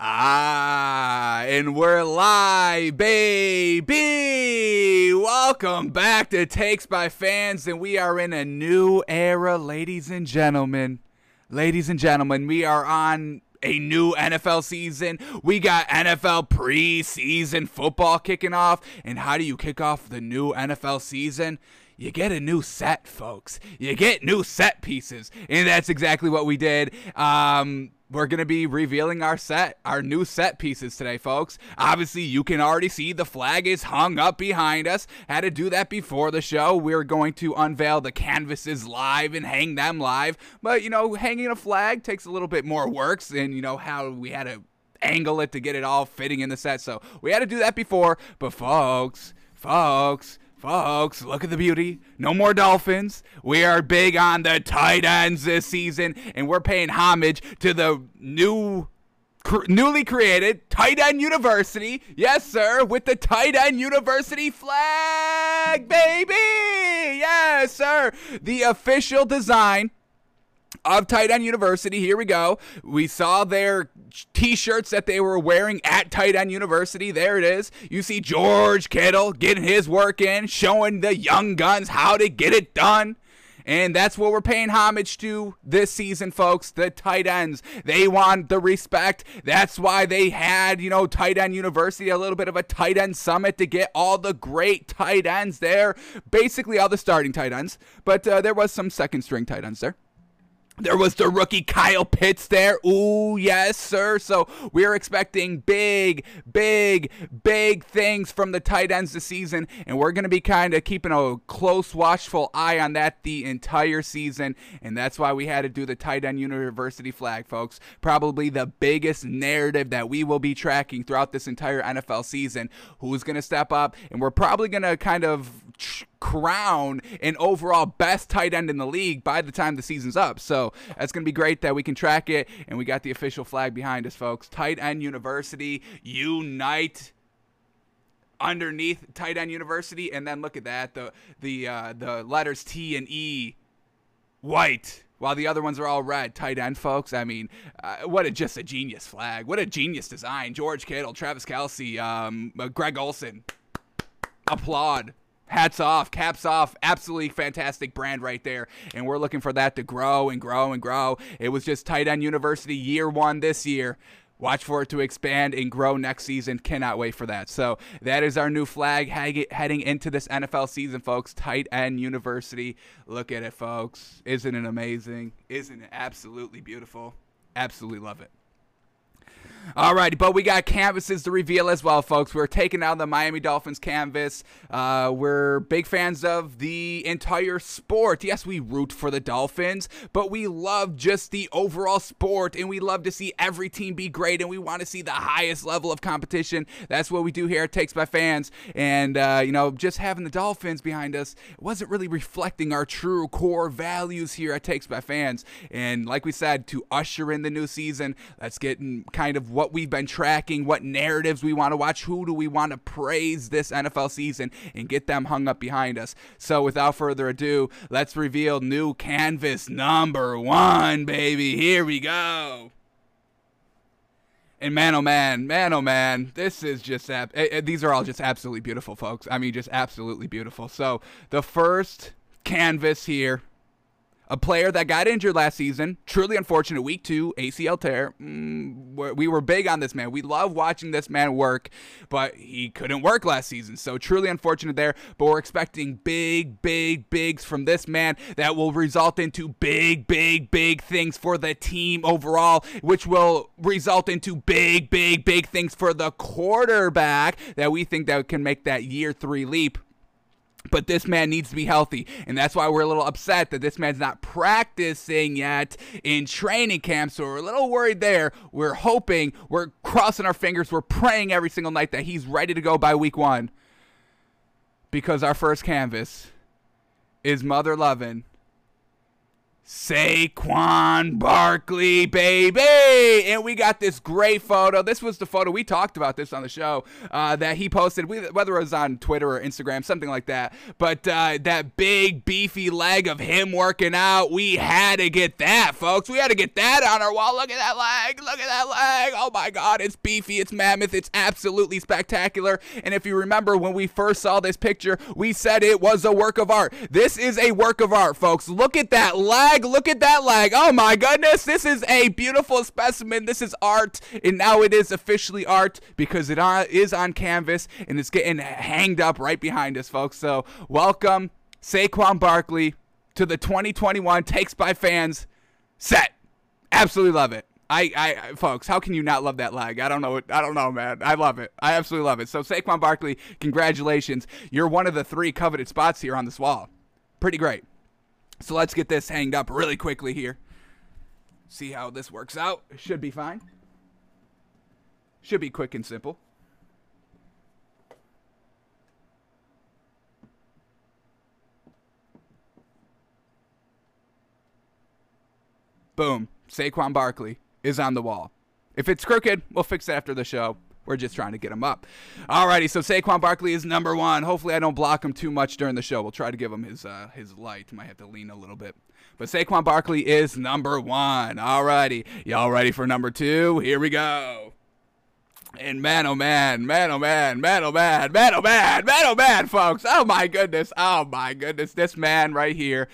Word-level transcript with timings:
Ah, 0.00 1.42
and 1.42 1.74
we're 1.74 2.04
live, 2.04 2.96
baby! 2.96 3.92
Welcome 5.12 5.88
back 5.88 6.30
to 6.30 6.46
Takes 6.46 6.86
by 6.86 7.08
Fans, 7.08 7.66
and 7.66 7.80
we 7.80 7.98
are 7.98 8.16
in 8.20 8.32
a 8.32 8.44
new 8.44 9.02
era, 9.08 9.58
ladies 9.58 10.08
and 10.08 10.24
gentlemen. 10.24 11.00
Ladies 11.50 11.88
and 11.88 11.98
gentlemen, 11.98 12.46
we 12.46 12.64
are 12.64 12.84
on 12.84 13.42
a 13.60 13.80
new 13.80 14.12
NFL 14.12 14.62
season. 14.62 15.18
We 15.42 15.58
got 15.58 15.88
NFL 15.88 16.48
preseason 16.48 17.68
football 17.68 18.20
kicking 18.20 18.54
off. 18.54 18.80
And 19.04 19.18
how 19.18 19.36
do 19.36 19.42
you 19.42 19.56
kick 19.56 19.80
off 19.80 20.08
the 20.08 20.20
new 20.20 20.52
NFL 20.52 21.00
season? 21.00 21.58
You 22.00 22.12
get 22.12 22.30
a 22.30 22.38
new 22.38 22.62
set, 22.62 23.08
folks. 23.08 23.58
You 23.80 23.96
get 23.96 24.22
new 24.22 24.44
set 24.44 24.82
pieces. 24.82 25.32
And 25.48 25.66
that's 25.66 25.88
exactly 25.88 26.30
what 26.30 26.46
we 26.46 26.56
did. 26.56 26.94
Um, 27.16 27.90
we're 28.08 28.28
going 28.28 28.38
to 28.38 28.46
be 28.46 28.66
revealing 28.66 29.20
our 29.20 29.36
set, 29.36 29.80
our 29.84 30.00
new 30.00 30.24
set 30.24 30.60
pieces 30.60 30.96
today, 30.96 31.18
folks. 31.18 31.58
Obviously, 31.76 32.22
you 32.22 32.44
can 32.44 32.60
already 32.60 32.88
see 32.88 33.12
the 33.12 33.24
flag 33.24 33.66
is 33.66 33.82
hung 33.82 34.16
up 34.20 34.38
behind 34.38 34.86
us. 34.86 35.08
Had 35.28 35.40
to 35.40 35.50
do 35.50 35.68
that 35.70 35.90
before 35.90 36.30
the 36.30 36.40
show. 36.40 36.76
We're 36.76 37.02
going 37.02 37.32
to 37.34 37.52
unveil 37.54 38.00
the 38.00 38.12
canvases 38.12 38.86
live 38.86 39.34
and 39.34 39.44
hang 39.44 39.74
them 39.74 39.98
live. 39.98 40.38
But, 40.62 40.82
you 40.84 40.90
know, 40.90 41.14
hanging 41.14 41.48
a 41.48 41.56
flag 41.56 42.04
takes 42.04 42.26
a 42.26 42.30
little 42.30 42.48
bit 42.48 42.64
more 42.64 42.88
works 42.88 43.30
and, 43.30 43.52
you 43.52 43.60
know, 43.60 43.76
how 43.76 44.08
we 44.08 44.30
had 44.30 44.44
to 44.44 44.62
angle 45.02 45.40
it 45.40 45.50
to 45.50 45.58
get 45.58 45.74
it 45.74 45.82
all 45.82 46.06
fitting 46.06 46.38
in 46.40 46.48
the 46.48 46.56
set. 46.56 46.80
So 46.80 47.02
we 47.22 47.32
had 47.32 47.40
to 47.40 47.46
do 47.46 47.58
that 47.58 47.74
before. 47.74 48.18
But, 48.38 48.52
folks, 48.52 49.34
folks, 49.52 50.38
Folks, 50.58 51.22
look 51.22 51.44
at 51.44 51.50
the 51.50 51.56
beauty. 51.56 52.00
No 52.18 52.34
more 52.34 52.52
Dolphins. 52.52 53.22
We 53.44 53.62
are 53.62 53.80
big 53.80 54.16
on 54.16 54.42
the 54.42 54.58
tight 54.58 55.04
ends 55.04 55.44
this 55.44 55.64
season, 55.66 56.16
and 56.34 56.48
we're 56.48 56.60
paying 56.60 56.88
homage 56.88 57.40
to 57.60 57.72
the 57.72 58.02
new 58.18 58.88
newly 59.68 60.04
created 60.04 60.68
Tight 60.68 60.98
End 60.98 61.20
University. 61.20 62.02
Yes, 62.16 62.44
sir, 62.44 62.84
with 62.84 63.04
the 63.04 63.14
Tight 63.14 63.54
End 63.54 63.78
University 63.78 64.50
flag, 64.50 65.88
baby. 65.88 66.34
Yes, 66.34 67.72
sir. 67.72 68.12
The 68.42 68.62
official 68.62 69.24
design 69.24 69.92
of 70.88 71.06
Tight 71.06 71.30
End 71.30 71.44
University. 71.44 72.00
Here 72.00 72.16
we 72.16 72.24
go. 72.24 72.58
We 72.82 73.06
saw 73.06 73.44
their 73.44 73.90
t-shirts 74.32 74.90
that 74.90 75.06
they 75.06 75.20
were 75.20 75.38
wearing 75.38 75.80
at 75.84 76.10
Tight 76.10 76.34
End 76.34 76.50
University. 76.50 77.10
There 77.10 77.38
it 77.38 77.44
is. 77.44 77.70
You 77.90 78.02
see 78.02 78.20
George 78.20 78.88
Kittle 78.88 79.32
getting 79.32 79.64
his 79.64 79.88
work 79.88 80.20
in, 80.20 80.46
showing 80.46 81.00
the 81.00 81.16
young 81.16 81.56
guns 81.56 81.90
how 81.90 82.16
to 82.16 82.28
get 82.28 82.52
it 82.52 82.74
done. 82.74 83.16
And 83.68 83.94
that's 83.94 84.16
what 84.16 84.32
we're 84.32 84.40
paying 84.40 84.70
homage 84.70 85.18
to 85.18 85.54
this 85.62 85.90
season, 85.90 86.30
folks. 86.30 86.70
The 86.70 86.88
tight 86.88 87.26
ends. 87.26 87.62
They 87.84 88.08
want 88.08 88.48
the 88.48 88.58
respect. 88.58 89.24
That's 89.44 89.78
why 89.78 90.06
they 90.06 90.30
had, 90.30 90.80
you 90.80 90.88
know, 90.88 91.06
Tight 91.06 91.36
End 91.36 91.54
University, 91.54 92.08
a 92.08 92.16
little 92.16 92.34
bit 92.34 92.48
of 92.48 92.56
a 92.56 92.62
tight 92.62 92.96
end 92.96 93.14
summit 93.14 93.58
to 93.58 93.66
get 93.66 93.90
all 93.94 94.16
the 94.16 94.32
great 94.32 94.88
tight 94.88 95.26
ends 95.26 95.58
there. 95.58 95.94
Basically, 96.30 96.78
all 96.78 96.88
the 96.88 96.96
starting 96.96 97.30
tight 97.30 97.52
ends. 97.52 97.76
But 98.06 98.26
uh, 98.26 98.40
there 98.40 98.54
was 98.54 98.72
some 98.72 98.88
second 98.88 99.20
string 99.20 99.44
tight 99.44 99.66
ends 99.66 99.80
there. 99.80 99.96
There 100.80 100.96
was 100.96 101.16
the 101.16 101.28
rookie 101.28 101.62
Kyle 101.62 102.04
Pitts 102.04 102.46
there. 102.46 102.78
Ooh, 102.86 103.36
yes, 103.36 103.76
sir. 103.76 104.18
So 104.18 104.46
we're 104.72 104.94
expecting 104.94 105.58
big, 105.58 106.24
big, 106.50 107.10
big 107.42 107.84
things 107.84 108.30
from 108.30 108.52
the 108.52 108.60
tight 108.60 108.92
ends 108.92 109.12
this 109.12 109.24
season, 109.24 109.66
and 109.86 109.98
we're 109.98 110.12
going 110.12 110.22
to 110.24 110.28
be 110.28 110.40
kind 110.40 110.74
of 110.74 110.84
keeping 110.84 111.10
a 111.10 111.36
close, 111.46 111.94
watchful 111.94 112.50
eye 112.54 112.78
on 112.78 112.92
that 112.92 113.22
the 113.24 113.44
entire 113.44 114.02
season. 114.02 114.54
And 114.80 114.96
that's 114.96 115.18
why 115.18 115.32
we 115.32 115.46
had 115.46 115.62
to 115.62 115.68
do 115.68 115.84
the 115.84 115.96
tight 115.96 116.24
end 116.24 116.38
university 116.38 117.10
flag, 117.10 117.48
folks. 117.48 117.80
Probably 118.00 118.48
the 118.48 118.66
biggest 118.66 119.24
narrative 119.24 119.90
that 119.90 120.08
we 120.08 120.22
will 120.22 120.38
be 120.38 120.54
tracking 120.54 121.02
throughout 121.02 121.32
this 121.32 121.48
entire 121.48 121.82
NFL 121.82 122.24
season. 122.24 122.70
Who's 123.00 123.24
going 123.24 123.36
to 123.36 123.42
step 123.42 123.72
up? 123.72 123.96
And 124.10 124.20
we're 124.20 124.30
probably 124.30 124.68
going 124.68 124.82
to 124.82 124.96
kind 124.96 125.24
of 125.24 125.50
crown 126.20 127.00
an 127.22 127.36
overall 127.38 127.86
best 127.86 128.28
tight 128.28 128.52
end 128.52 128.70
in 128.70 128.76
the 128.76 128.86
league 128.86 129.22
by 129.22 129.40
the 129.40 129.52
time 129.52 129.76
the 129.76 129.82
season's 129.82 130.16
up. 130.16 130.40
So 130.40 130.72
that's 130.96 131.12
going 131.12 131.22
to 131.22 131.28
be 131.28 131.32
great 131.32 131.62
that 131.62 131.74
we 131.74 131.82
can 131.82 131.94
track 131.94 132.28
it. 132.28 132.48
And 132.66 132.78
we 132.78 132.84
got 132.84 133.02
the 133.02 133.10
official 133.10 133.44
flag 133.44 133.74
behind 133.74 134.06
us, 134.06 134.16
folks. 134.16 134.48
Tight 134.48 134.78
End 134.78 135.02
University, 135.02 135.82
unite 136.02 137.12
underneath 138.40 139.04
tight 139.14 139.36
end 139.36 139.50
university 139.50 140.12
and 140.12 140.26
then 140.26 140.40
look 140.40 140.56
at 140.56 140.64
that 140.64 140.94
the 140.94 141.12
the 141.40 141.66
uh, 141.66 141.92
the 141.96 142.22
letters 142.22 142.62
t 142.62 142.96
and 142.96 143.08
e 143.10 143.56
white 144.42 145.02
while 145.18 145.34
the 145.34 145.46
other 145.46 145.60
ones 145.60 145.78
are 145.78 145.86
all 145.86 146.02
red 146.02 146.34
tight 146.36 146.56
end 146.56 146.78
folks 146.78 147.12
i 147.12 147.24
mean 147.24 147.48
uh, 147.82 147.96
what 148.04 148.26
a 148.26 148.30
just 148.30 148.56
a 148.56 148.62
genius 148.62 149.06
flag 149.06 149.46
what 149.46 149.58
a 149.58 149.66
genius 149.66 150.06
design 150.06 150.54
george 150.54 150.86
kittle 150.86 151.12
travis 151.12 151.44
Kelce, 151.44 151.98
um, 151.98 152.52
uh, 152.58 152.68
greg 152.68 152.96
Olsen. 152.96 153.42
applaud 154.46 155.12
hats 155.48 155.80
off, 155.80 156.10
caps 156.10 156.44
off, 156.44 156.74
absolutely 156.82 157.28
fantastic 157.28 157.94
brand 157.94 158.22
right 158.22 158.42
there. 158.44 158.68
And 158.94 159.06
we're 159.06 159.18
looking 159.18 159.40
for 159.40 159.52
that 159.52 159.76
to 159.76 159.82
grow 159.82 160.30
and 160.30 160.40
grow 160.40 160.72
and 160.72 160.80
grow. 160.80 161.18
It 161.38 161.48
was 161.50 161.64
just 161.64 161.86
Tight 161.86 162.08
End 162.08 162.22
University 162.22 162.74
year 162.74 163.08
one 163.08 163.40
this 163.40 163.66
year. 163.66 163.98
Watch 164.40 164.62
for 164.62 164.82
it 164.82 164.88
to 164.90 165.00
expand 165.00 165.52
and 165.52 165.68
grow 165.68 165.96
next 165.96 166.22
season. 166.22 166.60
Cannot 166.60 166.96
wait 166.96 167.16
for 167.16 167.26
that. 167.26 167.48
So 167.48 167.76
that 168.02 168.22
is 168.22 168.38
our 168.38 168.48
new 168.48 168.66
flag 168.66 169.08
heading 169.10 169.80
into 169.80 170.12
this 170.12 170.28
NFL 170.28 170.68
season, 170.68 171.00
folks. 171.00 171.34
Tight 171.34 171.66
End 171.72 171.98
University. 171.98 172.76
Look 173.06 173.32
at 173.32 173.42
it, 173.42 173.52
folks. 173.52 174.22
Isn't 174.24 174.54
it 174.54 174.64
amazing? 174.64 175.32
Isn't 175.48 175.82
it 175.82 175.88
absolutely 175.90 176.60
beautiful? 176.60 177.16
Absolutely 177.56 177.98
love 177.98 178.20
it. 178.20 178.30
All 179.76 179.94
right, 179.94 180.16
but 180.16 180.34
we 180.34 180.42
got 180.42 180.64
canvases 180.64 181.24
to 181.24 181.30
reveal 181.30 181.68
as 181.68 181.84
well, 181.84 182.00
folks. 182.00 182.34
We're 182.34 182.46
taking 182.46 182.82
out 182.82 182.96
the 182.96 183.06
Miami 183.06 183.38
Dolphins 183.38 183.78
canvas. 183.78 184.42
Uh, 184.70 185.12
we're 185.14 185.60
big 185.60 185.86
fans 185.86 186.24
of 186.24 186.58
the 186.58 187.02
entire 187.04 187.58
sport. 187.58 188.24
Yes, 188.24 188.46
we 188.46 188.60
root 188.60 188.92
for 188.92 189.10
the 189.10 189.20
Dolphins, 189.20 189.88
but 190.12 190.30
we 190.30 190.46
love 190.46 190.96
just 190.96 191.32
the 191.32 191.50
overall 191.52 192.00
sport, 192.00 192.56
and 192.56 192.68
we 192.68 192.80
love 192.80 193.02
to 193.02 193.10
see 193.10 193.34
every 193.38 193.68
team 193.68 193.94
be 193.94 194.08
great, 194.08 194.40
and 194.40 194.48
we 194.48 194.56
want 194.58 194.80
to 194.80 194.86
see 194.86 195.02
the 195.02 195.10
highest 195.10 195.66
level 195.66 195.92
of 195.92 196.00
competition. 196.00 196.66
That's 196.88 197.10
what 197.10 197.22
we 197.22 197.30
do 197.30 197.46
here 197.46 197.64
at 197.64 197.72
Takes 197.72 197.92
by 197.92 198.06
Fans. 198.06 198.50
And, 198.74 199.18
uh, 199.18 199.42
you 199.44 199.52
know, 199.52 199.70
just 199.70 199.98
having 199.98 200.24
the 200.24 200.30
Dolphins 200.30 200.80
behind 200.80 201.14
us 201.14 201.34
wasn't 201.60 201.90
really 201.90 202.08
reflecting 202.08 202.72
our 202.72 202.86
true 202.86 203.28
core 203.28 203.68
values 203.68 204.34
here 204.34 204.54
at 204.54 204.62
Takes 204.62 204.86
by 204.86 205.02
Fans. 205.02 205.44
And 205.70 206.06
like 206.06 206.24
we 206.24 206.32
said, 206.32 206.66
to 206.68 206.86
usher 206.90 207.30
in 207.30 207.42
the 207.42 207.50
new 207.50 207.66
season, 207.66 208.16
let's 208.40 208.58
get 208.58 208.78
kind 209.12 209.36
of 209.36 209.57
what 209.58 209.72
we've 209.72 209.90
been 209.90 210.06
tracking, 210.06 210.64
what 210.64 210.84
narratives 210.84 211.42
we 211.42 211.52
want 211.52 211.72
to 211.72 211.76
watch, 211.76 212.04
who 212.04 212.24
do 212.24 212.32
we 212.32 212.46
want 212.46 212.70
to 212.70 212.78
praise 212.78 213.48
this 213.48 213.72
NFL 213.72 214.08
season, 214.08 214.52
and 214.72 214.88
get 214.88 215.08
them 215.08 215.24
hung 215.24 215.48
up 215.48 215.58
behind 215.58 215.98
us. 215.98 216.14
So 216.38 216.62
without 216.62 216.94
further 216.94 217.28
ado, 217.28 217.68
let's 217.90 218.16
reveal 218.16 218.60
new 218.60 218.94
canvas 218.94 219.68
number 219.68 220.38
one, 220.38 221.06
baby. 221.06 221.56
Here 221.56 221.84
we 221.84 221.98
go. 221.98 222.70
And 224.60 224.76
man, 224.76 224.94
oh 224.94 225.02
man, 225.02 225.48
man, 225.48 225.72
oh 225.72 225.82
man, 225.82 226.30
this 226.36 226.62
is 226.62 226.80
just, 226.80 227.10
ab- 227.10 227.32
eh, 227.34 227.48
eh, 227.50 227.60
these 227.60 227.82
are 227.82 227.92
all 227.92 228.04
just 228.04 228.20
absolutely 228.20 228.60
beautiful, 228.60 228.94
folks. 228.94 229.26
I 229.28 229.38
mean, 229.38 229.52
just 229.52 229.70
absolutely 229.72 230.28
beautiful. 230.28 230.68
So 230.68 231.00
the 231.30 231.42
first 231.42 232.12
canvas 232.44 233.06
here 233.06 233.42
a 234.28 234.36
player 234.36 234.70
that 234.70 234.86
got 234.86 235.08
injured 235.08 235.34
last 235.34 235.56
season. 235.56 235.96
Truly 236.06 236.36
unfortunate. 236.36 236.82
Week 236.82 237.02
two, 237.02 237.34
ACL 237.38 237.80
tear. 237.80 238.14
Mm, 238.20 239.16
we 239.16 239.26
were 239.26 239.40
big 239.40 239.66
on 239.66 239.80
this 239.80 239.94
man. 239.94 240.10
We 240.10 240.22
love 240.22 240.52
watching 240.52 240.90
this 240.90 241.08
man 241.10 241.34
work, 241.34 241.70
but 242.08 242.34
he 242.36 242.70
couldn't 242.70 243.02
work 243.02 243.24
last 243.24 243.48
season. 243.48 243.76
So 243.76 243.98
truly 243.98 244.28
unfortunate 244.28 244.76
there. 244.76 244.94
But 245.16 245.26
we're 245.26 245.38
expecting 245.38 245.94
big, 245.96 246.62
big, 246.62 247.10
bigs 247.10 247.44
from 247.44 247.64
this 247.64 247.88
man 247.88 248.16
that 248.36 248.56
will 248.56 248.72
result 248.72 249.18
into 249.18 249.48
big, 249.48 250.06
big, 250.06 250.50
big 250.50 250.82
things 250.82 251.16
for 251.16 251.38
the 251.38 251.54
team 251.54 252.04
overall, 252.04 252.64
which 252.82 253.06
will 253.06 253.50
result 253.58 254.08
into 254.08 254.36
big, 254.36 254.90
big, 254.90 255.24
big 255.24 255.48
things 255.48 255.74
for 255.74 255.94
the 255.94 256.10
quarterback 256.12 257.38
that 257.56 257.72
we 257.72 257.84
think 257.84 258.06
that 258.06 258.28
can 258.28 258.42
make 258.42 258.64
that 258.64 258.84
year 258.84 259.12
three 259.12 259.44
leap 259.44 259.78
but 260.70 260.86
this 260.86 261.06
man 261.06 261.30
needs 261.30 261.50
to 261.50 261.56
be 261.56 261.64
healthy. 261.64 262.06
And 262.26 262.36
that's 262.36 262.54
why 262.54 262.68
we're 262.68 262.82
a 262.82 262.86
little 262.86 263.04
upset 263.04 263.50
that 263.50 263.60
this 263.60 263.78
man's 263.78 263.98
not 263.98 264.22
practicing 264.22 265.36
yet 265.36 265.76
in 266.04 266.26
training 266.26 266.80
camp. 266.80 267.12
So 267.12 267.24
we're 267.24 267.38
a 267.38 267.42
little 267.42 267.70
worried 267.70 268.00
there. 268.00 268.32
We're 268.52 268.74
hoping, 268.74 269.32
we're 269.48 269.68
crossing 269.82 270.26
our 270.26 270.34
fingers, 270.34 270.70
we're 270.72 270.80
praying 270.80 271.32
every 271.32 271.50
single 271.50 271.72
night 271.72 271.90
that 271.92 272.02
he's 272.02 272.26
ready 272.26 272.54
to 272.54 272.60
go 272.60 272.78
by 272.78 272.94
week 272.94 273.16
one. 273.16 273.50
Because 274.90 275.22
our 275.22 275.34
first 275.34 275.64
canvas 275.64 276.28
is 277.22 277.44
Mother 277.44 277.76
Lovin' 277.76 278.24
Saquon 279.68 281.18
Barkley, 281.18 282.06
baby. 282.06 282.58
And 283.26 283.44
we 283.44 283.54
got 283.54 283.80
this 283.80 284.00
great 284.00 284.40
photo. 284.40 284.82
This 284.82 285.02
was 285.02 285.18
the 285.18 285.26
photo. 285.26 285.50
We 285.50 285.62
talked 285.62 285.98
about 285.98 286.16
this 286.16 286.32
on 286.32 286.40
the 286.40 286.48
show 286.48 286.84
uh, 287.10 287.36
that 287.36 287.58
he 287.58 287.68
posted, 287.68 288.06
whether 288.06 288.56
it 288.56 288.60
was 288.60 288.72
on 288.72 288.96
Twitter 288.96 289.36
or 289.36 289.38
Instagram, 289.38 289.84
something 289.84 290.08
like 290.08 290.24
that. 290.24 290.54
But 290.78 291.06
uh, 291.06 291.36
that 291.42 291.76
big, 291.76 292.24
beefy 292.24 292.70
leg 292.70 293.08
of 293.08 293.20
him 293.20 293.52
working 293.52 293.94
out, 293.94 294.30
we 294.30 294.56
had 294.56 295.00
to 295.00 295.10
get 295.10 295.36
that, 295.36 295.72
folks. 295.74 296.08
We 296.08 296.16
had 296.16 296.28
to 296.28 296.34
get 296.34 296.54
that 296.54 296.82
on 296.82 297.02
our 297.02 297.12
wall. 297.12 297.36
Look 297.36 297.50
at 297.50 297.58
that 297.58 297.76
leg. 297.76 298.22
Look 298.22 298.40
at 298.40 298.48
that 298.48 298.68
leg. 298.70 299.12
Oh, 299.16 299.30
my 299.34 299.50
God. 299.50 299.82
It's 299.82 299.96
beefy. 299.96 300.38
It's 300.38 300.50
mammoth. 300.50 300.94
It's 300.94 301.10
absolutely 301.12 301.78
spectacular. 301.78 302.58
And 302.84 302.94
if 302.94 303.04
you 303.04 303.14
remember 303.14 303.54
when 303.54 303.74
we 303.74 303.86
first 303.86 304.22
saw 304.22 304.40
this 304.40 304.56
picture, 304.56 304.96
we 305.14 305.34
said 305.34 305.62
it 305.62 305.82
was 305.82 306.06
a 306.06 306.12
work 306.12 306.38
of 306.38 306.50
art. 306.50 306.72
This 306.90 307.18
is 307.18 307.36
a 307.36 307.52
work 307.52 307.82
of 307.82 307.92
art, 307.92 308.16
folks. 308.16 308.48
Look 308.48 308.74
at 308.74 308.88
that 308.92 309.18
leg 309.18 309.57
leg. 309.62 309.72
Look 309.72 309.88
at 309.88 310.00
that 310.00 310.24
leg. 310.24 310.52
Oh 310.54 310.72
my 310.72 310.96
goodness. 310.96 311.44
This 311.44 311.64
is 311.64 311.84
a 311.88 312.08
beautiful 312.08 312.64
specimen. 312.64 313.24
This 313.24 313.42
is 313.42 313.54
art. 313.60 314.00
And 314.24 314.38
now 314.38 314.62
it 314.62 314.72
is 314.72 314.90
officially 314.92 315.44
art 315.46 315.80
because 315.96 316.30
it 316.30 316.38
uh, 316.38 316.64
is 316.70 316.92
on 316.92 317.12
canvas 317.12 317.68
and 317.86 317.98
it's 317.98 318.10
getting 318.10 318.38
hanged 318.38 319.00
up 319.00 319.18
right 319.18 319.40
behind 319.40 319.76
us, 319.76 319.88
folks. 319.88 320.16
So 320.16 320.44
welcome, 320.68 321.30
Saquon 321.62 322.18
Barkley, 322.18 322.74
to 323.14 323.26
the 323.26 323.36
2021 323.36 324.24
Takes 324.24 324.54
by 324.54 324.74
Fans 324.74 325.26
set. 325.78 326.12
Absolutely 326.70 327.12
love 327.12 327.32
it. 327.32 327.44
I, 327.70 327.92
I, 327.96 328.34
folks, 328.34 328.66
how 328.66 328.80
can 328.80 328.94
you 328.94 329.02
not 329.02 329.22
love 329.22 329.36
that 329.38 329.52
leg? 329.52 329.78
I 329.78 329.90
don't 329.90 330.00
know. 330.00 330.22
I 330.30 330.40
don't 330.40 330.54
know, 330.54 330.72
man. 330.72 331.02
I 331.02 331.14
love 331.14 331.38
it. 331.38 331.52
I 331.60 331.74
absolutely 331.74 332.06
love 332.06 332.18
it. 332.18 332.28
So 332.28 332.42
Saquon 332.42 332.80
Barkley, 332.80 333.18
congratulations. 333.40 334.26
You're 334.50 334.68
one 334.68 334.86
of 334.86 334.94
the 334.94 335.04
three 335.04 335.32
coveted 335.32 335.68
spots 335.68 336.00
here 336.00 336.16
on 336.16 336.24
this 336.24 336.38
wall. 336.38 336.70
Pretty 337.20 337.36
great. 337.36 337.64
So 338.40 338.54
let's 338.54 338.74
get 338.74 338.88
this 338.88 339.08
hanged 339.08 339.34
up 339.34 339.50
really 339.50 339.76
quickly 339.76 340.14
here. 340.14 340.38
See 341.48 341.72
how 341.72 341.90
this 341.90 342.10
works 342.10 342.36
out. 342.36 342.62
Should 342.76 343.00
be 343.00 343.10
fine. 343.10 343.40
Should 345.22 345.40
be 345.40 345.50
quick 345.50 345.74
and 345.74 345.84
simple. 345.84 346.18
Boom. 355.96 356.28
Saquon 356.48 356.92
Barkley 356.92 357.40
is 357.62 357.80
on 357.80 357.94
the 357.94 358.02
wall. 358.02 358.30
If 358.76 358.88
it's 358.88 359.04
crooked, 359.04 359.42
we'll 359.50 359.64
fix 359.64 359.88
it 359.88 359.92
after 359.92 360.14
the 360.14 360.22
show. 360.24 360.56
We're 360.88 360.96
just 360.96 361.14
trying 361.14 361.32
to 361.32 361.38
get 361.38 361.52
him 361.52 361.62
up. 361.62 361.86
Alrighty, 362.30 362.70
so 362.70 362.80
Saquon 362.80 363.20
Barkley 363.20 363.52
is 363.52 363.66
number 363.66 363.94
one. 363.94 364.22
Hopefully, 364.22 364.54
I 364.54 364.58
don't 364.58 364.74
block 364.74 365.04
him 365.04 365.12
too 365.12 365.30
much 365.30 365.58
during 365.58 365.74
the 365.74 365.82
show. 365.82 366.00
We'll 366.00 366.12
try 366.12 366.30
to 366.30 366.36
give 366.36 366.50
him 366.50 366.62
his 366.62 366.86
uh, 366.86 367.10
his 367.14 367.36
light. 367.36 367.70
Might 367.74 367.88
have 367.88 367.98
to 367.98 368.06
lean 368.06 368.30
a 368.30 368.34
little 368.34 368.56
bit. 368.56 368.74
But 369.18 369.28
Saquon 369.28 369.64
Barkley 369.64 370.06
is 370.06 370.38
number 370.38 370.80
one. 370.80 371.36
Alrighty, 371.36 372.06
y'all 372.24 372.50
ready 372.50 372.70
for 372.70 372.86
number 372.86 373.10
two? 373.10 373.58
Here 373.58 373.78
we 373.78 373.90
go. 373.90 374.54
And 375.58 375.82
man, 375.82 376.06
oh 376.06 376.14
man, 376.14 376.64
man, 376.64 376.90
oh 376.90 376.98
man, 376.98 377.38
man, 377.38 377.64
oh 377.64 377.72
man, 377.72 378.10
man, 378.10 378.34
oh 378.34 378.40
man, 378.40 378.84
man, 378.86 379.02
oh 379.04 379.14
man, 379.14 379.46
folks. 379.46 379.84
Oh 379.86 380.06
my 380.06 380.26
goodness, 380.26 380.72
oh 380.78 381.04
my 381.04 381.34
goodness, 381.34 381.74
this 381.74 381.98
man 381.98 382.32
right 382.32 382.56
here, 382.56 382.88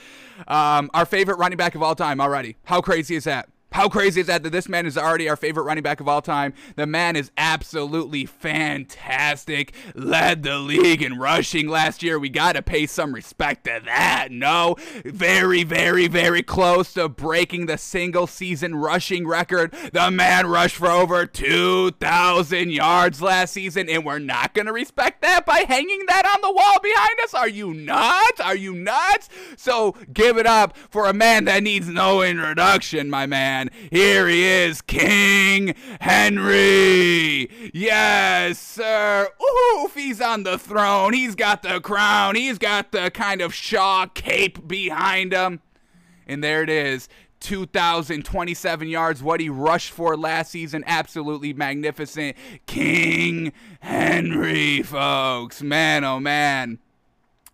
um, 0.48 0.90
our 0.94 1.06
favorite 1.06 1.38
running 1.38 1.58
back 1.58 1.76
of 1.76 1.82
all 1.82 1.94
time 1.94 2.20
already. 2.20 2.56
How 2.64 2.80
crazy 2.80 3.14
is 3.14 3.24
that? 3.24 3.48
How 3.74 3.88
crazy 3.88 4.20
is 4.20 4.28
that 4.28 4.44
that 4.44 4.50
this 4.50 4.68
man 4.68 4.86
is 4.86 4.96
already 4.96 5.28
our 5.28 5.34
favorite 5.34 5.64
running 5.64 5.82
back 5.82 5.98
of 5.98 6.06
all 6.06 6.22
time? 6.22 6.54
The 6.76 6.86
man 6.86 7.16
is 7.16 7.32
absolutely 7.36 8.24
fantastic. 8.24 9.74
Led 9.96 10.44
the 10.44 10.58
league 10.60 11.02
in 11.02 11.18
rushing 11.18 11.66
last 11.66 12.00
year. 12.00 12.16
We 12.16 12.28
got 12.28 12.52
to 12.52 12.62
pay 12.62 12.86
some 12.86 13.12
respect 13.12 13.64
to 13.64 13.80
that. 13.84 14.28
No, 14.30 14.76
very, 15.04 15.64
very, 15.64 16.06
very 16.06 16.40
close 16.40 16.92
to 16.92 17.08
breaking 17.08 17.66
the 17.66 17.76
single 17.76 18.28
season 18.28 18.76
rushing 18.76 19.26
record. 19.26 19.74
The 19.92 20.08
man 20.08 20.46
rushed 20.46 20.76
for 20.76 20.86
over 20.86 21.26
2,000 21.26 22.70
yards 22.70 23.20
last 23.20 23.54
season, 23.54 23.88
and 23.88 24.04
we're 24.04 24.20
not 24.20 24.54
going 24.54 24.66
to 24.66 24.72
respect 24.72 25.20
that 25.22 25.44
by 25.44 25.64
hanging 25.66 26.06
that 26.06 26.32
on 26.32 26.42
the 26.42 26.52
wall 26.52 26.78
behind 26.80 27.18
us. 27.24 27.34
Are 27.34 27.48
you 27.48 27.74
nuts? 27.74 28.40
Are 28.40 28.54
you 28.54 28.72
nuts? 28.72 29.28
So 29.56 29.96
give 30.12 30.38
it 30.38 30.46
up 30.46 30.76
for 30.76 31.08
a 31.08 31.12
man 31.12 31.46
that 31.46 31.64
needs 31.64 31.88
no 31.88 32.22
introduction, 32.22 33.10
my 33.10 33.26
man 33.26 33.63
man. 33.64 33.88
Here 33.90 34.28
he 34.28 34.44
is, 34.44 34.80
King 34.82 35.74
Henry. 36.00 37.50
Yes, 37.72 38.58
sir. 38.58 39.28
Oof, 39.42 39.94
he's 39.94 40.20
on 40.20 40.42
the 40.42 40.58
throne. 40.58 41.12
He's 41.12 41.34
got 41.34 41.62
the 41.62 41.80
crown. 41.80 42.34
He's 42.36 42.58
got 42.58 42.92
the 42.92 43.10
kind 43.10 43.40
of 43.40 43.54
Shaw 43.54 44.06
cape 44.06 44.66
behind 44.66 45.32
him. 45.32 45.60
And 46.26 46.42
there 46.42 46.62
it 46.62 46.70
is. 46.70 47.08
2,027 47.40 48.88
yards, 48.88 49.22
what 49.22 49.38
he 49.38 49.50
rushed 49.50 49.90
for 49.90 50.16
last 50.16 50.50
season. 50.50 50.82
Absolutely 50.86 51.52
magnificent. 51.52 52.36
King 52.66 53.52
Henry, 53.80 54.82
folks. 54.82 55.62
Man, 55.62 56.04
oh 56.04 56.20
man. 56.20 56.78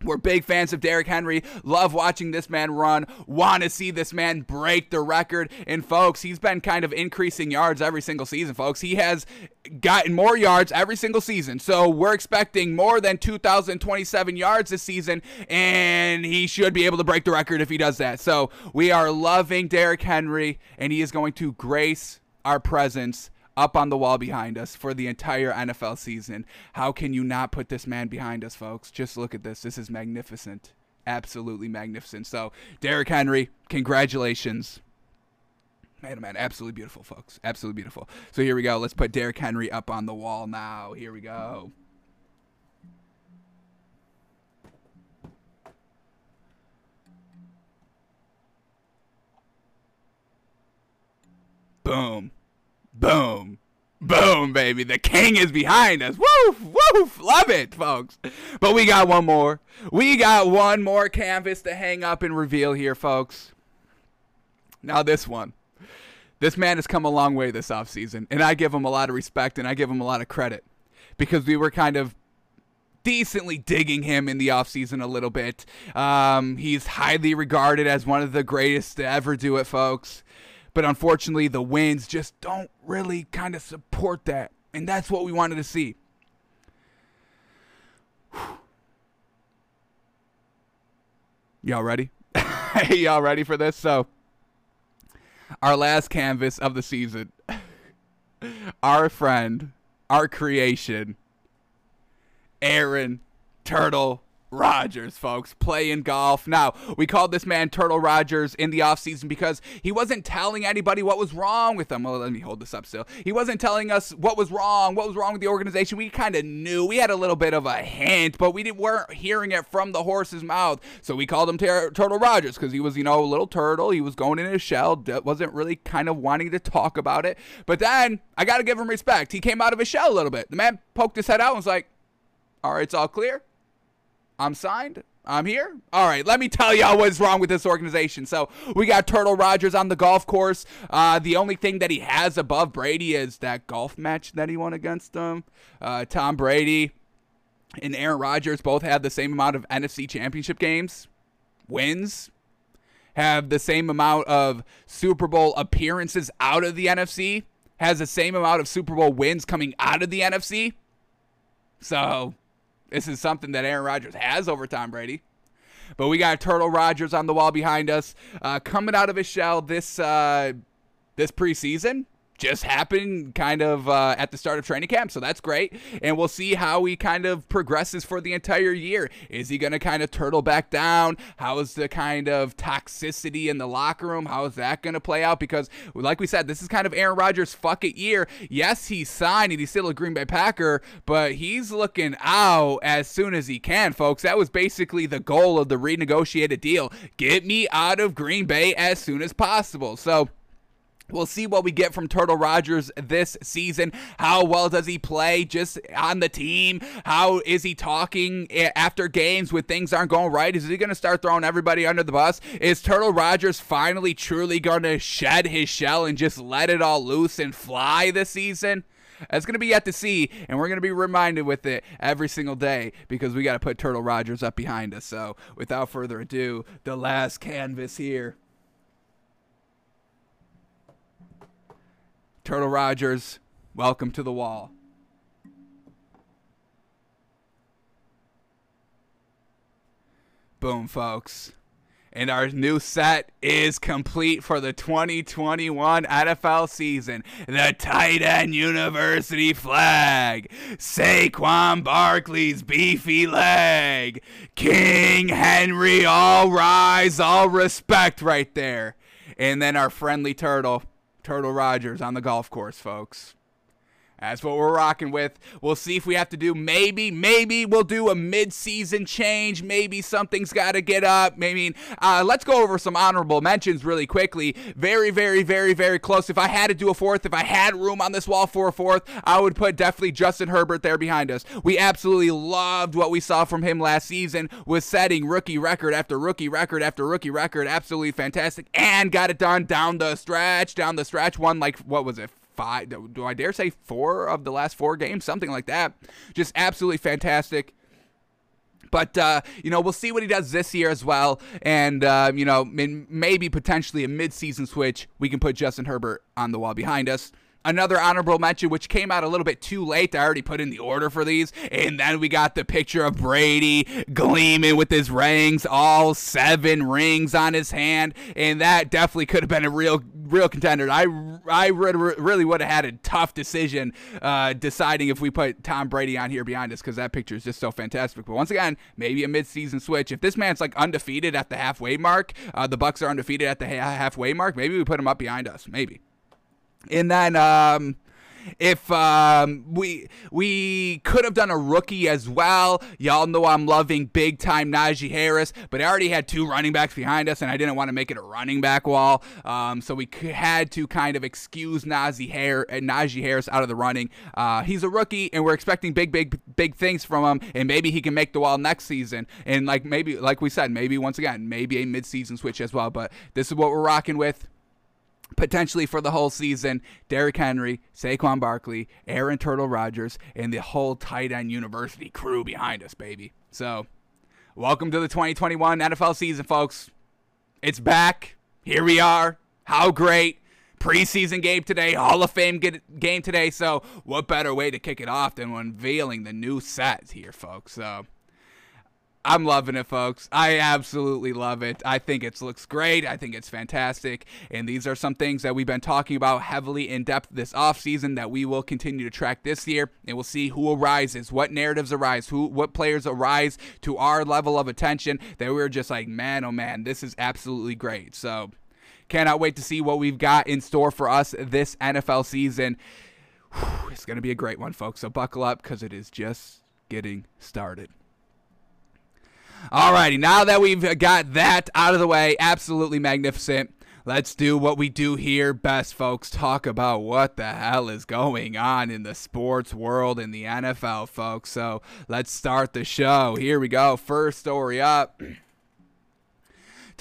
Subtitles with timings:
[0.02, 1.42] We're big fans of Derrick Henry.
[1.62, 3.06] Love watching this man run.
[3.26, 5.50] Want to see this man break the record.
[5.66, 8.80] And folks, he's been kind of increasing yards every single season, folks.
[8.80, 9.26] He has
[9.80, 11.58] gotten more yards every single season.
[11.58, 15.22] So we're expecting more than 2,027 yards this season.
[15.48, 18.20] And he should be able to break the record if he does that.
[18.20, 20.58] So we are loving Derrick Henry.
[20.78, 24.94] And he is going to grace our presence up on the wall behind us for
[24.94, 26.46] the entire NFL season.
[26.74, 28.90] How can you not put this man behind us, folks?
[28.90, 29.62] Just look at this.
[29.62, 30.72] This is magnificent.
[31.06, 32.26] Absolutely magnificent.
[32.26, 34.80] So, Derrick Henry, congratulations.
[36.02, 37.38] Man, oh man, absolutely beautiful, folks.
[37.44, 38.08] Absolutely beautiful.
[38.32, 38.78] So here we go.
[38.78, 40.94] Let's put Derrick Henry up on the wall now.
[40.94, 41.72] Here we go.
[51.82, 52.30] Boom.
[53.00, 53.58] Boom.
[54.00, 54.84] Boom, baby.
[54.84, 56.16] The king is behind us.
[56.16, 57.20] Woof, woof.
[57.20, 58.18] Love it, folks.
[58.60, 59.60] But we got one more.
[59.90, 63.52] We got one more canvas to hang up and reveal here, folks.
[64.82, 65.52] Now, this one.
[66.40, 69.10] This man has come a long way this offseason, and I give him a lot
[69.10, 70.64] of respect and I give him a lot of credit
[71.18, 72.14] because we were kind of
[73.02, 75.66] decently digging him in the offseason a little bit.
[75.94, 80.22] Um, he's highly regarded as one of the greatest to ever do it, folks.
[80.72, 84.52] But unfortunately, the wins just don't really kind of support that.
[84.72, 85.96] And that's what we wanted to see.
[91.62, 92.10] Y'all ready?
[92.70, 93.74] Hey y'all ready for this?
[93.74, 94.06] So,
[95.60, 97.32] our last canvas of the season.
[98.82, 99.72] our friend,
[100.08, 101.16] our creation,
[102.62, 103.18] Aaron
[103.64, 106.48] Turtle Rodgers, folks, playing golf.
[106.48, 111.02] Now, we called this man Turtle Rodgers in the offseason because he wasn't telling anybody
[111.02, 112.02] what was wrong with him.
[112.02, 113.06] Well, let me hold this up still.
[113.22, 115.96] He wasn't telling us what was wrong, what was wrong with the organization.
[115.98, 116.84] We kind of knew.
[116.84, 120.02] We had a little bit of a hint, but we weren't hearing it from the
[120.02, 120.80] horse's mouth.
[121.00, 123.90] So we called him Tur- Turtle Rodgers because he was, you know, a little turtle.
[123.90, 127.38] He was going in his shell, wasn't really kind of wanting to talk about it.
[127.66, 129.30] But then I got to give him respect.
[129.30, 130.50] He came out of his shell a little bit.
[130.50, 131.88] The man poked his head out and was like,
[132.64, 133.42] all right, it's all clear
[134.40, 135.02] I'm signed.
[135.26, 135.76] I'm here.
[135.92, 138.24] All right, let me tell y'all what's wrong with this organization.
[138.24, 140.64] So we got Turtle Rodgers on the golf course.
[140.88, 144.56] Uh, the only thing that he has above Brady is that golf match that he
[144.56, 145.44] won against him.
[145.80, 146.92] Uh, Tom Brady
[147.82, 151.06] and Aaron Rodgers both have the same amount of NFC championship games,
[151.68, 152.30] wins,
[153.14, 157.44] have the same amount of Super Bowl appearances out of the NFC,
[157.76, 160.72] has the same amount of Super Bowl wins coming out of the NFC.
[161.82, 162.34] So
[162.90, 165.22] this is something that Aaron Rodgers has over Tom Brady.
[165.96, 169.26] But we got Turtle Rodgers on the wall behind us, uh, coming out of his
[169.26, 170.52] shell this uh,
[171.16, 172.06] this preseason
[172.40, 175.78] just happened kind of uh, at the start of training camp, so that's great.
[176.02, 179.10] And we'll see how he kind of progresses for the entire year.
[179.28, 181.16] Is he going to kind of turtle back down?
[181.36, 184.26] How is the kind of toxicity in the locker room?
[184.26, 185.38] How is that going to play out?
[185.38, 188.26] Because, like we said, this is kind of Aaron Rodgers' fuck it year.
[188.48, 193.06] Yes, he's signed and he's still a Green Bay Packer, but he's looking out as
[193.06, 194.22] soon as he can, folks.
[194.22, 196.90] That was basically the goal of the renegotiated deal.
[197.18, 199.96] Get me out of Green Bay as soon as possible.
[199.96, 200.30] So,
[201.12, 203.92] We'll see what we get from Turtle Rodgers this season.
[204.18, 206.80] How well does he play just on the team?
[207.04, 210.54] How is he talking after games when things aren't going right?
[210.54, 212.40] Is he going to start throwing everybody under the bus?
[212.60, 217.04] Is Turtle Rodgers finally truly going to shed his shell and just let it all
[217.04, 218.84] loose and fly this season?
[219.28, 221.84] That's going to be yet to see, and we're going to be reminded with it
[221.98, 225.04] every single day because we got to put Turtle Rodgers up behind us.
[225.04, 228.36] So, without further ado, the last canvas here.
[232.44, 233.38] Turtle Rodgers,
[233.74, 234.72] welcome to the wall.
[240.58, 241.52] Boom, folks.
[242.12, 247.22] And our new set is complete for the 2021 NFL season.
[247.46, 250.50] The tight end university flag.
[250.72, 254.22] Saquon Barkley's beefy leg.
[254.56, 258.96] King Henry, all rise, all respect right there.
[259.38, 260.82] And then our friendly turtle
[261.22, 263.34] Turtle Rodgers on the golf course, folks.
[264.20, 265.38] That's what we're rocking with.
[265.62, 269.62] We'll see if we have to do maybe, maybe we'll do a mid-season change.
[269.62, 271.38] Maybe something's got to get up.
[271.38, 274.54] Maybe uh, let's go over some honorable mentions really quickly.
[274.76, 276.28] Very, very, very, very close.
[276.28, 278.68] If I had to do a fourth, if I had room on this wall for
[278.68, 281.44] a fourth, I would put definitely Justin Herbert there behind us.
[281.64, 286.18] We absolutely loved what we saw from him last season with setting rookie record after
[286.18, 287.66] rookie record after rookie record.
[287.66, 290.74] Absolutely fantastic, and got it done down the stretch.
[290.74, 292.30] Down the stretch, won like what was it?
[292.60, 295.94] Five, do I dare say four of the last four games, something like that.
[296.34, 297.74] Just absolutely fantastic.
[298.90, 302.32] But uh, you know, we'll see what he does this year as well, and uh,
[302.34, 305.08] you know, maybe potentially a mid-season switch.
[305.18, 307.32] We can put Justin Herbert on the wall behind us.
[307.62, 310.14] Another honorable mention, which came out a little bit too late.
[310.14, 311.52] I already put in the order for these.
[311.70, 317.34] And then we got the picture of Brady gleaming with his rings, all seven rings
[317.34, 318.14] on his hand.
[318.34, 320.88] And that definitely could have been a real, real contender.
[320.90, 321.04] I,
[321.50, 326.16] I really would have had a tough decision uh, deciding if we put Tom Brady
[326.16, 328.24] on here behind us because that picture is just so fantastic.
[328.24, 330.10] But once again, maybe a midseason switch.
[330.10, 333.58] If this man's like undefeated at the halfway mark, uh, the Bucs are undefeated at
[333.58, 335.68] the halfway mark, maybe we put him up behind us.
[335.68, 336.00] Maybe.
[336.90, 337.96] And then um,
[338.58, 342.82] if um, we we could have done a rookie as well.
[342.98, 346.94] Y'all know I'm loving big time Najee Harris, but I already had two running backs
[346.94, 349.22] behind us, and I didn't want to make it a running back wall.
[349.44, 353.76] Um, so we had to kind of excuse Najee, Har- Najee Harris out of the
[353.76, 354.10] running.
[354.34, 357.90] Uh, he's a rookie, and we're expecting big, big, big things from him, and maybe
[357.90, 359.26] he can make the wall next season.
[359.46, 362.90] And like maybe, like we said, maybe once again, maybe a midseason switch as well.
[362.90, 364.48] But this is what we're rocking with
[365.40, 370.96] potentially for the whole season, Derrick Henry, Saquon Barkley, Aaron Turtle Rodgers, and the whole
[370.96, 373.32] tight end university crew behind us, baby.
[373.50, 373.86] So,
[374.54, 376.90] welcome to the 2021 NFL season, folks.
[377.62, 378.36] It's back.
[378.62, 379.38] Here we are.
[379.64, 380.40] How great.
[380.78, 383.48] Preseason game today, Hall of Fame game today.
[383.48, 387.72] So, what better way to kick it off than unveiling the new sets here, folks?
[387.72, 388.06] So,
[389.22, 390.30] I'm loving it, folks.
[390.32, 391.82] I absolutely love it.
[391.84, 393.06] I think it looks great.
[393.06, 394.24] I think it's fantastic.
[394.50, 398.16] And these are some things that we've been talking about heavily in depth this offseason
[398.16, 399.90] that we will continue to track this year.
[400.06, 404.58] And we'll see who arises, what narratives arise, who what players arise to our level
[404.58, 408.14] of attention that we're just like, man, oh man, this is absolutely great.
[408.14, 408.52] So
[409.10, 412.78] cannot wait to see what we've got in store for us this NFL season.
[413.52, 415.00] Whew, it's going to be a great one, folks.
[415.00, 417.90] So buckle up because it is just getting started.
[419.72, 423.72] Alrighty, now that we've got that out of the way, absolutely magnificent.
[424.04, 426.30] let's do what we do here best, folks.
[426.30, 431.08] Talk about what the hell is going on in the sports world in the NFL,
[431.08, 431.50] folks.
[431.50, 433.36] So let's start the show.
[433.36, 433.96] Here we go.
[433.96, 435.22] First story up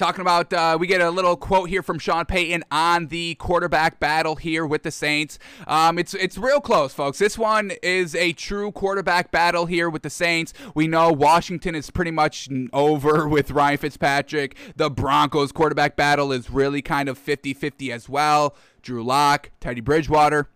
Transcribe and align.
talking 0.00 0.22
about 0.22 0.50
uh, 0.54 0.78
we 0.80 0.86
get 0.86 1.02
a 1.02 1.10
little 1.10 1.36
quote 1.36 1.68
here 1.68 1.82
from 1.82 1.98
Sean 1.98 2.24
Payton 2.24 2.64
on 2.70 3.08
the 3.08 3.34
quarterback 3.34 4.00
battle 4.00 4.34
here 4.34 4.64
with 4.64 4.82
the 4.82 4.90
Saints. 4.90 5.38
Um, 5.66 5.98
it's 5.98 6.14
it's 6.14 6.38
real 6.38 6.60
close, 6.60 6.94
folks. 6.94 7.18
This 7.18 7.36
one 7.36 7.72
is 7.82 8.14
a 8.14 8.32
true 8.32 8.72
quarterback 8.72 9.30
battle 9.30 9.66
here 9.66 9.90
with 9.90 10.02
the 10.02 10.08
Saints. 10.08 10.54
We 10.74 10.88
know 10.88 11.12
Washington 11.12 11.74
is 11.74 11.90
pretty 11.90 12.12
much 12.12 12.48
over 12.72 13.28
with 13.28 13.50
Ryan 13.50 13.76
Fitzpatrick. 13.76 14.56
The 14.74 14.90
Broncos 14.90 15.52
quarterback 15.52 15.96
battle 15.96 16.32
is 16.32 16.50
really 16.50 16.80
kind 16.80 17.10
of 17.10 17.18
50-50 17.18 17.92
as 17.92 18.08
well. 18.08 18.56
Drew 18.80 19.04
Lock, 19.04 19.50
Teddy 19.60 19.82
Bridgewater 19.82 20.48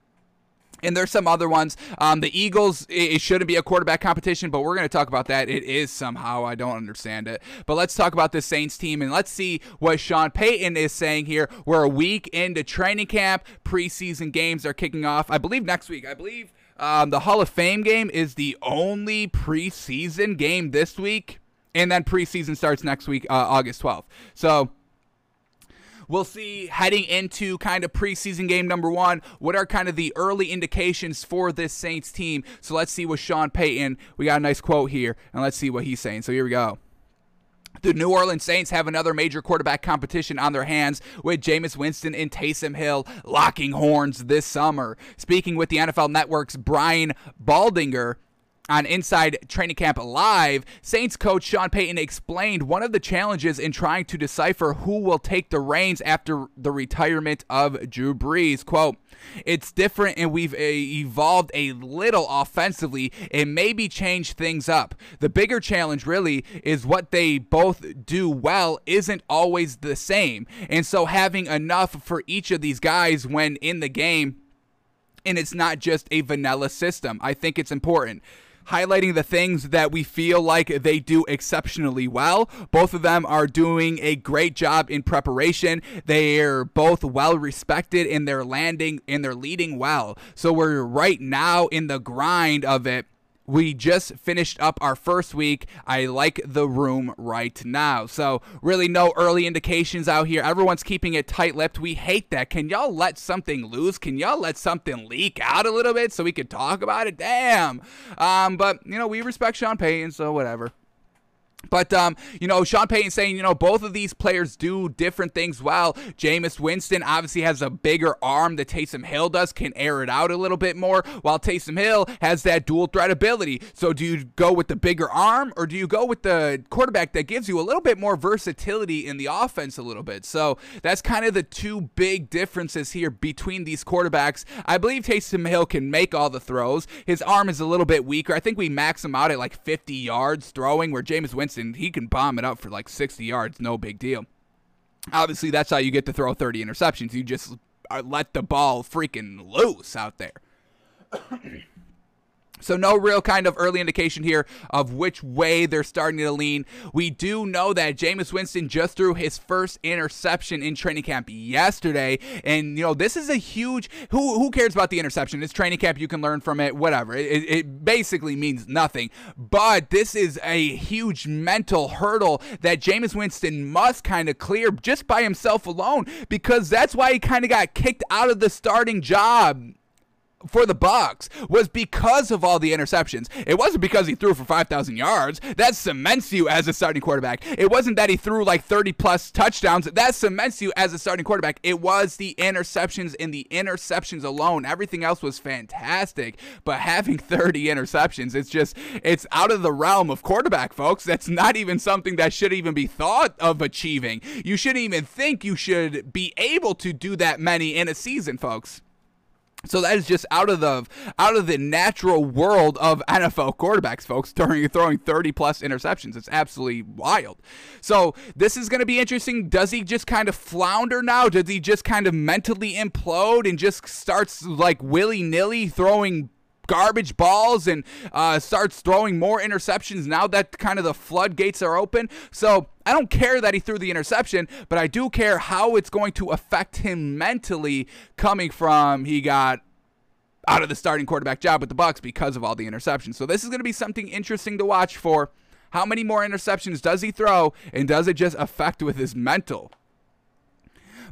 and 0.85 0.97
there's 0.97 1.11
some 1.11 1.27
other 1.27 1.49
ones. 1.49 1.77
Um, 1.99 2.21
the 2.21 2.39
Eagles, 2.39 2.87
it, 2.89 3.15
it, 3.15 3.21
shouldn't 3.21 3.49
be 3.49 3.57
a 3.57 3.63
quarterback 3.63 4.01
competition, 4.01 4.51
but 4.51 4.61
we're 4.61 4.75
going 4.77 4.85
to 4.85 4.93
talk 4.93 5.09
about 5.09 5.27
that. 5.27 5.49
It 5.49 5.65
is 5.65 5.91
somehow. 5.91 6.45
I 6.45 6.55
don't 6.55 6.77
understand 6.77 7.29
it. 7.29 7.43
But 7.67 7.75
let's 7.75 7.95
talk 7.95 8.13
about 8.13 8.33
this 8.33 8.47
Saints 8.47 8.77
team 8.77 9.03
and 9.03 9.11
let's 9.11 9.31
see 9.31 9.61
what 9.79 10.01
Sean 10.01 10.31
Payton 10.31 10.77
is 10.77 10.93
saying 10.93 11.27
here. 11.27 11.49
We're 11.65 11.85
a 11.85 11.89
week 11.89 12.29
into 12.29 12.63
training 12.63 13.07
camp. 13.07 13.45
Preseason 13.65 14.33
games 14.33 14.67
are 14.67 14.75
kicking 14.75 15.05
off, 15.05 15.31
I 15.31 15.39
believe, 15.39 15.65
next 15.65 15.89
week. 15.89 16.07
I 16.07 16.15
believe 16.15 16.53
um, 16.77 17.11
the 17.11 17.21
Hall 17.21 17.41
of 17.41 17.49
Fame 17.49 17.83
game 17.83 18.11
is 18.13 18.35
the 18.35 18.57
only 18.63 19.29
preseason 19.29 20.37
game 20.37 20.71
this 20.73 20.99
week. 20.99 21.41
And 21.75 21.91
then 21.91 22.05
preseason 22.05 22.57
starts 22.57 22.85
next 22.85 23.09
week, 23.09 23.27
uh, 23.29 23.35
August 23.35 23.83
12th. 23.83 24.05
So 24.35 24.71
We'll 26.09 26.25
see 26.25 26.67
heading 26.67 27.05
into 27.05 27.59
kind 27.59 27.85
of 27.85 27.93
preseason 27.93 28.49
game 28.49 28.67
number 28.67 28.91
one. 28.91 29.23
What 29.39 29.57
are 29.57 29.67
kind 29.67 29.89
of 29.89 29.97
the 29.97 30.13
early 30.17 30.51
indications 30.51 31.25
for 31.25 31.53
this 31.53 31.73
Saints 31.73 32.13
team? 32.13 32.45
So 32.61 32.75
let's 32.75 32.93
see 32.93 33.07
what 33.07 33.19
Sean 33.19 33.51
Payton. 33.51 33.99
We 34.17 34.27
got 34.27 34.39
a 34.39 34.41
nice 34.41 34.61
quote 34.61 34.91
here, 34.91 35.17
and 35.33 35.43
let's 35.43 35.57
see 35.57 35.71
what 35.71 35.85
he's 35.85 36.01
saying. 36.01 36.23
So 36.23 36.33
here 36.33 36.45
we 36.45 36.51
go. 36.51 36.79
The 37.83 37.93
New 37.93 38.11
Orleans 38.11 38.43
Saints 38.43 38.71
have 38.71 38.87
another 38.87 39.13
major 39.13 39.43
quarterback 39.43 39.83
competition 39.83 40.39
on 40.39 40.53
their 40.53 40.65
hands 40.65 41.03
with 41.23 41.41
Jameis 41.41 41.77
Winston 41.77 42.15
and 42.15 42.31
Taysom 42.31 42.77
Hill 42.77 43.07
locking 43.25 43.73
horns 43.73 44.25
this 44.25 44.47
summer. 44.47 44.97
Speaking 45.17 45.57
with 45.57 45.69
the 45.69 45.79
NFL 45.79 46.11
Network's 46.11 46.57
Brian 46.57 47.13
Baldinger, 47.43 48.15
on 48.69 48.87
Inside 48.87 49.39
Training 49.49 49.77
Camp 49.77 49.99
Live, 50.03 50.65
Saints 50.81 51.17
coach 51.17 51.43
Sean 51.43 51.69
Payton 51.69 51.99
explained 51.99 52.63
one 52.63 52.83
of 52.83 52.93
the 52.93 53.01
challenges 53.01 53.59
in 53.59 53.73
trying 53.73 54.07
to 54.07 54.17
decipher 54.17 54.73
who 54.73 55.01
will 55.01 55.19
take 55.19 55.51
the 55.51 55.61
reins 55.61 56.01
after 56.03 56.47
the 56.57 56.71
retirement 56.71 57.45
of 57.51 57.91
Drew 57.91 58.15
Brees. 58.15 58.65
Quote, 58.65 58.97
it's 59.45 59.71
different 59.71 60.19
and 60.19 60.33
we've 60.33 60.55
uh, 60.55 60.59
evolved 60.59 61.51
a 61.53 61.73
little 61.73 62.27
offensively 62.29 63.13
and 63.31 63.55
maybe 63.55 63.89
changed 63.89 64.39
things 64.39 64.69
up. 64.69 64.95
The 65.21 65.29
bigger 65.29 65.61
challenge 65.61 66.07
really 66.07 66.45
is 66.63 66.87
what 66.87 67.11
they 67.11 67.39
both 67.39 68.07
do 68.07 68.31
well 68.31 68.79
isn't 68.87 69.23
always 69.29 69.77
the 69.77 69.97
same. 69.97 70.47
And 70.71 70.87
so 70.87 71.05
having 71.05 71.47
enough 71.47 72.03
for 72.03 72.23
each 72.27 72.51
of 72.51 72.63
these 72.63 72.81
guys 72.81 73.27
when 73.27 73.57
in 73.57 73.81
the 73.81 73.89
game 73.89 74.37
and 75.27 75.39
it's 75.39 75.55
not 75.55 75.79
just 75.79 76.07
a 76.11 76.21
vanilla 76.21 76.69
system. 76.69 77.19
I 77.23 77.35
think 77.35 77.59
it's 77.59 77.73
important 77.73 78.23
highlighting 78.69 79.15
the 79.15 79.23
things 79.23 79.71
that 79.71 79.93
we 79.93 80.03
feel 80.03 80.41
like 80.41 80.69
they 80.69 80.99
do 80.99 81.25
exceptionally 81.29 82.09
well. 82.09 82.49
Both 82.71 82.95
of 82.95 83.03
them 83.03 83.27
are 83.27 83.47
doing 83.47 83.99
a 84.03 84.17
great 84.17 84.55
job 84.55 84.91
in 84.91 85.03
preparation. 85.03 85.83
They're 86.05 86.65
both 86.65 87.05
well 87.05 87.39
respected 87.39 88.07
in 88.07 88.25
their 88.25 88.45
landing 88.45 89.01
and 89.07 89.25
they're 89.25 89.35
leading 89.35 89.79
well. 89.79 90.19
So 90.35 90.53
we're 90.53 90.83
right 90.83 91.21
now 91.21 91.67
in 91.69 91.87
the 91.87 91.99
grind 91.99 92.65
of 92.65 92.87
it 92.87 93.07
we 93.47 93.75
just 93.75 94.17
finished 94.17 94.59
up 94.61 94.79
our 94.81 94.97
first 94.97 95.35
week. 95.35 95.67
I 95.87 96.07
like 96.07 96.41
the 96.45 96.69
room 96.69 97.15
right 97.17 97.63
now. 97.65 98.07
So, 98.07 98.43
really, 98.63 98.89
no 98.89 99.13
early 99.17 99.47
indications 99.47 100.09
out 100.09 100.27
here. 100.27 100.43
Everyone's 100.43 100.83
keeping 100.83 101.15
it 101.15 101.29
tight 101.29 101.55
lipped. 101.55 101.79
We 101.79 101.95
hate 101.95 102.31
that. 102.31 102.51
Can 102.51 102.69
y'all 102.69 102.95
let 102.95 103.19
something 103.19 103.67
loose? 103.67 103.99
Can 103.99 104.19
y'all 104.19 104.41
let 104.41 104.57
something 104.57 105.09
leak 105.09 105.39
out 105.43 105.67
a 105.67 105.71
little 105.71 105.95
bit 105.95 106.13
so 106.13 106.25
we 106.25 106.33
could 106.33 106.51
talk 106.51 106.83
about 106.83 107.07
it? 107.07 107.17
Damn. 107.17 107.83
Um, 108.19 108.57
but, 108.57 108.85
you 108.87 108.99
know, 108.99 109.07
we 109.07 109.23
respect 109.23 109.57
Sean 109.57 109.77
Payton, 109.77 110.13
so 110.13 110.33
whatever. 110.33 110.73
But 111.71 111.93
um, 111.93 112.17
you 112.41 112.49
know, 112.49 112.65
Sean 112.65 112.87
Payton 112.87 113.11
saying, 113.11 113.37
you 113.37 113.43
know, 113.43 113.55
both 113.55 113.83
of 113.83 113.93
these 113.93 114.15
players 114.15 114.57
do 114.57 114.89
different 114.89 115.35
things 115.35 115.63
well. 115.63 115.95
Jameis 116.19 116.59
Winston 116.61 117.03
obviously 117.03 117.43
has 117.43 117.63
a 117.63 117.71
bigger 117.71 118.17
arm 118.23 118.57
that 118.57 118.69
Taysom 118.69 119.05
Hill 119.05 119.29
does, 119.29 119.53
can 119.53 119.73
air 119.77 120.03
it 120.03 120.11
out 120.11 120.31
a 120.31 120.37
little 120.37 120.57
bit 120.57 120.77
more, 120.77 121.05
while 121.23 121.39
Taysom 121.39 121.79
Hill 121.79 122.07
has 122.21 122.43
that 122.43 122.67
dual 122.67 122.87
threat 122.87 123.11
ability. 123.11 123.63
So 123.75 123.93
do 123.93 124.05
you 124.05 124.25
go 124.25 124.53
with 124.53 124.69
the 124.69 124.77
bigger 124.77 125.11
arm 125.11 125.53
or 125.57 125.67
do 125.67 125.77
you 125.77 125.87
go 125.87 126.05
with 126.05 126.23
the 126.23 126.63
quarterback 126.71 127.13
that 127.13 127.25
gives 127.25 127.49
you 127.49 127.61
a 127.61 127.63
little 127.63 127.81
bit 127.81 127.99
more 127.99 128.17
versatility 128.17 129.07
in 129.07 129.17
the 129.17 129.29
offense 129.31 129.79
a 129.79 129.83
little 129.83 130.03
bit? 130.03 130.25
So 130.25 130.59
that's 130.83 131.03
kind 131.03 131.25
of 131.25 131.35
the 131.35 131.43
two 131.43 131.83
big 131.95 132.31
differences 132.31 132.93
here 132.93 133.11
between 133.11 133.65
these 133.65 133.85
quarterbacks. 133.85 134.45
I 134.67 134.79
believe 134.79 135.05
Taysom 135.05 135.49
Hill 135.49 135.67
can 135.67 135.91
make 135.91 136.15
all 136.15 136.31
the 136.31 136.41
throws. 136.41 136.87
His 137.07 137.23
arm 137.23 137.49
is 137.49 137.61
a 137.61 137.67
little 137.67 137.87
bit 137.87 138.05
weaker. 138.05 138.35
I 138.35 138.41
think 138.41 138.59
we 138.59 138.69
max 138.69 139.05
him 139.05 139.15
out 139.15 139.31
at 139.31 139.39
like 139.39 139.63
50 139.65 139.95
yards 139.95 140.51
throwing, 140.51 140.91
where 140.91 141.03
Jameis 141.03 141.35
Winston 141.35 141.54
and 141.57 141.77
he 141.77 141.91
can 141.91 142.07
bomb 142.07 142.39
it 142.39 142.45
up 142.45 142.59
for 142.59 142.71
like 142.71 142.89
60 142.89 143.25
yards, 143.25 143.61
no 143.61 143.79
big 143.79 143.99
deal. 143.99 144.27
Obviously, 145.13 145.51
that's 145.51 145.71
how 145.71 145.77
you 145.77 145.91
get 145.91 146.07
to 146.07 146.13
throw 146.13 146.35
30 146.35 146.65
interceptions. 146.65 147.13
You 147.13 147.23
just 147.23 147.57
uh, 147.91 148.03
let 148.05 148.33
the 148.33 148.43
ball 148.43 148.83
freaking 148.83 149.51
loose 149.51 149.97
out 149.97 150.19
there. 150.19 150.33
So, 152.65 152.77
no 152.77 152.97
real 152.97 153.23
kind 153.23 153.47
of 153.47 153.55
early 153.57 153.81
indication 153.81 154.25
here 154.25 154.47
of 154.71 154.93
which 154.93 155.23
way 155.23 155.67
they're 155.67 155.83
starting 155.83 156.19
to 156.19 156.33
lean. 156.33 156.67
We 156.93 157.11
do 157.11 157.47
know 157.47 157.73
that 157.73 157.97
Jameis 157.97 158.33
Winston 158.33 158.69
just 158.69 158.97
threw 158.97 159.15
his 159.15 159.39
first 159.39 159.79
interception 159.83 160.63
in 160.63 160.75
training 160.75 161.05
camp 161.05 161.29
yesterday. 161.31 162.19
And, 162.43 162.77
you 162.79 162.85
know, 162.85 162.95
this 162.95 163.17
is 163.17 163.29
a 163.29 163.37
huge. 163.37 163.91
Who, 164.11 164.39
who 164.39 164.51
cares 164.51 164.75
about 164.75 164.91
the 164.91 164.99
interception? 164.99 165.43
It's 165.43 165.53
training 165.53 165.79
camp. 165.79 165.99
You 165.99 166.09
can 166.09 166.21
learn 166.21 166.41
from 166.41 166.61
it, 166.61 166.77
whatever. 166.77 167.15
It, 167.15 167.45
it 167.49 167.85
basically 167.85 168.37
means 168.37 168.67
nothing. 168.67 169.11
But 169.37 169.91
this 169.91 170.15
is 170.15 170.41
a 170.43 170.77
huge 170.77 171.27
mental 171.27 171.89
hurdle 171.89 172.43
that 172.63 172.81
Jameis 172.81 173.15
Winston 173.15 173.67
must 173.67 174.05
kind 174.05 174.29
of 174.29 174.39
clear 174.39 174.71
just 174.71 175.07
by 175.07 175.23
himself 175.23 175.67
alone 175.67 176.07
because 176.29 176.71
that's 176.71 176.95
why 176.95 177.13
he 177.13 177.19
kind 177.19 177.45
of 177.45 177.51
got 177.51 177.75
kicked 177.75 178.05
out 178.11 178.31
of 178.31 178.41
the 178.41 178.51
starting 178.51 179.01
job 179.01 179.75
for 180.47 180.67
the 180.67 180.75
Bucs 180.75 181.29
was 181.49 181.69
because 181.69 182.31
of 182.31 182.45
all 182.45 182.59
the 182.59 182.73
interceptions. 182.73 183.29
It 183.47 183.59
wasn't 183.59 183.81
because 183.81 184.07
he 184.07 184.15
threw 184.15 184.35
for 184.35 184.45
5,000 184.45 184.97
yards. 184.97 185.41
That 185.57 185.75
cements 185.75 186.33
you 186.33 186.49
as 186.49 186.69
a 186.69 186.73
starting 186.73 187.03
quarterback. 187.03 187.45
It 187.59 187.71
wasn't 187.71 187.97
that 187.97 188.11
he 188.11 188.17
threw 188.17 188.45
like 188.45 188.65
30 188.65 188.93
plus 188.93 189.31
touchdowns. 189.31 189.87
That 189.87 190.15
cements 190.15 190.61
you 190.61 190.73
as 190.77 190.93
a 190.93 190.99
starting 190.99 191.25
quarterback. 191.25 191.61
It 191.63 191.81
was 191.81 192.17
the 192.17 192.35
interceptions 192.39 193.15
and 193.19 193.33
the 193.33 193.47
interceptions 193.51 194.25
alone. 194.25 194.65
Everything 194.65 195.05
else 195.05 195.23
was 195.23 195.39
fantastic, 195.39 196.39
but 196.65 196.81
having 196.81 197.19
30 197.19 197.67
interceptions, 197.67 198.35
it's 198.35 198.51
just 198.51 198.77
it's 199.03 199.27
out 199.33 199.51
of 199.51 199.63
the 199.63 199.73
realm 199.73 200.11
of 200.11 200.23
quarterback, 200.23 200.73
folks. 200.73 201.05
That's 201.05 201.29
not 201.29 201.57
even 201.57 201.79
something 201.79 202.17
that 202.17 202.33
should 202.33 202.53
even 202.53 202.75
be 202.75 202.87
thought 202.87 203.35
of 203.41 203.61
achieving. 203.63 204.21
You 204.45 204.57
shouldn't 204.57 204.85
even 204.85 205.05
think 205.05 205.45
you 205.45 205.57
should 205.57 206.13
be 206.13 206.33
able 206.37 206.75
to 206.77 206.93
do 206.93 207.17
that 207.17 207.41
many 207.41 207.77
in 207.77 207.89
a 207.89 207.95
season, 207.95 208.39
folks. 208.39 208.83
So 209.67 209.81
that 209.81 209.97
is 209.97 210.07
just 210.07 210.27
out 210.31 210.51
of 210.51 210.61
the 210.61 210.87
out 211.19 211.37
of 211.37 211.47
the 211.47 211.59
natural 211.59 212.25
world 212.25 212.79
of 212.79 213.03
NFL 213.09 213.57
quarterbacks, 213.57 214.03
folks, 214.03 214.33
throwing 214.33 214.69
throwing 214.69 214.99
30 214.99 215.33
plus 215.33 215.61
interceptions. 215.61 216.17
It's 216.17 216.29
absolutely 216.31 216.83
wild. 216.83 217.39
So 217.81 218.15
this 218.37 218.57
is 218.57 218.69
going 218.69 218.81
to 218.81 218.87
be 218.87 218.99
interesting. 218.99 219.49
Does 219.49 219.71
he 219.71 219.83
just 219.83 220.07
kind 220.07 220.29
of 220.29 220.35
flounder 220.35 221.03
now? 221.03 221.29
Does 221.29 221.49
he 221.49 221.61
just 221.61 221.85
kind 221.85 222.07
of 222.07 222.15
mentally 222.15 222.75
implode 222.75 223.49
and 223.49 223.59
just 223.59 223.89
starts 223.89 224.45
like 224.45 224.83
willy 224.83 225.23
nilly 225.23 225.69
throwing 225.69 226.31
garbage 226.67 227.17
balls 227.17 227.67
and 227.67 227.85
uh, 228.13 228.39
starts 228.39 228.81
throwing 228.81 229.19
more 229.19 229.41
interceptions 229.41 230.07
now 230.07 230.27
that 230.27 230.59
kind 230.59 230.79
of 230.79 230.85
the 230.85 230.95
floodgates 230.95 231.63
are 231.63 231.77
open. 231.77 232.09
So 232.31 232.69
I 232.87 232.93
don't 232.93 233.11
care 233.11 233.41
that 233.41 233.55
he 233.55 233.61
threw 233.61 233.79
the 233.79 233.91
interception, 233.91 234.49
but 234.69 234.79
I 234.79 234.87
do 234.87 235.11
care 235.11 235.39
how 235.39 235.77
it's 235.77 235.91
going 235.91 236.13
to 236.13 236.31
affect 236.31 236.79
him 236.79 237.17
mentally 237.17 237.89
coming 238.17 238.51
from 238.51 239.05
he 239.05 239.21
got 239.21 239.61
out 240.47 240.63
of 240.63 240.69
the 240.69 240.75
starting 240.75 241.07
quarterback 241.07 241.41
job 241.41 241.61
with 241.61 241.69
the 241.69 241.75
Bucs 241.75 242.03
because 242.03 242.37
of 242.37 242.45
all 242.45 242.55
the 242.55 242.69
interceptions. 242.69 243.15
So 243.15 243.27
this 243.27 243.43
is 243.43 243.49
going 243.49 243.61
to 243.61 243.65
be 243.65 243.73
something 243.73 244.09
interesting 244.09 244.59
to 244.59 244.65
watch 244.65 244.97
for. 244.97 245.31
How 245.71 245.85
many 245.85 246.05
more 246.05 246.21
interceptions 246.21 246.81
does 246.81 247.03
he 247.03 247.11
throw 247.11 247.53
and 247.73 247.89
does 247.89 248.07
it 248.07 248.15
just 248.15 248.37
affect 248.39 248.83
with 248.83 248.97
his 248.97 249.17
mental? 249.17 249.73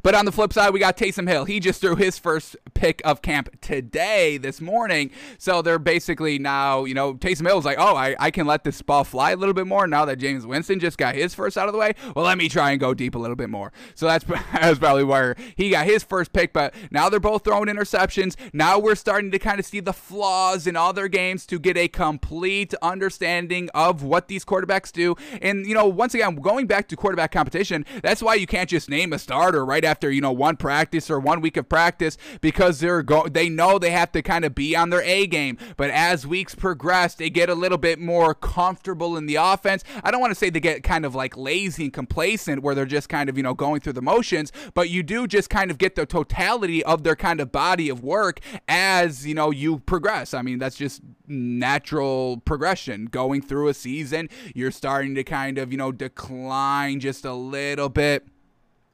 But 0.03 0.15
on 0.15 0.25
the 0.25 0.33
flip 0.33 0.51
side, 0.51 0.73
we 0.73 0.81
got 0.81 0.97
Taysom 0.97 1.29
Hill. 1.29 1.45
He 1.45 1.61
just 1.61 1.79
threw 1.79 1.95
his 1.95 2.19
first 2.19 2.57
pick 2.73 3.01
of 3.05 3.21
camp 3.21 3.61
today, 3.61 4.37
this 4.37 4.59
morning. 4.59 5.11
So 5.37 5.61
they're 5.61 5.79
basically 5.79 6.37
now, 6.37 6.83
you 6.83 6.93
know, 6.93 7.13
Taysom 7.13 7.47
Hill's 7.47 7.63
like, 7.63 7.77
oh, 7.79 7.95
I, 7.95 8.13
I 8.19 8.29
can 8.29 8.45
let 8.45 8.65
this 8.65 8.81
ball 8.81 9.05
fly 9.05 9.31
a 9.31 9.37
little 9.37 9.53
bit 9.53 9.65
more 9.65 9.87
now 9.87 10.03
that 10.03 10.19
Jameis 10.19 10.43
Winston 10.43 10.81
just 10.81 10.97
got 10.97 11.15
his 11.15 11.33
first 11.33 11.57
out 11.57 11.69
of 11.69 11.73
the 11.73 11.79
way. 11.79 11.93
Well, 12.13 12.25
let 12.25 12.37
me 12.37 12.49
try 12.49 12.71
and 12.71 12.81
go 12.81 12.93
deep 12.93 13.15
a 13.15 13.17
little 13.17 13.37
bit 13.37 13.49
more. 13.49 13.71
So 13.95 14.05
that's, 14.05 14.25
that's 14.53 14.77
probably 14.77 15.05
where 15.05 15.37
he 15.55 15.69
got 15.69 15.85
his 15.85 16.03
first 16.03 16.33
pick. 16.33 16.51
But 16.51 16.73
now 16.91 17.07
they're 17.07 17.21
both 17.21 17.45
throwing 17.45 17.69
interceptions. 17.69 18.35
Now 18.51 18.79
we're 18.79 18.95
starting 18.95 19.31
to 19.31 19.39
kind 19.39 19.57
of 19.57 19.65
see 19.65 19.79
the 19.79 19.93
flaws 19.93 20.67
in 20.67 20.75
all 20.75 20.91
their 20.91 21.07
games 21.07 21.45
to 21.45 21.59
get 21.59 21.77
a 21.77 21.87
complete 21.87 22.73
understanding 22.81 23.69
of 23.73 24.03
what 24.03 24.27
these 24.27 24.43
quarterbacks 24.43 24.91
do. 24.91 25.15
And, 25.41 25.65
you 25.65 25.73
know, 25.73 25.85
once 25.85 26.13
again, 26.13 26.35
going 26.35 26.67
back 26.67 26.89
to 26.89 26.97
quarterback 26.97 27.31
competition, 27.31 27.85
that's 28.01 28.21
why 28.21 28.35
you 28.35 28.47
can't 28.47 28.69
just 28.69 28.89
name 28.89 29.13
a 29.13 29.17
starter 29.17 29.65
right 29.65 29.85
after, 29.85 29.92
you 30.01 30.21
know, 30.21 30.31
one 30.31 30.57
practice 30.57 31.09
or 31.09 31.19
one 31.19 31.41
week 31.41 31.57
of 31.57 31.69
practice 31.69 32.17
because 32.41 32.79
they're 32.79 33.03
go 33.03 33.27
they 33.27 33.49
know 33.49 33.79
they 33.79 33.91
have 33.91 34.11
to 34.13 34.21
kind 34.21 34.45
of 34.45 34.55
be 34.55 34.75
on 34.75 34.89
their 34.89 35.01
A 35.03 35.27
game. 35.27 35.57
But 35.77 35.89
as 35.89 36.25
weeks 36.25 36.55
progress, 36.55 37.15
they 37.15 37.29
get 37.29 37.49
a 37.49 37.55
little 37.55 37.77
bit 37.77 37.99
more 37.99 38.33
comfortable 38.33 39.17
in 39.17 39.25
the 39.25 39.35
offense. 39.35 39.83
I 40.03 40.11
don't 40.11 40.21
want 40.21 40.31
to 40.31 40.35
say 40.35 40.49
they 40.49 40.59
get 40.59 40.83
kind 40.83 41.05
of 41.05 41.15
like 41.15 41.37
lazy 41.37 41.85
and 41.85 41.93
complacent 41.93 42.61
where 42.63 42.75
they're 42.75 42.85
just 42.85 43.09
kind 43.09 43.29
of, 43.29 43.37
you 43.37 43.43
know, 43.43 43.53
going 43.53 43.81
through 43.81 43.93
the 43.93 44.01
motions, 44.01 44.51
but 44.73 44.89
you 44.89 45.03
do 45.03 45.27
just 45.27 45.49
kind 45.49 45.71
of 45.71 45.77
get 45.77 45.95
the 45.95 46.05
totality 46.05 46.83
of 46.83 47.03
their 47.03 47.15
kind 47.15 47.39
of 47.39 47.51
body 47.51 47.89
of 47.89 48.03
work 48.03 48.39
as, 48.67 49.25
you 49.25 49.35
know, 49.35 49.51
you 49.51 49.79
progress. 49.79 50.33
I 50.33 50.41
mean, 50.41 50.59
that's 50.59 50.75
just 50.75 51.01
natural 51.27 52.41
progression. 52.45 53.05
Going 53.05 53.41
through 53.41 53.67
a 53.67 53.73
season, 53.73 54.29
you're 54.53 54.71
starting 54.71 55.15
to 55.15 55.23
kind 55.23 55.57
of, 55.57 55.71
you 55.71 55.77
know, 55.77 55.91
decline 55.91 56.99
just 56.99 57.25
a 57.25 57.33
little 57.33 57.89
bit. 57.89 58.27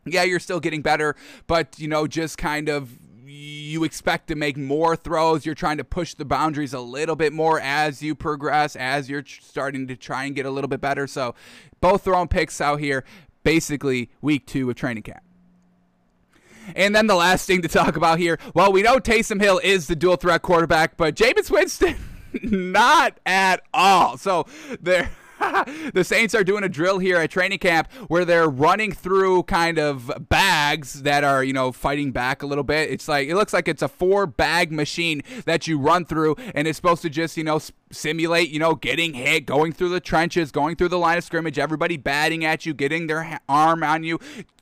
Yeah, 0.06 0.24
you're 0.24 0.40
still 0.40 0.60
getting 0.60 0.82
better, 0.82 1.16
but, 1.48 1.78
you 1.78 1.88
know, 1.88 2.08
just 2.08 2.38
kind 2.38 2.70
of 2.70 2.98
you 3.26 3.84
expect 3.84 4.28
to 4.28 4.36
make 4.36 4.58
more 4.58 4.96
throws. 4.96 5.46
You're 5.46 5.56
trying 5.56 5.78
to 5.78 5.84
push 5.84 6.14
the 6.14 6.26
boundaries 6.26 6.74
a 6.74 6.80
little 6.80 7.16
bit 7.16 7.32
more 7.32 7.60
as 7.60 8.02
you 8.02 8.16
progress, 8.16 8.76
as 8.76 9.10
you're 9.10 9.24
starting 9.26 9.88
to 9.88 9.96
try 9.96 10.26
and 10.26 10.36
get 10.36 10.46
a 10.46 10.50
little 10.50 10.68
bit 10.68 10.82
better. 10.82 11.08
So, 11.08 11.36
both 11.80 12.04
throwing 12.04 12.28
picks 12.28 12.60
out 12.60 12.80
here, 12.80 13.04
basically 13.44 14.10
week 14.22 14.46
two 14.46 14.70
of 14.70 14.76
training 14.76 15.04
camp. 15.04 15.24
And 16.76 16.96
then 16.96 17.08
the 17.08 17.16
last 17.16 17.48
thing 17.48 17.62
to 17.62 17.68
talk 17.68 17.96
about 17.96 18.20
here, 18.20 18.38
well, 18.54 18.72
we 18.72 18.82
know 18.82 19.00
Taysom 19.00 19.42
Hill 19.42 19.60
is 19.64 19.88
the 19.88 19.96
dual 19.96 20.18
threat 20.18 20.42
quarterback, 20.42 20.98
but 20.98 21.16
Jameis 21.16 21.50
Winston, 21.50 21.96
not 22.44 23.20
at 23.26 23.62
all. 23.74 24.18
So 24.18 24.46
there 24.80 25.10
the 25.94 26.04
Saints 26.04 26.36
are 26.36 26.44
doing 26.44 26.64
a 26.64 26.70
drill 26.70 27.00
here 27.00 27.18
at 27.18 27.32
training 27.32 27.60
camp 27.60 27.92
where 28.08 28.26
they're 28.26 28.50
running 28.50 28.92
through 28.92 29.44
kind 29.44 29.80
of 29.80 30.12
bags 30.30 31.04
that 31.04 31.24
are, 31.24 31.44
you 31.44 31.54
know, 31.54 31.72
fighting 31.72 32.12
back 32.12 32.44
a 32.44 32.46
little 32.46 32.64
bit. 32.64 32.90
It's 32.90 33.08
like, 33.08 33.28
it 33.28 33.36
looks 33.36 33.54
like 33.54 33.68
it's 33.68 33.82
a 33.82 33.88
four 33.88 34.26
bag 34.26 34.72
machine 34.72 35.22
that 35.46 35.68
you 35.68 35.80
run 35.80 36.06
through, 36.06 36.36
and 36.54 36.68
it's 36.68 36.76
supposed 36.78 37.02
to 37.04 37.10
just, 37.10 37.38
you 37.38 37.44
know, 37.44 37.60
simulate, 37.92 38.50
you 38.50 38.60
know, 38.60 38.76
getting 38.76 39.14
hit, 39.14 39.46
going 39.46 39.72
through 39.72 39.90
the 39.90 40.00
trenches, 40.00 40.52
going 40.52 40.76
through 40.76 40.90
the 40.90 41.00
line 41.00 41.18
of 41.18 41.24
scrimmage, 41.24 41.58
everybody 41.58 41.98
batting 41.98 42.44
at 42.46 42.66
you, 42.66 42.74
getting 42.74 43.08
their 43.08 43.40
arm 43.48 43.84
on 43.84 44.04
you, 44.04 44.20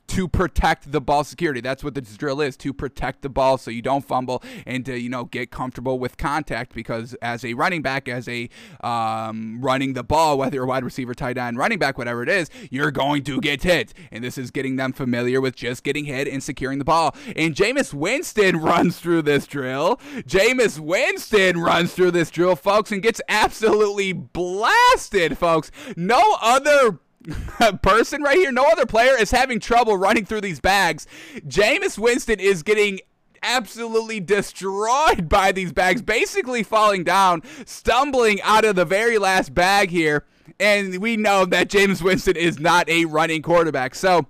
to 0.08 0.26
protect 0.28 0.90
the 0.90 1.00
ball 1.00 1.24
security. 1.24 1.60
That's 1.60 1.84
what 1.84 1.94
this 1.94 2.16
drill 2.16 2.40
is 2.40 2.56
to 2.58 2.72
protect 2.72 3.22
the 3.22 3.28
ball 3.28 3.58
so 3.58 3.70
you 3.70 3.82
don't 3.82 4.04
fumble 4.04 4.42
and 4.66 4.84
to 4.86 4.98
you 4.98 5.08
know 5.08 5.24
get 5.24 5.50
comfortable 5.50 5.98
with 5.98 6.16
contact 6.16 6.74
because 6.74 7.14
as 7.22 7.44
a 7.44 7.54
running 7.54 7.82
back, 7.82 8.08
as 8.08 8.28
a 8.28 8.48
um, 8.82 9.60
running 9.60 9.92
the 9.92 10.02
ball, 10.02 10.38
whether 10.38 10.54
you're 10.56 10.64
a 10.64 10.68
wide 10.68 10.84
receiver, 10.84 11.14
tight 11.14 11.38
end, 11.38 11.58
running 11.58 11.78
back, 11.78 11.98
whatever 11.98 12.22
it 12.22 12.28
is, 12.28 12.50
you're 12.70 12.90
going 12.90 13.22
to 13.24 13.40
get 13.40 13.62
hit. 13.62 13.94
And 14.10 14.24
this 14.24 14.38
is 14.38 14.50
getting 14.50 14.76
them 14.76 14.92
familiar 14.92 15.40
with 15.40 15.54
just 15.54 15.84
getting 15.84 16.06
hit 16.06 16.26
and 16.26 16.42
securing 16.42 16.78
the 16.78 16.84
ball. 16.84 17.14
And 17.36 17.54
Jameis 17.54 17.92
Winston 17.92 18.56
runs 18.60 18.98
through 18.98 19.22
this 19.22 19.46
drill. 19.46 19.96
Jameis 20.26 20.78
Winston 20.78 21.60
runs 21.60 21.92
through 21.94 22.12
this 22.12 22.30
drill, 22.30 22.56
folks, 22.56 22.90
and 22.90 23.02
gets 23.02 23.20
absolutely 23.28 24.12
blasted, 24.12 25.38
folks. 25.38 25.70
No 25.96 26.36
other 26.40 26.98
person 27.82 28.22
right 28.22 28.36
here, 28.36 28.52
no 28.52 28.64
other 28.66 28.86
player 28.86 29.16
is 29.18 29.30
having 29.30 29.60
trouble 29.60 29.96
running 29.96 30.24
through 30.24 30.40
these 30.40 30.60
bags. 30.60 31.06
Jameis 31.46 31.98
Winston 31.98 32.40
is 32.40 32.62
getting 32.62 33.00
absolutely 33.42 34.20
destroyed 34.20 35.28
by 35.28 35.52
these 35.52 35.72
bags, 35.72 36.02
basically 36.02 36.62
falling 36.62 37.04
down, 37.04 37.42
stumbling 37.64 38.40
out 38.42 38.64
of 38.64 38.76
the 38.76 38.84
very 38.84 39.18
last 39.18 39.54
bag 39.54 39.90
here. 39.90 40.24
And 40.58 40.98
we 40.98 41.16
know 41.16 41.44
that 41.44 41.68
Jameis 41.68 42.02
Winston 42.02 42.36
is 42.36 42.58
not 42.58 42.88
a 42.88 43.04
running 43.04 43.42
quarterback. 43.42 43.94
So, 43.94 44.26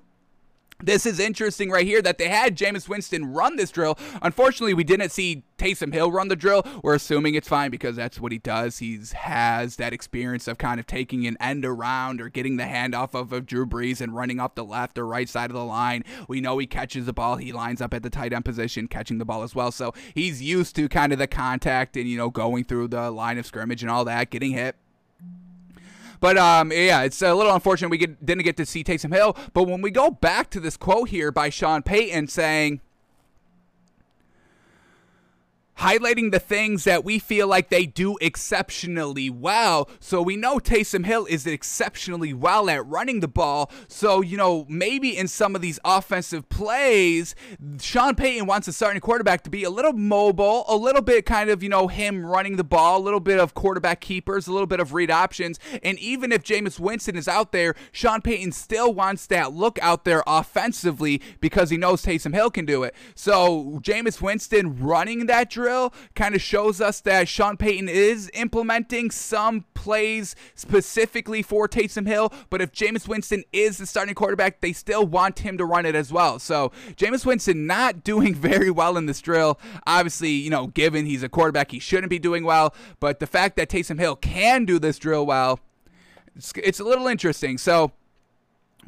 this 0.82 1.06
is 1.06 1.18
interesting 1.18 1.70
right 1.70 1.86
here 1.86 2.00
that 2.02 2.18
they 2.18 2.28
had 2.28 2.56
Jameis 2.56 2.88
Winston 2.88 3.32
run 3.32 3.56
this 3.56 3.70
drill. 3.70 3.98
Unfortunately, 4.22 4.74
we 4.74 4.84
didn't 4.84 5.10
see 5.10 5.44
Taysom 5.58 5.92
Hill 5.92 6.12
run 6.12 6.28
the 6.28 6.36
drill. 6.36 6.64
We're 6.82 6.94
assuming 6.94 7.34
it's 7.34 7.48
fine 7.48 7.70
because 7.70 7.96
that's 7.96 8.20
what 8.20 8.30
he 8.30 8.38
does. 8.38 8.78
He 8.78 9.00
has 9.14 9.76
that 9.76 9.92
experience 9.92 10.46
of 10.46 10.58
kind 10.58 10.78
of 10.78 10.86
taking 10.86 11.26
an 11.26 11.36
end 11.40 11.64
around 11.64 12.20
or 12.20 12.28
getting 12.28 12.56
the 12.56 12.64
handoff 12.64 13.14
of, 13.14 13.32
of 13.32 13.44
Drew 13.44 13.66
Brees 13.66 14.00
and 14.00 14.14
running 14.14 14.38
off 14.38 14.54
the 14.54 14.64
left 14.64 14.98
or 14.98 15.06
right 15.06 15.28
side 15.28 15.50
of 15.50 15.54
the 15.54 15.64
line. 15.64 16.04
We 16.28 16.40
know 16.40 16.58
he 16.58 16.66
catches 16.66 17.06
the 17.06 17.12
ball. 17.12 17.36
He 17.36 17.52
lines 17.52 17.80
up 17.80 17.92
at 17.92 18.02
the 18.02 18.10
tight 18.10 18.32
end 18.32 18.44
position, 18.44 18.86
catching 18.86 19.18
the 19.18 19.24
ball 19.24 19.42
as 19.42 19.54
well. 19.54 19.72
So 19.72 19.92
he's 20.14 20.40
used 20.40 20.76
to 20.76 20.88
kind 20.88 21.12
of 21.12 21.18
the 21.18 21.26
contact 21.26 21.96
and, 21.96 22.08
you 22.08 22.16
know, 22.16 22.30
going 22.30 22.64
through 22.64 22.88
the 22.88 23.10
line 23.10 23.38
of 23.38 23.46
scrimmage 23.46 23.82
and 23.82 23.90
all 23.90 24.04
that, 24.04 24.30
getting 24.30 24.52
hit. 24.52 24.76
But 26.20 26.36
um, 26.38 26.72
yeah, 26.72 27.02
it's 27.02 27.22
a 27.22 27.34
little 27.34 27.54
unfortunate 27.54 27.88
we 27.88 27.98
get, 27.98 28.24
didn't 28.24 28.44
get 28.44 28.56
to 28.56 28.66
see 28.66 28.84
Taysom 28.84 29.14
Hill. 29.14 29.36
But 29.52 29.64
when 29.64 29.82
we 29.82 29.90
go 29.90 30.10
back 30.10 30.50
to 30.50 30.60
this 30.60 30.76
quote 30.76 31.08
here 31.10 31.30
by 31.30 31.50
Sean 31.50 31.82
Payton 31.82 32.28
saying, 32.28 32.80
highlighting 35.78 36.32
the 36.32 36.40
things 36.40 36.84
that 36.84 37.04
we 37.04 37.18
feel 37.18 37.46
like 37.46 37.68
they 37.68 37.86
do 37.86 38.16
exceptionally 38.20 39.30
well. 39.30 39.88
So 40.00 40.20
we 40.20 40.36
know 40.36 40.58
Taysom 40.58 41.06
Hill 41.06 41.26
is 41.26 41.46
exceptionally 41.46 42.34
well 42.34 42.68
at 42.68 42.84
running 42.84 43.20
the 43.20 43.28
ball. 43.28 43.70
So, 43.86 44.20
you 44.20 44.36
know, 44.36 44.66
maybe 44.68 45.16
in 45.16 45.28
some 45.28 45.54
of 45.54 45.62
these 45.62 45.78
offensive 45.84 46.48
plays, 46.48 47.36
Sean 47.80 48.16
Payton 48.16 48.46
wants 48.46 48.66
a 48.66 48.72
starting 48.72 49.00
quarterback 49.00 49.42
to 49.44 49.50
be 49.50 49.62
a 49.62 49.70
little 49.70 49.92
mobile, 49.92 50.64
a 50.68 50.76
little 50.76 51.02
bit 51.02 51.24
kind 51.24 51.48
of, 51.48 51.62
you 51.62 51.68
know, 51.68 51.86
him 51.86 52.26
running 52.26 52.56
the 52.56 52.64
ball, 52.64 52.98
a 53.00 53.04
little 53.04 53.20
bit 53.20 53.38
of 53.38 53.54
quarterback 53.54 54.00
keepers, 54.00 54.48
a 54.48 54.52
little 54.52 54.66
bit 54.66 54.80
of 54.80 54.94
read 54.94 55.10
options. 55.10 55.60
And 55.82 55.98
even 56.00 56.32
if 56.32 56.42
Jameis 56.42 56.80
Winston 56.80 57.16
is 57.16 57.28
out 57.28 57.52
there, 57.52 57.74
Sean 57.92 58.20
Payton 58.20 58.50
still 58.52 58.92
wants 58.92 59.26
that 59.28 59.52
look 59.52 59.78
out 59.80 60.04
there 60.04 60.24
offensively 60.26 61.22
because 61.40 61.70
he 61.70 61.76
knows 61.76 62.02
Taysom 62.02 62.34
Hill 62.34 62.50
can 62.50 62.64
do 62.64 62.82
it. 62.82 62.94
So, 63.14 63.78
Jameis 63.82 64.20
Winston 64.20 64.76
running 64.78 65.26
that 65.26 65.50
drill 65.50 65.67
drill 65.68 65.92
kind 66.14 66.34
of 66.34 66.40
shows 66.40 66.80
us 66.80 67.00
that 67.02 67.28
Sean 67.28 67.56
Payton 67.56 67.88
is 67.88 68.30
implementing 68.32 69.10
some 69.10 69.66
plays 69.74 70.34
specifically 70.54 71.42
for 71.42 71.68
Taysom 71.68 72.06
Hill, 72.06 72.32
but 72.48 72.62
if 72.62 72.72
Jameis 72.72 73.06
Winston 73.06 73.44
is 73.52 73.76
the 73.76 73.84
starting 73.84 74.14
quarterback, 74.14 74.62
they 74.62 74.72
still 74.72 75.04
want 75.06 75.40
him 75.40 75.58
to 75.58 75.66
run 75.66 75.84
it 75.84 75.94
as 75.94 76.10
well. 76.10 76.38
So 76.38 76.72
Jameis 76.96 77.26
Winston 77.26 77.66
not 77.66 78.02
doing 78.04 78.34
very 78.34 78.70
well 78.70 78.96
in 78.96 79.06
this 79.06 79.20
drill. 79.20 79.58
Obviously, 79.86 80.30
you 80.30 80.48
know, 80.48 80.68
given 80.68 81.04
he's 81.04 81.22
a 81.22 81.28
quarterback, 81.28 81.70
he 81.70 81.78
shouldn't 81.78 82.10
be 82.10 82.18
doing 82.18 82.44
well, 82.44 82.74
but 82.98 83.20
the 83.20 83.26
fact 83.26 83.56
that 83.56 83.68
Taysom 83.68 83.98
Hill 83.98 84.16
can 84.16 84.64
do 84.64 84.78
this 84.78 84.98
drill 84.98 85.26
well, 85.26 85.60
it's, 86.34 86.52
it's 86.56 86.80
a 86.80 86.84
little 86.84 87.06
interesting. 87.06 87.58
So 87.58 87.92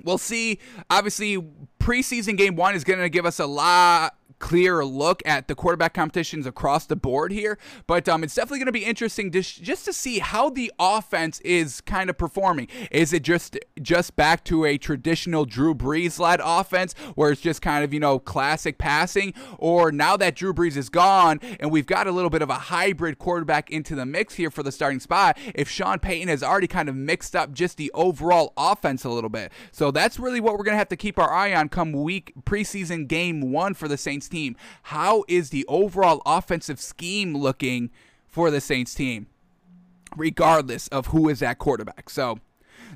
we'll 0.03 0.19
see. 0.19 0.59
Obviously, 0.89 1.37
preseason 1.79 2.39
game 2.39 2.57
one 2.57 2.75
is 2.75 2.85
going 2.85 3.01
to 3.01 3.11
give 3.11 3.27
us 3.27 3.39
a 3.39 3.47
lot 3.47 4.15
clear 4.41 4.85
look 4.85 5.23
at 5.25 5.47
the 5.47 5.55
quarterback 5.55 5.95
competitions 5.95 6.47
across 6.47 6.87
the 6.87 6.97
board 6.97 7.31
here. 7.31 7.59
But 7.87 8.09
um, 8.09 8.25
it's 8.25 8.35
definitely 8.35 8.59
going 8.59 8.67
to 8.67 8.73
be 8.73 8.85
interesting 8.85 9.31
to 9.31 9.43
sh- 9.43 9.57
just 9.57 9.85
to 9.85 9.93
see 9.93 10.19
how 10.19 10.51
the 10.51 10.73
offense 10.81 11.41
is 11.41 11.81
kind 11.83 12.11
of 12.11 12.19
performing. 12.19 12.67
Is 12.91 13.13
it 13.13 13.23
just 13.23 13.57
just 13.81 14.17
back 14.17 14.43
to 14.45 14.65
a 14.65 14.79
traditional 14.79 15.45
Drew 15.45 15.75
Brees 15.75 16.19
led 16.19 16.41
offense 16.43 16.95
where 17.15 17.31
it's 17.31 17.41
just 17.41 17.63
kind 17.63 17.85
of 17.85 17.95
you 17.95 18.01
know 18.01 18.19
classic 18.19 18.79
passing, 18.79 19.35
or 19.59 19.93
now 19.93 20.17
that 20.17 20.35
Drew 20.35 20.53
Brees 20.53 20.77
is 20.77 20.89
gone 20.89 21.39
and 21.61 21.71
we've 21.71 21.87
got 21.87 22.07
a 22.07 22.13
little 22.13 22.31
bit 22.31 22.43
of 22.43 22.51
a 22.51 22.55
hybrid 22.55 23.19
quarterback 23.19 23.71
into 23.71 23.95
the 23.95 24.07
mix 24.07 24.35
here 24.35 24.51
for 24.51 24.63
the 24.63 24.73
starting 24.73 25.01
spot? 25.01 25.39
If 25.55 25.69
Sean 25.69 25.99
Payton 25.99 26.29
has 26.29 26.43
already 26.43 26.67
kind 26.67 26.89
of 26.89 26.97
mixed 26.97 27.37
up 27.37 27.53
just 27.53 27.77
the 27.77 27.91
overall 27.95 28.53
offense 28.57 29.05
a 29.05 29.11
little 29.11 29.31
bit, 29.31 29.53
so 29.71 29.91
that's 29.91 30.19
really 30.19 30.41
what 30.41 30.55
we're 30.55 30.65
going 30.65 30.75
to 30.75 30.79
have 30.79 30.89
to 30.89 30.97
keep 30.97 31.19
our 31.19 31.31
eye 31.31 31.55
on 31.55 31.69
come 31.69 31.93
week 31.93 32.33
preseason 32.45 33.07
game 33.07 33.53
one 33.53 33.75
for 33.75 33.87
the 33.87 33.99
Saints 33.99 34.30
team. 34.31 34.57
How 34.85 35.25
is 35.29 35.51
the 35.51 35.65
overall 35.67 36.23
offensive 36.25 36.81
scheme 36.81 37.37
looking 37.37 37.91
for 38.27 38.51
the 38.51 38.61
Saints 38.61 38.95
team, 38.95 39.27
regardless 40.17 40.89
of 40.89 41.09
who 41.09 41.29
is 41.29 41.43
at 41.43 41.59
quarterback? 41.59 42.11
So 42.11 42.39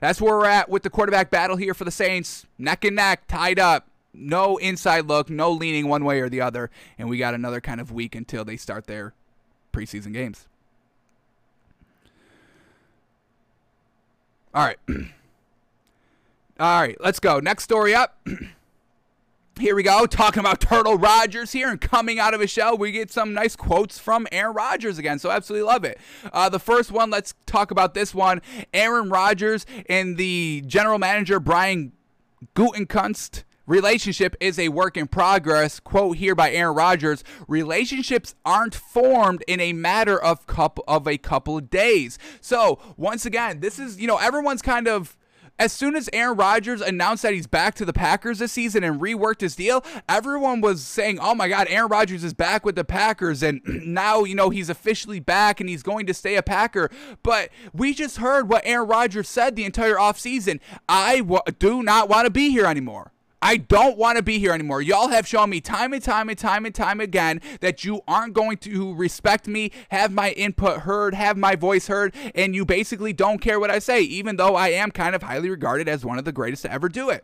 that's 0.01 0.21
where 0.21 0.37
we're 0.37 0.47
at 0.47 0.69
with 0.69 0.83
the 0.83 0.91
quarterback 0.91 1.31
battle 1.31 1.57
here 1.57 1.75
for 1.75 1.85
the 1.85 1.91
Saints. 1.91 2.47
Neck 2.59 2.85
and 2.85 2.97
neck, 2.97 3.27
tied 3.27 3.59
up. 3.59 3.89
No 4.17 4.59
inside 4.59 5.07
look, 5.07 5.29
no 5.29 5.51
leaning 5.51 5.89
one 5.89 6.05
way 6.05 6.21
or 6.21 6.29
the 6.29 6.41
other. 6.41 6.71
And 6.99 7.09
we 7.09 7.19
got 7.19 7.35
another 7.35 7.61
kind 7.61 7.81
of 7.81 7.91
week 7.91 8.15
until 8.15 8.45
they 8.45 8.57
start 8.57 8.87
their 8.87 9.13
preseason 9.73 10.13
games. 10.13 10.47
All 14.55 14.65
right. 14.65 14.79
All 16.61 16.81
right, 16.81 16.97
let's 17.01 17.19
go. 17.19 17.41
Next 17.41 17.65
story 17.65 17.95
up. 17.95 18.17
here 19.59 19.75
we 19.75 19.83
go, 19.83 20.07
talking 20.07 20.41
about 20.41 20.61
Turtle 20.61 20.97
Rodgers 20.97 21.53
here, 21.53 21.69
and 21.69 21.81
coming 21.81 22.19
out 22.19 22.35
of 22.35 22.41
his 22.41 22.51
shell, 22.51 22.77
we 22.77 22.93
get 22.93 23.11
some 23.11 23.33
nice 23.33 23.57
quotes 23.57 23.99
from 23.99 24.27
Aaron 24.33 24.55
Rodgers 24.55 24.99
again. 24.99 25.19
So 25.19 25.31
absolutely 25.31 25.67
love 25.67 25.85
it. 25.85 25.99
Uh, 26.33 26.49
the 26.49 26.59
first 26.59 26.91
one, 26.91 27.11
let's 27.11 27.35
talk 27.47 27.71
about 27.71 27.95
this 27.95 28.15
one. 28.15 28.43
Aaron 28.73 29.11
Rodgers 29.11 29.67
and 29.89 30.17
the 30.17 30.63
general 30.67 30.99
manager 30.99 31.41
Brian 31.41 31.93
Gutekunst 32.55 33.45
relationship 33.67 34.37
is 34.41 34.59
a 34.59 34.69
work 34.69 34.97
in 34.97 35.07
progress. 35.07 35.81
Quote 35.81 36.17
here 36.17 36.35
by 36.35 36.51
Aaron 36.51 36.77
Rodgers: 36.77 37.25
Relationships 37.49 38.35
aren't 38.45 38.75
formed 38.75 39.43
in 39.47 39.61
a 39.61 39.73
matter 39.73 40.21
of 40.21 40.47
couple 40.47 40.85
of 40.87 41.07
a 41.07 41.17
couple 41.17 41.57
of 41.57 41.71
days. 41.71 42.19
So 42.41 42.79
once 42.97 43.25
again, 43.25 43.61
this 43.61 43.79
is 43.79 43.99
you 44.01 44.07
know 44.07 44.19
everyone's 44.19 44.63
kind 44.63 44.89
of 44.89 45.17
as 45.59 45.73
soon 45.73 45.95
as 45.95 46.11
Aaron 46.13 46.37
Rodgers 46.37 46.81
announced 46.81 47.23
that 47.23 47.33
he's 47.33 47.47
back 47.47 47.75
to 47.77 47.85
the 47.85 47.93
Packers 47.93 48.41
this 48.41 48.53
season 48.53 48.83
and 48.83 49.01
reworked 49.01 49.41
his 49.41 49.57
deal, 49.57 49.85
everyone 50.09 50.61
was 50.61 50.85
saying, 50.85 51.19
"Oh 51.21 51.35
my 51.35 51.49
God, 51.49 51.67
Aaron 51.71 51.89
Rodgers 51.89 52.25
is 52.25 52.35
back 52.35 52.65
with 52.65 52.75
the 52.75 52.85
Packers, 52.85 53.43
and 53.43 53.61
now 53.67 54.25
you 54.25 54.35
know 54.35 54.51
he's 54.51 54.69
officially 54.69 55.21
back 55.21 55.61
and 55.61 55.69
he's 55.69 55.83
going 55.83 56.07
to 56.07 56.15
stay 56.15 56.37
a 56.37 56.43
Packer." 56.43 56.91
But 57.23 57.51
we 57.73 57.95
just 57.95 58.19
heard 58.19 58.49
what 58.49 58.63
Aaron 58.65 58.89
Rodgers 58.89 59.29
said 59.29 59.57
the 59.57 59.65
entire 59.65 59.95
offseason. 59.95 60.61
I 60.89 61.19
w- 61.19 61.41
do 61.59 61.83
not 61.83 62.09
want 62.09 62.27
to 62.27 62.31
be 62.31 62.51
here 62.51 62.67
anymore. 62.67 63.14
I 63.45 63.59
don't 63.59 63.99
want 63.99 64.17
to 64.17 64.23
be 64.23 64.39
here 64.39 64.53
anymore. 64.53 64.81
Y'all 64.81 65.09
have 65.09 65.27
shown 65.27 65.51
me 65.51 65.61
time 65.61 65.93
and 65.93 66.03
time 66.03 66.31
and 66.31 66.39
time 66.39 66.65
and 66.65 66.75
time 66.75 66.99
again 66.99 67.43
that 67.61 67.85
you 67.85 68.01
aren't 68.09 68.33
going 68.33 68.57
to 68.57 68.95
respect 68.95 69.47
me, 69.47 69.71
have 69.91 70.11
my 70.11 70.31
input 70.31 70.81
heard, 70.81 71.13
have 71.13 71.37
my 71.37 71.55
voice 71.55 71.89
heard, 71.89 72.15
and 72.35 72.55
you 72.55 72.65
basically 72.65 73.13
don't 73.13 73.43
care 73.43 73.61
what 73.61 73.71
I 73.71 73.81
say, 73.81 74.01
even 74.01 74.37
though 74.37 74.57
I 74.57 74.69
am 74.69 74.91
kind 74.91 75.15
of 75.15 75.25
highly 75.25 75.51
regarded 75.51 75.91
as 75.91 76.07
one 76.07 76.19
of 76.19 76.25
the 76.25 76.33
greatest 76.33 76.63
to 76.63 76.73
ever 76.73 76.89
do 76.89 77.11
it. 77.11 77.23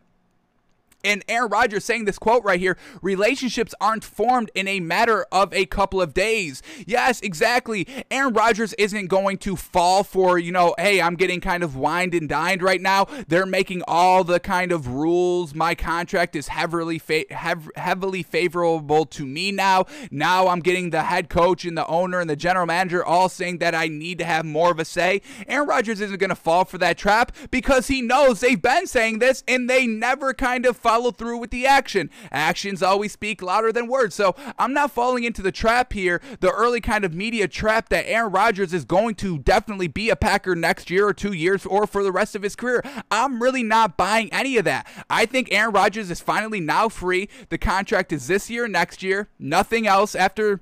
And 1.05 1.25
Aaron 1.29 1.51
Rodgers 1.51 1.85
saying 1.85 2.05
this 2.05 2.19
quote 2.19 2.45
right 2.45 2.61
here 2.61 2.77
relationships 3.03 3.75
aren't 3.81 4.05
formed 4.05 4.51
in 4.55 4.69
a 4.69 4.81
matter 4.81 5.27
of 5.33 5.53
a 5.53 5.67
couple 5.67 6.01
of 6.01 6.15
days. 6.15 6.63
Yes, 6.87 7.21
exactly. 7.21 7.87
Aaron 8.11 8.35
Rodgers 8.35 8.73
isn't 8.75 9.07
going 9.07 9.39
to 9.39 9.57
fall 9.57 10.05
for, 10.05 10.39
you 10.39 10.53
know, 10.53 10.75
hey, 10.79 11.01
I'm 11.01 11.17
getting 11.17 11.41
kind 11.41 11.63
of 11.63 11.77
wined 11.77 12.15
and 12.15 12.29
dined 12.29 12.63
right 12.63 12.81
now. 12.81 13.07
They're 13.29 13.47
making 13.47 13.83
all 13.89 14.25
the 14.25 14.41
kind 14.41 14.73
of 14.73 14.89
rules. 14.89 15.55
My 15.55 15.75
contract 15.75 16.37
is 16.37 16.49
heavily, 16.49 16.99
fa- 16.99 17.25
hev- 17.31 17.71
heavily 17.77 18.23
favorable 18.23 19.07
to 19.07 19.27
me 19.27 19.53
now. 19.53 19.87
Now 20.11 20.49
I'm 20.49 20.61
getting 20.61 20.91
the 20.91 21.05
head 21.05 21.29
coach 21.29 21.65
and 21.65 21.77
the 21.77 21.87
owner 21.87 22.21
and 22.21 22.29
the 22.29 22.37
general 22.37 22.67
manager 22.67 23.05
all 23.05 23.29
saying 23.29 23.59
that 23.59 23.75
I 23.75 23.89
need 23.89 24.19
to 24.19 24.25
have 24.25 24.45
more 24.45 24.71
of 24.71 24.79
a 24.79 24.85
say. 24.85 25.23
Aaron 25.47 25.69
Rodgers 25.69 26.01
isn't 26.01 26.19
going 26.19 26.31
to 26.31 26.37
fall 26.37 26.65
for 26.65 26.79
that 26.79 26.99
trap 26.99 27.33
because 27.51 27.89
he 27.89 28.03
knows 28.03 28.41
they've 28.41 28.61
been 28.61 28.87
saying 28.87 29.19
this 29.19 29.43
and 29.47 29.69
they 29.69 29.87
never 29.87 30.35
kind 30.35 30.67
of 30.67 30.77
follow 30.91 31.13
through 31.13 31.39
with 31.39 31.53
the 31.53 31.69
action. 31.69 32.11
Actions 32.33 32.83
always 32.83 33.13
speak 33.13 33.41
louder 33.41 33.71
than 33.71 33.87
words. 33.87 34.13
So 34.13 34.35
I'm 34.59 34.73
not 34.73 34.91
falling 34.91 35.23
into 35.23 35.41
the 35.41 35.53
trap 35.53 35.93
here, 35.93 36.21
the 36.41 36.51
early 36.51 36.81
kind 36.81 37.05
of 37.05 37.15
media 37.15 37.47
trap 37.47 37.91
that 37.91 38.09
Aaron 38.09 38.33
Rodgers 38.33 38.75
is 38.75 38.85
going 38.85 39.15
to 39.17 39.39
definitely 39.39 39.87
be 39.87 40.11
a 40.11 40.17
Packer 40.17 40.57
next 40.57 40.91
year 40.91 41.07
or 41.07 41.15
two 41.15 41.33
years 41.33 41.65
or 41.65 41.87
for 41.87 42.03
the 42.03 42.11
rest 42.11 42.35
of 42.35 42.43
his 42.43 42.57
career. 42.57 42.83
I'm 43.09 43.41
really 43.41 43.63
not 43.63 43.97
buying 43.97 44.33
any 44.33 44.57
of 44.57 44.65
that. 44.65 44.89
I 45.09 45.27
think 45.27 45.53
Aaron 45.53 45.73
Rodgers 45.73 46.11
is 46.11 46.21
finally 46.21 46.59
now 46.59 46.89
free. 46.89 47.29
The 47.51 47.59
contract 47.59 48.13
is 48.13 48.27
this 48.27 48.51
year, 48.51 48.67
next 48.67 49.01
year, 49.01 49.29
nothing 49.39 49.87
else 49.87 50.17
after 50.17 50.57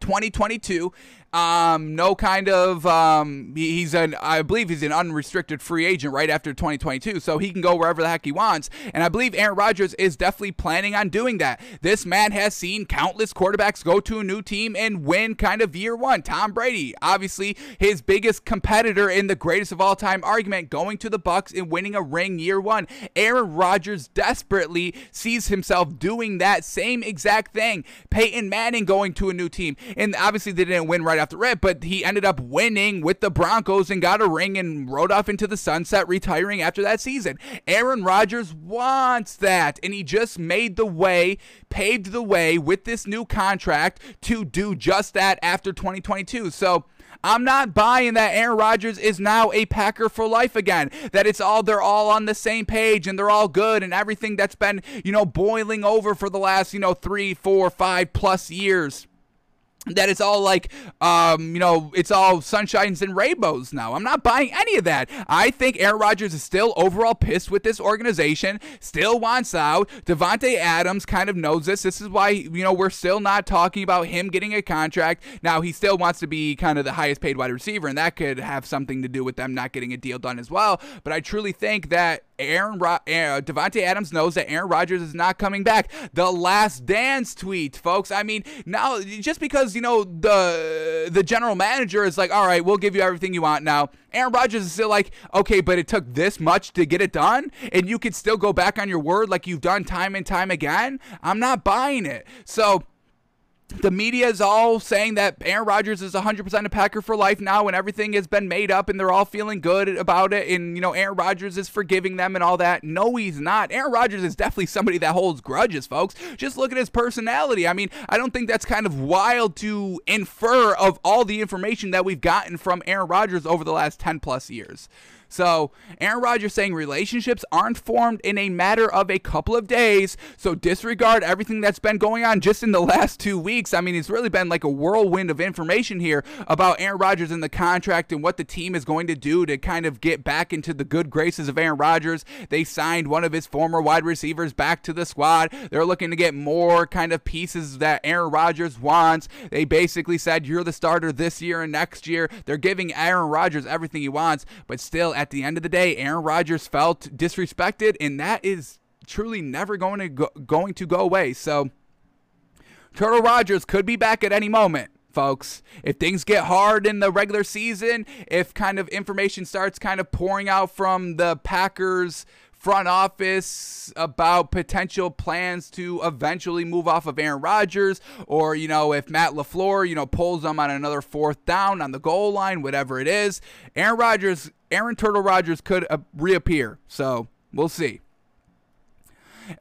2022. 0.00 0.92
Um, 1.36 1.94
no 1.94 2.14
kind 2.14 2.48
of 2.48 2.86
um, 2.86 3.52
he's 3.54 3.92
an 3.92 4.14
I 4.22 4.40
believe 4.40 4.70
he's 4.70 4.82
an 4.82 4.90
unrestricted 4.90 5.60
free 5.60 5.84
agent 5.84 6.14
right 6.14 6.30
after 6.30 6.54
2022, 6.54 7.20
so 7.20 7.36
he 7.36 7.50
can 7.50 7.60
go 7.60 7.76
wherever 7.76 8.00
the 8.00 8.08
heck 8.08 8.24
he 8.24 8.32
wants. 8.32 8.70
And 8.94 9.04
I 9.04 9.10
believe 9.10 9.34
Aaron 9.34 9.54
Rodgers 9.54 9.92
is 9.94 10.16
definitely 10.16 10.52
planning 10.52 10.94
on 10.94 11.10
doing 11.10 11.36
that. 11.36 11.60
This 11.82 12.06
man 12.06 12.32
has 12.32 12.54
seen 12.54 12.86
countless 12.86 13.34
quarterbacks 13.34 13.84
go 13.84 14.00
to 14.00 14.20
a 14.20 14.24
new 14.24 14.40
team 14.40 14.74
and 14.74 15.04
win 15.04 15.34
kind 15.34 15.60
of 15.60 15.76
year 15.76 15.94
one. 15.94 16.22
Tom 16.22 16.52
Brady, 16.52 16.94
obviously 17.02 17.54
his 17.78 18.00
biggest 18.00 18.46
competitor 18.46 19.10
in 19.10 19.26
the 19.26 19.36
greatest 19.36 19.72
of 19.72 19.80
all 19.80 19.94
time 19.94 20.24
argument, 20.24 20.70
going 20.70 20.96
to 20.96 21.10
the 21.10 21.20
Bucs 21.20 21.54
and 21.54 21.70
winning 21.70 21.94
a 21.94 22.00
ring 22.00 22.38
year 22.38 22.58
one. 22.58 22.88
Aaron 23.14 23.52
Rodgers 23.52 24.08
desperately 24.08 24.94
sees 25.10 25.48
himself 25.48 25.98
doing 25.98 26.38
that 26.38 26.64
same 26.64 27.02
exact 27.02 27.52
thing. 27.52 27.84
Peyton 28.08 28.48
Manning 28.48 28.86
going 28.86 29.12
to 29.14 29.28
a 29.28 29.34
new 29.34 29.50
team, 29.50 29.76
and 29.98 30.16
obviously 30.16 30.52
they 30.52 30.64
didn't 30.64 30.86
win 30.86 31.04
right 31.04 31.18
after 31.18 31.25
but 31.60 31.84
he 31.84 32.04
ended 32.04 32.24
up 32.24 32.40
winning 32.40 33.00
with 33.00 33.20
the 33.20 33.30
Broncos 33.30 33.90
and 33.90 34.02
got 34.02 34.20
a 34.20 34.28
ring 34.28 34.56
and 34.58 34.90
rode 34.90 35.12
off 35.12 35.28
into 35.28 35.46
the 35.46 35.56
sunset, 35.56 36.08
retiring 36.08 36.62
after 36.62 36.82
that 36.82 37.00
season. 37.00 37.38
Aaron 37.66 38.02
Rodgers 38.02 38.54
wants 38.54 39.36
that, 39.36 39.78
and 39.82 39.94
he 39.94 40.02
just 40.02 40.38
made 40.38 40.76
the 40.76 40.86
way, 40.86 41.38
paved 41.68 42.12
the 42.12 42.22
way 42.22 42.58
with 42.58 42.84
this 42.84 43.06
new 43.06 43.24
contract 43.24 44.00
to 44.22 44.44
do 44.44 44.74
just 44.74 45.14
that 45.14 45.38
after 45.42 45.72
2022. 45.72 46.50
So, 46.50 46.84
I'm 47.24 47.44
not 47.44 47.74
buying 47.74 48.14
that 48.14 48.34
Aaron 48.34 48.56
Rodgers 48.56 48.98
is 48.98 49.18
now 49.18 49.50
a 49.52 49.66
Packer 49.66 50.08
for 50.08 50.28
life 50.28 50.54
again. 50.54 50.90
That 51.12 51.26
it's 51.26 51.40
all 51.40 51.62
they're 51.62 51.82
all 51.82 52.08
on 52.08 52.26
the 52.26 52.34
same 52.34 52.66
page 52.66 53.08
and 53.08 53.18
they're 53.18 53.30
all 53.30 53.48
good 53.48 53.82
and 53.82 53.92
everything 53.92 54.36
that's 54.36 54.54
been, 54.54 54.82
you 55.04 55.12
know, 55.12 55.26
boiling 55.26 55.82
over 55.82 56.14
for 56.14 56.30
the 56.30 56.38
last, 56.38 56.72
you 56.72 56.78
know, 56.78 56.94
three, 56.94 57.34
four, 57.34 57.70
five 57.70 58.12
plus 58.12 58.50
years 58.50 59.06
that 59.86 60.08
it's 60.08 60.20
all 60.20 60.40
like 60.40 60.72
um, 61.00 61.54
you 61.54 61.60
know 61.60 61.92
it's 61.94 62.10
all 62.10 62.38
sunshines 62.38 63.02
and 63.02 63.16
rainbows 63.16 63.72
now. 63.72 63.94
I'm 63.94 64.02
not 64.02 64.22
buying 64.22 64.52
any 64.52 64.76
of 64.76 64.84
that. 64.84 65.08
I 65.28 65.50
think 65.50 65.78
aaron 65.78 66.00
rodgers 66.00 66.34
is 66.34 66.42
still 66.42 66.72
overall 66.76 67.14
pissed 67.14 67.50
with 67.50 67.62
this 67.62 67.80
organization 67.80 68.60
still 68.80 69.18
wants 69.18 69.54
out. 69.54 69.88
Davante 70.04 70.56
adams 70.56 71.06
kind 71.06 71.30
of 71.30 71.36
knows 71.36 71.66
this. 71.66 71.82
This 71.82 72.00
is 72.00 72.08
why 72.08 72.30
you 72.30 72.62
know 72.62 72.72
we're 72.72 72.90
still 72.90 73.20
not 73.20 73.46
talking 73.46 73.82
about 73.82 74.06
him 74.06 74.28
getting 74.28 74.54
a 74.54 74.62
contract. 74.62 75.22
Now 75.42 75.60
he 75.60 75.72
still 75.72 75.96
wants 75.96 76.20
to 76.20 76.26
be 76.26 76.56
kind 76.56 76.78
of 76.78 76.84
the 76.84 76.92
highest 76.92 77.20
paid 77.20 77.36
wide 77.36 77.52
receiver 77.52 77.88
and 77.88 77.98
that 77.98 78.16
could 78.16 78.38
have 78.38 78.66
something 78.66 79.02
to 79.02 79.08
do 79.08 79.24
with 79.24 79.36
them 79.36 79.54
not 79.54 79.72
getting 79.72 79.92
a 79.92 79.96
deal 79.96 80.18
done 80.18 80.38
as 80.38 80.50
well. 80.50 80.80
But 81.04 81.12
i 81.12 81.20
truly 81.20 81.52
think 81.52 81.88
that 81.90 82.25
Aaron 82.38 82.78
Ro- 82.78 82.94
uh, 82.94 83.40
Davante 83.40 83.82
Adams 83.82 84.12
knows 84.12 84.34
that 84.34 84.50
Aaron 84.50 84.68
Rodgers 84.68 85.02
is 85.02 85.14
not 85.14 85.38
coming 85.38 85.62
back. 85.62 85.90
The 86.12 86.30
last 86.30 86.86
dance 86.86 87.34
tweet, 87.34 87.76
folks. 87.76 88.10
I 88.10 88.22
mean, 88.22 88.44
now 88.64 89.00
just 89.00 89.40
because 89.40 89.74
you 89.74 89.80
know 89.80 90.04
the 90.04 91.08
the 91.10 91.22
general 91.22 91.54
manager 91.54 92.04
is 92.04 92.18
like, 92.18 92.30
all 92.30 92.46
right, 92.46 92.64
we'll 92.64 92.76
give 92.76 92.94
you 92.94 93.02
everything 93.02 93.34
you 93.34 93.42
want 93.42 93.64
now. 93.64 93.90
Aaron 94.12 94.32
Rodgers 94.32 94.64
is 94.64 94.72
still 94.72 94.88
like, 94.88 95.10
okay, 95.34 95.60
but 95.60 95.78
it 95.78 95.88
took 95.88 96.14
this 96.14 96.40
much 96.40 96.72
to 96.72 96.86
get 96.86 97.02
it 97.02 97.12
done, 97.12 97.50
and 97.72 97.88
you 97.88 97.98
could 97.98 98.14
still 98.14 98.36
go 98.36 98.52
back 98.52 98.78
on 98.78 98.88
your 98.88 98.98
word 98.98 99.28
like 99.28 99.46
you've 99.46 99.60
done 99.60 99.84
time 99.84 100.14
and 100.14 100.24
time 100.24 100.50
again. 100.50 101.00
I'm 101.22 101.38
not 101.38 101.64
buying 101.64 102.06
it. 102.06 102.26
So 102.44 102.82
the 103.82 103.90
media 103.90 104.28
is 104.28 104.40
all 104.40 104.80
saying 104.80 105.14
that 105.14 105.36
Aaron 105.44 105.66
Rodgers 105.66 106.02
is 106.02 106.12
100% 106.12 106.64
a 106.64 106.68
Packer 106.68 107.02
for 107.02 107.16
life 107.16 107.40
now 107.40 107.66
and 107.66 107.76
everything 107.76 108.12
has 108.14 108.26
been 108.26 108.48
made 108.48 108.70
up 108.70 108.88
and 108.88 108.98
they're 108.98 109.12
all 109.12 109.24
feeling 109.24 109.60
good 109.60 109.88
about 109.88 110.32
it 110.32 110.48
and 110.48 110.76
you 110.76 110.80
know 110.80 110.92
Aaron 110.92 111.16
Rodgers 111.16 111.56
is 111.56 111.68
forgiving 111.68 112.16
them 112.16 112.34
and 112.34 112.42
all 112.42 112.56
that. 112.56 112.84
No, 112.84 113.16
he's 113.16 113.40
not. 113.40 113.72
Aaron 113.72 113.92
Rodgers 113.92 114.22
is 114.22 114.36
definitely 114.36 114.66
somebody 114.66 114.98
that 114.98 115.12
holds 115.12 115.40
grudges, 115.40 115.86
folks. 115.86 116.14
Just 116.36 116.56
look 116.56 116.72
at 116.72 116.78
his 116.78 116.90
personality. 116.90 117.66
I 117.66 117.72
mean, 117.72 117.90
I 118.08 118.16
don't 118.16 118.32
think 118.32 118.48
that's 118.48 118.64
kind 118.64 118.86
of 118.86 119.00
wild 119.00 119.56
to 119.56 120.00
infer 120.06 120.74
of 120.74 120.98
all 121.04 121.24
the 121.24 121.40
information 121.40 121.90
that 121.92 122.04
we've 122.04 122.20
gotten 122.20 122.56
from 122.56 122.82
Aaron 122.86 123.08
Rodgers 123.08 123.46
over 123.46 123.64
the 123.64 123.72
last 123.72 124.00
10 124.00 124.20
plus 124.20 124.50
years. 124.50 124.88
So 125.28 125.70
Aaron 126.00 126.22
Rodgers 126.22 126.54
saying 126.54 126.74
relationships 126.74 127.44
aren't 127.52 127.78
formed 127.78 128.20
in 128.22 128.38
a 128.38 128.48
matter 128.48 128.90
of 128.90 129.10
a 129.10 129.18
couple 129.18 129.56
of 129.56 129.66
days. 129.66 130.16
So 130.36 130.54
disregard 130.54 131.22
everything 131.22 131.60
that's 131.60 131.78
been 131.78 131.98
going 131.98 132.24
on 132.24 132.40
just 132.40 132.62
in 132.62 132.72
the 132.72 132.80
last 132.80 133.20
two 133.20 133.38
weeks. 133.38 133.74
I 133.74 133.80
mean, 133.80 133.94
it's 133.94 134.10
really 134.10 134.28
been 134.28 134.48
like 134.48 134.64
a 134.64 134.68
whirlwind 134.68 135.30
of 135.30 135.40
information 135.40 136.00
here 136.00 136.24
about 136.46 136.80
Aaron 136.80 136.98
Rodgers 136.98 137.30
and 137.30 137.42
the 137.42 137.48
contract 137.48 138.12
and 138.12 138.22
what 138.22 138.36
the 138.36 138.44
team 138.44 138.74
is 138.74 138.84
going 138.84 139.06
to 139.06 139.14
do 139.14 139.46
to 139.46 139.58
kind 139.58 139.86
of 139.86 140.00
get 140.00 140.24
back 140.24 140.52
into 140.52 140.72
the 140.72 140.84
good 140.84 141.10
graces 141.10 141.48
of 141.48 141.58
Aaron 141.58 141.78
Rodgers. 141.78 142.24
They 142.48 142.64
signed 142.64 143.08
one 143.08 143.24
of 143.24 143.32
his 143.32 143.46
former 143.46 143.80
wide 143.80 144.04
receivers 144.04 144.52
back 144.52 144.82
to 144.84 144.92
the 144.92 145.06
squad. 145.06 145.52
They're 145.70 145.84
looking 145.84 146.10
to 146.10 146.16
get 146.16 146.34
more 146.34 146.86
kind 146.86 147.12
of 147.12 147.24
pieces 147.24 147.78
that 147.78 148.00
Aaron 148.04 148.30
Rodgers 148.30 148.78
wants. 148.78 149.28
They 149.50 149.64
basically 149.64 150.18
said, 150.18 150.46
You're 150.46 150.64
the 150.64 150.72
starter 150.72 151.12
this 151.12 151.42
year 151.42 151.62
and 151.62 151.72
next 151.72 152.06
year. 152.06 152.30
They're 152.44 152.56
giving 152.56 152.94
Aaron 152.94 153.28
Rodgers 153.28 153.66
everything 153.66 154.02
he 154.02 154.08
wants, 154.08 154.46
but 154.66 154.80
still 154.80 155.14
at 155.16 155.30
the 155.30 155.42
end 155.42 155.56
of 155.56 155.62
the 155.62 155.68
day, 155.68 155.96
Aaron 155.96 156.22
Rodgers 156.22 156.66
felt 156.68 157.16
disrespected, 157.16 157.96
and 158.00 158.20
that 158.20 158.44
is 158.44 158.78
truly 159.06 159.40
never 159.40 159.76
going 159.76 160.00
to 160.00 160.08
go, 160.08 160.28
going 160.46 160.74
to 160.74 160.86
go 160.86 160.98
away. 160.98 161.32
So 161.32 161.70
Turtle 162.94 163.20
Rodgers 163.20 163.64
could 163.64 163.86
be 163.86 163.96
back 163.96 164.22
at 164.22 164.32
any 164.32 164.48
moment 164.48 164.90
folks. 165.12 165.62
If 165.82 165.96
things 165.96 166.24
get 166.24 166.44
hard 166.44 166.86
in 166.86 167.00
the 167.00 167.10
regular 167.10 167.42
season, 167.42 168.04
if 168.28 168.52
kind 168.52 168.78
of 168.78 168.86
information 168.88 169.46
starts 169.46 169.78
kind 169.78 169.98
of 169.98 170.12
pouring 170.12 170.46
out 170.46 170.70
from 170.70 171.16
the 171.16 171.36
Packers 171.36 172.26
front 172.52 172.86
office 172.86 173.92
about 173.96 174.50
potential 174.50 175.10
plans 175.10 175.70
to 175.70 176.00
eventually 176.02 176.66
move 176.66 176.86
off 176.86 177.06
of 177.06 177.18
Aaron 177.18 177.40
Rodgers, 177.40 178.00
or 178.26 178.54
you 178.54 178.68
know, 178.68 178.92
if 178.92 179.08
Matt 179.08 179.32
LaFleur, 179.32 179.88
you 179.88 179.94
know, 179.94 180.04
pulls 180.04 180.42
them 180.42 180.60
on 180.60 180.70
another 180.70 181.00
fourth 181.00 181.44
down 181.46 181.80
on 181.80 181.92
the 181.92 182.00
goal 182.00 182.32
line, 182.32 182.60
whatever 182.60 183.00
it 183.00 183.08
is, 183.08 183.40
Aaron 183.74 183.96
Rodgers, 183.96 184.50
Aaron 184.76 184.94
Turtle 184.94 185.22
Rodgers 185.22 185.62
could 185.62 185.86
uh, 185.88 185.98
reappear. 186.14 186.78
So 186.86 187.28
we'll 187.50 187.70
see. 187.70 188.00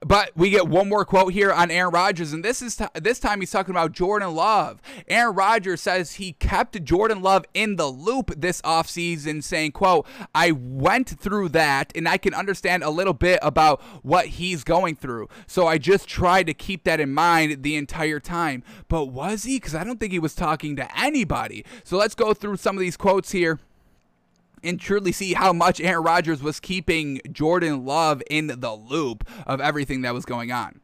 But 0.05 0.31
we 0.35 0.49
get 0.49 0.67
one 0.67 0.89
more 0.89 1.05
quote 1.05 1.31
here 1.31 1.53
on 1.53 1.69
Aaron 1.69 1.93
Rodgers, 1.93 2.33
and 2.33 2.43
this 2.43 2.61
is 2.61 2.75
t- 2.75 2.85
this 2.95 3.19
time 3.19 3.39
he's 3.39 3.51
talking 3.51 3.71
about 3.71 3.91
Jordan 3.91 4.33
Love. 4.33 4.81
Aaron 5.07 5.35
Rodgers 5.35 5.79
says 5.79 6.13
he 6.13 6.33
kept 6.33 6.83
Jordan 6.83 7.21
Love 7.21 7.45
in 7.53 7.75
the 7.75 7.85
loop 7.85 8.33
this 8.35 8.61
offseason, 8.63 9.43
saying, 9.43 9.73
quote, 9.73 10.05
I 10.33 10.51
went 10.51 11.09
through 11.19 11.49
that 11.49 11.93
and 11.95 12.09
I 12.09 12.17
can 12.17 12.33
understand 12.33 12.83
a 12.83 12.89
little 12.89 13.13
bit 13.13 13.39
about 13.41 13.81
what 14.03 14.25
he's 14.25 14.63
going 14.63 14.95
through. 14.95 15.29
So 15.47 15.67
I 15.67 15.77
just 15.77 16.09
tried 16.09 16.47
to 16.47 16.53
keep 16.53 16.83
that 16.85 16.99
in 16.99 17.13
mind 17.13 17.63
the 17.63 17.75
entire 17.75 18.19
time. 18.19 18.63
But 18.87 19.05
was 19.05 19.43
he? 19.43 19.57
Because 19.57 19.75
I 19.75 19.83
don't 19.83 19.99
think 19.99 20.11
he 20.11 20.19
was 20.19 20.35
talking 20.35 20.75
to 20.77 20.99
anybody. 20.99 21.63
So 21.83 21.95
let's 21.95 22.15
go 22.15 22.33
through 22.33 22.57
some 22.57 22.75
of 22.75 22.79
these 22.81 22.97
quotes 22.97 23.31
here 23.31 23.59
and 24.65 24.79
truly 24.79 25.11
see 25.11 25.33
how 25.33 25.53
much 25.53 25.79
Aaron 25.79 26.03
Rodgers 26.03 26.41
was 26.41 26.59
keeping 26.59 27.21
Jordan 27.31 27.85
Love 27.85 28.21
in 28.29 28.47
the 28.47 28.73
loop 28.73 29.27
of 29.45 29.61
everything 29.61 30.01
that 30.01 30.13
was 30.13 30.25
going 30.25 30.51
on. 30.51 30.81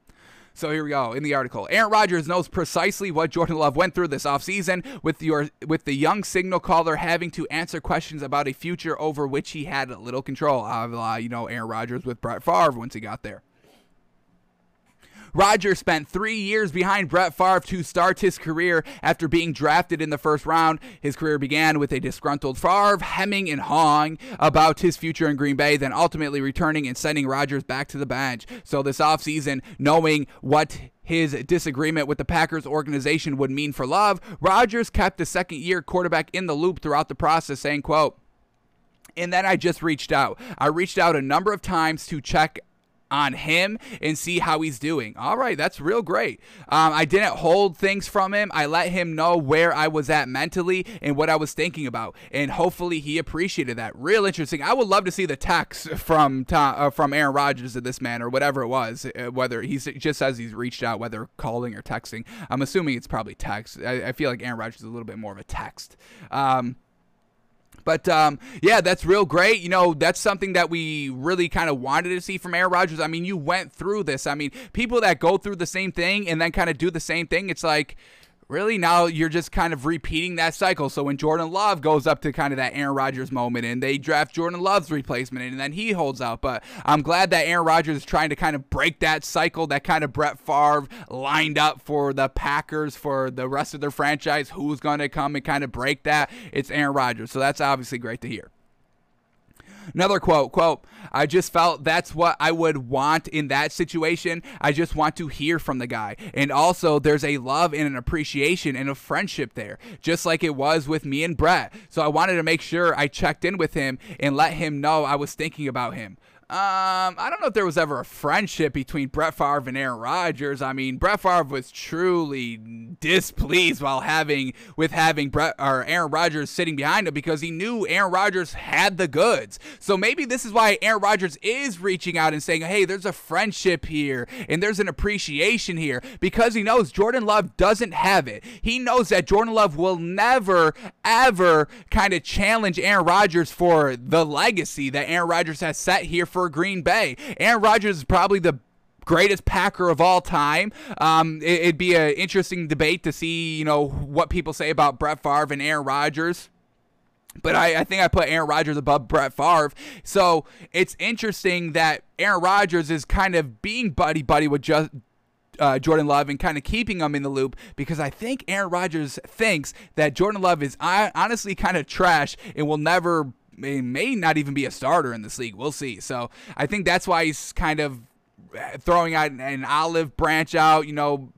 So 0.53 0.69
here 0.69 0.83
we 0.83 0.89
go 0.89 1.13
in 1.13 1.23
the 1.23 1.33
article. 1.33 1.67
Aaron 1.71 1.91
Rodgers 1.91 2.27
knows 2.27 2.47
precisely 2.47 3.09
what 3.09 3.29
Jordan 3.29 3.57
Love 3.57 3.75
went 3.75 3.95
through 3.95 4.09
this 4.09 4.25
offseason 4.25 4.85
with 5.01 5.21
your 5.21 5.49
with 5.65 5.85
the 5.85 5.93
young 5.93 6.23
signal 6.23 6.59
caller 6.59 6.97
having 6.97 7.31
to 7.31 7.47
answer 7.47 7.79
questions 7.79 8.21
about 8.21 8.47
a 8.47 8.53
future 8.53 8.99
over 9.01 9.25
which 9.25 9.51
he 9.51 9.65
had 9.65 9.89
little 9.89 10.21
control. 10.21 10.65
Uh, 10.65 11.17
you 11.17 11.29
know, 11.29 11.47
Aaron 11.47 11.69
Rodgers 11.69 12.05
with 12.05 12.21
Brett 12.21 12.43
Favre 12.43 12.71
once 12.71 12.93
he 12.93 12.99
got 12.99 13.23
there. 13.23 13.43
Rodgers 15.33 15.79
spent 15.79 16.07
three 16.07 16.35
years 16.35 16.71
behind 16.71 17.09
Brett 17.09 17.33
Favre 17.33 17.61
to 17.61 17.83
start 17.83 18.19
his 18.19 18.37
career 18.37 18.83
after 19.01 19.27
being 19.27 19.53
drafted 19.53 20.01
in 20.01 20.09
the 20.09 20.17
first 20.17 20.45
round. 20.45 20.79
His 20.99 21.15
career 21.15 21.39
began 21.39 21.79
with 21.79 21.91
a 21.91 21.99
disgruntled 21.99 22.57
Favre 22.57 22.97
hemming 23.01 23.49
and 23.49 23.61
hawing 23.61 24.17
about 24.39 24.81
his 24.81 24.97
future 24.97 25.29
in 25.29 25.35
Green 25.35 25.55
Bay, 25.55 25.77
then 25.77 25.93
ultimately 25.93 26.41
returning 26.41 26.87
and 26.87 26.97
sending 26.97 27.27
Rodgers 27.27 27.63
back 27.63 27.87
to 27.89 27.97
the 27.97 28.05
bench. 28.05 28.45
So 28.63 28.81
this 28.81 28.99
offseason, 28.99 29.61
knowing 29.79 30.27
what 30.41 30.79
his 31.01 31.33
disagreement 31.45 32.07
with 32.07 32.17
the 32.17 32.25
Packers 32.25 32.65
organization 32.65 33.37
would 33.37 33.51
mean 33.51 33.73
for 33.73 33.87
Love, 33.87 34.19
Rodgers 34.39 34.89
kept 34.89 35.17
the 35.17 35.25
second 35.25 35.59
year 35.59 35.81
quarterback 35.81 36.29
in 36.33 36.45
the 36.45 36.53
loop 36.53 36.81
throughout 36.81 37.09
the 37.09 37.15
process, 37.15 37.59
saying, 37.59 37.81
quote, 37.81 38.17
and 39.17 39.33
then 39.33 39.45
I 39.45 39.57
just 39.57 39.83
reached 39.83 40.11
out. 40.11 40.39
I 40.57 40.67
reached 40.67 40.97
out 40.97 41.15
a 41.15 41.21
number 41.21 41.51
of 41.51 41.61
times 41.61 42.05
to 42.07 42.21
check 42.21 42.59
on 43.11 43.33
him 43.33 43.77
and 44.01 44.17
see 44.17 44.39
how 44.39 44.61
he's 44.61 44.79
doing. 44.79 45.15
All 45.17 45.37
right, 45.37 45.57
that's 45.57 45.79
real 45.79 46.01
great. 46.01 46.39
Um, 46.69 46.93
I 46.93 47.05
didn't 47.05 47.35
hold 47.37 47.77
things 47.77 48.07
from 48.07 48.33
him. 48.33 48.49
I 48.53 48.65
let 48.65 48.89
him 48.89 49.15
know 49.15 49.37
where 49.37 49.73
I 49.73 49.87
was 49.87 50.09
at 50.09 50.29
mentally 50.29 50.85
and 51.01 51.15
what 51.15 51.29
I 51.29 51.35
was 51.35 51.53
thinking 51.53 51.85
about, 51.85 52.15
and 52.31 52.51
hopefully 52.51 52.99
he 52.99 53.17
appreciated 53.17 53.77
that. 53.77 53.95
Real 53.95 54.25
interesting. 54.25 54.61
I 54.61 54.73
would 54.73 54.87
love 54.87 55.05
to 55.05 55.11
see 55.11 55.25
the 55.25 55.35
text 55.35 55.89
from 55.91 56.45
Tom, 56.45 56.75
uh, 56.77 56.89
from 56.89 57.13
Aaron 57.13 57.33
Rodgers 57.33 57.73
to 57.73 57.81
this 57.81 58.01
man 58.01 58.21
or 58.21 58.29
whatever 58.29 58.61
it 58.61 58.67
was, 58.67 59.05
uh, 59.05 59.25
whether 59.31 59.61
he 59.61 59.77
just 59.77 60.17
says 60.17 60.37
he's 60.37 60.53
reached 60.53 60.83
out, 60.83 60.99
whether 60.99 61.29
calling 61.37 61.75
or 61.75 61.81
texting. 61.81 62.25
I'm 62.49 62.61
assuming 62.61 62.95
it's 62.95 63.07
probably 63.07 63.35
text. 63.35 63.79
I, 63.85 64.07
I 64.07 64.11
feel 64.13 64.29
like 64.29 64.41
Aaron 64.43 64.57
Rodgers 64.57 64.77
is 64.77 64.83
a 64.83 64.89
little 64.89 65.05
bit 65.05 65.17
more 65.17 65.31
of 65.31 65.37
a 65.37 65.43
text. 65.43 65.97
Um, 66.29 66.77
but 67.83 68.07
um, 68.07 68.39
yeah, 68.61 68.81
that's 68.81 69.05
real 69.05 69.25
great. 69.25 69.61
You 69.61 69.69
know, 69.69 69.93
that's 69.93 70.19
something 70.19 70.53
that 70.53 70.69
we 70.69 71.09
really 71.09 71.49
kind 71.49 71.69
of 71.69 71.79
wanted 71.79 72.09
to 72.09 72.21
see 72.21 72.37
from 72.37 72.53
Aaron 72.53 72.71
Rodgers. 72.71 72.99
I 72.99 73.07
mean, 73.07 73.25
you 73.25 73.37
went 73.37 73.71
through 73.71 74.03
this. 74.03 74.27
I 74.27 74.35
mean, 74.35 74.51
people 74.73 75.01
that 75.01 75.19
go 75.19 75.37
through 75.37 75.57
the 75.57 75.65
same 75.65 75.91
thing 75.91 76.29
and 76.29 76.41
then 76.41 76.51
kind 76.51 76.69
of 76.69 76.77
do 76.77 76.91
the 76.91 76.99
same 76.99 77.27
thing, 77.27 77.49
it's 77.49 77.63
like, 77.63 77.97
really 78.51 78.77
now 78.77 79.05
you're 79.05 79.29
just 79.29 79.51
kind 79.51 79.71
of 79.73 79.85
repeating 79.85 80.35
that 80.35 80.53
cycle. 80.53 80.89
So 80.89 81.03
when 81.03 81.17
Jordan 81.17 81.51
Love 81.51 81.81
goes 81.81 82.05
up 82.05 82.21
to 82.21 82.33
kind 82.33 82.51
of 82.51 82.57
that 82.57 82.73
Aaron 82.75 82.93
Rodgers 82.93 83.31
moment 83.31 83.65
and 83.65 83.81
they 83.81 83.97
draft 83.97 84.35
Jordan 84.35 84.59
Love's 84.59 84.91
replacement 84.91 85.49
and 85.49 85.59
then 85.59 85.71
he 85.71 85.93
holds 85.93 86.21
out. 86.21 86.41
But 86.41 86.63
I'm 86.85 87.01
glad 87.01 87.29
that 87.31 87.47
Aaron 87.47 87.65
Rodgers 87.65 87.97
is 87.97 88.05
trying 88.05 88.29
to 88.29 88.35
kind 88.35 88.55
of 88.55 88.69
break 88.69 88.99
that 88.99 89.23
cycle 89.23 89.67
that 89.67 89.83
kind 89.83 90.03
of 90.03 90.11
Brett 90.11 90.37
Favre 90.37 90.87
lined 91.09 91.57
up 91.57 91.81
for 91.81 92.13
the 92.13 92.27
Packers 92.27 92.95
for 92.95 93.31
the 93.31 93.47
rest 93.47 93.73
of 93.73 93.81
their 93.81 93.91
franchise. 93.91 94.49
Who's 94.49 94.79
going 94.79 94.99
to 94.99 95.09
come 95.09 95.35
and 95.35 95.45
kind 95.45 95.63
of 95.63 95.71
break 95.71 96.03
that? 96.03 96.29
It's 96.51 96.69
Aaron 96.69 96.93
Rodgers. 96.93 97.31
So 97.31 97.39
that's 97.39 97.61
obviously 97.61 97.97
great 97.97 98.21
to 98.21 98.27
hear. 98.27 98.51
Another 99.93 100.19
quote, 100.19 100.51
quote, 100.51 100.85
I 101.11 101.25
just 101.25 101.51
felt 101.51 101.83
that's 101.83 102.15
what 102.15 102.35
I 102.39 102.51
would 102.51 102.89
want 102.89 103.27
in 103.27 103.47
that 103.49 103.71
situation. 103.71 104.43
I 104.59 104.71
just 104.71 104.95
want 104.95 105.15
to 105.17 105.27
hear 105.27 105.59
from 105.59 105.77
the 105.79 105.87
guy. 105.87 106.15
And 106.33 106.51
also 106.51 106.99
there's 106.99 107.23
a 107.23 107.37
love 107.37 107.73
and 107.73 107.87
an 107.87 107.95
appreciation 107.95 108.75
and 108.75 108.89
a 108.89 108.95
friendship 108.95 109.53
there, 109.53 109.79
just 110.01 110.25
like 110.25 110.43
it 110.43 110.55
was 110.55 110.87
with 110.87 111.05
me 111.05 111.23
and 111.23 111.35
Brett. 111.35 111.73
So 111.89 112.01
I 112.01 112.07
wanted 112.07 112.35
to 112.35 112.43
make 112.43 112.61
sure 112.61 112.97
I 112.97 113.07
checked 113.07 113.45
in 113.45 113.57
with 113.57 113.73
him 113.73 113.99
and 114.19 114.35
let 114.35 114.53
him 114.53 114.81
know 114.81 115.03
I 115.03 115.15
was 115.15 115.33
thinking 115.33 115.67
about 115.67 115.95
him. 115.95 116.17
Um, 116.51 117.15
I 117.17 117.29
don't 117.29 117.39
know 117.39 117.47
if 117.47 117.53
there 117.53 117.65
was 117.65 117.77
ever 117.77 118.01
a 118.01 118.03
friendship 118.03 118.73
between 118.73 119.07
Brett 119.07 119.35
Favre 119.35 119.63
and 119.67 119.77
Aaron 119.77 119.99
Rodgers. 119.99 120.61
I 120.61 120.73
mean, 120.73 120.97
Brett 120.97 121.21
Favre 121.21 121.43
was 121.43 121.71
truly 121.71 122.57
displeased 122.99 123.81
while 123.81 124.01
having 124.01 124.51
with 124.75 124.91
having 124.91 125.29
Brett 125.29 125.55
or 125.57 125.85
Aaron 125.85 126.11
Rodgers 126.11 126.49
sitting 126.49 126.75
behind 126.75 127.07
him 127.07 127.13
because 127.13 127.39
he 127.39 127.51
knew 127.51 127.87
Aaron 127.87 128.11
Rodgers 128.11 128.51
had 128.51 128.97
the 128.97 129.07
goods. 129.07 129.59
So 129.79 129.95
maybe 129.95 130.25
this 130.25 130.43
is 130.43 130.51
why 130.51 130.77
Aaron 130.81 131.01
Rodgers 131.01 131.37
is 131.41 131.79
reaching 131.79 132.17
out 132.17 132.33
and 132.33 132.43
saying, 132.43 132.63
"Hey, 132.63 132.83
there's 132.83 133.05
a 133.05 133.13
friendship 133.13 133.85
here 133.85 134.27
and 134.49 134.61
there's 134.61 134.81
an 134.81 134.89
appreciation 134.89 135.77
here," 135.77 136.03
because 136.19 136.53
he 136.53 136.63
knows 136.63 136.91
Jordan 136.91 137.25
Love 137.25 137.55
doesn't 137.55 137.93
have 137.93 138.27
it. 138.27 138.43
He 138.61 138.77
knows 138.77 139.07
that 139.07 139.25
Jordan 139.25 139.53
Love 139.53 139.77
will 139.77 139.95
never 139.95 140.73
ever 141.05 141.69
kind 141.89 142.13
of 142.13 142.23
challenge 142.23 142.77
Aaron 142.77 143.05
Rodgers 143.05 143.51
for 143.51 143.95
the 143.95 144.25
legacy 144.25 144.89
that 144.89 145.09
Aaron 145.09 145.29
Rodgers 145.29 145.61
has 145.61 145.77
set 145.77 146.03
here 146.03 146.25
for 146.25 146.40
for 146.41 146.49
Green 146.49 146.81
Bay. 146.81 147.15
Aaron 147.39 147.61
Rodgers 147.61 147.97
is 147.97 148.03
probably 148.03 148.39
the 148.39 148.57
greatest 149.05 149.45
Packer 149.45 149.89
of 149.89 150.01
all 150.01 150.21
time. 150.21 150.71
Um, 150.97 151.39
it, 151.43 151.63
would 151.65 151.77
be 151.77 151.93
an 151.93 152.11
interesting 152.11 152.67
debate 152.67 153.03
to 153.03 153.11
see, 153.11 153.57
you 153.57 153.65
know, 153.65 153.87
what 153.87 154.31
people 154.31 154.53
say 154.53 154.71
about 154.71 154.97
Brett 154.97 155.21
Favre 155.21 155.53
and 155.53 155.61
Aaron 155.61 155.85
Rodgers. 155.85 156.49
But 157.43 157.55
I, 157.55 157.81
I 157.81 157.83
think 157.83 158.01
I 158.01 158.07
put 158.07 158.27
Aaron 158.27 158.47
Rodgers 158.47 158.75
above 158.75 159.07
Brett 159.07 159.33
Favre. 159.33 159.71
So 160.03 160.45
it's 160.71 160.95
interesting 160.97 161.73
that 161.73 162.03
Aaron 162.17 162.41
Rodgers 162.41 162.89
is 162.89 163.05
kind 163.05 163.35
of 163.35 163.61
being 163.61 163.91
buddy 163.91 164.23
buddy 164.23 164.47
with 164.47 164.63
just 164.63 164.89
uh, 165.59 165.77
Jordan 165.77 166.07
Love 166.07 166.27
and 166.27 166.39
kind 166.39 166.57
of 166.57 166.63
keeping 166.63 167.01
him 167.01 167.13
in 167.13 167.21
the 167.21 167.29
loop 167.29 167.55
because 167.75 167.99
I 167.99 168.09
think 168.09 168.43
Aaron 168.47 168.69
Rodgers 168.71 169.19
thinks 169.27 169.73
that 169.95 170.15
Jordan 170.15 170.41
Love 170.41 170.63
is 170.63 170.75
honestly 170.81 171.53
kind 171.53 171.77
of 171.77 171.85
trash 171.85 172.35
and 172.55 172.67
will 172.67 172.77
never 172.77 173.31
may, 173.61 173.81
may 173.81 174.15
not 174.15 174.37
even 174.37 174.53
be 174.53 174.65
a 174.65 174.71
starter 174.71 175.13
in 175.13 175.21
this 175.21 175.39
league. 175.39 175.55
We'll 175.55 175.71
see. 175.71 175.99
So 175.99 176.29
I 176.57 176.65
think 176.65 176.85
that's 176.85 177.07
why 177.07 177.25
he's 177.25 177.53
kind 177.53 177.79
of 177.79 178.01
throwing 178.79 179.15
out 179.15 179.31
an 179.31 179.63
olive 179.63 180.17
branch 180.17 180.55
out, 180.55 180.87
you 180.87 180.93
know, 180.93 181.31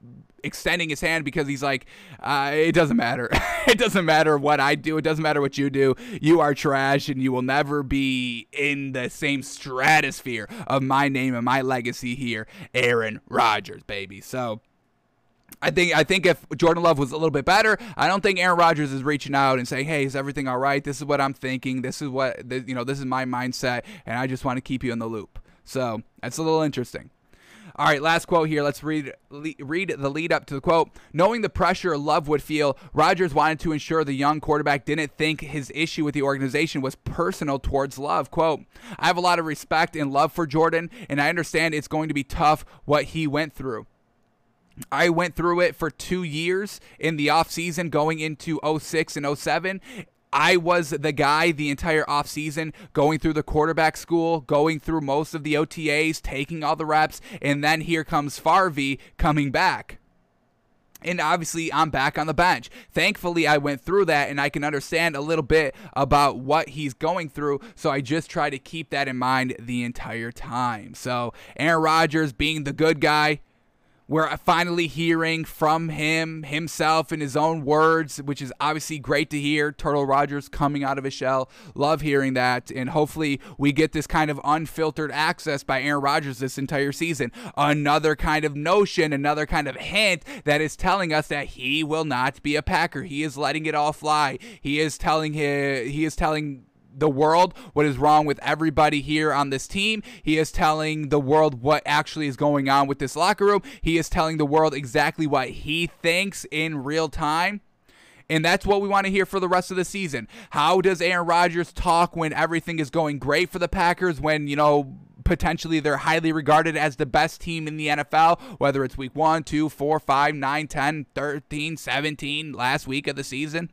extending 0.43 0.89
his 0.89 1.01
hand 1.01 1.25
because 1.25 1.47
he's 1.47 1.63
like, 1.63 1.85
uh, 2.21 2.51
it 2.53 2.73
doesn't 2.73 2.97
matter. 2.97 3.29
it 3.67 3.77
doesn't 3.77 4.05
matter 4.05 4.37
what 4.37 4.59
I 4.59 4.75
do. 4.75 4.97
It 4.97 5.03
doesn't 5.03 5.23
matter 5.23 5.41
what 5.41 5.57
you 5.57 5.69
do. 5.69 5.95
You 6.21 6.41
are 6.41 6.53
trash 6.53 7.09
and 7.09 7.21
you 7.21 7.31
will 7.31 7.41
never 7.41 7.81
be 7.81 8.47
in 8.51 8.91
the 8.91 9.09
same 9.09 9.41
stratosphere 9.41 10.47
of 10.67 10.83
my 10.83 11.09
name 11.09 11.33
and 11.35 11.45
my 11.45 11.61
legacy 11.61 12.15
here, 12.15 12.47
Aaron 12.73 13.21
Rodgers, 13.27 13.83
baby. 13.83 14.21
So. 14.21 14.61
I 15.63 15.71
think 15.71 15.95
I 15.95 16.03
think 16.03 16.25
if 16.25 16.45
Jordan 16.57 16.83
Love 16.83 16.99
was 16.99 17.11
a 17.11 17.15
little 17.15 17.31
bit 17.31 17.45
better, 17.45 17.77
I 17.95 18.09
don't 18.09 18.21
think 18.21 18.37
Aaron 18.37 18.57
Rodgers 18.57 18.91
is 18.91 19.01
reaching 19.01 19.33
out 19.33 19.59
and 19.59 19.67
saying, 19.67 19.85
"Hey, 19.85 20.03
is 20.03 20.13
everything 20.13 20.47
all 20.47 20.57
right? 20.57 20.83
This 20.83 20.97
is 20.97 21.05
what 21.05 21.21
I'm 21.21 21.33
thinking. 21.33 21.81
This 21.81 22.01
is 22.01 22.09
what 22.09 22.51
you 22.67 22.75
know. 22.75 22.83
This 22.83 22.99
is 22.99 23.05
my 23.05 23.23
mindset, 23.23 23.83
and 24.05 24.19
I 24.19 24.27
just 24.27 24.43
want 24.43 24.57
to 24.57 24.61
keep 24.61 24.83
you 24.83 24.91
in 24.91 24.99
the 24.99 25.07
loop." 25.07 25.39
So 25.63 26.01
that's 26.21 26.37
a 26.37 26.43
little 26.43 26.61
interesting. 26.61 27.11
All 27.77 27.87
right, 27.87 28.01
last 28.01 28.25
quote 28.25 28.49
here. 28.49 28.61
Let's 28.61 28.83
read 28.83 29.13
read 29.31 29.95
the 29.97 30.09
lead 30.09 30.31
up 30.33 30.45
to 30.47 30.53
the 30.53 30.61
quote. 30.61 30.89
Knowing 31.13 31.41
the 31.41 31.49
pressure 31.49 31.97
Love 31.97 32.27
would 32.27 32.43
feel, 32.43 32.77
Rodgers 32.93 33.33
wanted 33.33 33.59
to 33.61 33.71
ensure 33.71 34.03
the 34.03 34.13
young 34.13 34.41
quarterback 34.41 34.85
didn't 34.85 35.13
think 35.17 35.41
his 35.41 35.71
issue 35.73 36.03
with 36.03 36.13
the 36.13 36.21
organization 36.21 36.81
was 36.81 36.95
personal 36.95 37.57
towards 37.57 37.97
Love. 37.97 38.29
Quote, 38.29 38.61
I 38.99 39.07
have 39.07 39.17
a 39.17 39.21
lot 39.21 39.39
of 39.39 39.45
respect 39.45 39.95
and 39.95 40.11
love 40.11 40.33
for 40.33 40.45
Jordan, 40.45 40.91
and 41.09 41.19
I 41.21 41.29
understand 41.29 41.73
it's 41.73 41.87
going 41.87 42.09
to 42.09 42.13
be 42.13 42.23
tough 42.23 42.63
what 42.85 43.05
he 43.05 43.25
went 43.25 43.53
through. 43.53 43.87
I 44.91 45.09
went 45.09 45.35
through 45.35 45.61
it 45.61 45.75
for 45.75 45.89
two 45.89 46.23
years 46.23 46.79
in 46.99 47.17
the 47.17 47.27
offseason 47.27 47.89
going 47.89 48.19
into 48.19 48.59
06 48.79 49.17
and 49.17 49.37
07. 49.37 49.81
I 50.31 50.57
was 50.57 50.89
the 50.89 51.11
guy 51.11 51.51
the 51.51 51.69
entire 51.69 52.03
offseason 52.05 52.73
going 52.93 53.19
through 53.19 53.33
the 53.33 53.43
quarterback 53.43 53.95
school, 53.95 54.41
going 54.41 54.79
through 54.79 55.01
most 55.01 55.35
of 55.35 55.43
the 55.43 55.53
OTAs, 55.53 56.21
taking 56.21 56.63
all 56.63 56.75
the 56.75 56.87
reps, 56.87 57.21
and 57.39 57.63
then 57.63 57.81
here 57.81 58.03
comes 58.03 58.39
Favre 58.39 58.97
coming 59.17 59.51
back. 59.51 59.99
And 61.05 61.19
obviously, 61.19 61.71
I'm 61.71 61.89
back 61.89 62.17
on 62.17 62.27
the 62.27 62.33
bench. 62.33 62.69
Thankfully, 62.91 63.45
I 63.45 63.57
went 63.57 63.81
through 63.81 64.05
that 64.05 64.29
and 64.29 64.39
I 64.39 64.49
can 64.49 64.63
understand 64.63 65.15
a 65.15 65.21
little 65.21 65.43
bit 65.43 65.75
about 65.93 66.39
what 66.39 66.69
he's 66.69 66.93
going 66.93 67.29
through. 67.29 67.59
So 67.75 67.91
I 67.91 68.01
just 68.01 68.29
try 68.29 68.49
to 68.49 68.57
keep 68.57 68.89
that 68.89 69.07
in 69.07 69.17
mind 69.17 69.55
the 69.59 69.83
entire 69.83 70.31
time. 70.31 70.93
So, 70.93 71.33
Aaron 71.57 71.83
Rodgers 71.83 72.31
being 72.31 72.63
the 72.63 72.73
good 72.73 73.01
guy, 73.01 73.41
we're 74.13 74.37
finally 74.37 74.85
hearing 74.85 75.43
from 75.43 75.89
him 75.89 76.43
himself 76.43 77.11
in 77.11 77.19
his 77.19 77.35
own 77.35 77.65
words, 77.65 78.21
which 78.21 78.43
is 78.43 78.53
obviously 78.61 78.99
great 78.99 79.31
to 79.31 79.39
hear. 79.39 79.71
Turtle 79.71 80.05
Rodgers 80.05 80.47
coming 80.47 80.83
out 80.83 80.99
of 80.99 81.03
his 81.03 81.15
shell. 81.15 81.49
Love 81.73 82.01
hearing 82.01 82.35
that. 82.35 82.69
And 82.69 82.91
hopefully 82.91 83.39
we 83.57 83.71
get 83.71 83.91
this 83.91 84.05
kind 84.05 84.29
of 84.29 84.39
unfiltered 84.43 85.11
access 85.11 85.63
by 85.63 85.81
Aaron 85.81 86.03
Rodgers 86.03 86.37
this 86.37 86.59
entire 86.59 86.91
season. 86.91 87.31
Another 87.57 88.15
kind 88.15 88.45
of 88.45 88.55
notion, 88.55 89.13
another 89.13 89.47
kind 89.47 89.67
of 89.67 89.77
hint 89.77 90.21
that 90.43 90.61
is 90.61 90.75
telling 90.75 91.11
us 91.11 91.27
that 91.29 91.47
he 91.47 91.83
will 91.83 92.05
not 92.05 92.43
be 92.43 92.55
a 92.55 92.61
Packer. 92.61 93.01
He 93.01 93.23
is 93.23 93.35
letting 93.35 93.65
it 93.65 93.73
all 93.73 93.93
fly. 93.93 94.37
He 94.61 94.79
is 94.79 94.99
telling 94.99 95.33
his, 95.33 95.91
he 95.91 96.05
is 96.05 96.15
telling 96.15 96.65
the 96.95 97.09
world 97.09 97.53
what 97.73 97.85
is 97.85 97.97
wrong 97.97 98.25
with 98.25 98.39
everybody 98.41 99.01
here 99.01 99.33
on 99.33 99.49
this 99.49 99.67
team. 99.67 100.03
He 100.21 100.37
is 100.37 100.51
telling 100.51 101.09
the 101.09 101.19
world 101.19 101.61
what 101.61 101.83
actually 101.85 102.27
is 102.27 102.35
going 102.35 102.69
on 102.69 102.87
with 102.87 102.99
this 102.99 103.15
locker 103.15 103.45
room. 103.45 103.61
He 103.81 103.97
is 103.97 104.09
telling 104.09 104.37
the 104.37 104.45
world 104.45 104.73
exactly 104.73 105.27
what 105.27 105.49
he 105.49 105.87
thinks 105.87 106.45
in 106.51 106.83
real 106.83 107.09
time. 107.09 107.61
And 108.29 108.43
that's 108.43 108.65
what 108.65 108.81
we 108.81 108.87
want 108.87 109.05
to 109.05 109.11
hear 109.11 109.25
for 109.25 109.39
the 109.39 109.49
rest 109.49 109.69
of 109.69 109.77
the 109.77 109.85
season. 109.85 110.27
How 110.51 110.81
does 110.81 111.01
Aaron 111.01 111.27
Rodgers 111.27 111.73
talk 111.73 112.15
when 112.15 112.33
everything 112.33 112.79
is 112.79 112.89
going 112.89 113.19
great 113.19 113.49
for 113.49 113.59
the 113.59 113.67
Packers, 113.67 114.21
when, 114.21 114.47
you 114.47 114.55
know, 114.55 114.97
potentially 115.23 115.79
they're 115.79 115.97
highly 115.97 116.31
regarded 116.31 116.77
as 116.77 116.95
the 116.95 117.05
best 117.05 117.41
team 117.41 117.67
in 117.67 117.77
the 117.77 117.87
NFL, 117.87 118.39
whether 118.59 118.83
it's 118.83 118.97
week 118.97 119.15
1, 119.15 119.43
2, 119.43 119.69
4, 119.69 119.99
5, 119.99 120.35
9, 120.35 120.67
10, 120.67 121.05
13, 121.13 121.77
17, 121.77 122.53
last 122.53 122.87
week 122.87 123.07
of 123.07 123.15
the 123.15 123.23
season? 123.23 123.71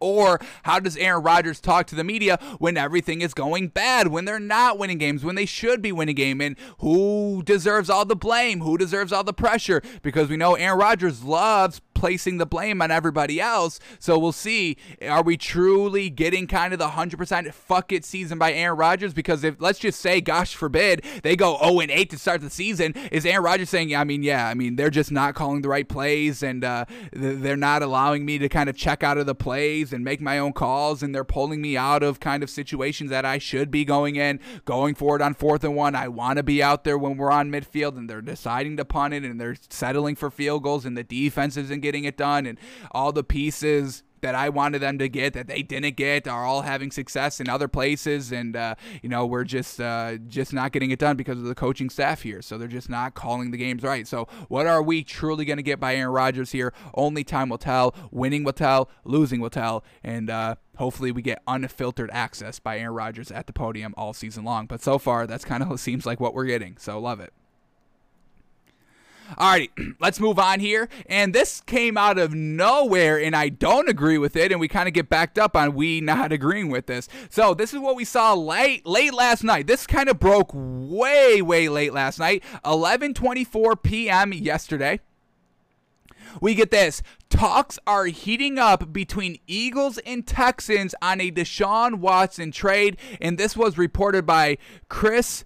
Or 0.00 0.38
how 0.64 0.80
does 0.80 0.96
Aaron 0.98 1.22
Rodgers 1.22 1.60
talk 1.60 1.86
to 1.86 1.94
the 1.94 2.04
media 2.04 2.38
when 2.58 2.76
everything 2.76 3.22
is 3.22 3.32
going 3.32 3.68
bad, 3.68 4.08
when 4.08 4.26
they're 4.26 4.38
not 4.38 4.78
winning 4.78 4.98
games, 4.98 5.24
when 5.24 5.34
they 5.34 5.46
should 5.46 5.80
be 5.80 5.92
winning 5.92 6.14
game, 6.14 6.40
and 6.42 6.56
who 6.78 7.42
deserves 7.44 7.88
all 7.88 8.04
the 8.04 8.16
blame, 8.16 8.60
who 8.60 8.76
deserves 8.76 9.12
all 9.12 9.24
the 9.24 9.32
pressure? 9.32 9.80
Because 10.02 10.28
we 10.28 10.36
know 10.36 10.56
Aaron 10.56 10.78
Rodgers 10.78 11.24
loves 11.24 11.80
placing 12.04 12.36
the 12.36 12.44
blame 12.44 12.82
on 12.82 12.90
everybody 12.90 13.40
else. 13.40 13.80
So 13.98 14.18
we'll 14.18 14.32
see. 14.32 14.76
Are 15.08 15.22
we 15.22 15.38
truly 15.38 16.10
getting 16.10 16.46
kind 16.46 16.74
of 16.74 16.78
the 16.78 16.88
100% 16.88 17.54
fuck 17.54 17.92
it 17.92 18.04
season 18.04 18.36
by 18.36 18.52
Aaron 18.52 18.76
Rodgers? 18.76 19.14
Because 19.14 19.42
if, 19.42 19.58
let's 19.58 19.78
just 19.78 20.00
say, 20.00 20.20
gosh 20.20 20.54
forbid, 20.54 21.02
they 21.22 21.34
go 21.34 21.56
0 21.64 21.80
and 21.80 21.90
8 21.90 22.10
to 22.10 22.18
start 22.18 22.42
the 22.42 22.50
season, 22.50 22.92
is 23.10 23.24
Aaron 23.24 23.42
Rodgers 23.42 23.70
saying, 23.70 23.96
I 23.96 24.04
mean, 24.04 24.22
yeah, 24.22 24.46
I 24.46 24.52
mean, 24.52 24.76
they're 24.76 24.90
just 24.90 25.10
not 25.10 25.34
calling 25.34 25.62
the 25.62 25.70
right 25.70 25.88
plays 25.88 26.42
and 26.42 26.62
uh, 26.62 26.84
they're 27.10 27.56
not 27.56 27.82
allowing 27.82 28.26
me 28.26 28.36
to 28.36 28.50
kind 28.50 28.68
of 28.68 28.76
check 28.76 29.02
out 29.02 29.16
of 29.16 29.24
the 29.24 29.34
plays 29.34 29.90
and 29.90 30.04
make 30.04 30.20
my 30.20 30.38
own 30.38 30.52
calls 30.52 31.02
and 31.02 31.14
they're 31.14 31.24
pulling 31.24 31.62
me 31.62 31.74
out 31.74 32.02
of 32.02 32.20
kind 32.20 32.42
of 32.42 32.50
situations 32.50 33.08
that 33.08 33.24
I 33.24 33.38
should 33.38 33.70
be 33.70 33.86
going 33.86 34.16
in, 34.16 34.40
going 34.66 34.94
forward 34.94 35.22
on 35.22 35.32
fourth 35.32 35.64
and 35.64 35.74
one. 35.74 35.94
I 35.94 36.08
want 36.08 36.36
to 36.36 36.42
be 36.42 36.62
out 36.62 36.84
there 36.84 36.98
when 36.98 37.16
we're 37.16 37.32
on 37.32 37.50
midfield 37.50 37.96
and 37.96 38.10
they're 38.10 38.20
deciding 38.20 38.76
to 38.76 38.84
punt 38.84 39.14
it 39.14 39.22
and 39.22 39.40
they're 39.40 39.56
settling 39.70 40.16
for 40.16 40.30
field 40.30 40.64
goals 40.64 40.84
and 40.84 40.98
the 40.98 41.02
defense 41.02 41.56
isn't 41.56 41.80
getting 41.80 41.93
getting 41.94 42.04
it 42.04 42.16
done, 42.16 42.44
and 42.46 42.58
all 42.90 43.12
the 43.12 43.24
pieces 43.24 44.02
that 44.20 44.34
I 44.34 44.48
wanted 44.48 44.78
them 44.78 44.98
to 44.98 45.08
get 45.08 45.34
that 45.34 45.48
they 45.48 45.62
didn't 45.62 45.96
get 45.96 46.26
are 46.26 46.46
all 46.46 46.62
having 46.62 46.90
success 46.90 47.40
in 47.40 47.48
other 47.48 47.68
places, 47.68 48.32
and 48.32 48.56
uh, 48.56 48.74
you 49.02 49.08
know 49.08 49.24
we're 49.26 49.44
just 49.44 49.80
uh, 49.80 50.16
just 50.26 50.52
not 50.52 50.72
getting 50.72 50.90
it 50.90 50.98
done 50.98 51.16
because 51.16 51.38
of 51.38 51.44
the 51.44 51.54
coaching 51.54 51.90
staff 51.90 52.22
here. 52.22 52.42
So 52.42 52.58
they're 52.58 52.66
just 52.66 52.88
not 52.88 53.14
calling 53.14 53.52
the 53.52 53.58
games 53.58 53.82
right. 53.82 54.08
So 54.08 54.26
what 54.48 54.66
are 54.66 54.82
we 54.82 55.04
truly 55.04 55.44
going 55.44 55.58
to 55.58 55.62
get 55.62 55.78
by 55.78 55.94
Aaron 55.94 56.12
Rodgers 56.12 56.50
here? 56.52 56.72
Only 56.94 57.22
time 57.22 57.48
will 57.48 57.58
tell. 57.58 57.94
Winning 58.10 58.44
will 58.44 58.52
tell. 58.52 58.90
Losing 59.04 59.40
will 59.40 59.50
tell. 59.50 59.84
And 60.02 60.30
uh, 60.30 60.56
hopefully 60.76 61.12
we 61.12 61.22
get 61.22 61.42
unfiltered 61.46 62.10
access 62.12 62.58
by 62.58 62.78
Aaron 62.78 62.94
Rodgers 62.94 63.30
at 63.30 63.46
the 63.46 63.52
podium 63.52 63.94
all 63.96 64.14
season 64.14 64.42
long. 64.42 64.66
But 64.66 64.82
so 64.82 64.98
far 64.98 65.26
that's 65.26 65.44
kind 65.44 65.62
of 65.62 65.78
seems 65.78 66.06
like 66.06 66.18
what 66.18 66.34
we're 66.34 66.46
getting. 66.46 66.76
So 66.78 66.98
love 66.98 67.20
it. 67.20 67.32
Alrighty, 69.38 69.94
let's 70.00 70.20
move 70.20 70.38
on 70.38 70.60
here. 70.60 70.88
And 71.06 71.34
this 71.34 71.60
came 71.60 71.96
out 71.96 72.18
of 72.18 72.34
nowhere, 72.34 73.18
and 73.20 73.34
I 73.34 73.48
don't 73.48 73.88
agree 73.88 74.18
with 74.18 74.36
it. 74.36 74.52
And 74.52 74.60
we 74.60 74.68
kind 74.68 74.88
of 74.88 74.94
get 74.94 75.08
backed 75.08 75.38
up 75.38 75.56
on 75.56 75.74
we 75.74 76.00
not 76.00 76.32
agreeing 76.32 76.70
with 76.70 76.86
this. 76.86 77.08
So 77.30 77.54
this 77.54 77.72
is 77.72 77.80
what 77.80 77.96
we 77.96 78.04
saw 78.04 78.34
late 78.34 78.86
late 78.86 79.14
last 79.14 79.44
night. 79.44 79.66
This 79.66 79.86
kind 79.86 80.08
of 80.08 80.18
broke 80.18 80.50
way 80.54 81.42
way 81.42 81.68
late 81.68 81.92
last 81.92 82.18
night, 82.18 82.42
11:24 82.64 83.82
p.m. 83.82 84.32
yesterday. 84.32 85.00
We 86.40 86.54
get 86.54 86.70
this. 86.70 87.02
Talks 87.30 87.78
are 87.86 88.06
heating 88.06 88.58
up 88.58 88.92
between 88.92 89.38
Eagles 89.46 89.98
and 89.98 90.26
Texans 90.26 90.94
on 91.00 91.20
a 91.20 91.30
Deshaun 91.30 91.96
Watson 91.96 92.50
trade, 92.50 92.96
and 93.20 93.38
this 93.38 93.56
was 93.56 93.78
reported 93.78 94.26
by 94.26 94.58
Chris 94.88 95.44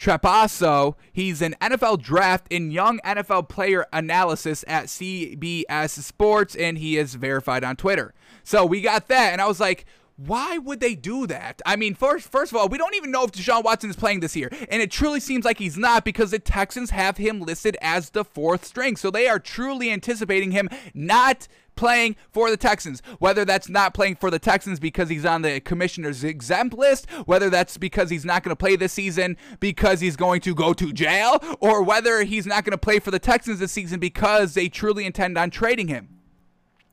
Trapasso. 0.00 0.94
He's 1.12 1.42
an 1.42 1.54
NFL 1.60 2.00
draft 2.00 2.46
and 2.50 2.72
young 2.72 3.00
NFL 3.04 3.48
player 3.48 3.86
analysis 3.92 4.64
at 4.66 4.86
CBS 4.86 5.90
Sports, 6.02 6.54
and 6.54 6.78
he 6.78 6.96
is 6.96 7.16
verified 7.16 7.64
on 7.64 7.76
Twitter. 7.76 8.14
So 8.42 8.64
we 8.64 8.80
got 8.80 9.08
that, 9.08 9.32
and 9.32 9.42
I 9.42 9.46
was 9.46 9.60
like, 9.60 9.84
why 10.16 10.58
would 10.58 10.80
they 10.80 10.94
do 10.94 11.26
that? 11.26 11.62
I 11.64 11.76
mean, 11.76 11.94
first, 11.94 12.30
first 12.30 12.52
of 12.52 12.58
all, 12.58 12.68
we 12.68 12.76
don't 12.76 12.94
even 12.94 13.10
know 13.10 13.24
if 13.24 13.32
Deshaun 13.32 13.64
Watson 13.64 13.88
is 13.88 13.96
playing 13.96 14.20
this 14.20 14.36
year, 14.36 14.50
and 14.70 14.82
it 14.82 14.90
truly 14.90 15.20
seems 15.20 15.44
like 15.44 15.58
he's 15.58 15.78
not 15.78 16.04
because 16.04 16.30
the 16.30 16.38
Texans 16.38 16.90
have 16.90 17.16
him 17.16 17.40
listed 17.40 17.76
as 17.80 18.10
the 18.10 18.24
fourth 18.24 18.64
string. 18.64 18.96
So 18.96 19.10
they 19.10 19.28
are 19.28 19.38
truly 19.38 19.90
anticipating 19.90 20.50
him 20.50 20.68
not 20.92 21.48
playing 21.80 22.14
for 22.30 22.50
the 22.50 22.56
Texans. 22.58 23.02
Whether 23.18 23.44
that's 23.46 23.68
not 23.68 23.94
playing 23.94 24.16
for 24.16 24.30
the 24.30 24.38
Texans 24.38 24.78
because 24.78 25.08
he's 25.08 25.24
on 25.24 25.42
the 25.42 25.60
commissioner's 25.60 26.22
exempt 26.22 26.76
list, 26.76 27.10
whether 27.24 27.48
that's 27.48 27.78
because 27.78 28.10
he's 28.10 28.24
not 28.24 28.42
going 28.44 28.52
to 28.52 28.56
play 28.56 28.76
this 28.76 28.92
season 28.92 29.38
because 29.58 30.00
he's 30.00 30.14
going 30.14 30.42
to 30.42 30.54
go 30.54 30.74
to 30.74 30.92
jail, 30.92 31.42
or 31.58 31.82
whether 31.82 32.22
he's 32.22 32.46
not 32.46 32.64
going 32.64 32.72
to 32.72 32.78
play 32.78 32.98
for 32.98 33.10
the 33.10 33.18
Texans 33.18 33.58
this 33.58 33.72
season 33.72 33.98
because 33.98 34.52
they 34.52 34.68
truly 34.68 35.06
intend 35.06 35.38
on 35.38 35.50
trading 35.50 35.88
him 35.88 36.20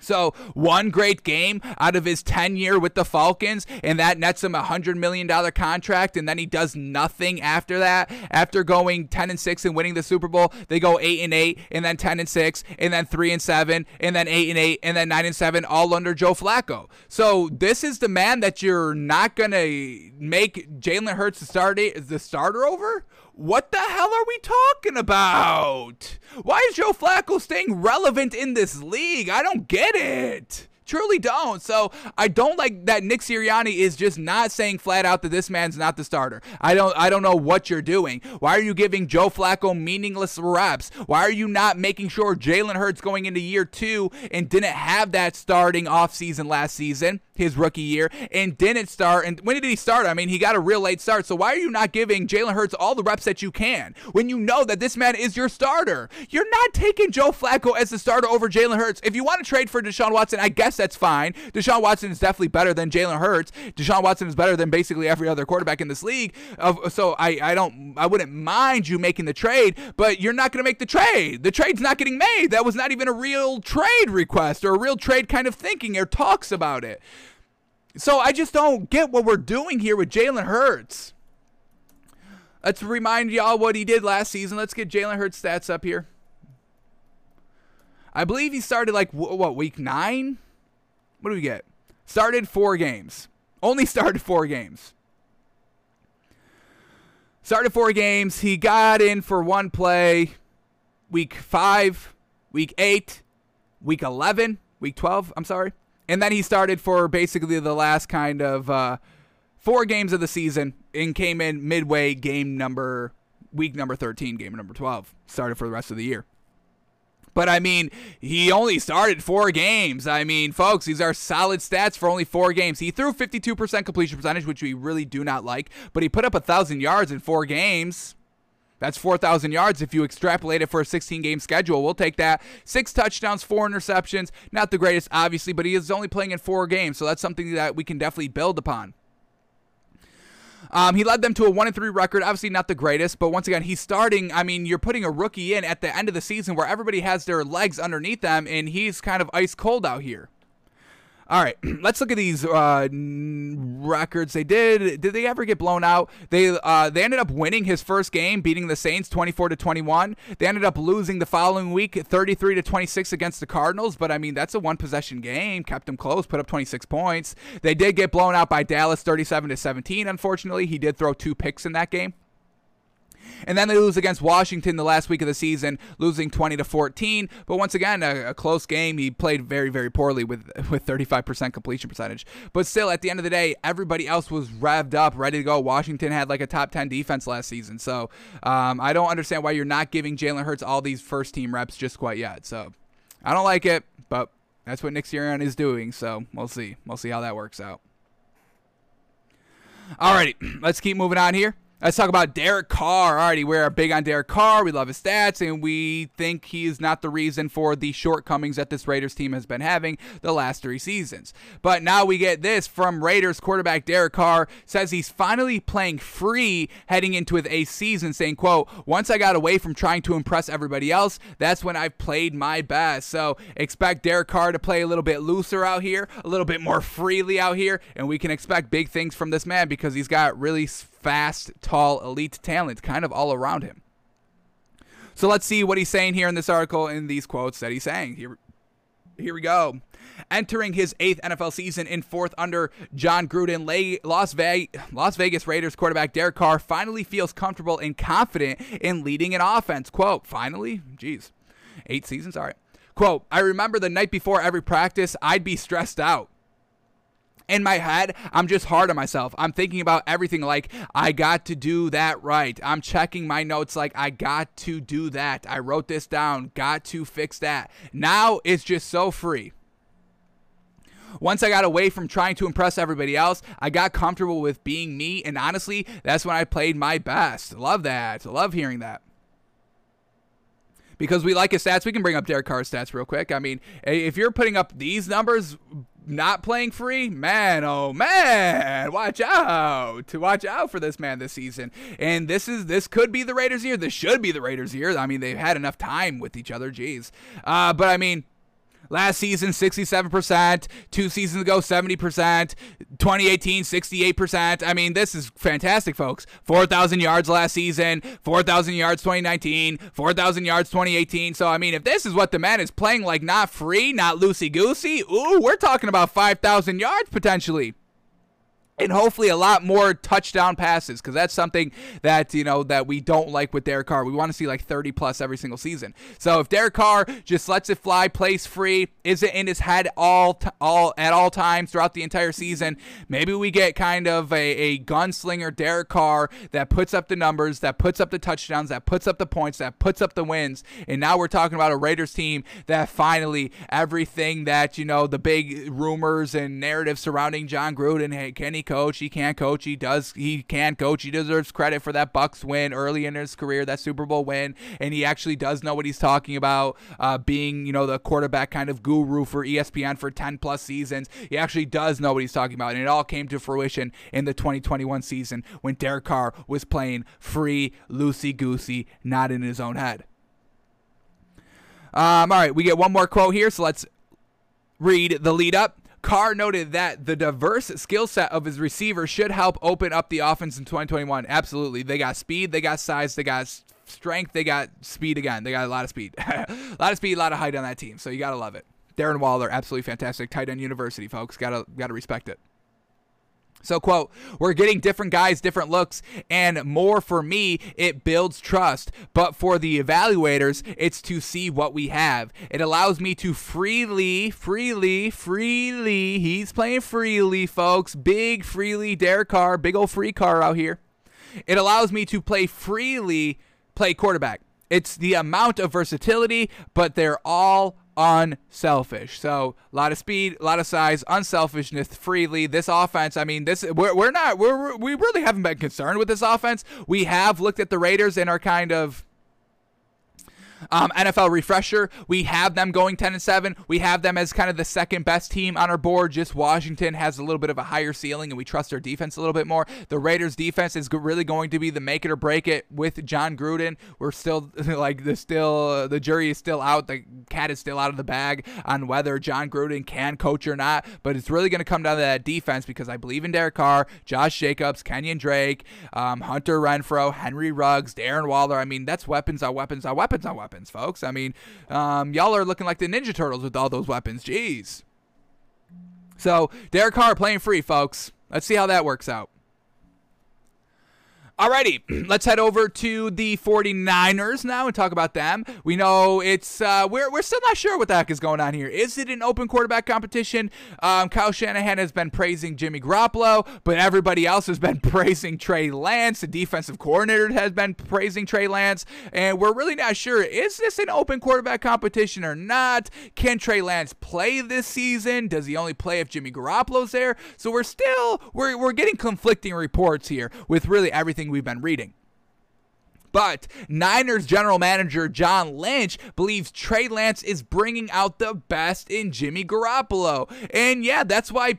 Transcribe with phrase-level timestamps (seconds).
[0.00, 4.54] So, one great game out of his tenure with the Falcons, and that nets him
[4.54, 8.10] a $100 million contract, and then he does nothing after that.
[8.30, 11.58] After going 10 and 6 and winning the Super Bowl, they go 8 and 8,
[11.70, 14.80] and then 10 and 6, and then 3 and 7, and then 8 and 8,
[14.82, 16.88] and then 9 and 7, all under Joe Flacco.
[17.08, 22.18] So, this is the man that you're not to make Jalen Hurts the, start, the
[22.18, 23.04] starter over?
[23.36, 26.18] What the hell are we talking about?
[26.40, 29.28] Why is Joe Flacco staying relevant in this league?
[29.28, 30.68] I don't get it.
[30.86, 31.60] Truly don't.
[31.60, 35.50] So I don't like that Nick Sirianni is just not saying flat out that this
[35.50, 36.40] man's not the starter.
[36.62, 38.22] I don't I don't know what you're doing.
[38.38, 40.88] Why are you giving Joe Flacco meaningless reps?
[41.04, 45.12] Why are you not making sure Jalen Hurts going into year two and didn't have
[45.12, 49.76] that starting offseason last season, his rookie year, and didn't start and when did he
[49.76, 50.06] start?
[50.06, 51.26] I mean, he got a real late start.
[51.26, 54.28] So why are you not giving Jalen Hurts all the reps that you can when
[54.28, 56.08] you know that this man is your starter?
[56.30, 59.00] You're not taking Joe Flacco as the starter over Jalen Hurts.
[59.02, 61.32] If you want to trade for Deshaun Watson, I guess that's fine.
[61.52, 63.52] Deshaun Watson is definitely better than Jalen Hurts.
[63.74, 66.34] Deshaun Watson is better than basically every other quarterback in this league.
[66.88, 70.64] so I, I don't I wouldn't mind you making the trade, but you're not going
[70.64, 71.42] to make the trade.
[71.42, 72.48] The trade's not getting made.
[72.50, 75.96] That was not even a real trade request or a real trade kind of thinking
[75.96, 77.00] or talks about it.
[77.96, 81.14] So I just don't get what we're doing here with Jalen Hurts.
[82.62, 84.58] Let's remind y'all what he did last season.
[84.58, 86.06] Let's get Jalen Hurts stats up here.
[88.12, 90.38] I believe he started like what week nine.
[91.20, 91.64] What do we get?
[92.04, 93.28] Started four games.
[93.62, 94.94] Only started four games.
[97.42, 98.40] Started four games.
[98.40, 100.32] He got in for one play.
[101.10, 102.14] Week five,
[102.50, 103.22] week eight,
[103.80, 105.32] week eleven, week twelve.
[105.36, 105.72] I'm sorry,
[106.08, 108.98] and then he started for basically the last kind of uh,
[109.56, 113.12] four games of the season and came in midway game number
[113.52, 116.24] week number 13 game number 12 started for the rest of the year
[117.36, 120.06] but I mean, he only started four games.
[120.06, 122.78] I mean, folks, these are solid stats for only four games.
[122.78, 126.32] He threw 52% completion percentage, which we really do not like, but he put up
[126.32, 128.14] a 1,000 yards in four games.
[128.78, 131.82] That's 4,000 yards if you extrapolate it for a 16 game schedule.
[131.82, 132.42] We'll take that.
[132.64, 134.30] Six touchdowns, four interceptions.
[134.52, 137.54] Not the greatest, obviously, but he is only playing in four games, so that's something
[137.54, 138.94] that we can definitely build upon.
[140.70, 142.22] Um, he led them to a one and three record.
[142.22, 144.32] Obviously, not the greatest, but once again, he's starting.
[144.32, 147.00] I mean, you're putting a rookie in at the end of the season where everybody
[147.00, 150.28] has their legs underneath them, and he's kind of ice cold out here.
[151.28, 154.32] All right, let's look at these uh, records.
[154.32, 155.00] They did.
[155.00, 156.10] Did they ever get blown out?
[156.30, 160.16] They uh, they ended up winning his first game, beating the Saints 24 to 21.
[160.38, 163.96] They ended up losing the following week, 33 to 26 against the Cardinals.
[163.96, 165.64] But I mean, that's a one possession game.
[165.64, 166.26] Kept them close.
[166.26, 167.34] Put up 26 points.
[167.62, 170.06] They did get blown out by Dallas 37 to 17.
[170.06, 172.14] Unfortunately, he did throw two picks in that game.
[173.44, 176.64] And then they lose against Washington the last week of the season, losing 20 to
[176.64, 177.28] 14.
[177.46, 178.98] But once again, a, a close game.
[178.98, 182.26] He played very, very poorly with with 35% completion percentage.
[182.52, 185.44] But still, at the end of the day, everybody else was revved up, ready to
[185.44, 185.60] go.
[185.60, 187.78] Washington had like a top 10 defense last season.
[187.78, 188.10] So
[188.42, 191.76] um, I don't understand why you're not giving Jalen Hurts all these first team reps
[191.76, 192.46] just quite yet.
[192.46, 192.72] So
[193.24, 194.30] I don't like it, but
[194.64, 195.92] that's what Nick Sirianni is doing.
[195.92, 196.76] So we'll see.
[196.86, 197.80] We'll see how that works out.
[200.00, 201.54] Alrighty, let's keep moving on here.
[201.82, 203.18] Let's talk about Derek Carr.
[203.18, 204.64] Alrighty, we're big on Derek Carr.
[204.64, 208.56] We love his stats, and we think he is not the reason for the shortcomings
[208.56, 211.34] that this Raiders team has been having the last three seasons.
[211.60, 216.70] But now we get this from Raiders quarterback Derek Carr says he's finally playing free
[216.86, 220.90] heading into a season, saying, quote, once I got away from trying to impress everybody
[220.90, 223.10] else, that's when I've played my best.
[223.10, 226.62] So expect Derek Carr to play a little bit looser out here, a little bit
[226.62, 230.08] more freely out here, and we can expect big things from this man because he's
[230.08, 230.66] got really
[231.06, 233.82] fast, tall, elite talent kind of all around him.
[235.14, 237.84] So let's see what he's saying here in this article in these quotes that he's
[237.84, 238.16] saying.
[238.16, 238.36] Here,
[239.16, 239.80] here we go.
[240.32, 244.34] Entering his eighth NFL season in fourth under Jon Gruden, Las,
[245.14, 249.90] Vegas, Raiders quarterback Derek Carr finally feels comfortable and confident in leading an offense.
[249.90, 250.82] Quote, finally?
[250.96, 251.30] Jeez.
[251.86, 252.36] Eight seasons?
[252.36, 252.56] All right.
[252.96, 256.30] Quote, I remember the night before every practice, I'd be stressed out
[257.48, 259.34] in my head, I'm just hard on myself.
[259.38, 262.58] I'm thinking about everything like, I got to do that right.
[262.62, 265.46] I'm checking my notes like, I got to do that.
[265.48, 267.70] I wrote this down, got to fix that.
[267.92, 269.52] Now it's just so free.
[271.20, 274.98] Once I got away from trying to impress everybody else, I got comfortable with being
[274.98, 277.56] me, and honestly, that's when I played my best.
[277.56, 278.26] Love that.
[278.26, 279.02] Love hearing that
[280.98, 281.84] because we like his stats.
[281.84, 283.32] We can bring up Derek Carr's stats real quick.
[283.32, 285.56] I mean, if you're putting up these numbers
[286.06, 291.32] not playing free, man, oh man, watch out to watch out for this man this
[291.32, 291.72] season.
[291.98, 293.76] And this is this could be the Raiders' year.
[293.76, 294.96] This should be the Raiders' year.
[294.96, 296.70] I mean, they've had enough time with each other.
[296.70, 297.10] Jeez,
[297.44, 298.24] uh, but I mean
[298.90, 300.66] Last season, 67%.
[300.90, 302.54] Two seasons ago, 70%.
[302.98, 304.66] 2018, 68%.
[304.66, 306.26] I mean, this is fantastic, folks.
[306.42, 311.34] 4,000 yards last season, 4,000 yards 2019, 4,000 yards 2018.
[311.34, 314.18] So, I mean, if this is what the man is playing like not free, not
[314.18, 317.74] loosey goosey, ooh, we're talking about 5,000 yards potentially
[318.78, 321.72] and hopefully a lot more touchdown passes because that's something
[322.02, 324.04] that you know that we don't like with Derek Carr.
[324.04, 325.94] We want to see like 30 plus every single season.
[326.18, 330.34] So if Derek Carr just lets it fly, plays free, isn't in his head all
[330.34, 332.76] t- all at all times throughout the entire season,
[333.08, 337.60] maybe we get kind of a, a gunslinger Derek Carr that puts up the numbers,
[337.60, 340.62] that puts up the touchdowns, that puts up the points, that puts up the wins.
[340.86, 345.18] And now we're talking about a Raiders team that finally everything that you know the
[345.18, 348.98] big rumors and narratives surrounding Jon Gruden, hey, Kenny coach.
[348.98, 349.64] He can't coach.
[349.64, 350.12] He does.
[350.14, 351.02] He can coach.
[351.02, 354.54] He deserves credit for that Bucs win early in his career, that Super Bowl win,
[354.80, 356.76] and he actually does know what he's talking about.
[357.00, 361.08] Uh, being you know the quarterback kind of guru for ESPN for 10 plus seasons,
[361.30, 364.24] he actually does know what he's talking about, and it all came to fruition in
[364.24, 369.76] the 2021 season when Derek Carr was playing free, loosey goosey, not in his own
[369.76, 370.04] head.
[371.94, 373.86] Um, all right, we get one more quote here, so let's
[374.78, 375.80] read the lead up.
[376.06, 380.20] Carr noted that the diverse skill set of his receivers should help open up the
[380.20, 381.26] offense in 2021.
[381.28, 381.82] Absolutely.
[381.82, 383.52] They got speed, they got size, they got
[383.86, 385.42] strength, they got speed again.
[385.42, 386.14] They got a lot of speed.
[386.18, 386.46] a
[386.78, 387.98] lot of speed, a lot of height on that team.
[387.98, 388.64] So you got to love it.
[388.96, 390.30] Darren Waller, absolutely fantastic.
[390.30, 391.36] Tight end university, folks.
[391.36, 392.38] Got to got to respect it.
[393.62, 398.92] So, quote, we're getting different guys, different looks, and more for me, it builds trust.
[399.12, 402.32] But for the evaluators, it's to see what we have.
[402.50, 407.94] It allows me to freely, freely, freely, he's playing freely, folks.
[407.94, 410.78] Big freely, dare car, big old free car out here.
[411.46, 413.38] It allows me to play freely,
[413.74, 414.40] play quarterback.
[414.70, 419.18] It's the amount of versatility, but they're all unselfish.
[419.18, 422.46] So a lot of speed, a lot of size, unselfishness freely.
[422.46, 426.08] This offense, I mean, this we're, we're not we're we really haven't been concerned with
[426.08, 426.64] this offense.
[426.86, 429.04] We have looked at the Raiders and are kind of
[430.70, 433.56] um, NFL refresher, we have them going 10 and 7.
[433.68, 436.12] We have them as kind of the second best team on our board.
[436.12, 439.16] Just Washington has a little bit of a higher ceiling, and we trust their defense
[439.16, 439.66] a little bit more.
[439.88, 443.04] The Raiders' defense is really going to be the make it or break it with
[443.04, 443.76] Jon Gruden.
[443.98, 446.86] We're still like the still uh, the jury is still out.
[446.86, 450.56] The cat is still out of the bag on whether Jon Gruden can coach or
[450.56, 450.86] not.
[451.02, 453.54] But it's really going to come down to that defense because I believe in Derek
[453.54, 458.58] Carr, Josh Jacobs, Kenyan Drake, um, Hunter Renfrow, Henry Ruggs, Darren Waller.
[458.58, 461.02] I mean, that's weapons on weapons on weapons on weapons weapons, folks.
[461.02, 461.34] I mean,
[461.68, 464.22] um, y'all are looking like the Ninja Turtles with all those weapons.
[464.22, 464.84] Jeez.
[466.16, 468.12] So, Derek Carr playing free, folks.
[468.30, 469.28] Let's see how that works out.
[471.38, 475.44] Alrighty, let's head over to the 49ers now and talk about them.
[475.64, 478.54] We know it's uh, we're we're still not sure what the heck is going on
[478.54, 478.68] here.
[478.68, 480.50] Is it an open quarterback competition?
[480.82, 485.70] Um, Kyle Shanahan has been praising Jimmy Garoppolo, but everybody else has been praising Trey
[485.70, 486.22] Lance.
[486.22, 490.78] The defensive coordinator has been praising Trey Lance, and we're really not sure is this
[490.78, 492.88] an open quarterback competition or not?
[493.14, 495.28] Can Trey Lance play this season?
[495.28, 497.14] Does he only play if Jimmy Garoppolo's there?
[497.36, 501.62] So we're still we're we're getting conflicting reports here with really everything everything we've been
[501.62, 501.94] reading.
[503.12, 509.10] But Niners general manager John Lynch believes Trey Lance is bringing out the best in
[509.10, 510.30] Jimmy Garoppolo.
[510.52, 511.58] And yeah, that's why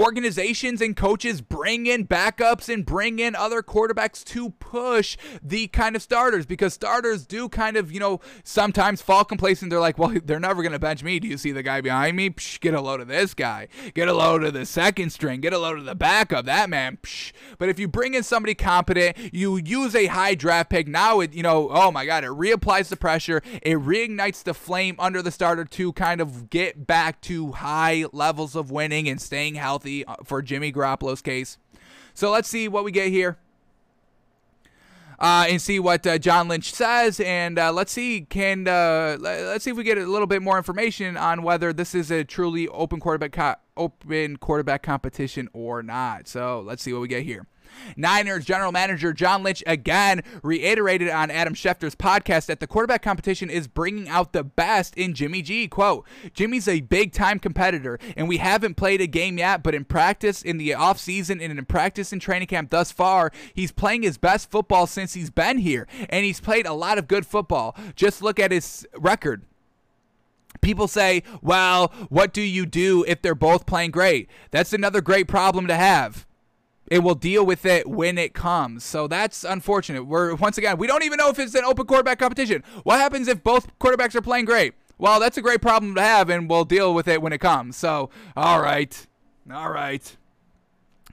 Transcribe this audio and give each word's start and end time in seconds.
organizations 0.00 0.80
and 0.80 0.96
coaches 0.96 1.42
bring 1.42 1.86
in 1.86 2.06
backups 2.06 2.72
and 2.72 2.86
bring 2.86 3.18
in 3.18 3.36
other 3.36 3.62
quarterbacks 3.62 4.24
to 4.24 4.50
push 4.50 5.18
the 5.42 5.66
kind 5.68 5.94
of 5.94 6.00
starters 6.00 6.46
because 6.46 6.72
starters 6.72 7.26
do 7.26 7.48
kind 7.50 7.76
of, 7.76 7.92
you 7.92 8.00
know, 8.00 8.18
sometimes 8.42 9.02
fall 9.02 9.24
complacent. 9.24 9.70
They're 9.70 9.78
like, 9.78 9.98
well, 9.98 10.16
they're 10.24 10.40
never 10.40 10.62
going 10.62 10.72
to 10.72 10.78
bench 10.78 11.04
me. 11.04 11.20
Do 11.20 11.28
you 11.28 11.36
see 11.36 11.52
the 11.52 11.62
guy 11.62 11.82
behind 11.82 12.16
me? 12.16 12.30
Psh, 12.30 12.60
get 12.60 12.72
a 12.72 12.80
load 12.80 13.00
of 13.00 13.08
this 13.08 13.34
guy. 13.34 13.68
Get 13.92 14.08
a 14.08 14.14
load 14.14 14.42
of 14.42 14.54
the 14.54 14.64
second 14.64 15.10
string. 15.10 15.42
Get 15.42 15.52
a 15.52 15.58
load 15.58 15.78
of 15.78 15.84
the 15.84 15.94
backup. 15.94 16.46
That 16.46 16.70
man. 16.70 16.98
Psh. 17.02 17.32
But 17.58 17.68
if 17.68 17.78
you 17.78 17.86
bring 17.86 18.14
in 18.14 18.22
somebody 18.22 18.54
competent, 18.54 19.16
you 19.34 19.58
use 19.58 19.94
a 19.94 20.06
high 20.06 20.34
draft 20.34 20.70
pick. 20.70 20.88
Now 20.88 21.20
it, 21.20 21.34
you 21.34 21.42
know, 21.42 21.68
oh 21.70 21.92
my 21.92 22.06
God, 22.06 22.24
it 22.24 22.30
reapplies 22.30 22.88
the 22.88 22.96
pressure. 22.96 23.42
It 23.62 23.76
reignites 23.76 24.42
the 24.42 24.54
flame 24.54 24.96
under 24.98 25.20
the 25.20 25.30
starter 25.30 25.66
to 25.66 25.92
kind 25.92 26.22
of 26.22 26.48
get 26.48 26.86
back 26.86 27.20
to 27.22 27.52
high 27.52 28.06
levels 28.12 28.56
of 28.56 28.70
winning 28.70 29.06
and 29.06 29.20
staying 29.20 29.56
healthy 29.56 29.89
uh, 30.06 30.16
for 30.24 30.42
Jimmy 30.42 30.72
Garoppolo's 30.72 31.22
case. 31.22 31.58
So 32.14 32.30
let's 32.30 32.48
see 32.48 32.68
what 32.68 32.84
we 32.84 32.92
get 32.92 33.08
here. 33.08 33.38
Uh, 35.18 35.44
and 35.50 35.60
see 35.60 35.78
what 35.78 36.06
uh, 36.06 36.16
John 36.16 36.48
Lynch 36.48 36.72
says, 36.72 37.20
and 37.20 37.58
uh, 37.58 37.70
let's 37.70 37.92
see 37.92 38.22
can 38.22 38.66
uh, 38.66 39.18
let's 39.20 39.64
see 39.64 39.70
if 39.70 39.76
we 39.76 39.84
get 39.84 39.98
a 39.98 40.06
little 40.06 40.26
bit 40.26 40.40
more 40.40 40.56
information 40.56 41.18
on 41.18 41.42
whether 41.42 41.74
this 41.74 41.94
is 41.94 42.10
a 42.10 42.24
truly 42.24 42.66
open 42.68 43.00
quarterback 43.00 43.32
co- 43.32 43.56
open 43.76 44.38
quarterback 44.38 44.82
competition 44.82 45.50
or 45.52 45.82
not. 45.82 46.26
So 46.26 46.62
let's 46.66 46.82
see 46.82 46.94
what 46.94 47.02
we 47.02 47.08
get 47.08 47.24
here. 47.24 47.46
Niners 47.96 48.44
general 48.44 48.72
manager 48.72 49.12
John 49.12 49.42
Lynch 49.42 49.62
again 49.66 50.22
reiterated 50.42 51.08
on 51.08 51.30
Adam 51.30 51.54
Schefter's 51.54 51.94
podcast 51.94 52.46
that 52.46 52.60
the 52.60 52.66
quarterback 52.66 53.02
competition 53.02 53.50
is 53.50 53.68
bringing 53.68 54.08
out 54.08 54.32
the 54.32 54.44
best 54.44 54.96
in 54.96 55.14
Jimmy 55.14 55.42
G. 55.42 55.68
Quote, 55.68 56.06
Jimmy's 56.34 56.68
a 56.68 56.80
big 56.80 57.12
time 57.12 57.38
competitor, 57.38 57.98
and 58.16 58.28
we 58.28 58.38
haven't 58.38 58.74
played 58.74 59.00
a 59.00 59.06
game 59.06 59.38
yet, 59.38 59.62
but 59.62 59.74
in 59.74 59.84
practice, 59.84 60.42
in 60.42 60.58
the 60.58 60.70
offseason, 60.70 61.42
and 61.42 61.58
in 61.58 61.64
practice 61.64 62.12
and 62.12 62.20
training 62.20 62.48
camp 62.48 62.70
thus 62.70 62.92
far, 62.92 63.30
he's 63.54 63.72
playing 63.72 64.02
his 64.02 64.18
best 64.18 64.50
football 64.50 64.86
since 64.86 65.14
he's 65.14 65.30
been 65.30 65.58
here, 65.58 65.86
and 66.08 66.24
he's 66.24 66.40
played 66.40 66.66
a 66.66 66.72
lot 66.72 66.98
of 66.98 67.08
good 67.08 67.26
football. 67.26 67.76
Just 67.94 68.22
look 68.22 68.38
at 68.38 68.52
his 68.52 68.86
record. 68.96 69.42
People 70.60 70.88
say, 70.88 71.22
well, 71.40 71.92
what 72.08 72.32
do 72.32 72.42
you 72.42 72.66
do 72.66 73.04
if 73.06 73.22
they're 73.22 73.34
both 73.34 73.66
playing 73.66 73.92
great? 73.92 74.28
That's 74.50 74.72
another 74.72 75.00
great 75.00 75.28
problem 75.28 75.66
to 75.68 75.76
have 75.76 76.26
it 76.90 76.98
will 76.98 77.14
deal 77.14 77.46
with 77.46 77.64
it 77.64 77.88
when 77.88 78.18
it 78.18 78.34
comes. 78.34 78.84
So 78.84 79.06
that's 79.06 79.44
unfortunate. 79.44 80.04
We're 80.04 80.34
once 80.34 80.58
again, 80.58 80.76
we 80.76 80.88
don't 80.88 81.04
even 81.04 81.16
know 81.16 81.28
if 81.28 81.38
it's 81.38 81.54
an 81.54 81.64
open 81.64 81.86
quarterback 81.86 82.18
competition. 82.18 82.64
What 82.82 82.98
happens 82.98 83.28
if 83.28 83.42
both 83.42 83.78
quarterbacks 83.78 84.14
are 84.16 84.20
playing 84.20 84.44
great? 84.44 84.74
Well, 84.98 85.18
that's 85.20 85.38
a 85.38 85.42
great 85.42 85.62
problem 85.62 85.94
to 85.94 86.02
have, 86.02 86.28
and 86.28 86.50
we'll 86.50 86.66
deal 86.66 86.92
with 86.92 87.08
it 87.08 87.22
when 87.22 87.32
it 87.32 87.38
comes. 87.38 87.76
So, 87.76 88.10
all 88.36 88.60
right, 88.60 89.06
all 89.50 89.70
right. 89.70 90.16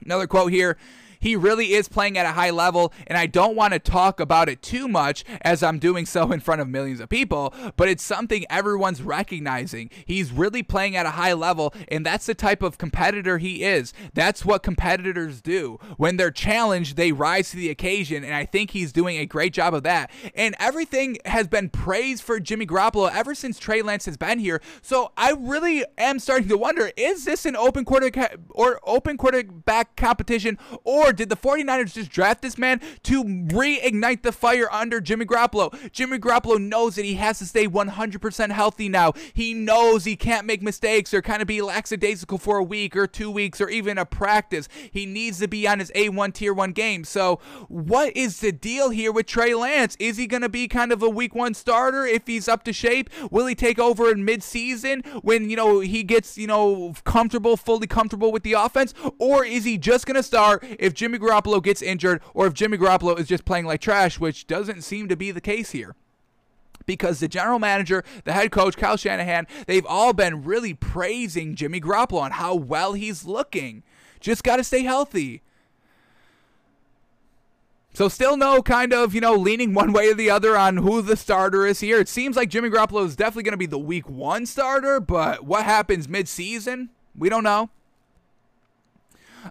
Another 0.04 0.26
quote 0.26 0.52
here. 0.52 0.76
He 1.20 1.36
really 1.36 1.72
is 1.72 1.88
playing 1.88 2.18
at 2.18 2.26
a 2.26 2.32
high 2.32 2.50
level, 2.50 2.92
and 3.06 3.18
I 3.18 3.26
don't 3.26 3.56
want 3.56 3.72
to 3.72 3.78
talk 3.78 4.20
about 4.20 4.48
it 4.48 4.62
too 4.62 4.88
much 4.88 5.24
as 5.42 5.62
I'm 5.62 5.78
doing 5.78 6.06
so 6.06 6.32
in 6.32 6.40
front 6.40 6.60
of 6.60 6.68
millions 6.68 7.00
of 7.00 7.08
people, 7.08 7.54
but 7.76 7.88
it's 7.88 8.04
something 8.04 8.44
everyone's 8.50 9.02
recognizing. 9.02 9.90
He's 10.04 10.32
really 10.32 10.62
playing 10.62 10.96
at 10.96 11.06
a 11.06 11.10
high 11.10 11.32
level, 11.32 11.74
and 11.88 12.04
that's 12.04 12.26
the 12.26 12.34
type 12.34 12.62
of 12.62 12.78
competitor 12.78 13.38
he 13.38 13.64
is. 13.64 13.92
That's 14.14 14.44
what 14.44 14.62
competitors 14.62 15.40
do. 15.40 15.78
When 15.96 16.16
they're 16.16 16.30
challenged, 16.30 16.96
they 16.96 17.12
rise 17.12 17.50
to 17.50 17.56
the 17.56 17.70
occasion, 17.70 18.24
and 18.24 18.34
I 18.34 18.44
think 18.44 18.70
he's 18.70 18.92
doing 18.92 19.16
a 19.18 19.26
great 19.26 19.52
job 19.52 19.74
of 19.74 19.82
that. 19.82 20.10
And 20.34 20.54
everything 20.58 21.18
has 21.24 21.48
been 21.48 21.68
praised 21.68 22.22
for 22.22 22.40
Jimmy 22.40 22.66
Garoppolo 22.66 23.10
ever 23.12 23.34
since 23.34 23.58
Trey 23.58 23.82
Lance 23.82 24.06
has 24.06 24.16
been 24.16 24.38
here. 24.38 24.60
So 24.82 25.12
I 25.16 25.32
really 25.32 25.84
am 25.96 26.18
starting 26.18 26.48
to 26.48 26.58
wonder: 26.58 26.90
is 26.96 27.24
this 27.24 27.44
an 27.44 27.56
open 27.56 27.84
quarter 27.84 28.10
or 28.50 28.80
open 28.84 29.16
quarterback 29.16 29.96
competition, 29.96 30.58
or 30.84 31.07
did 31.12 31.28
the 31.28 31.36
49ers 31.36 31.94
just 31.94 32.10
draft 32.10 32.42
this 32.42 32.58
man 32.58 32.80
to 33.04 33.24
reignite 33.24 34.22
the 34.22 34.32
fire 34.32 34.68
under 34.72 35.00
Jimmy 35.00 35.24
Garoppolo? 35.24 35.92
Jimmy 35.92 36.18
Garoppolo 36.18 36.60
knows 36.60 36.96
that 36.96 37.04
he 37.04 37.14
has 37.14 37.38
to 37.38 37.46
stay 37.46 37.66
100% 37.66 38.50
healthy 38.50 38.88
now. 38.88 39.12
He 39.32 39.54
knows 39.54 40.04
he 40.04 40.16
can't 40.16 40.46
make 40.46 40.62
mistakes 40.62 41.12
or 41.14 41.22
kind 41.22 41.42
of 41.42 41.48
be 41.48 41.62
lackadaisical 41.62 42.38
for 42.38 42.58
a 42.58 42.62
week 42.62 42.96
or 42.96 43.06
two 43.06 43.30
weeks 43.30 43.60
or 43.60 43.68
even 43.68 43.98
a 43.98 44.04
practice. 44.04 44.68
He 44.90 45.06
needs 45.06 45.38
to 45.38 45.48
be 45.48 45.66
on 45.66 45.78
his 45.78 45.90
A1 45.92 46.34
tier 46.34 46.54
1 46.54 46.72
game. 46.72 47.04
So, 47.04 47.40
what 47.68 48.16
is 48.16 48.40
the 48.40 48.52
deal 48.52 48.90
here 48.90 49.12
with 49.12 49.26
Trey 49.26 49.54
Lance? 49.54 49.96
Is 49.98 50.16
he 50.16 50.26
going 50.26 50.42
to 50.42 50.48
be 50.48 50.68
kind 50.68 50.92
of 50.92 51.02
a 51.02 51.08
week 51.08 51.34
1 51.34 51.54
starter 51.54 52.06
if 52.06 52.26
he's 52.26 52.48
up 52.48 52.64
to 52.64 52.72
shape? 52.72 53.10
Will 53.30 53.46
he 53.46 53.54
take 53.54 53.78
over 53.78 54.10
in 54.10 54.24
mid-season 54.24 55.02
when, 55.22 55.50
you 55.50 55.56
know, 55.56 55.80
he 55.80 56.02
gets, 56.02 56.36
you 56.38 56.46
know, 56.46 56.94
comfortable, 57.04 57.56
fully 57.56 57.86
comfortable 57.86 58.32
with 58.32 58.42
the 58.42 58.52
offense? 58.54 58.94
Or 59.18 59.44
is 59.44 59.64
he 59.64 59.78
just 59.78 60.06
going 60.06 60.16
to 60.16 60.22
start 60.22 60.64
if 60.78 60.94
Jimmy 60.98 61.16
Garoppolo 61.16 61.62
gets 61.62 61.80
injured 61.80 62.20
or 62.34 62.48
if 62.48 62.54
Jimmy 62.54 62.76
Garoppolo 62.76 63.16
is 63.18 63.28
just 63.28 63.44
playing 63.44 63.66
like 63.66 63.80
trash, 63.80 64.18
which 64.18 64.48
doesn't 64.48 64.82
seem 64.82 65.08
to 65.08 65.16
be 65.16 65.30
the 65.30 65.40
case 65.40 65.70
here 65.70 65.94
because 66.86 67.20
the 67.20 67.28
general 67.28 67.60
manager, 67.60 68.02
the 68.24 68.32
head 68.32 68.50
coach, 68.50 68.76
Kyle 68.76 68.96
Shanahan, 68.96 69.46
they've 69.68 69.86
all 69.86 70.12
been 70.12 70.42
really 70.42 70.74
praising 70.74 71.54
Jimmy 71.54 71.80
Garoppolo 71.80 72.22
on 72.22 72.32
how 72.32 72.56
well 72.56 72.94
he's 72.94 73.24
looking. 73.24 73.84
Just 74.18 74.42
got 74.42 74.56
to 74.56 74.64
stay 74.64 74.82
healthy. 74.82 75.40
So 77.94 78.08
still 78.08 78.36
no 78.36 78.60
kind 78.60 78.92
of, 78.92 79.14
you 79.14 79.20
know, 79.20 79.34
leaning 79.34 79.74
one 79.74 79.92
way 79.92 80.08
or 80.08 80.14
the 80.14 80.30
other 80.30 80.56
on 80.56 80.78
who 80.78 81.00
the 81.00 81.16
starter 81.16 81.64
is 81.64 81.78
here. 81.78 82.00
It 82.00 82.08
seems 82.08 82.34
like 82.34 82.50
Jimmy 82.50 82.70
Garoppolo 82.70 83.06
is 83.06 83.14
definitely 83.14 83.44
going 83.44 83.52
to 83.52 83.56
be 83.56 83.66
the 83.66 83.78
week 83.78 84.08
1 84.08 84.46
starter, 84.46 84.98
but 84.98 85.44
what 85.44 85.64
happens 85.64 86.08
mid-season? 86.08 86.90
We 87.16 87.28
don't 87.28 87.44
know. 87.44 87.70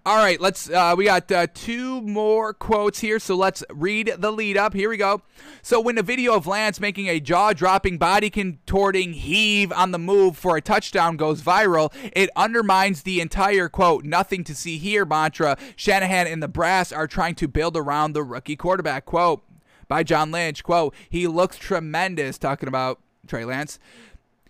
All 0.06 0.18
right, 0.18 0.40
let's. 0.40 0.70
Uh, 0.70 0.96
we 0.98 1.06
got 1.06 1.32
uh, 1.32 1.48
two 1.54 2.02
more 2.02 2.54
quotes 2.54 3.00
here, 3.00 3.20
so 3.20 3.36
let's 3.36 3.64
read 3.70 4.14
the 4.18 4.32
lead 4.32 4.58
up. 4.58 4.74
Here 4.74 4.90
we 4.90 4.98
go. 4.98 5.22
So, 5.62 5.80
when 5.80 5.98
a 5.98 6.04
video 6.04 6.36
of 6.36 6.46
Lance 6.46 6.80
making 6.80 7.08
a 7.08 7.20
jaw-dropping, 7.20 7.98
body-contorting 7.98 9.14
heave 9.14 9.72
on 9.72 9.92
the 9.92 10.00
move 10.00 10.38
for 10.38 10.58
a 10.58 10.62
touchdown 10.62 11.18
goes 11.18 11.42
viral, 11.42 11.94
it 12.14 12.30
undermines 12.36 13.04
the 13.04 13.22
entire 13.22 13.70
quote 13.70 14.04
"nothing 14.04 14.44
to 14.46 14.56
see 14.56 14.78
here" 14.78 15.06
mantra 15.06 15.58
Shanahan 15.76 16.28
and 16.28 16.44
the 16.44 16.48
brass 16.48 16.92
are 16.92 17.08
trying 17.08 17.36
to 17.36 17.48
build 17.48 17.78
around 17.78 18.14
the 18.14 18.24
rookie 18.24 18.56
quarterback. 18.56 19.06
Quote 19.06 19.44
by 19.88 20.04
John 20.04 20.32
Lynch. 20.32 20.64
Quote: 20.64 20.94
He 21.10 21.28
looks 21.28 21.58
tremendous. 21.58 22.38
Talking 22.38 22.68
about 22.68 23.00
Trey 23.26 23.46
Lance. 23.46 23.80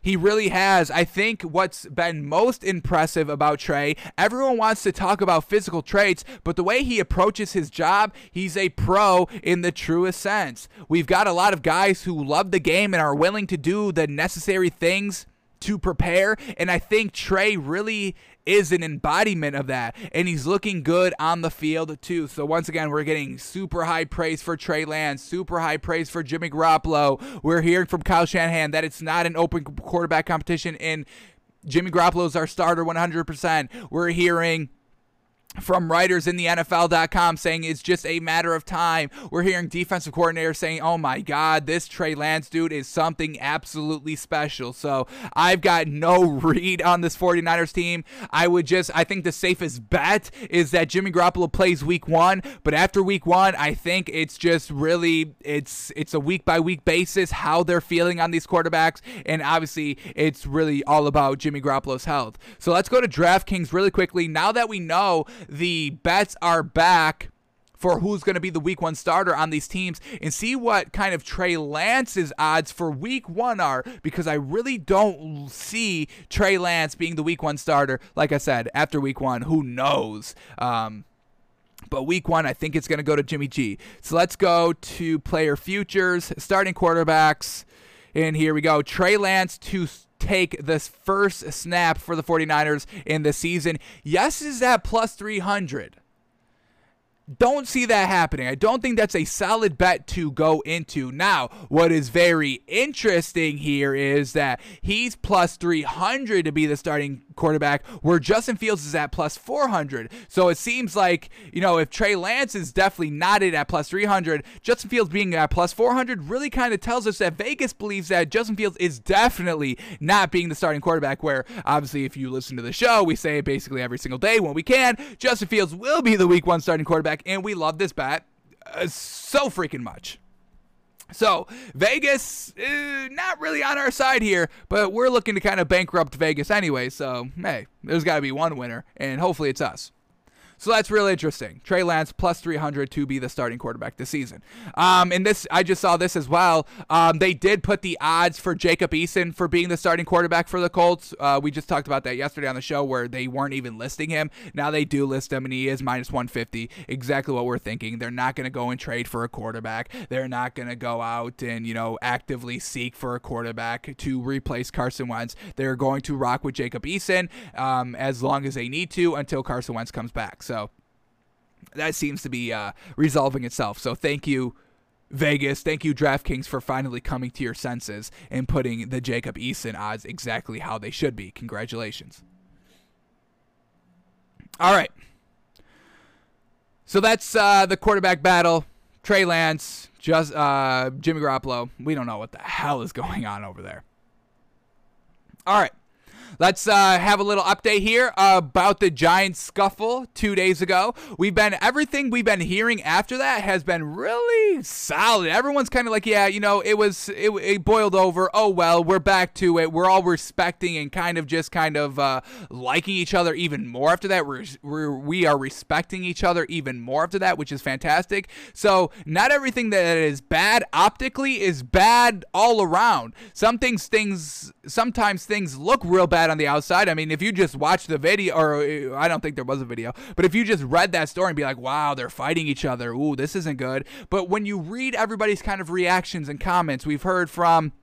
He 0.08 0.16
really 0.16 0.48
has. 0.48 0.90
I 0.90 1.04
think 1.04 1.42
what's 1.42 1.86
been 1.88 2.26
most 2.26 2.64
impressive 2.64 3.28
about 3.28 3.60
Trey, 3.60 3.98
everyone 4.18 4.56
wants 4.56 4.82
to 4.84 4.94
talk 4.94 5.20
about 5.20 5.44
physical 5.44 5.82
traits, 5.82 6.24
but 6.46 6.56
the 6.56 6.64
way 6.64 6.82
he 6.82 7.02
approaches 7.02 7.52
his 7.52 7.70
job, 7.70 8.14
he's 8.32 8.56
a 8.56 8.70
pro 8.70 9.28
in 9.44 9.64
the 9.64 9.72
truest 9.74 10.22
sense. 10.22 10.70
We've 10.88 11.08
got 11.08 11.28
a 11.28 11.34
lot 11.34 11.52
of 11.52 11.62
guys 11.62 12.04
who 12.04 12.24
love 12.24 12.52
the 12.52 12.60
game 12.62 12.94
and 12.94 13.02
are 13.02 13.14
willing 13.14 13.48
to 13.48 13.58
do 13.58 13.92
the 13.92 14.08
necessary 14.08 14.70
things 14.70 15.26
to 15.60 15.78
prepare. 15.78 16.38
And 16.56 16.72
I 16.72 16.80
think 16.80 17.12
Trey 17.12 17.58
really 17.58 18.16
is 18.48 18.72
an 18.72 18.84
embodiment 18.84 19.56
of 19.56 19.68
that. 19.68 19.96
And 20.12 20.28
he's 20.28 20.46
looking 20.46 20.84
good 20.84 21.14
on 21.20 21.42
the 21.42 21.52
field, 21.52 22.02
too. 22.02 22.28
So, 22.28 22.46
once 22.46 22.70
again, 22.70 22.90
we're 22.90 23.04
getting 23.04 23.38
super 23.38 23.86
high 23.86 24.06
praise 24.06 24.42
for 24.42 24.58
Trey 24.58 24.86
Lance, 24.86 25.22
super 25.22 25.60
high 25.60 25.78
praise 25.78 26.10
for 26.10 26.24
Jimmy 26.24 26.50
Garoppolo. 26.50 27.22
We're 27.44 27.62
hearing 27.62 27.88
from 27.88 28.02
Kyle 28.02 28.26
Shanahan 28.26 28.72
that 28.72 28.84
it's 28.84 29.02
not 29.02 29.26
an 29.26 29.36
open 29.36 29.64
quarterback 29.64 30.26
competition, 30.26 30.76
and 30.78 31.06
Jimmy 31.66 31.92
Garoppolo 31.92 32.26
is 32.26 32.36
our 32.36 32.48
starter 32.48 32.86
100%. 32.86 33.70
We're 33.92 34.10
hearing 34.10 34.70
from 35.60 35.92
writers 35.92 36.28
in 36.28 36.36
the 36.36 36.46
NFL.com 36.46 37.38
saying 37.38 37.64
it's 37.64 37.82
just 37.82 38.06
a 38.06 38.20
matter 38.20 38.54
of 38.54 38.66
time. 38.66 39.10
We're 39.32 39.44
hearing 39.44 39.68
defensive 39.68 40.14
coordinators 40.14 40.58
saying, 40.58 40.82
oh 40.82 40.98
my 40.98 41.22
God, 41.22 41.66
this 41.66 41.88
Trey 41.88 42.16
Lance 42.16 42.50
dude 42.50 42.72
is 42.72 42.88
something 42.88 43.40
absolutely 43.40 44.16
special. 44.16 44.74
So 44.74 45.08
I've 45.34 45.62
got 45.62 45.88
no 45.88 46.24
read 46.32 46.82
on 46.82 47.02
this 47.02 47.18
49ers 47.18 47.74
team. 47.74 48.04
I 48.32 48.48
would 48.48 48.66
just, 48.66 48.92
I 48.94 49.04
think 49.04 49.24
the 49.24 49.32
safest 49.32 49.90
bet 49.90 50.32
is 50.50 50.72
that 50.72 50.90
Jimmy 50.90 51.12
Garoppolo 51.12 51.52
plays 51.52 51.84
week 51.84 52.08
one. 52.08 52.42
But 52.64 52.74
after 52.74 53.02
week 53.02 53.26
one, 53.26 53.56
I 53.56 53.74
think 53.74 54.10
it's 54.14 54.38
just 54.38 54.70
really, 54.70 55.36
it's, 55.42 55.92
it's 55.96 56.14
a 56.14 56.20
week 56.20 56.46
by 56.46 56.60
week 56.60 56.86
basis 56.86 57.32
how 57.32 57.64
they're 57.64 57.82
feeling 57.82 58.20
on 58.20 58.32
these 58.32 58.48
quarterbacks. 58.48 59.02
And 59.26 59.42
obviously, 59.42 59.98
it's 60.16 60.46
really 60.46 60.84
all 60.84 61.08
about 61.08 61.38
Jimmy 61.40 61.62
Garoppolo's 61.62 62.06
health. 62.06 62.38
So 62.60 62.72
let's 62.72 62.90
go 62.90 63.02
to 63.02 63.08
DraftKings 63.08 63.74
really 63.74 63.92
quickly. 63.92 64.28
Now 64.28 64.52
that 64.52 64.70
we 64.70 64.80
know 64.80 65.26
the 65.48 65.92
bets 65.92 66.36
are 66.42 66.64
back 66.64 67.30
for 67.78 68.00
who's 68.00 68.24
going 68.24 68.34
to 68.34 68.42
be 68.42 68.50
the 68.50 68.60
week 68.60 68.82
one 68.82 68.96
starter 68.96 69.36
on 69.36 69.52
these 69.52 69.68
teams 69.68 70.02
and 70.22 70.34
see 70.34 70.56
what 70.56 70.92
kind 70.92 71.14
of 71.14 71.24
Trey 71.24 71.58
Lance's 71.58 72.34
odds 72.38 72.72
for 72.72 72.90
week 72.90 73.30
one 73.30 73.60
are 73.60 73.84
because 74.02 74.28
I 74.28 74.34
really 74.34 74.78
don't 74.78 75.50
see 75.50 76.08
Trey 76.30 76.58
Lance 76.58 76.96
being 76.96 77.16
the 77.16 77.24
week 77.24 77.44
one 77.44 77.58
starter. 77.58 78.00
Like 78.16 78.32
I 78.32 78.40
said, 78.40 78.70
after 78.74 79.00
week 79.00 79.22
one, 79.22 79.44
who 79.44 79.64
knows? 79.64 80.34
Um, 80.58 81.06
but 81.90 82.04
week 82.04 82.28
one, 82.28 82.46
I 82.46 82.54
think 82.54 82.76
it's 82.76 82.88
going 82.88 82.98
to 82.98 83.04
go 83.04 83.16
to 83.16 83.24
Jimmy 83.24 83.48
G. 83.48 83.78
So 84.02 84.16
let's 84.16 84.36
go 84.36 84.74
to 84.74 85.20
player 85.20 85.56
futures, 85.56 86.34
starting 86.38 86.74
quarterbacks. 86.74 87.64
And 88.16 88.36
here 88.36 88.54
we 88.54 88.62
go. 88.62 88.82
Trey 88.82 89.16
Lance 89.16 89.58
to 89.60 89.88
take 90.20 90.64
this 90.64 90.88
first 90.88 91.52
snap 91.54 91.98
for 91.98 92.16
the 92.16 92.24
49ers 92.24 92.86
in 93.06 93.24
the 93.24 93.34
season. 93.34 93.78
Yes, 94.04 94.42
is 94.42 94.60
that 94.60 94.84
plus 94.84 95.16
300. 95.16 95.98
Don't 97.40 97.68
see 97.68 97.86
that 97.86 98.08
happening. 98.08 98.48
I 98.48 98.56
don't 98.56 98.82
think 98.82 98.98
that's 98.98 99.16
a 99.16 99.26
solid 99.26 99.78
bet 99.78 100.08
to 100.08 100.32
go 100.32 100.62
into. 100.62 101.12
Now, 101.12 101.50
what 101.68 101.92
is 101.92 102.08
very 102.08 102.62
interesting 102.68 103.58
here 103.58 103.94
is 103.94 104.32
that 104.32 104.62
he's 104.82 105.18
plus 105.18 105.58
300 105.58 106.46
to 106.46 106.54
be 106.54 106.66
the 106.66 106.78
starting 106.78 107.24
quarterback, 107.38 107.86
where 108.02 108.20
Justin 108.20 108.58
Fields 108.58 108.86
is 108.86 108.94
at 108.94 109.12
plus 109.12 109.38
400. 109.38 110.12
So 110.28 110.50
it 110.50 110.58
seems 110.58 110.96
like, 110.96 111.30
you 111.54 111.62
know, 111.62 111.78
if 111.78 111.90
Trey 111.90 112.16
Lance 112.16 112.56
is 112.56 112.74
definitely 112.74 113.12
not 113.12 113.42
in 113.42 113.56
at 113.56 113.68
plus 113.68 113.90
300, 113.90 114.44
Justin 114.62 114.90
Fields 114.90 115.10
being 115.10 115.34
at 115.36 115.50
plus 115.50 115.72
400 115.72 116.30
really 116.30 116.50
kind 116.50 116.74
of 116.74 116.82
tells 116.82 117.08
us 117.08 117.20
that 117.20 117.34
Vegas 117.34 117.74
believes 117.74 118.10
that 118.10 118.30
Justin 118.30 118.56
Fields 118.56 118.78
is 118.78 119.00
definitely 119.00 119.78
not 120.00 120.32
being 120.32 120.50
the 120.50 120.56
starting 120.56 120.82
quarterback, 120.82 121.24
where 121.24 121.46
obviously, 121.66 122.04
if 122.04 122.18
you 122.18 122.30
listen 122.30 122.58
to 122.58 122.64
the 122.64 122.74
show, 122.74 123.04
we 123.04 123.16
say 123.16 123.38
it 123.38 123.46
basically 123.46 123.82
every 123.82 123.98
single 123.98 124.20
day 124.20 124.40
when 124.40 124.54
we 124.54 124.64
can. 124.64 124.98
Justin 125.18 125.48
Fields 125.48 125.74
will 125.74 126.02
be 126.02 126.16
the 126.16 126.28
week 126.28 126.46
one 126.46 126.62
starting 126.62 126.86
quarterback 126.86 127.22
and 127.26 127.44
we 127.44 127.54
love 127.54 127.78
this 127.78 127.94
bet 127.94 128.26
uh, 128.74 128.88
so 128.88 129.50
freaking 129.50 129.82
much. 129.82 130.20
So 131.12 131.48
Vegas, 131.74 132.54
uh, 132.58 133.08
not 133.12 133.40
really 133.40 133.64
on 133.64 133.78
our 133.78 133.92
side 133.92 134.22
here, 134.22 134.50
but 134.70 134.92
we're 134.92 135.10
looking 135.10 135.36
to 135.36 135.42
kind 135.42 135.60
of 135.60 135.68
bankrupt 135.68 136.16
Vegas 136.16 136.52
anyway. 136.52 136.90
So 136.90 137.30
hey, 137.42 137.68
there's 137.84 138.04
got 138.04 138.16
to 138.16 138.22
be 138.22 138.32
one 138.32 138.58
winner, 138.58 138.86
and 138.98 139.22
hopefully 139.22 139.50
it's 139.50 139.62
us. 139.62 139.92
So 140.58 140.72
that's 140.72 140.90
really 140.90 141.12
interesting. 141.12 141.62
Trey 141.64 141.84
Lance 141.84 142.12
plus 142.12 142.42
300 142.42 142.90
to 142.92 143.06
be 143.06 143.20
the 143.20 143.30
starting 143.30 143.60
quarterback 143.60 143.98
this 143.98 144.10
season. 144.10 144.42
Um, 144.76 145.12
and 145.12 145.26
this, 145.26 145.46
I 145.52 145.62
just 145.64 145.82
saw 145.82 145.98
this 145.98 146.16
as 146.16 146.28
well. 146.28 146.68
Um, 146.90 147.20
they 147.20 147.34
did 147.34 147.62
put 147.62 147.84
the 147.84 147.98
odds 148.02 148.40
for 148.40 148.56
Jacob 148.56 148.92
Eason 148.92 149.36
for 149.36 149.48
being 149.48 149.70
the 149.70 149.78
starting 149.78 150.06
quarterback 150.06 150.48
for 150.48 150.60
the 150.60 150.70
Colts. 150.70 151.14
Uh, 151.20 151.40
we 151.42 151.52
just 151.52 151.70
talked 151.70 151.88
about 151.88 152.04
that 152.06 152.18
yesterday 152.18 152.48
on 152.48 152.56
the 152.56 152.62
show 152.62 152.84
where 152.84 153.08
they 153.08 153.28
weren't 153.28 153.54
even 153.54 153.78
listing 153.78 154.10
him. 154.10 154.32
Now 154.54 154.72
they 154.72 154.84
do 154.84 155.06
list 155.06 155.32
him, 155.32 155.46
and 155.46 155.54
he 155.54 155.68
is 155.68 155.84
minus 155.84 156.12
150. 156.12 156.70
Exactly 156.88 157.34
what 157.34 157.46
we're 157.46 157.60
thinking. 157.60 158.00
They're 158.00 158.10
not 158.10 158.36
going 158.36 158.46
to 158.46 158.50
go 158.50 158.72
and 158.72 158.80
trade 158.80 159.08
for 159.08 159.24
a 159.24 159.30
quarterback. 159.30 159.90
They're 160.10 160.28
not 160.28 160.56
going 160.56 160.70
to 160.70 160.76
go 160.76 161.02
out 161.02 161.44
and 161.44 161.68
you 161.68 161.74
know 161.74 162.00
actively 162.02 162.58
seek 162.60 162.96
for 162.96 163.16
a 163.16 163.20
quarterback 163.20 163.96
to 163.98 164.20
replace 164.20 164.72
Carson 164.72 165.08
Wentz. 165.08 165.36
They're 165.56 165.76
going 165.76 166.02
to 166.02 166.16
rock 166.16 166.44
with 166.44 166.56
Jacob 166.56 166.84
Eason 166.84 167.30
um, 167.56 167.94
as 167.96 168.24
long 168.24 168.46
as 168.46 168.56
they 168.56 168.70
need 168.70 168.90
to 168.92 169.16
until 169.16 169.44
Carson 169.44 169.76
Wentz 169.76 169.92
comes 169.92 170.12
back. 170.12 170.42
So 170.48 170.70
that 171.76 171.94
seems 171.94 172.22
to 172.24 172.30
be 172.30 172.52
uh, 172.54 172.72
resolving 172.96 173.44
itself. 173.44 173.78
So 173.78 173.94
thank 173.94 174.26
you. 174.26 174.56
Vegas, 175.10 175.62
thank 175.62 175.86
you, 175.86 175.96
DraftKings, 175.96 176.48
for 176.48 176.60
finally 176.60 177.00
coming 177.00 177.32
to 177.32 177.44
your 177.44 177.54
senses 177.54 178.12
and 178.30 178.48
putting 178.48 178.90
the 178.90 179.00
Jacob 179.00 179.38
Eason 179.38 179.78
odds 179.78 180.04
exactly 180.04 180.60
how 180.60 180.78
they 180.78 180.92
should 180.92 181.16
be. 181.16 181.32
Congratulations. 181.32 182.24
All 184.60 184.74
right. 184.74 184.92
So 186.86 187.00
that's 187.00 187.36
uh, 187.36 187.66
the 187.66 187.78
quarterback 187.78 188.22
battle. 188.22 188.66
Trey 189.04 189.24
Lance, 189.24 189.88
just 190.00 190.34
uh, 190.34 190.90
Jimmy 191.00 191.22
Garoppolo. 191.22 191.70
We 191.80 191.96
don't 191.96 192.06
know 192.06 192.18
what 192.18 192.34
the 192.34 192.40
hell 192.40 192.82
is 192.82 192.92
going 192.92 193.26
on 193.26 193.46
over 193.46 193.62
there. 193.62 193.84
All 195.46 195.62
right. 195.62 195.72
Let's 196.40 196.68
uh, 196.68 197.00
have 197.00 197.20
a 197.20 197.24
little 197.24 197.44
update 197.44 197.80
here 197.80 198.14
about 198.18 198.80
the 198.80 198.92
Giants 198.92 199.40
scuffle 199.40 200.06
two 200.14 200.36
days 200.36 200.62
ago. 200.62 200.94
We've 201.18 201.34
been 201.34 201.56
everything 201.62 202.10
we've 202.10 202.26
been 202.26 202.42
hearing 202.42 202.82
after 202.84 203.18
that 203.18 203.42
has 203.42 203.64
been 203.64 203.96
really 203.96 204.64
solid. 204.64 205.30
Everyone's 205.30 205.70
kind 205.70 205.88
of 205.88 205.92
like, 205.92 206.06
yeah, 206.06 206.28
you 206.28 206.40
know, 206.40 206.62
it 206.62 206.78
was 206.78 207.10
it, 207.10 207.30
it, 207.30 207.66
boiled 207.66 207.96
over. 207.96 208.30
Oh 208.34 208.50
well, 208.50 208.84
we're 208.84 209.00
back 209.00 209.34
to 209.36 209.58
it. 209.58 209.72
We're 209.72 209.90
all 209.90 210.04
respecting 210.04 210.78
and 210.78 210.92
kind 210.92 211.18
of 211.18 211.26
just 211.26 211.52
kind 211.52 211.76
of 211.76 211.98
uh, 211.98 212.22
liking 212.50 212.96
each 212.96 213.14
other 213.14 213.34
even 213.34 213.68
more 213.68 213.92
after 213.92 214.08
that. 214.08 214.26
We're, 214.26 214.46
we're 214.62 214.96
we 214.96 215.26
are 215.26 215.38
respecting 215.38 216.04
each 216.04 216.24
other 216.24 216.46
even 216.50 216.80
more 216.80 217.04
after 217.04 217.20
that, 217.20 217.38
which 217.38 217.52
is 217.52 217.62
fantastic. 217.62 218.30
So 218.54 218.92
not 219.06 219.32
everything 219.32 219.72
that 219.72 219.98
is 219.98 220.22
bad 220.22 220.64
optically 220.72 221.42
is 221.42 221.64
bad 221.64 222.26
all 222.34 222.62
around. 222.62 223.14
Some 223.34 223.58
things 223.58 223.88
things 223.88 224.52
sometimes 224.68 225.26
things 225.26 225.58
look 225.58 225.82
real 225.84 226.08
bad 226.08 226.30
on 226.30 226.38
the 226.38 226.48
outside. 226.48 226.90
I 226.90 226.94
mean, 226.94 227.12
if 227.12 227.22
you 227.22 227.32
just 227.32 227.56
watch 227.56 227.88
the 227.88 227.98
video, 227.98 228.36
or 228.36 228.56
uh, 228.56 228.96
I 228.96 229.08
don't 229.08 229.22
think 229.22 229.36
there 229.36 229.44
was 229.44 229.62
a 229.62 229.66
video, 229.66 229.94
but 230.16 230.26
if 230.26 230.36
you 230.36 230.44
just 230.44 230.64
read 230.64 230.92
that 230.92 231.10
story 231.10 231.30
and 231.30 231.36
be 231.36 231.44
like, 231.44 231.58
wow, 231.58 231.94
they're 231.94 232.10
fighting 232.10 232.48
each 232.48 232.66
other. 232.66 232.92
Ooh, 232.92 233.16
this 233.16 233.36
isn't 233.36 233.58
good. 233.58 233.86
But 234.10 234.30
when 234.30 234.46
you 234.46 234.60
read 234.60 234.96
everybody's 234.96 235.42
kind 235.42 235.62
of 235.62 235.70
reactions 235.70 236.30
and 236.30 236.40
comments, 236.40 236.86
we've 236.86 237.04
heard 237.04 237.30
from. 237.30 237.74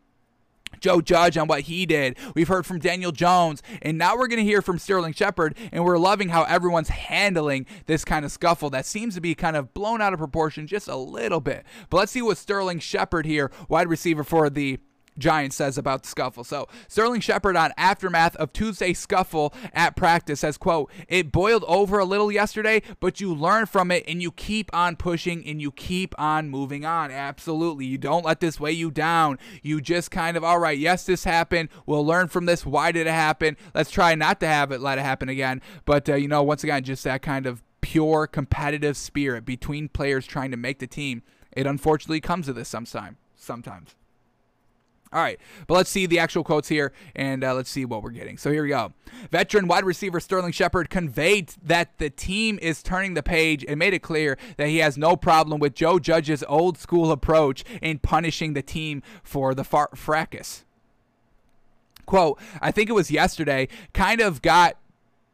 Joe 0.81 1.01
Judge 1.01 1.39
on 1.39 1.47
what 1.47 1.63
he 1.63 1.87
did. 1.87 2.19
We've 2.35 2.49
heard 2.49 2.67
from 2.67 2.81
Daniel 2.81 3.13
Jones, 3.13 3.63
and 3.81 3.97
now 3.97 4.17
we're 4.17 4.27
going 4.27 4.41
to 4.41 4.45
hear 4.45 4.61
from 4.61 4.79
Sterling 4.79 5.13
Shepard, 5.13 5.57
and 5.73 5.85
we're 5.85 5.99
loving 5.99 6.31
how 6.31 6.43
everyone's 6.43 6.89
handling 6.89 7.67
this 7.87 8.05
kind 8.05 8.25
of 8.25 8.33
scuffle 8.33 8.71
that 8.71 8.85
seems 8.85 9.15
to 9.15 9.21
be 9.21 9.37
kind 9.37 9.57
of 9.57 9.73
blown 9.73 10.03
out 10.03 10.13
of 10.13 10.19
proportion 10.19 10.67
just 10.67 10.89
a 10.89 10.97
little 10.97 11.41
bit. 11.41 11.65
But 11.91 11.99
let's 11.99 12.13
see 12.13 12.23
what 12.23 12.39
Sterling 12.39 12.81
Shepard 12.81 13.25
here, 13.25 13.53
wide 13.69 13.89
receiver 13.89 14.25
for 14.25 14.51
the 14.51 14.81
Giants 15.19 15.57
says 15.57 15.79
about 15.79 16.03
the 16.03 16.09
scuffle. 16.09 16.45
So 16.45 16.69
Sterling 16.89 17.21
Shepard 17.21 17.57
on 17.57 17.73
aftermath 17.77 18.37
of 18.37 18.53
Tuesday 18.53 18.93
scuffle 18.93 19.53
at 19.73 19.97
practice 19.97 20.41
says, 20.41 20.57
quote, 20.57 20.91
it 21.09 21.33
boiled 21.33 21.65
over 21.67 21.99
a 21.99 22.05
little 22.05 22.31
yesterday, 22.33 22.83
but 23.01 23.21
you 23.21 23.35
learn 23.35 23.67
from 23.67 23.91
it 23.91 24.05
and 24.07 24.23
you 24.23 24.33
keep 24.33 24.71
on 24.75 24.97
pushing 24.97 25.47
and 25.47 25.61
you 25.61 25.71
keep 25.71 26.15
on 26.19 26.51
moving 26.51 26.85
on. 26.85 27.11
Absolutely. 27.11 27.87
You 27.87 27.99
don't 27.99 28.25
let 28.25 28.41
this 28.41 28.59
weigh 28.59 28.73
you 28.73 28.91
down. 28.91 29.39
You 29.63 29.81
just 29.81 30.11
kind 30.11 30.37
of, 30.37 30.45
all 30.45 30.59
right, 30.59 30.79
yes, 30.79 31.05
this 31.05 31.25
happened. 31.25 31.69
We'll 31.87 32.07
learn 32.07 32.29
from 32.29 32.47
this. 32.47 32.67
Why 32.67 32.93
did 32.93 33.07
it 33.07 33.11
happen? 33.11 33.57
Let's 33.75 33.91
try 33.91 34.15
not 34.15 34.41
to 34.41 34.47
have 34.47 34.73
it 34.73 34.81
let 34.81 34.99
it 34.99 35.03
happen 35.03 35.29
again. 35.29 35.63
But, 35.85 36.09
uh, 36.09 36.15
you 36.15 36.29
know, 36.29 36.43
once 36.43 36.65
again, 36.65 36.85
just 36.85 37.05
that 37.05 37.23
kind 37.23 37.47
of 37.47 37.63
pure 37.81 38.27
competitive 38.27 38.97
spirit 38.97 39.45
between 39.45 39.89
players 39.89 40.27
trying 40.27 40.51
to 40.51 40.57
make 40.57 40.79
the 40.79 40.87
team. 40.87 41.23
It 41.53 41.67
unfortunately 41.67 42.21
comes 42.21 42.47
to 42.47 42.53
this 42.53 42.69
sometimes. 42.69 43.19
Sometimes. 43.37 43.95
All 45.15 45.23
right, 45.23 45.39
but 45.69 45.75
let's 45.75 45.91
see 45.91 46.07
the 46.07 46.19
actual 46.19 46.43
quotes 46.43 46.69
here 46.69 46.93
and 47.15 47.45
uh, 47.45 47.55
let's 47.55 47.71
see 47.71 47.85
what 47.85 48.03
we're 48.03 48.11
getting. 48.11 48.37
So 48.37 48.51
here 48.51 48.65
we 48.65 48.71
go. 48.71 48.93
Veteran 49.31 49.69
wide 49.69 49.85
receiver 49.85 50.19
Sterling 50.19 50.51
Shepard 50.51 50.91
conveyed 50.91 51.51
that 51.63 51.97
the 51.99 52.11
team 52.11 52.59
is 52.61 52.83
turning 52.83 53.15
the 53.15 53.23
page 53.23 53.65
and 53.69 53.79
made 53.79 53.95
it 53.95 54.01
clear 54.01 54.37
that 54.57 54.67
he 54.67 54.79
has 54.79 54.99
no 54.99 55.15
problem 55.15 55.61
with 55.61 55.73
Joe 55.73 56.01
Judge's 56.01 56.43
old 56.49 56.79
school 56.79 57.13
approach 57.13 57.65
in 57.81 58.01
punishing 58.01 58.55
the 58.55 58.63
team 58.63 59.05
for 59.23 59.55
the 59.55 59.63
far- 59.63 59.91
fracas. 59.95 60.65
Quote, 62.07 62.41
I 62.61 62.73
think 62.73 62.91
it 62.91 62.95
was 62.95 63.13
yesterday, 63.13 63.69
kind 63.93 64.21
of 64.21 64.43
got 64.43 64.77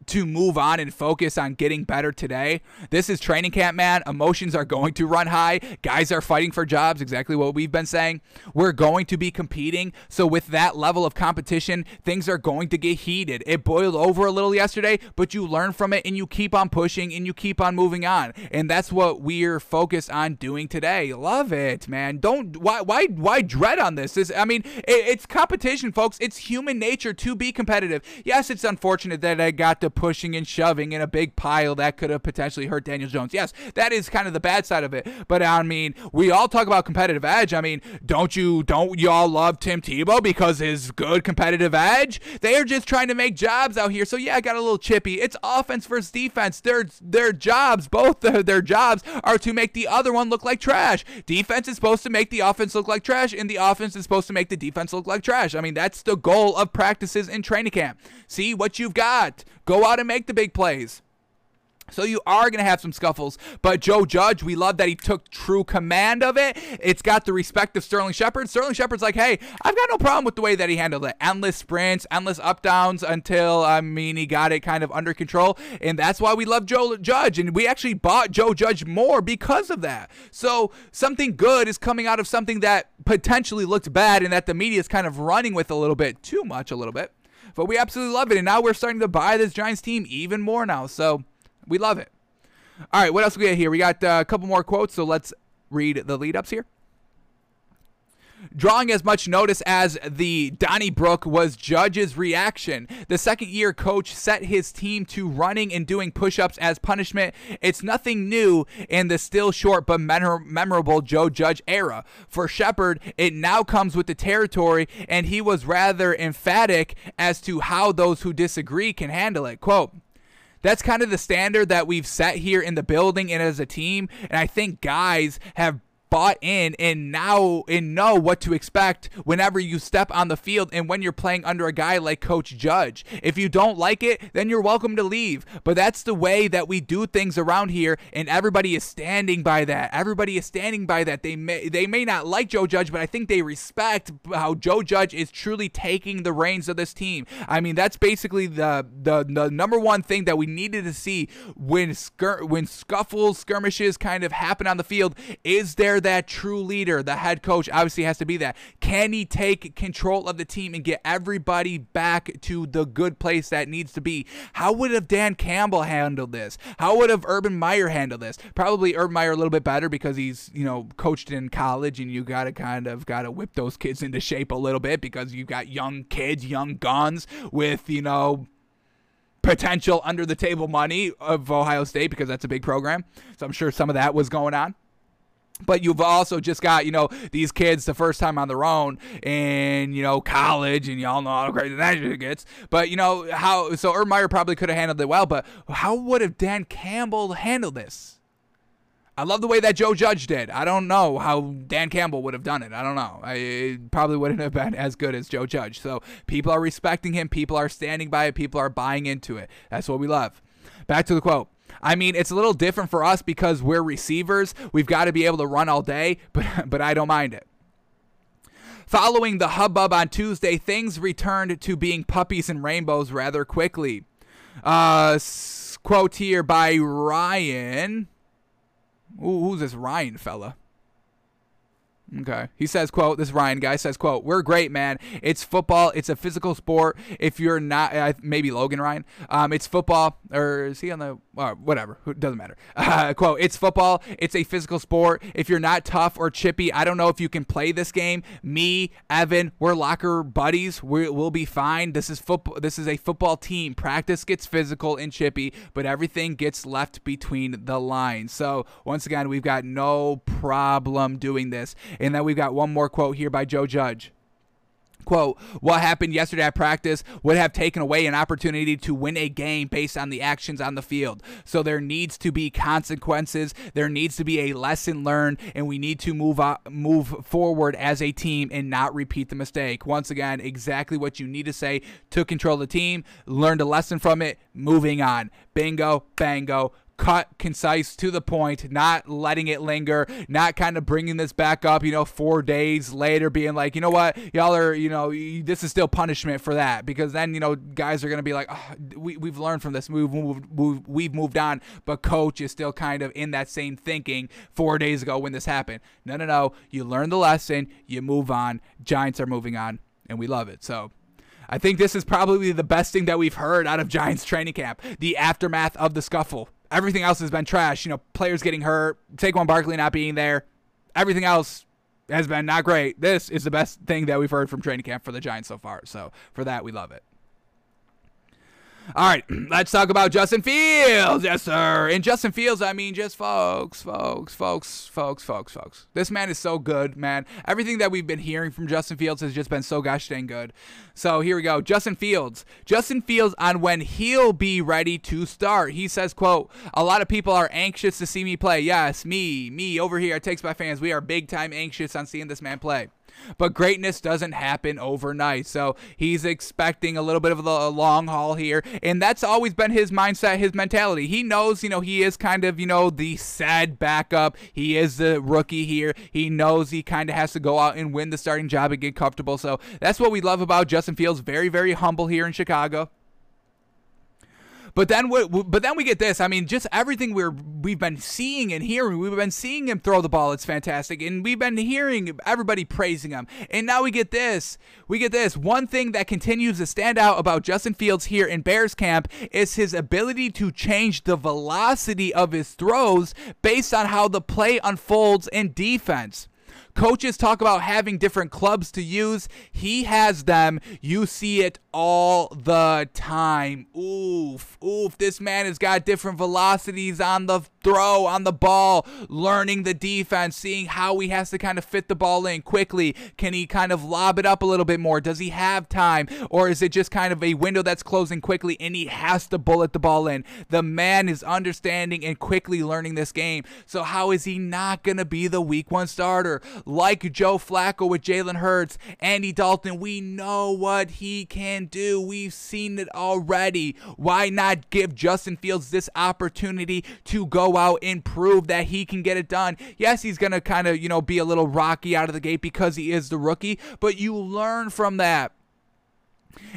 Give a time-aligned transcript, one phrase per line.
[0.06, 2.62] to move on and focus on getting better today.
[2.90, 4.02] This is training camp, man.
[4.06, 5.60] Emotions are going to run high.
[5.82, 8.20] Guys are fighting for jobs, exactly what we've been saying.
[8.54, 9.92] We're going to be competing.
[10.08, 13.42] So, with that level of competition, things are going to get heated.
[13.46, 16.70] It boiled over a little yesterday, but you learn from it and you keep on
[16.70, 18.32] pushing and you keep on moving on.
[18.50, 21.12] And that's what we're focused on doing today.
[21.12, 22.18] Love it, man.
[22.18, 24.14] Don't why why why dread on this?
[24.14, 26.16] this I mean, it, it's competition, folks.
[26.20, 28.02] It's human nature to be competitive.
[28.24, 31.96] Yes, it's unfortunate that I got to pushing and shoving in a big pile that
[31.96, 33.34] could have potentially hurt Daniel Jones.
[33.34, 35.06] Yes, that is kind of the bad side of it.
[35.28, 37.54] But I mean, we all talk about competitive edge.
[37.54, 42.20] I mean, don't you don't y'all love Tim Tebow because his good competitive edge?
[42.40, 44.04] They are just trying to make jobs out here.
[44.04, 45.20] So yeah, I got a little chippy.
[45.20, 46.60] It's offense versus defense.
[46.60, 51.04] Their their jobs, both their jobs, are to make the other one look like trash.
[51.26, 54.26] Defense is supposed to make the offense look like trash, and the offense is supposed
[54.26, 55.54] to make the defense look like trash.
[55.54, 57.98] I mean, that's the goal of practices in training camp.
[58.26, 59.44] See what you've got.
[59.70, 61.00] Go out and make the big plays.
[61.92, 64.96] So you are going to have some scuffles, but Joe Judge, we love that he
[64.96, 66.56] took true command of it.
[66.82, 68.50] It's got the respect of Sterling Shepard.
[68.50, 71.14] Sterling Shepard's like, hey, I've got no problem with the way that he handled it.
[71.20, 75.56] Endless sprints, endless up downs until I mean he got it kind of under control,
[75.80, 79.70] and that's why we love Joe Judge, and we actually bought Joe Judge more because
[79.70, 80.10] of that.
[80.32, 84.54] So something good is coming out of something that potentially looked bad, and that the
[84.54, 87.12] media is kind of running with a little bit too much, a little bit.
[87.54, 90.40] But we absolutely love it, and now we're starting to buy this Giants team even
[90.40, 90.86] more now.
[90.86, 91.24] So.
[91.68, 92.08] We love it.
[92.92, 93.70] All right, what else we got here?
[93.70, 95.32] We got uh, a couple more quotes, so let's
[95.70, 96.66] read the lead ups here.
[98.54, 102.88] Drawing as much notice as the Donnybrook was Judge's reaction.
[103.06, 107.32] The second year coach set his team to running and doing push ups as punishment.
[107.60, 112.04] It's nothing new in the still short but memorable Joe Judge era.
[112.28, 117.60] For Shepard, it now comes with the territory, and he was rather emphatic as to
[117.60, 119.60] how those who disagree can handle it.
[119.60, 119.94] Quote,
[120.62, 123.66] that's kind of the standard that we've set here in the building and as a
[123.66, 124.08] team.
[124.28, 125.80] And I think guys have
[126.10, 130.68] bought in and now and know what to expect whenever you step on the field
[130.72, 133.04] and when you're playing under a guy like Coach Judge.
[133.22, 135.46] If you don't like it, then you're welcome to leave.
[135.64, 139.64] But that's the way that we do things around here, and everybody is standing by
[139.64, 139.90] that.
[139.92, 141.22] Everybody is standing by that.
[141.22, 144.82] They may they may not like Joe Judge, but I think they respect how Joe
[144.82, 147.26] Judge is truly taking the reins of this team.
[147.48, 151.28] I mean, that's basically the the, the number one thing that we needed to see
[151.56, 155.14] when skir- when scuffles, skirmishes kind of happen on the field.
[155.44, 158.56] Is there that true leader, the head coach obviously has to be that.
[158.80, 163.48] Can he take control of the team and get everybody back to the good place
[163.50, 164.26] that needs to be?
[164.54, 166.58] How would have Dan Campbell handled this?
[166.78, 168.38] How would have Urban Meyer handled this?
[168.54, 172.10] Probably Urban Meyer a little bit better because he's, you know, coached in college and
[172.10, 175.00] you got to kind of got to whip those kids into shape a little bit
[175.00, 178.46] because you've got young kids, young guns with, you know,
[179.42, 183.04] potential under the table money of Ohio State because that's a big program.
[183.38, 184.74] So I'm sure some of that was going on.
[185.66, 188.98] But you've also just got, you know, these kids the first time on their own
[189.22, 192.46] in, you know, college, and y'all know how crazy that shit gets.
[192.70, 195.94] But, you know, how, so Urban Meyer probably could have handled it well, but how
[195.94, 198.16] would have Dan Campbell handled this?
[199.18, 200.48] I love the way that Joe Judge did.
[200.48, 202.72] I don't know how Dan Campbell would have done it.
[202.72, 203.20] I don't know.
[203.22, 205.78] I, it probably wouldn't have been as good as Joe Judge.
[205.80, 207.28] So people are respecting him.
[207.28, 208.34] People are standing by it.
[208.34, 209.50] People are buying into it.
[209.70, 210.40] That's what we love.
[210.86, 211.48] Back to the quote.
[211.82, 214.54] I mean, it's a little different for us because we're receivers.
[214.72, 217.46] We've got to be able to run all day, but but I don't mind it.
[218.86, 224.02] Following the hubbub on Tuesday, things returned to being puppies and rainbows rather quickly.
[224.64, 225.18] Uh,
[225.84, 228.08] quote here by Ryan.
[229.22, 230.56] Ooh, who's this Ryan fella?
[232.20, 232.48] Okay.
[232.56, 234.98] He says, quote, this Ryan guy says, quote, we're great, man.
[235.22, 235.92] It's football.
[235.94, 236.98] It's a physical sport.
[237.20, 241.18] If you're not, uh, maybe Logan Ryan, um, it's football, or is he on the,
[241.40, 242.56] uh, whatever, it doesn't matter.
[242.76, 244.02] Uh, quote, it's football.
[244.18, 245.22] It's a physical sport.
[245.34, 248.22] If you're not tough or chippy, I don't know if you can play this game.
[248.42, 250.82] Me, Evan, we're locker buddies.
[250.82, 251.92] we will be fine.
[251.92, 252.60] This is football.
[252.60, 253.74] This is a football team.
[253.74, 258.32] Practice gets physical and chippy, but everything gets left between the lines.
[258.32, 261.74] So once again, we've got no problem doing this.
[261.98, 264.12] And then we've got one more quote here by Joe Judge.
[265.04, 269.28] Quote, what happened yesterday at practice would have taken away an opportunity to win a
[269.28, 271.22] game based on the actions on the field.
[271.44, 273.54] So there needs to be consequences.
[273.74, 277.74] There needs to be a lesson learned, and we need to move out, move forward
[277.76, 279.86] as a team and not repeat the mistake.
[279.86, 281.82] Once again, exactly what you need to say.
[282.10, 285.30] Took control of the team, learned a lesson from it, moving on.
[285.54, 291.16] Bingo, bango cut, concise, to the point, not letting it linger, not kind of bringing
[291.16, 294.74] this back up, you know, four days later, being like, you know what, y'all are,
[294.74, 296.84] you know, this is still punishment for that.
[296.84, 299.72] Because then, you know, guys are going to be like, oh, we, we've learned from
[299.72, 300.44] this, we've moved,
[300.86, 301.62] we've moved on.
[301.86, 305.46] But coach is still kind of in that same thinking four days ago when this
[305.46, 305.80] happened.
[306.04, 306.52] No, no, no.
[306.68, 308.60] You learn the lesson, you move on.
[308.82, 310.62] Giants are moving on, and we love it.
[310.62, 310.92] So,
[311.48, 314.52] I think this is probably the best thing that we've heard out of Giants training
[314.52, 314.82] camp.
[315.00, 316.50] The aftermath of the scuffle.
[316.70, 317.84] Everything else has been trash.
[317.84, 320.44] You know, players getting hurt, Saquon Barkley not being there.
[320.94, 321.66] Everything else
[322.08, 323.00] has been not great.
[323.00, 325.58] This is the best thing that we've heard from training camp for the Giants so
[325.58, 325.82] far.
[325.84, 327.02] So for that, we love it.
[328.96, 331.22] All right, let's talk about Justin Fields.
[331.22, 331.88] Yes, sir.
[331.90, 335.86] And Justin Fields, I mean, just folks, folks, folks, folks, folks, folks.
[335.94, 337.24] This man is so good, man.
[337.46, 340.52] Everything that we've been hearing from Justin Fields has just been so gosh dang good.
[340.94, 341.60] So here we go.
[341.60, 342.44] Justin Fields.
[342.64, 345.72] Justin Fields on when he'll be ready to start.
[345.72, 348.60] He says, quote, a lot of people are anxious to see me play.
[348.60, 350.80] Yes, me, me over here at Takes my Fans.
[350.80, 352.88] We are big time anxious on seeing this man play.
[353.38, 355.46] But greatness doesn't happen overnight.
[355.46, 358.62] So he's expecting a little bit of a long haul here.
[358.82, 361.06] And that's always been his mindset, his mentality.
[361.06, 364.36] He knows, you know, he is kind of, you know, the sad backup.
[364.52, 365.94] He is the rookie here.
[366.10, 368.80] He knows he kind of has to go out and win the starting job and
[368.80, 369.38] get comfortable.
[369.38, 371.20] So that's what we love about Justin Fields.
[371.20, 372.90] Very, very humble here in Chicago.
[374.74, 376.20] But then we, but then we get this.
[376.20, 378.98] I mean, just everything we're we've been seeing and hearing.
[378.98, 380.32] We've been seeing him throw the ball.
[380.32, 383.26] It's fantastic, and we've been hearing everybody praising him.
[383.50, 384.58] And now we get this.
[384.88, 385.36] We get this.
[385.36, 389.56] One thing that continues to stand out about Justin Fields here in Bears camp is
[389.56, 395.28] his ability to change the velocity of his throws based on how the play unfolds
[395.28, 396.28] in defense.
[396.74, 399.28] Coaches talk about having different clubs to use.
[399.50, 400.60] He has them.
[400.80, 403.66] You see it all the time.
[403.76, 404.96] Oof, oof.
[404.98, 410.36] This man has got different velocities on the throw, on the ball, learning the defense,
[410.36, 412.94] seeing how he has to kind of fit the ball in quickly.
[413.16, 415.00] Can he kind of lob it up a little bit more?
[415.00, 416.08] Does he have time?
[416.30, 419.38] Or is it just kind of a window that's closing quickly and he has to
[419.38, 420.24] bullet the ball in?
[420.48, 423.44] The man is understanding and quickly learning this game.
[423.66, 426.40] So, how is he not going to be the week one starter?
[426.64, 432.00] Like Joe Flacco with Jalen Hurts, Andy Dalton, we know what he can do.
[432.00, 433.76] We've seen it already.
[433.96, 439.02] Why not give Justin Fields this opportunity to go out and prove that he can
[439.02, 439.56] get it done?
[439.76, 442.20] Yes, he's going to kind of, you know, be a little rocky out of the
[442.20, 445.32] gate because he is the rookie, but you learn from that.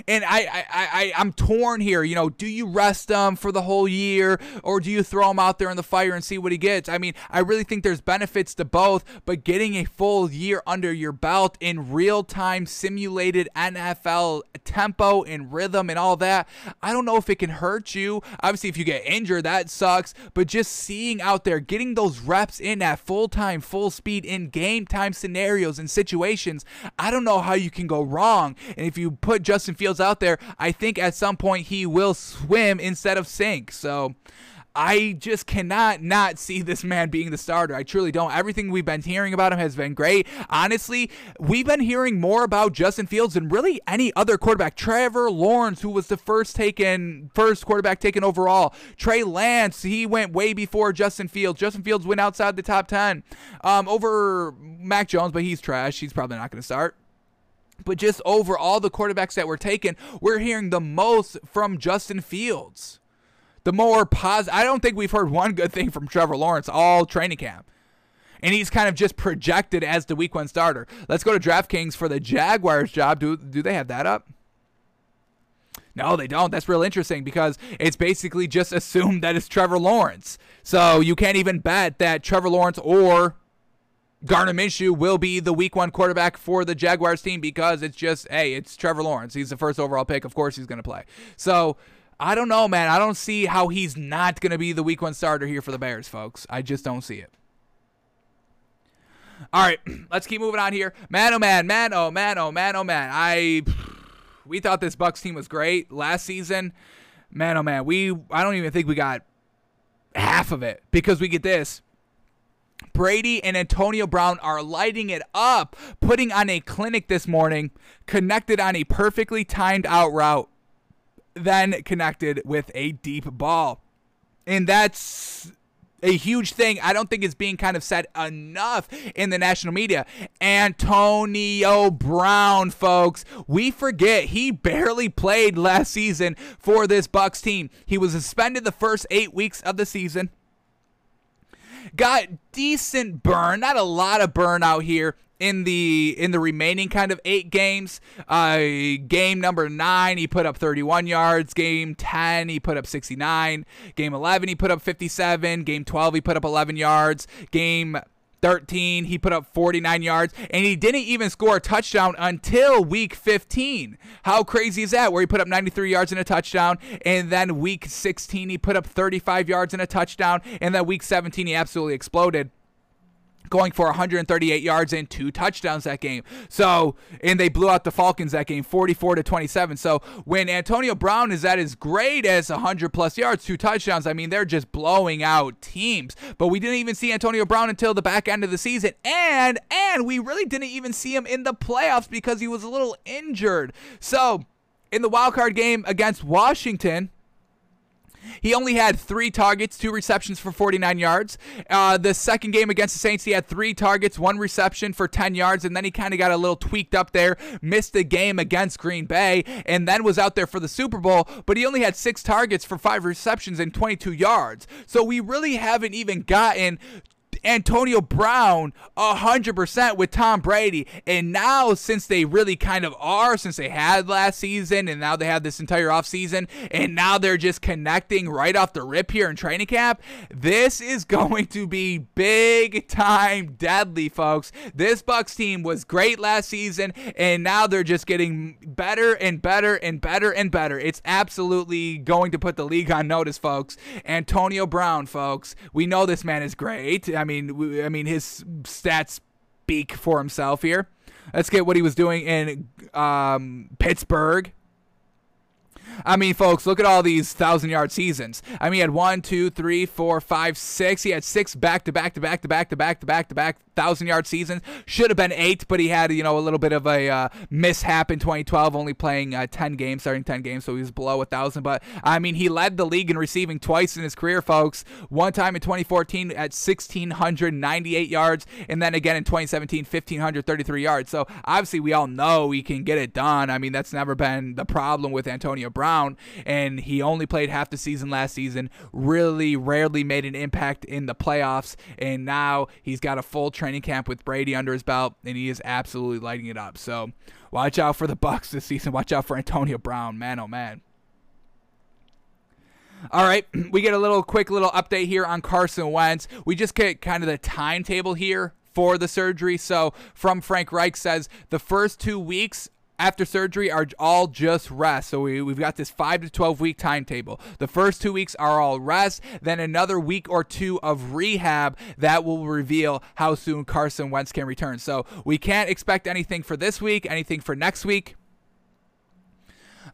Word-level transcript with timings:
And 0.08 0.24
I, 0.26 0.40
I, 0.40 0.66
I, 0.72 1.14
I'm 1.18 1.34
torn 1.34 1.82
here. 1.82 2.04
You 2.04 2.16
know, 2.16 2.30
do 2.30 2.48
you 2.48 2.68
rest 2.68 3.10
him 3.10 3.36
for 3.36 3.52
the 3.52 3.62
whole 3.62 3.88
year 3.88 4.40
or 4.64 4.80
do 4.80 4.92
you 4.92 5.04
throw 5.04 5.32
him 5.32 5.40
out 5.40 5.60
there 5.60 5.70
in 5.70 5.78
the 5.78 5.84
fire 5.84 6.14
and 6.14 6.24
see 6.24 6.38
what 6.38 6.52
he 6.52 6.58
gets? 6.58 6.90
I 6.90 6.98
mean, 6.98 7.14
I 7.30 7.40
really 7.40 7.64
think 7.64 7.84
there's 7.84 8.02
benefits 8.02 8.54
to 8.56 8.66
both, 8.66 9.04
but 9.26 9.44
getting 9.44 9.76
a 9.76 9.86
full 9.86 10.32
year 10.32 10.62
under 10.66 10.92
your 10.92 11.12
belt 11.12 11.58
in 11.60 11.92
real 11.92 12.24
time 12.24 12.66
simulated 12.66 13.50
NFL 13.56 14.42
tempo 14.66 15.24
and 15.24 15.54
rhythm 15.54 15.90
and 15.90 16.00
all 16.00 16.16
that, 16.18 16.48
I 16.82 16.92
don't 16.92 17.06
know 17.06 17.18
if 17.18 17.30
it 17.30 17.40
can 17.40 17.50
hurt 17.50 17.96
you. 17.96 18.22
Obviously, 18.42 18.70
if 18.70 18.78
you 18.78 18.84
get 18.84 19.06
injured, 19.06 19.44
that 19.46 19.70
sucks, 19.70 20.14
but 20.34 20.48
just 20.48 20.72
seeing 20.72 21.22
out 21.22 21.44
there, 21.44 21.60
getting 21.60 21.96
those 21.96 22.20
reps 22.20 22.60
in 22.60 22.82
at 22.82 23.00
full 23.00 23.28
time, 23.28 23.62
full 23.62 23.90
speed 23.92 24.26
in 24.26 24.50
game 24.50 24.86
time 24.86 25.14
scenarios 25.14 25.80
and 25.80 25.90
situations, 25.90 26.66
I 26.98 27.12
don't 27.12 27.24
know 27.24 27.40
how 27.40 27.54
you 27.54 27.70
can 27.70 27.88
go 27.88 28.02
wrong. 28.02 28.56
And 28.78 28.88
if 28.88 28.98
you 28.98 29.12
put 29.12 29.44
Justin 29.44 29.73
Justin 29.74 29.86
Fields 29.86 30.00
out 30.00 30.20
there, 30.20 30.38
I 30.60 30.72
think 30.72 31.00
at 31.00 31.16
some 31.16 31.38
point 31.38 31.68
he 31.68 31.86
will 31.86 32.14
swim 32.14 32.80
instead 32.80 33.18
of 33.18 33.28
sink. 33.28 33.72
So 33.72 34.16
I 34.76 35.16
just 35.20 35.46
cannot 35.46 36.02
not 36.02 36.38
see 36.38 36.62
this 36.62 36.84
man 36.84 37.10
being 37.10 37.32
the 37.32 37.38
starter. 37.38 37.76
I 37.76 37.84
truly 37.84 38.12
don't. 38.12 38.36
Everything 38.36 38.72
we've 38.72 38.86
been 38.86 39.02
hearing 39.02 39.34
about 39.34 39.54
him 39.54 39.60
has 39.60 39.76
been 39.76 39.94
great. 39.94 40.28
Honestly, 40.50 41.10
we've 41.40 41.66
been 41.66 41.80
hearing 41.80 42.20
more 42.20 42.44
about 42.44 42.74
Justin 42.74 43.08
Fields 43.08 43.34
than 43.34 43.50
really 43.50 43.80
any 43.88 44.12
other 44.16 44.38
quarterback. 44.38 44.76
Trevor 44.76 45.30
Lawrence, 45.32 45.82
who 45.82 45.90
was 45.90 46.08
the 46.08 46.18
first 46.18 46.56
taken, 46.56 47.32
first 47.34 47.66
quarterback 47.66 48.00
taken 48.00 48.24
overall. 48.24 48.74
Trey 48.98 49.24
Lance, 49.24 49.82
he 49.84 50.06
went 50.06 50.34
way 50.34 50.54
before 50.54 50.94
Justin 50.94 51.28
Fields. 51.28 51.60
Justin 51.60 51.84
Fields 51.84 52.06
went 52.06 52.22
outside 52.22 52.56
the 52.56 52.64
top 52.64 52.88
ten 52.88 53.24
um, 53.64 53.88
over 53.88 54.54
Mac 54.60 55.08
Jones, 55.08 55.32
but 55.32 55.44
he's 55.44 55.62
trash. 55.62 56.00
He's 56.00 56.14
probably 56.14 56.38
not 56.38 56.52
going 56.52 56.62
to 56.62 56.66
start. 56.66 56.96
But 57.84 57.98
just 57.98 58.22
over 58.26 58.58
all 58.58 58.80
the 58.80 58.92
quarterbacks 58.92 59.34
that 59.36 59.48
were 59.48 59.58
taken, 59.58 59.96
we're 60.22 60.40
hearing 60.40 60.70
the 60.70 60.82
most 60.82 61.38
from 61.46 61.78
Justin 61.78 62.22
Fields. 62.22 63.00
The 63.64 63.74
more 63.74 64.06
positive, 64.06 64.54
I 64.54 64.64
don't 64.64 64.82
think 64.82 64.98
we've 64.98 65.12
heard 65.12 65.30
one 65.30 65.54
good 65.54 65.72
thing 65.72 65.90
from 65.90 66.08
Trevor 66.08 66.36
Lawrence 66.36 66.68
all 66.68 67.06
training 67.06 67.38
camp. 67.38 67.70
And 68.42 68.54
he's 68.54 68.70
kind 68.70 68.90
of 68.90 68.96
just 68.96 69.16
projected 69.16 69.86
as 69.86 70.06
the 70.06 70.16
week 70.16 70.36
one 70.36 70.50
starter. 70.50 70.86
Let's 71.08 71.24
go 71.24 71.38
to 71.38 71.50
DraftKings 71.50 71.96
for 71.96 72.10
the 72.10 72.20
Jaguars 72.20 72.92
job. 72.92 73.20
Do, 73.22 73.38
do 73.38 73.62
they 73.62 73.74
have 73.74 73.88
that 73.88 74.06
up? 74.06 74.28
No, 75.96 76.16
they 76.16 76.28
don't. 76.28 76.52
That's 76.52 76.68
real 76.68 76.82
interesting 76.82 77.24
because 77.24 77.58
it's 77.80 77.96
basically 77.96 78.48
just 78.48 78.74
assumed 78.74 79.24
that 79.24 79.36
it's 79.36 79.48
Trevor 79.48 79.80
Lawrence. 79.80 80.38
So 80.64 81.00
you 81.00 81.16
can't 81.16 81.38
even 81.38 81.60
bet 81.60 82.00
that 82.00 82.24
Trevor 82.24 82.50
Lawrence 82.50 82.80
or 82.80 83.36
Gardner 84.26 84.54
Minshew 84.54 84.96
will 84.96 85.18
be 85.18 85.40
the 85.40 85.54
week 85.54 85.76
one 85.76 85.92
quarterback 85.92 86.38
for 86.38 86.64
the 86.64 86.76
Jaguars 86.76 87.22
team 87.22 87.42
because 87.42 87.82
it's 87.82 87.98
just, 87.98 88.28
hey, 88.30 88.54
it's 88.54 88.78
Trevor 88.78 89.04
Lawrence. 89.04 89.34
He's 89.34 89.50
the 89.50 89.58
first 89.58 89.80
overall 89.80 90.06
pick. 90.06 90.24
Of 90.24 90.34
course 90.34 90.56
he's 90.56 90.66
going 90.66 90.78
to 90.78 90.84
play. 90.84 91.04
So 91.36 91.76
I 92.20 92.36
don't 92.36 92.48
know, 92.48 92.68
man. 92.68 92.90
I 92.90 93.00
don't 93.00 93.18
see 93.18 93.46
how 93.46 93.68
he's 93.68 93.98
not 93.98 94.40
going 94.40 94.52
to 94.52 94.58
be 94.58 94.72
the 94.72 94.84
week 94.84 95.02
one 95.02 95.14
starter 95.14 95.46
here 95.46 95.62
for 95.62 95.72
the 95.72 95.80
Bears, 95.80 96.08
folks. 96.08 96.48
I 96.50 96.62
just 96.62 96.86
don't 96.86 97.02
see 97.02 97.18
it. 97.18 97.34
All 99.52 99.62
right, 99.62 99.80
let's 100.12 100.26
keep 100.26 100.40
moving 100.40 100.60
on 100.60 100.72
here. 100.72 100.94
Man, 101.10 101.34
oh 101.34 101.40
man, 101.40 101.68
man, 101.68 101.94
oh 101.94 102.10
man, 102.10 102.38
oh 102.38 102.52
man, 102.52 102.76
oh 102.78 102.84
man. 102.84 103.10
I 103.12 103.64
we 104.46 104.62
thought 104.62 104.80
this 104.80 104.96
Bucs 104.96 105.22
team 105.22 105.36
was 105.36 105.50
great 105.50 105.92
last 105.92 106.26
season. 106.26 106.72
Man, 107.30 107.58
oh 107.58 107.64
man, 107.64 107.84
we 107.84 108.12
I 108.32 108.44
don't 108.44 108.56
even 108.56 108.72
think 108.72 108.88
we 108.88 108.96
got 108.96 109.24
half 110.16 110.54
of 110.54 110.64
it 110.64 110.82
because 110.92 111.20
we 111.20 111.28
get 111.28 111.44
this. 111.44 111.82
Brady 112.94 113.44
and 113.44 113.58
Antonio 113.58 114.08
Brown 114.08 114.40
are 114.40 114.62
lighting 114.62 115.10
it 115.10 115.24
up, 115.34 115.76
putting 116.00 116.32
on 116.32 116.50
a 116.50 116.60
clinic 116.60 117.08
this 117.08 117.28
morning, 117.28 117.72
connected 118.06 118.60
on 118.60 118.76
a 118.76 118.84
perfectly 118.84 119.44
timed 119.44 119.86
out 119.88 120.14
route, 120.14 120.48
then 121.34 121.82
connected 121.84 122.42
with 122.46 122.70
a 122.76 122.92
deep 122.94 123.26
ball. 123.26 123.84
And 124.46 124.68
that's 124.68 125.52
a 126.04 126.16
huge 126.18 126.54
thing. 126.54 126.80
I 126.84 126.94
don't 126.94 127.10
think 127.10 127.24
it's 127.24 127.34
being 127.34 127.58
kind 127.58 127.76
of 127.76 127.84
said 127.84 128.06
enough 128.16 128.90
in 129.16 129.30
the 129.30 129.40
national 129.40 129.74
media. 129.74 130.06
Antonio 130.42 131.90
Brown, 131.90 132.70
folks, 132.70 133.24
we 133.48 133.72
forget 133.72 134.26
he 134.26 134.52
barely 134.52 135.10
played 135.10 135.58
last 135.58 135.92
season 135.92 136.36
for 136.60 136.86
this 136.88 137.08
Bucs 137.08 137.42
team. 137.42 137.70
He 137.86 137.98
was 137.98 138.12
suspended 138.12 138.66
the 138.66 138.72
first 138.72 139.08
8 139.10 139.34
weeks 139.34 139.62
of 139.62 139.78
the 139.78 139.86
season 139.86 140.30
got 141.96 142.28
decent 142.52 143.24
burn, 143.24 143.60
not 143.60 143.78
a 143.78 143.84
lot 143.84 144.22
of 144.22 144.34
burn 144.34 144.64
out 144.64 144.84
here 144.84 145.16
in 145.40 145.66
the 145.66 146.16
in 146.18 146.32
the 146.32 146.40
remaining 146.40 146.88
kind 146.88 147.12
of 147.12 147.20
eight 147.26 147.50
games. 147.50 148.00
Uh, 148.30 148.58
game 149.08 149.42
number 149.42 149.68
nine, 149.68 150.18
he 150.18 150.28
put 150.28 150.46
up 150.46 150.58
31 150.58 151.06
yards. 151.06 151.54
Game 151.54 151.96
10, 151.96 152.50
he 152.50 152.60
put 152.60 152.78
up 152.78 152.88
69. 152.88 153.66
Game 153.96 154.14
11, 154.14 154.48
he 154.48 154.56
put 154.56 154.72
up 154.72 154.82
57. 154.82 155.64
Game 155.64 155.84
12, 155.84 156.14
he 156.16 156.22
put 156.22 156.38
up 156.38 156.46
11 156.46 156.78
yards. 156.78 157.28
Game 157.52 157.98
13. 158.44 159.06
He 159.06 159.18
put 159.18 159.32
up 159.32 159.46
49 159.54 160.02
yards, 160.02 160.34
and 160.52 160.66
he 160.66 160.76
didn't 160.76 161.02
even 161.02 161.30
score 161.30 161.56
a 161.56 161.60
touchdown 161.62 162.14
until 162.20 162.84
week 162.84 163.16
15. 163.16 163.98
How 164.24 164.44
crazy 164.44 164.84
is 164.84 164.92
that? 164.92 165.14
Where 165.14 165.22
he 165.22 165.26
put 165.26 165.40
up 165.40 165.48
93 165.48 165.90
yards 165.90 166.12
and 166.12 166.20
a 166.20 166.26
touchdown, 166.26 166.78
and 167.06 167.30
then 167.30 167.60
week 167.60 167.86
16, 167.86 168.50
he 168.50 168.58
put 168.58 168.76
up 168.76 168.86
35 168.86 169.48
yards 169.48 169.74
and 169.74 169.82
a 169.82 169.88
touchdown, 169.88 170.42
and 170.60 170.76
then 170.76 170.86
week 170.86 171.04
17, 171.04 171.48
he 171.48 171.56
absolutely 171.56 171.94
exploded. 171.94 172.52
Going 173.50 173.72
for 173.72 173.86
138 173.88 174.62
yards 174.62 174.94
and 174.94 175.10
two 175.10 175.32
touchdowns 175.32 175.84
that 175.84 176.00
game. 176.00 176.24
So, 176.50 176.96
and 177.22 177.40
they 177.40 177.50
blew 177.50 177.70
out 177.70 177.84
the 177.84 177.92
Falcons 177.92 178.32
that 178.32 178.48
game 178.48 178.64
44 178.64 179.16
to 179.16 179.24
27. 179.24 179.78
So, 179.78 180.00
when 180.26 180.50
Antonio 180.50 180.96
Brown 180.96 181.32
is 181.32 181.46
at 181.46 181.60
as 181.60 181.76
great 181.76 182.26
as 182.26 182.50
100 182.50 182.90
plus 182.90 183.18
yards, 183.18 183.46
two 183.46 183.58
touchdowns, 183.58 184.08
I 184.08 184.14
mean, 184.14 184.30
they're 184.30 184.46
just 184.46 184.72
blowing 184.72 185.24
out 185.24 185.62
teams. 185.62 186.16
But 186.38 186.48
we 186.48 186.60
didn't 186.60 186.78
even 186.78 186.96
see 186.96 187.12
Antonio 187.14 187.46
Brown 187.46 187.70
until 187.70 187.94
the 187.94 188.02
back 188.02 188.28
end 188.28 188.44
of 188.44 188.52
the 188.52 188.58
season. 188.58 188.92
And 189.04 189.60
and 189.72 190.06
we 190.06 190.20
really 190.20 190.46
didn't 190.46 190.70
even 190.70 190.94
see 190.94 191.16
him 191.16 191.26
in 191.26 191.44
the 191.44 191.54
playoffs 191.54 192.10
because 192.10 192.40
he 192.40 192.48
was 192.48 192.64
a 192.64 192.70
little 192.70 192.96
injured. 193.06 193.74
So, 194.00 194.44
in 194.92 195.02
the 195.02 195.10
wild 195.10 195.34
card 195.34 195.56
game 195.56 195.84
against 195.88 196.24
Washington, 196.24 197.10
he 198.42 198.54
only 198.54 198.76
had 198.76 199.00
three 199.00 199.32
targets, 199.32 199.78
two 199.78 199.92
receptions 199.92 200.40
for 200.40 200.52
49 200.52 201.00
yards. 201.00 201.38
Uh, 201.70 201.98
the 201.98 202.14
second 202.14 202.52
game 202.52 202.70
against 202.70 202.96
the 202.96 203.00
Saints, 203.00 203.24
he 203.24 203.32
had 203.32 203.48
three 203.48 203.74
targets, 203.74 204.20
one 204.20 204.38
reception 204.38 204.94
for 204.94 205.08
10 205.08 205.36
yards, 205.36 205.66
and 205.66 205.76
then 205.76 205.84
he 205.84 205.92
kind 205.92 206.14
of 206.14 206.18
got 206.18 206.32
a 206.32 206.38
little 206.38 206.56
tweaked 206.56 206.96
up 206.96 207.12
there, 207.12 207.38
missed 207.62 207.94
the 207.94 208.04
game 208.04 208.40
against 208.40 208.80
Green 208.80 209.06
Bay, 209.06 209.44
and 209.66 209.88
then 209.88 210.04
was 210.04 210.18
out 210.18 210.36
there 210.36 210.48
for 210.48 210.60
the 210.60 210.68
Super 210.68 210.98
Bowl, 210.98 211.28
but 211.46 211.58
he 211.58 211.66
only 211.66 211.82
had 211.82 211.96
six 211.96 212.24
targets 212.24 212.66
for 212.66 212.78
five 212.78 213.06
receptions 213.06 213.60
and 213.60 213.74
22 213.74 214.14
yards. 214.14 214.68
So 214.86 215.04
we 215.04 215.20
really 215.20 215.56
haven't 215.56 215.94
even 215.94 216.22
gotten 216.22 216.80
Antonio 217.44 218.02
Brown 218.02 218.74
100% 218.98 219.98
with 219.98 220.12
Tom 220.12 220.42
Brady. 220.42 220.88
And 221.06 221.32
now, 221.32 221.74
since 221.74 222.08
they 222.08 222.26
really 222.26 222.56
kind 222.56 222.86
of 222.86 222.96
are, 223.00 223.38
since 223.38 223.58
they 223.58 223.70
had 223.70 224.08
last 224.08 224.40
season 224.40 224.88
and 224.88 225.00
now 225.00 225.16
they 225.16 225.26
have 225.26 225.44
this 225.44 225.60
entire 225.60 225.88
offseason, 225.88 226.48
and 226.72 226.96
now 226.96 227.18
they're 227.18 227.38
just 227.38 227.62
connecting 227.62 228.30
right 228.30 228.56
off 228.56 228.74
the 228.74 228.84
rip 228.84 229.12
here 229.12 229.30
in 229.30 229.36
training 229.36 229.68
camp, 229.68 230.02
this 230.30 230.82
is 230.82 231.06
going 231.14 231.46
to 231.48 231.68
be 231.68 231.98
big 231.98 232.88
time 232.88 233.56
deadly, 233.58 234.10
folks. 234.10 234.52
This 234.74 235.02
Bucs 235.02 235.36
team 235.36 235.64
was 235.64 235.84
great 235.84 236.20
last 236.20 236.50
season, 236.50 236.94
and 237.16 237.44
now 237.44 237.68
they're 237.68 237.84
just 237.84 238.06
getting 238.06 238.58
better 238.66 239.14
and 239.14 239.42
better 239.42 239.76
and 239.76 240.00
better 240.00 240.32
and 240.32 240.52
better. 240.52 240.80
It's 240.80 241.02
absolutely 241.06 241.98
going 241.98 242.32
to 242.32 242.40
put 242.40 242.56
the 242.56 242.66
league 242.66 242.92
on 242.92 243.08
notice, 243.08 243.38
folks. 243.38 243.78
Antonio 244.06 244.66
Brown, 244.66 245.06
folks. 245.06 245.56
We 245.74 245.86
know 245.86 246.06
this 246.06 246.24
man 246.24 246.44
is 246.44 246.56
great. 246.56 247.14
I 247.16 247.24
mean, 247.24 247.33
mean, 247.42 247.84
I 247.84 247.90
mean, 247.90 248.06
his 248.06 248.44
stats 248.64 249.20
speak 249.64 249.94
for 249.94 250.18
himself 250.18 250.62
here. 250.62 250.90
Let's 251.34 251.50
get 251.50 251.66
what 251.66 251.76
he 251.76 251.82
was 251.82 251.96
doing 251.96 252.26
in 252.26 252.68
um, 252.94 253.70
Pittsburgh. 253.80 254.52
I 256.06 256.18
mean, 256.18 256.34
folks, 256.34 256.66
look 256.66 256.80
at 256.80 256.86
all 256.86 257.04
these 257.04 257.34
thousand 257.34 257.70
yard 257.70 257.92
seasons. 257.92 258.42
I 258.60 258.66
mean, 258.66 258.76
he 258.76 258.80
had 258.80 258.92
one, 258.92 259.22
two, 259.22 259.50
three, 259.50 259.86
four, 259.86 260.22
five, 260.22 260.58
six. 260.58 261.04
He 261.04 261.12
had 261.12 261.24
six 261.24 261.56
back 261.56 261.84
to 261.86 261.92
back 261.92 262.14
to 262.16 262.22
back 262.22 262.42
to 262.42 262.48
back 262.48 262.70
to 262.70 262.76
back 262.76 263.00
to 263.00 263.06
back 263.06 263.30
to 263.30 263.36
back 263.36 263.58
thousand 263.76 264.08
yard 264.08 264.28
seasons. 264.28 264.62
Should 264.86 265.10
have 265.10 265.18
been 265.18 265.32
eight, 265.32 265.68
but 265.68 265.80
he 265.80 265.90
had 265.90 266.12
you 266.12 266.24
know 266.24 266.38
a 266.38 266.42
little 266.42 266.60
bit 266.60 266.72
of 266.72 266.86
a 266.88 267.10
uh, 267.10 267.30
mishap 267.50 268.12
in 268.12 268.20
2012, 268.20 268.76
only 268.76 268.94
playing 268.94 269.36
uh, 269.36 269.48
10 269.50 269.74
games, 269.74 270.04
starting 270.04 270.24
10 270.24 270.42
games, 270.42 270.66
so 270.66 270.76
he 270.76 270.82
was 270.82 270.92
below 270.92 271.22
a 271.22 271.26
thousand. 271.26 271.64
But 271.64 271.84
I 272.04 272.20
mean, 272.20 272.36
he 272.36 272.50
led 272.50 272.78
the 272.78 272.86
league 272.86 273.10
in 273.10 273.18
receiving 273.18 273.60
twice 273.60 273.98
in 273.98 274.04
his 274.04 274.16
career, 274.16 274.42
folks. 274.42 274.84
One 275.10 275.34
time 275.34 275.56
in 275.56 275.62
2014 275.62 276.32
at 276.32 276.54
1698 276.54 278.10
yards, 278.10 278.46
and 278.70 278.82
then 278.82 278.96
again 278.96 279.16
in 279.16 279.24
2017 279.24 279.80
1533 279.80 280.84
yards. 280.84 281.10
So 281.10 281.28
obviously, 281.46 281.80
we 281.80 281.94
all 281.94 282.08
know 282.08 282.52
he 282.52 282.64
can 282.64 282.84
get 282.84 282.98
it 282.98 283.14
done. 283.14 283.50
I 283.50 283.58
mean, 283.58 283.72
that's 283.72 283.94
never 283.94 284.16
been 284.16 284.56
the 284.56 284.66
problem 284.66 285.12
with 285.12 285.28
Antonio 285.28 285.70
Brown, 285.70 285.83
and 286.46 286.80
he 286.80 287.02
only 287.02 287.26
played 287.26 287.50
half 287.50 287.70
the 287.70 287.78
season 287.78 288.10
last 288.10 288.34
season. 288.34 288.70
Really, 288.92 289.56
rarely 289.56 290.04
made 290.04 290.26
an 290.26 290.36
impact 290.36 290.86
in 290.86 291.06
the 291.06 291.16
playoffs, 291.16 291.76
and 291.98 292.26
now 292.26 292.68
he's 292.82 293.00
got 293.00 293.18
a 293.18 293.22
full 293.22 293.52
training 293.52 293.82
camp 293.82 294.08
with 294.08 294.24
Brady 294.26 294.56
under 294.56 294.74
his 294.74 294.84
belt, 294.84 295.16
and 295.24 295.38
he 295.38 295.50
is 295.50 295.62
absolutely 295.66 296.20
lighting 296.20 296.48
it 296.48 296.58
up. 296.58 296.78
So 296.78 297.12
watch 297.52 297.80
out 297.80 297.96
for 297.96 298.08
the 298.08 298.18
Bucs 298.18 298.50
this 298.50 298.66
season. 298.66 298.92
Watch 298.92 299.12
out 299.12 299.26
for 299.26 299.38
Antonio 299.38 299.78
Brown. 299.78 300.18
Man, 300.18 300.40
oh 300.40 300.48
man. 300.48 300.82
All 303.12 303.26
right, 303.26 303.46
we 303.72 303.82
get 303.82 303.94
a 303.94 303.98
little 303.98 304.24
quick 304.24 304.50
little 304.50 304.72
update 304.72 305.08
here 305.08 305.26
on 305.26 305.42
Carson 305.42 305.92
Wentz. 305.92 306.28
We 306.46 306.56
just 306.56 306.76
get 306.76 307.02
kind 307.02 307.24
of 307.24 307.28
the 307.28 307.38
timetable 307.38 308.14
here 308.14 308.54
for 308.74 308.98
the 308.98 309.08
surgery. 309.08 309.58
So 309.58 309.94
from 310.14 310.42
Frank 310.42 310.72
Reich 310.72 310.98
says 310.98 311.30
the 311.50 311.60
first 311.60 312.00
two 312.00 312.20
weeks 312.20 312.70
after 313.04 313.26
surgery 313.26 313.70
are 313.70 313.86
all 314.00 314.28
just 314.28 314.72
rest. 314.72 315.10
So 315.10 315.20
we, 315.20 315.42
we've 315.42 315.60
got 315.60 315.76
this 315.76 315.90
5 315.90 316.22
to 316.22 316.30
12 316.30 316.62
week 316.62 316.78
timetable. 316.78 317.38
The 317.60 317.68
first 317.68 318.02
two 318.02 318.14
weeks 318.14 318.34
are 318.36 318.62
all 318.62 318.80
rest, 318.80 319.22
then 319.42 319.60
another 319.60 320.00
week 320.00 320.30
or 320.30 320.42
two 320.42 320.80
of 320.82 321.14
rehab 321.14 321.78
that 321.98 322.24
will 322.24 322.48
reveal 322.48 323.04
how 323.16 323.36
soon 323.36 323.66
Carson 323.66 324.10
Wentz 324.10 324.32
can 324.32 324.46
return. 324.46 324.80
So 324.80 325.06
we 325.26 325.38
can't 325.38 325.70
expect 325.70 326.08
anything 326.08 326.44
for 326.44 326.56
this 326.56 326.82
week, 326.82 327.06
anything 327.10 327.42
for 327.42 327.58
next 327.58 327.84
week. 327.84 328.16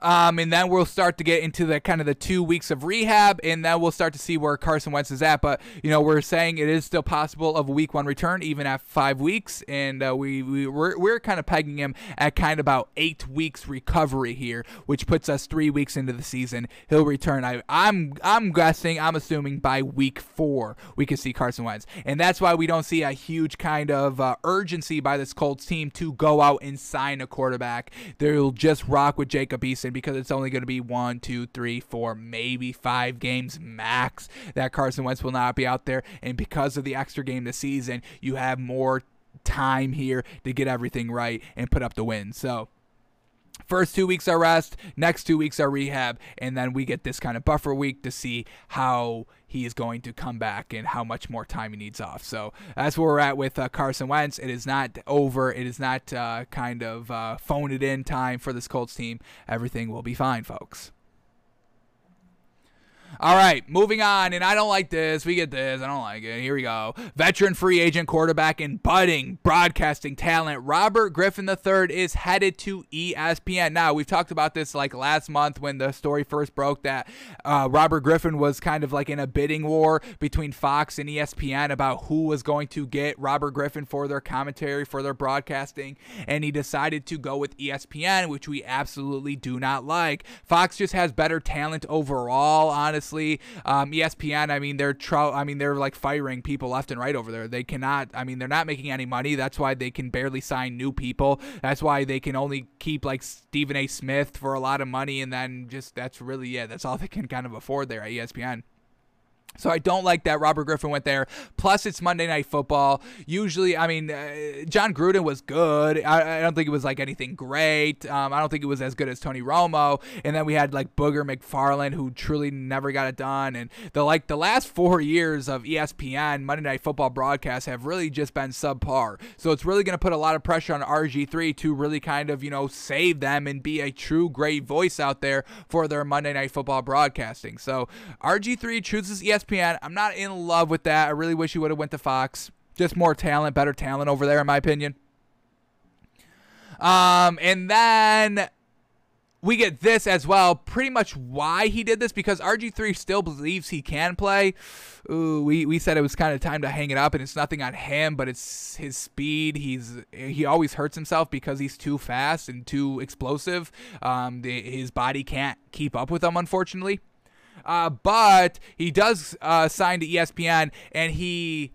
Um, 0.02 0.40
and 0.40 0.52
then 0.52 0.70
we'll 0.70 0.86
start 0.86 1.18
to 1.18 1.24
get 1.24 1.44
into 1.44 1.66
the 1.66 1.80
kind 1.80 2.02
of 2.02 2.08
the 2.08 2.16
two 2.16 2.44
weeks 2.44 2.72
of 2.72 2.84
rehab, 2.84 3.40
and 3.44 3.66
then 3.66 3.82
we'll 3.82 3.92
start 3.92 4.14
to 4.14 4.20
see 4.20 4.38
where 4.38 4.56
Carson 4.58 4.92
Wentz 4.92 5.12
is 5.12 5.22
at. 5.22 5.42
But 5.42 5.62
you 5.84 5.90
know, 5.90 6.02
we're 6.02 6.22
saying 6.22 6.58
it 6.58 6.70
is 6.70 6.86
still 6.86 7.04
possible 7.04 7.56
of 7.56 7.68
a 7.68 7.72
week 7.72 7.94
one 7.94 8.06
return, 8.06 8.42
even 8.44 8.66
at 8.66 8.82
five 8.82 9.20
weeks, 9.20 9.64
and 9.68 10.02
uh, 10.02 10.16
we 10.16 10.42
we 10.42 10.68
we're, 10.68 10.98
we're 10.98 11.20
kind 11.20 11.40
of 11.40 11.46
pegging 11.46 11.78
him 11.78 11.96
at 12.18 12.36
kind 12.36 12.54
of 12.54 12.60
about 12.60 12.90
eight 12.98 13.28
weeks 13.28 13.68
recovery 13.68 14.34
here, 14.34 14.66
which 14.86 15.08
puts 15.08 15.28
us 15.28 15.48
three 15.48 15.70
weeks 15.70 15.98
into 15.98 16.14
the 16.14 16.24
season. 16.24 16.68
He'll 16.90 17.06
return. 17.06 17.44
I, 17.44 17.62
I'm 17.68 18.14
I'm 18.24 18.52
guessing, 18.52 19.00
I'm 19.00 19.16
assuming 19.16 19.60
by 19.60 19.82
week 19.82 20.20
four 20.20 20.78
we 20.96 21.06
can 21.06 21.18
see 21.18 21.34
Carson 21.34 21.66
Wentz, 21.66 21.86
and 22.06 22.20
that's 22.20 22.40
why 22.40 22.56
we 22.56 22.68
don't 22.68 22.84
see 22.84 23.02
a 23.02 23.12
huge 23.12 23.58
kind 23.58 23.92
of 23.92 24.22
uh, 24.22 24.36
urgency 24.44 25.00
by 25.00 25.18
this 25.18 25.34
Colts 25.34 25.66
team 25.66 25.92
to 25.92 26.14
go 26.14 26.42
out 26.42 26.60
and 26.62 26.80
sign 26.80 27.22
a 27.22 27.28
quarterback. 27.28 27.92
They'll 28.18 28.52
just 28.52 28.88
rock 28.88 29.18
with 29.18 29.28
Jacob 29.28 29.62
Eason 29.62 29.89
because 29.92 30.16
it's 30.16 30.32
only 30.32 30.50
going 30.50 30.62
to 30.62 30.68
be 30.68 30.82
one, 30.82 31.20
two, 31.20 31.48
three, 31.48 31.80
four, 31.80 32.16
maybe 32.16 32.72
five 32.72 33.20
games 33.20 33.60
max 33.60 34.30
that 34.56 34.72
Carson 34.72 35.04
Wentz 35.04 35.24
will 35.24 35.32
not 35.32 35.56
be 35.56 35.66
out 35.66 35.86
there. 35.86 36.04
And 36.22 36.38
because 36.38 36.78
of 36.78 36.84
the 36.84 36.96
extra 36.96 37.24
game 37.24 37.44
this 37.44 37.58
season, 37.58 38.02
you 38.22 38.36
have 38.36 38.60
more 38.60 39.04
time 39.44 39.94
here 39.94 40.24
to 40.44 40.54
get 40.54 40.68
everything 40.68 41.12
right 41.12 41.42
and 41.56 41.72
put 41.72 41.82
up 41.82 41.94
the 41.94 42.04
win. 42.04 42.34
So. 42.34 42.70
First 43.68 43.94
two 43.94 44.08
weeks 44.08 44.28
are 44.28 44.40
rest, 44.40 44.78
next 44.96 45.26
two 45.26 45.38
weeks 45.38 45.60
are 45.60 45.70
rehab, 45.70 46.18
and 46.38 46.58
then 46.58 46.72
we 46.74 46.86
get 46.86 47.04
this 47.04 47.20
kind 47.20 47.36
of 47.38 47.44
buffer 47.44 47.76
week 47.76 48.02
to 48.04 48.10
see 48.10 48.46
how 48.70 49.28
he 49.50 49.66
is 49.66 49.74
going 49.74 50.02
to 50.02 50.14
come 50.14 50.38
back 50.38 50.74
and 50.74 50.88
how 50.88 51.04
much 51.04 51.30
more 51.30 51.44
time 51.44 51.72
he 51.72 51.78
needs 51.78 52.00
off. 52.00 52.24
So 52.24 52.54
that's 52.76 52.98
where 52.98 53.08
we're 53.08 53.20
at 53.20 53.36
with 53.36 53.58
uh, 53.58 53.68
Carson 53.68 54.08
Wentz. 54.08 54.38
It 54.38 54.50
is 54.50 54.66
not 54.66 55.00
over. 55.08 55.52
It 55.52 55.66
is 55.66 55.80
not 55.80 56.14
uh, 56.14 56.46
kind 56.52 56.84
of 56.84 57.12
uh, 57.12 57.38
it 57.50 57.84
in 57.84 58.04
time 58.04 58.40
for 58.40 58.54
this 58.54 58.68
Colts 58.68 58.96
team. 58.96 59.20
Everything 59.48 59.92
will 59.92 60.04
be 60.04 60.14
fine, 60.14 60.44
folks. 60.44 60.92
All 63.22 63.36
right, 63.36 63.68
moving 63.68 64.02
on. 64.02 64.32
And 64.32 64.44
I 64.46 64.56
don't 64.56 64.70
like 64.70 64.90
this. 64.90 65.26
We 65.26 65.36
get 65.36 65.52
this. 65.52 65.82
I 65.82 65.88
don't 65.88 66.02
like 66.02 66.24
it. 66.24 66.40
Here 66.40 66.56
we 66.56 66.62
go. 66.62 66.94
Veteran 67.18 67.54
free 67.54 67.82
agent 67.82 68.08
quarterback 68.08 68.62
and 68.62 68.82
budding 68.82 69.40
broadcasting 69.44 70.16
talent 70.16 70.64
Robert 70.64 71.10
Griffin 71.10 71.50
III 71.50 71.94
is 71.94 72.14
headed 72.14 72.58
to 72.60 72.84
ESPN. 72.94 73.74
Now, 73.74 73.94
we've 73.94 74.08
talked 74.08 74.32
about 74.32 74.54
this 74.54 74.74
like 74.74 74.94
last 74.94 75.30
month 75.30 75.60
when 75.60 75.80
the 75.80 75.92
story 75.92 76.24
first 76.24 76.56
broke 76.56 76.84
that 76.84 77.10
uh, 77.44 77.68
Robert 77.70 78.02
Griffin 78.02 78.38
was 78.38 78.62
kind 78.62 78.86
of 78.86 78.94
like 78.94 79.10
in 79.10 79.20
a 79.20 79.28
bidding 79.28 79.68
war 79.68 80.02
between 80.20 80.54
Fox 80.54 80.98
and 80.98 81.10
ESPN 81.10 81.72
about 81.72 82.06
who 82.06 82.24
was 82.24 82.42
going 82.42 82.70
to 82.70 82.88
get 82.88 83.20
Robert 83.20 83.52
Griffin 83.52 83.84
for 83.84 84.08
their 84.08 84.22
commentary, 84.22 84.86
for 84.86 85.04
their 85.04 85.14
broadcasting. 85.14 85.98
And 86.26 86.46
he 86.46 86.52
decided 86.52 87.06
to 87.08 87.18
go 87.18 87.36
with 87.36 87.58
ESPN, 87.58 88.30
which 88.30 88.48
we 88.48 88.64
absolutely 88.64 89.36
do 89.36 89.60
not 89.60 89.84
like. 89.84 90.24
Fox 90.46 90.78
just 90.78 90.94
has 90.94 91.12
better 91.12 91.42
talent 91.42 91.86
overall, 91.90 92.70
honestly 92.70 92.99
honestly. 93.00 93.40
Um, 93.66 93.92
ESPN, 93.92 94.52
I 94.52 94.60
mean, 94.60 94.76
they're 94.78 94.96
I 95.12 95.44
mean, 95.46 95.58
they're 95.58 95.76
like 95.76 95.96
firing 95.96 96.42
people 96.42 96.70
left 96.70 96.92
and 96.92 97.00
right 97.00 97.16
over 97.16 97.32
there. 97.32 97.48
They 97.48 97.64
cannot. 97.64 98.10
I 98.14 98.26
mean, 98.26 98.40
they're 98.40 98.48
not 98.48 98.68
making 98.68 98.92
any 98.92 99.06
money. 99.06 99.36
That's 99.36 99.58
why 99.58 99.74
they 99.74 99.90
can 99.90 100.10
barely 100.10 100.42
sign 100.42 100.76
new 100.76 100.92
people. 100.92 101.40
That's 101.62 101.82
why 101.82 102.04
they 102.04 102.20
can 102.20 102.36
only 102.36 102.68
keep 102.80 103.06
like 103.06 103.24
Stephen 103.24 103.78
A. 103.78 103.88
Smith 103.88 104.36
for 104.36 104.54
a 104.54 104.60
lot 104.60 104.82
of 104.82 104.88
money, 104.88 105.22
and 105.22 105.32
then 105.32 105.68
just 105.70 105.96
that's 105.96 106.22
really 106.22 106.50
yeah, 106.50 106.66
that's 106.66 106.84
all 106.84 106.98
they 106.98 107.08
can 107.08 107.28
kind 107.28 107.46
of 107.46 107.54
afford 107.54 107.88
there 107.88 108.02
at 108.02 108.10
ESPN. 108.10 108.64
So 109.58 109.70
I 109.70 109.78
don't 109.78 110.06
like 110.06 110.24
that 110.24 110.40
Robert 110.40 110.64
Griffin 110.64 110.90
went 110.90 111.04
there. 111.04 111.28
Plus, 111.58 111.86
it's 111.86 112.02
Monday 112.02 112.28
Night 112.28 112.46
Football. 112.46 113.02
Usually, 113.26 113.76
I 113.76 113.88
mean, 113.88 114.10
uh, 114.10 114.64
Jon 114.70 114.94
Gruden 114.94 115.24
was 115.24 115.42
good. 115.42 116.02
I, 116.04 116.38
I, 116.38 116.42
don't 116.42 116.56
think 116.56 116.68
it 116.68 116.72
was 116.72 116.86
like 116.86 117.00
anything 117.02 117.36
great. 117.36 118.10
Um, 118.10 118.32
I 118.32 118.40
don't 118.40 118.50
think 118.50 118.64
it 118.64 118.68
was 118.68 118.82
as 118.82 118.96
good 118.96 119.10
as 119.10 119.20
Tony 119.20 119.42
Romo. 119.42 120.02
And 120.24 120.34
then 120.34 120.46
we 120.46 120.54
had 120.54 120.74
like 120.74 120.96
Booger 120.96 121.30
McFarland, 121.30 121.94
who 121.94 122.12
truly 122.12 122.52
never 122.52 122.94
got 122.94 123.08
it 123.08 123.18
done. 123.18 123.56
And 123.58 123.70
the 123.92 124.04
like 124.04 124.28
the 124.28 124.38
last 124.38 124.70
four 124.70 125.02
years 125.02 125.50
of 125.50 125.64
ESPN 125.64 126.44
Monday 126.44 126.64
Night 126.64 126.82
Football 126.82 127.10
broadcasts 127.10 127.66
have 127.66 127.86
really 127.86 128.10
just 128.10 128.34
been 128.34 128.52
subpar. 128.52 129.20
So 129.36 129.52
it's 129.52 129.66
really 129.66 129.84
going 129.84 129.94
to 129.94 130.00
put 130.00 130.14
a 130.14 130.18
lot 130.18 130.36
of 130.36 130.44
pressure 130.44 130.74
on 130.74 130.82
RG3 130.82 131.56
to 131.58 131.74
really 131.74 132.00
kind 132.00 132.30
of 132.30 132.44
you 132.44 132.50
know 132.50 132.68
save 132.68 133.20
them 133.20 133.46
and 133.46 133.62
be 133.62 133.82
a 133.82 133.92
true 133.92 134.30
great 134.30 134.64
voice 134.64 135.02
out 135.02 135.20
there 135.20 135.44
for 135.68 135.88
their 135.90 136.06
Monday 136.06 136.32
Night 136.32 136.52
Football 136.52 136.82
broadcasting. 136.82 137.58
So 137.58 137.90
RG3 138.24 138.82
chooses 138.82 139.22
ESPN 139.22 139.39
ESPN. 139.44 139.78
I'm 139.82 139.94
not 139.94 140.16
in 140.16 140.48
love 140.48 140.70
with 140.70 140.84
that. 140.84 141.08
I 141.08 141.12
really 141.12 141.36
wish 141.36 141.54
he 141.54 141.60
would 141.60 141.72
have 141.72 141.78
went 141.78 141.92
to 141.92 141.98
Fox. 141.98 142.52
Just 142.76 142.96
more 142.96 143.14
talent, 143.14 143.56
better 143.56 143.74
talent 143.74 144.10
over 144.10 144.26
there, 144.26 144.40
in 144.40 144.48
my 144.48 144.58
opinion. 144.58 144.96
Um, 146.80 147.38
and 147.42 147.70
then 147.70 148.50
we 149.42 149.58
get 149.58 149.80
this 149.82 150.08
as 150.08 150.28
well. 150.28 150.56
Pretty 150.56 150.90
much 150.90 151.16
why 151.16 151.68
he 151.68 151.84
did 151.84 152.00
this 152.00 152.12
because 152.12 152.40
RG3 152.40 152.96
still 152.96 153.22
believes 153.22 153.70
he 153.70 153.82
can 153.82 154.16
play. 154.16 154.54
Ooh, 155.12 155.44
we, 155.44 155.66
we 155.66 155.80
said 155.80 155.98
it 155.98 156.02
was 156.02 156.16
kind 156.16 156.34
of 156.34 156.40
time 156.40 156.62
to 156.62 156.70
hang 156.70 156.92
it 156.92 156.98
up, 156.98 157.14
and 157.14 157.22
it's 157.22 157.36
nothing 157.36 157.62
on 157.62 157.74
him, 157.74 158.16
but 158.16 158.28
it's 158.28 158.76
his 158.76 158.98
speed. 158.98 159.58
He's 159.58 159.98
he 160.12 160.46
always 160.46 160.76
hurts 160.76 160.96
himself 160.96 161.30
because 161.30 161.60
he's 161.60 161.78
too 161.78 161.98
fast 161.98 162.50
and 162.50 162.66
too 162.66 163.00
explosive. 163.00 163.72
Um, 164.02 164.42
the, 164.42 164.62
his 164.62 164.92
body 164.92 165.24
can't 165.24 165.58
keep 165.72 165.96
up 165.96 166.12
with 166.12 166.24
him, 166.24 166.38
unfortunately. 166.38 167.00
Uh, 167.70 167.88
but 167.88 168.60
he 168.76 168.90
does 168.90 169.38
uh, 169.44 169.68
sign 169.68 170.00
to 170.00 170.08
ESPN, 170.08 170.72
and 170.92 171.14
he 171.14 171.72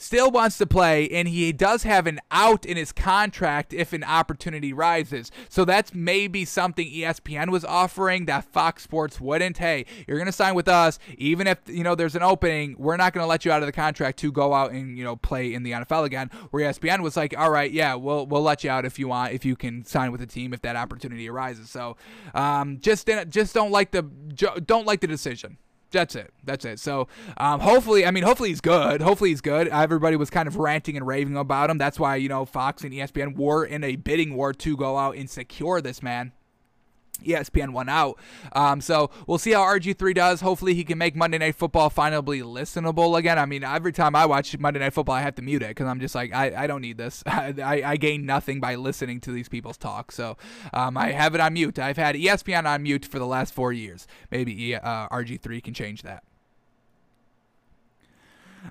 still 0.00 0.30
wants 0.30 0.56
to 0.58 0.66
play, 0.66 1.08
and 1.10 1.28
he 1.28 1.52
does 1.52 1.82
have 1.82 2.06
an 2.06 2.18
out 2.30 2.64
in 2.64 2.76
his 2.76 2.90
contract 2.90 3.72
if 3.72 3.92
an 3.92 4.02
opportunity 4.02 4.72
rises. 4.72 5.30
So 5.48 5.64
that's 5.64 5.94
maybe 5.94 6.44
something 6.44 6.88
ESPN 6.88 7.50
was 7.50 7.64
offering 7.64 8.24
that 8.24 8.44
Fox 8.44 8.82
Sports 8.82 9.20
wouldn't. 9.20 9.58
Hey, 9.58 9.84
you're 10.08 10.16
to 10.26 10.32
sign 10.32 10.54
with 10.54 10.68
us, 10.68 10.98
even 11.18 11.46
if 11.46 11.58
you 11.66 11.84
know 11.84 11.94
there's 11.94 12.16
an 12.16 12.22
opening. 12.22 12.76
We're 12.78 12.96
not 12.96 13.12
to 13.24 13.26
let 13.26 13.44
you 13.44 13.52
out 13.52 13.62
of 13.62 13.66
the 13.66 13.72
contract 13.72 14.18
to 14.20 14.32
go 14.32 14.54
out 14.54 14.72
and 14.72 14.96
you 14.96 15.04
know 15.04 15.16
play 15.16 15.52
in 15.52 15.62
the 15.62 15.72
NFL 15.72 16.04
again. 16.04 16.30
Where 16.50 16.70
ESPN 16.70 17.02
was 17.02 17.16
like, 17.16 17.34
all 17.36 17.50
right, 17.50 17.70
yeah, 17.70 17.94
we'll 17.94 18.26
we'll 18.26 18.42
let 18.42 18.64
you 18.64 18.70
out 18.70 18.84
if 18.84 18.98
you 18.98 19.08
want, 19.08 19.34
if 19.34 19.44
you 19.44 19.54
can 19.54 19.84
sign 19.84 20.12
with 20.12 20.20
the 20.20 20.26
team 20.26 20.54
if 20.54 20.62
that 20.62 20.76
opportunity 20.76 21.28
arises. 21.28 21.68
So 21.68 21.96
um, 22.34 22.78
just 22.80 23.08
just 23.28 23.54
don't 23.54 23.70
like 23.70 23.90
the 23.90 24.02
don't 24.02 24.86
like 24.86 25.00
the 25.00 25.06
decision. 25.06 25.58
That's 25.90 26.14
it. 26.14 26.32
That's 26.44 26.64
it. 26.64 26.78
So 26.78 27.08
um, 27.36 27.60
hopefully, 27.60 28.06
I 28.06 28.10
mean, 28.10 28.22
hopefully 28.22 28.50
he's 28.50 28.60
good. 28.60 29.00
Hopefully 29.00 29.30
he's 29.30 29.40
good. 29.40 29.68
Everybody 29.68 30.16
was 30.16 30.30
kind 30.30 30.46
of 30.46 30.56
ranting 30.56 30.96
and 30.96 31.06
raving 31.06 31.36
about 31.36 31.70
him. 31.70 31.78
That's 31.78 31.98
why 31.98 32.16
you 32.16 32.28
know 32.28 32.44
Fox 32.44 32.84
and 32.84 32.92
ESPN 32.92 33.36
were 33.36 33.64
in 33.64 33.82
a 33.82 33.96
bidding 33.96 34.34
war 34.34 34.52
to 34.52 34.76
go 34.76 34.96
out 34.96 35.16
and 35.16 35.28
secure 35.28 35.80
this 35.80 36.02
man. 36.02 36.32
ESPN 37.24 37.72
one 37.72 37.88
out. 37.88 38.18
Um, 38.52 38.80
so 38.80 39.10
we'll 39.26 39.38
see 39.38 39.52
how 39.52 39.62
RG3 39.62 40.14
does. 40.14 40.40
Hopefully, 40.40 40.74
he 40.74 40.84
can 40.84 40.98
make 40.98 41.16
Monday 41.16 41.38
Night 41.38 41.54
Football 41.54 41.90
finally 41.90 42.40
listenable 42.40 43.18
again. 43.18 43.38
I 43.38 43.46
mean, 43.46 43.64
every 43.64 43.92
time 43.92 44.14
I 44.14 44.26
watch 44.26 44.56
Monday 44.58 44.80
Night 44.80 44.92
Football, 44.92 45.14
I 45.14 45.22
have 45.22 45.34
to 45.36 45.42
mute 45.42 45.62
it 45.62 45.68
because 45.68 45.86
I'm 45.86 46.00
just 46.00 46.14
like, 46.14 46.32
I, 46.32 46.64
I 46.64 46.66
don't 46.66 46.82
need 46.82 46.98
this. 46.98 47.22
I, 47.26 47.82
I 47.84 47.96
gain 47.96 48.26
nothing 48.26 48.60
by 48.60 48.74
listening 48.74 49.20
to 49.20 49.32
these 49.32 49.48
people's 49.48 49.76
talk. 49.76 50.12
So 50.12 50.36
um, 50.72 50.96
I 50.96 51.12
have 51.12 51.34
it 51.34 51.40
on 51.40 51.54
mute. 51.54 51.78
I've 51.78 51.96
had 51.96 52.14
ESPN 52.14 52.66
on 52.66 52.82
mute 52.82 53.04
for 53.04 53.18
the 53.18 53.26
last 53.26 53.54
four 53.54 53.72
years. 53.72 54.06
Maybe 54.30 54.74
uh, 54.74 55.08
RG3 55.08 55.62
can 55.62 55.74
change 55.74 56.02
that. 56.02 56.24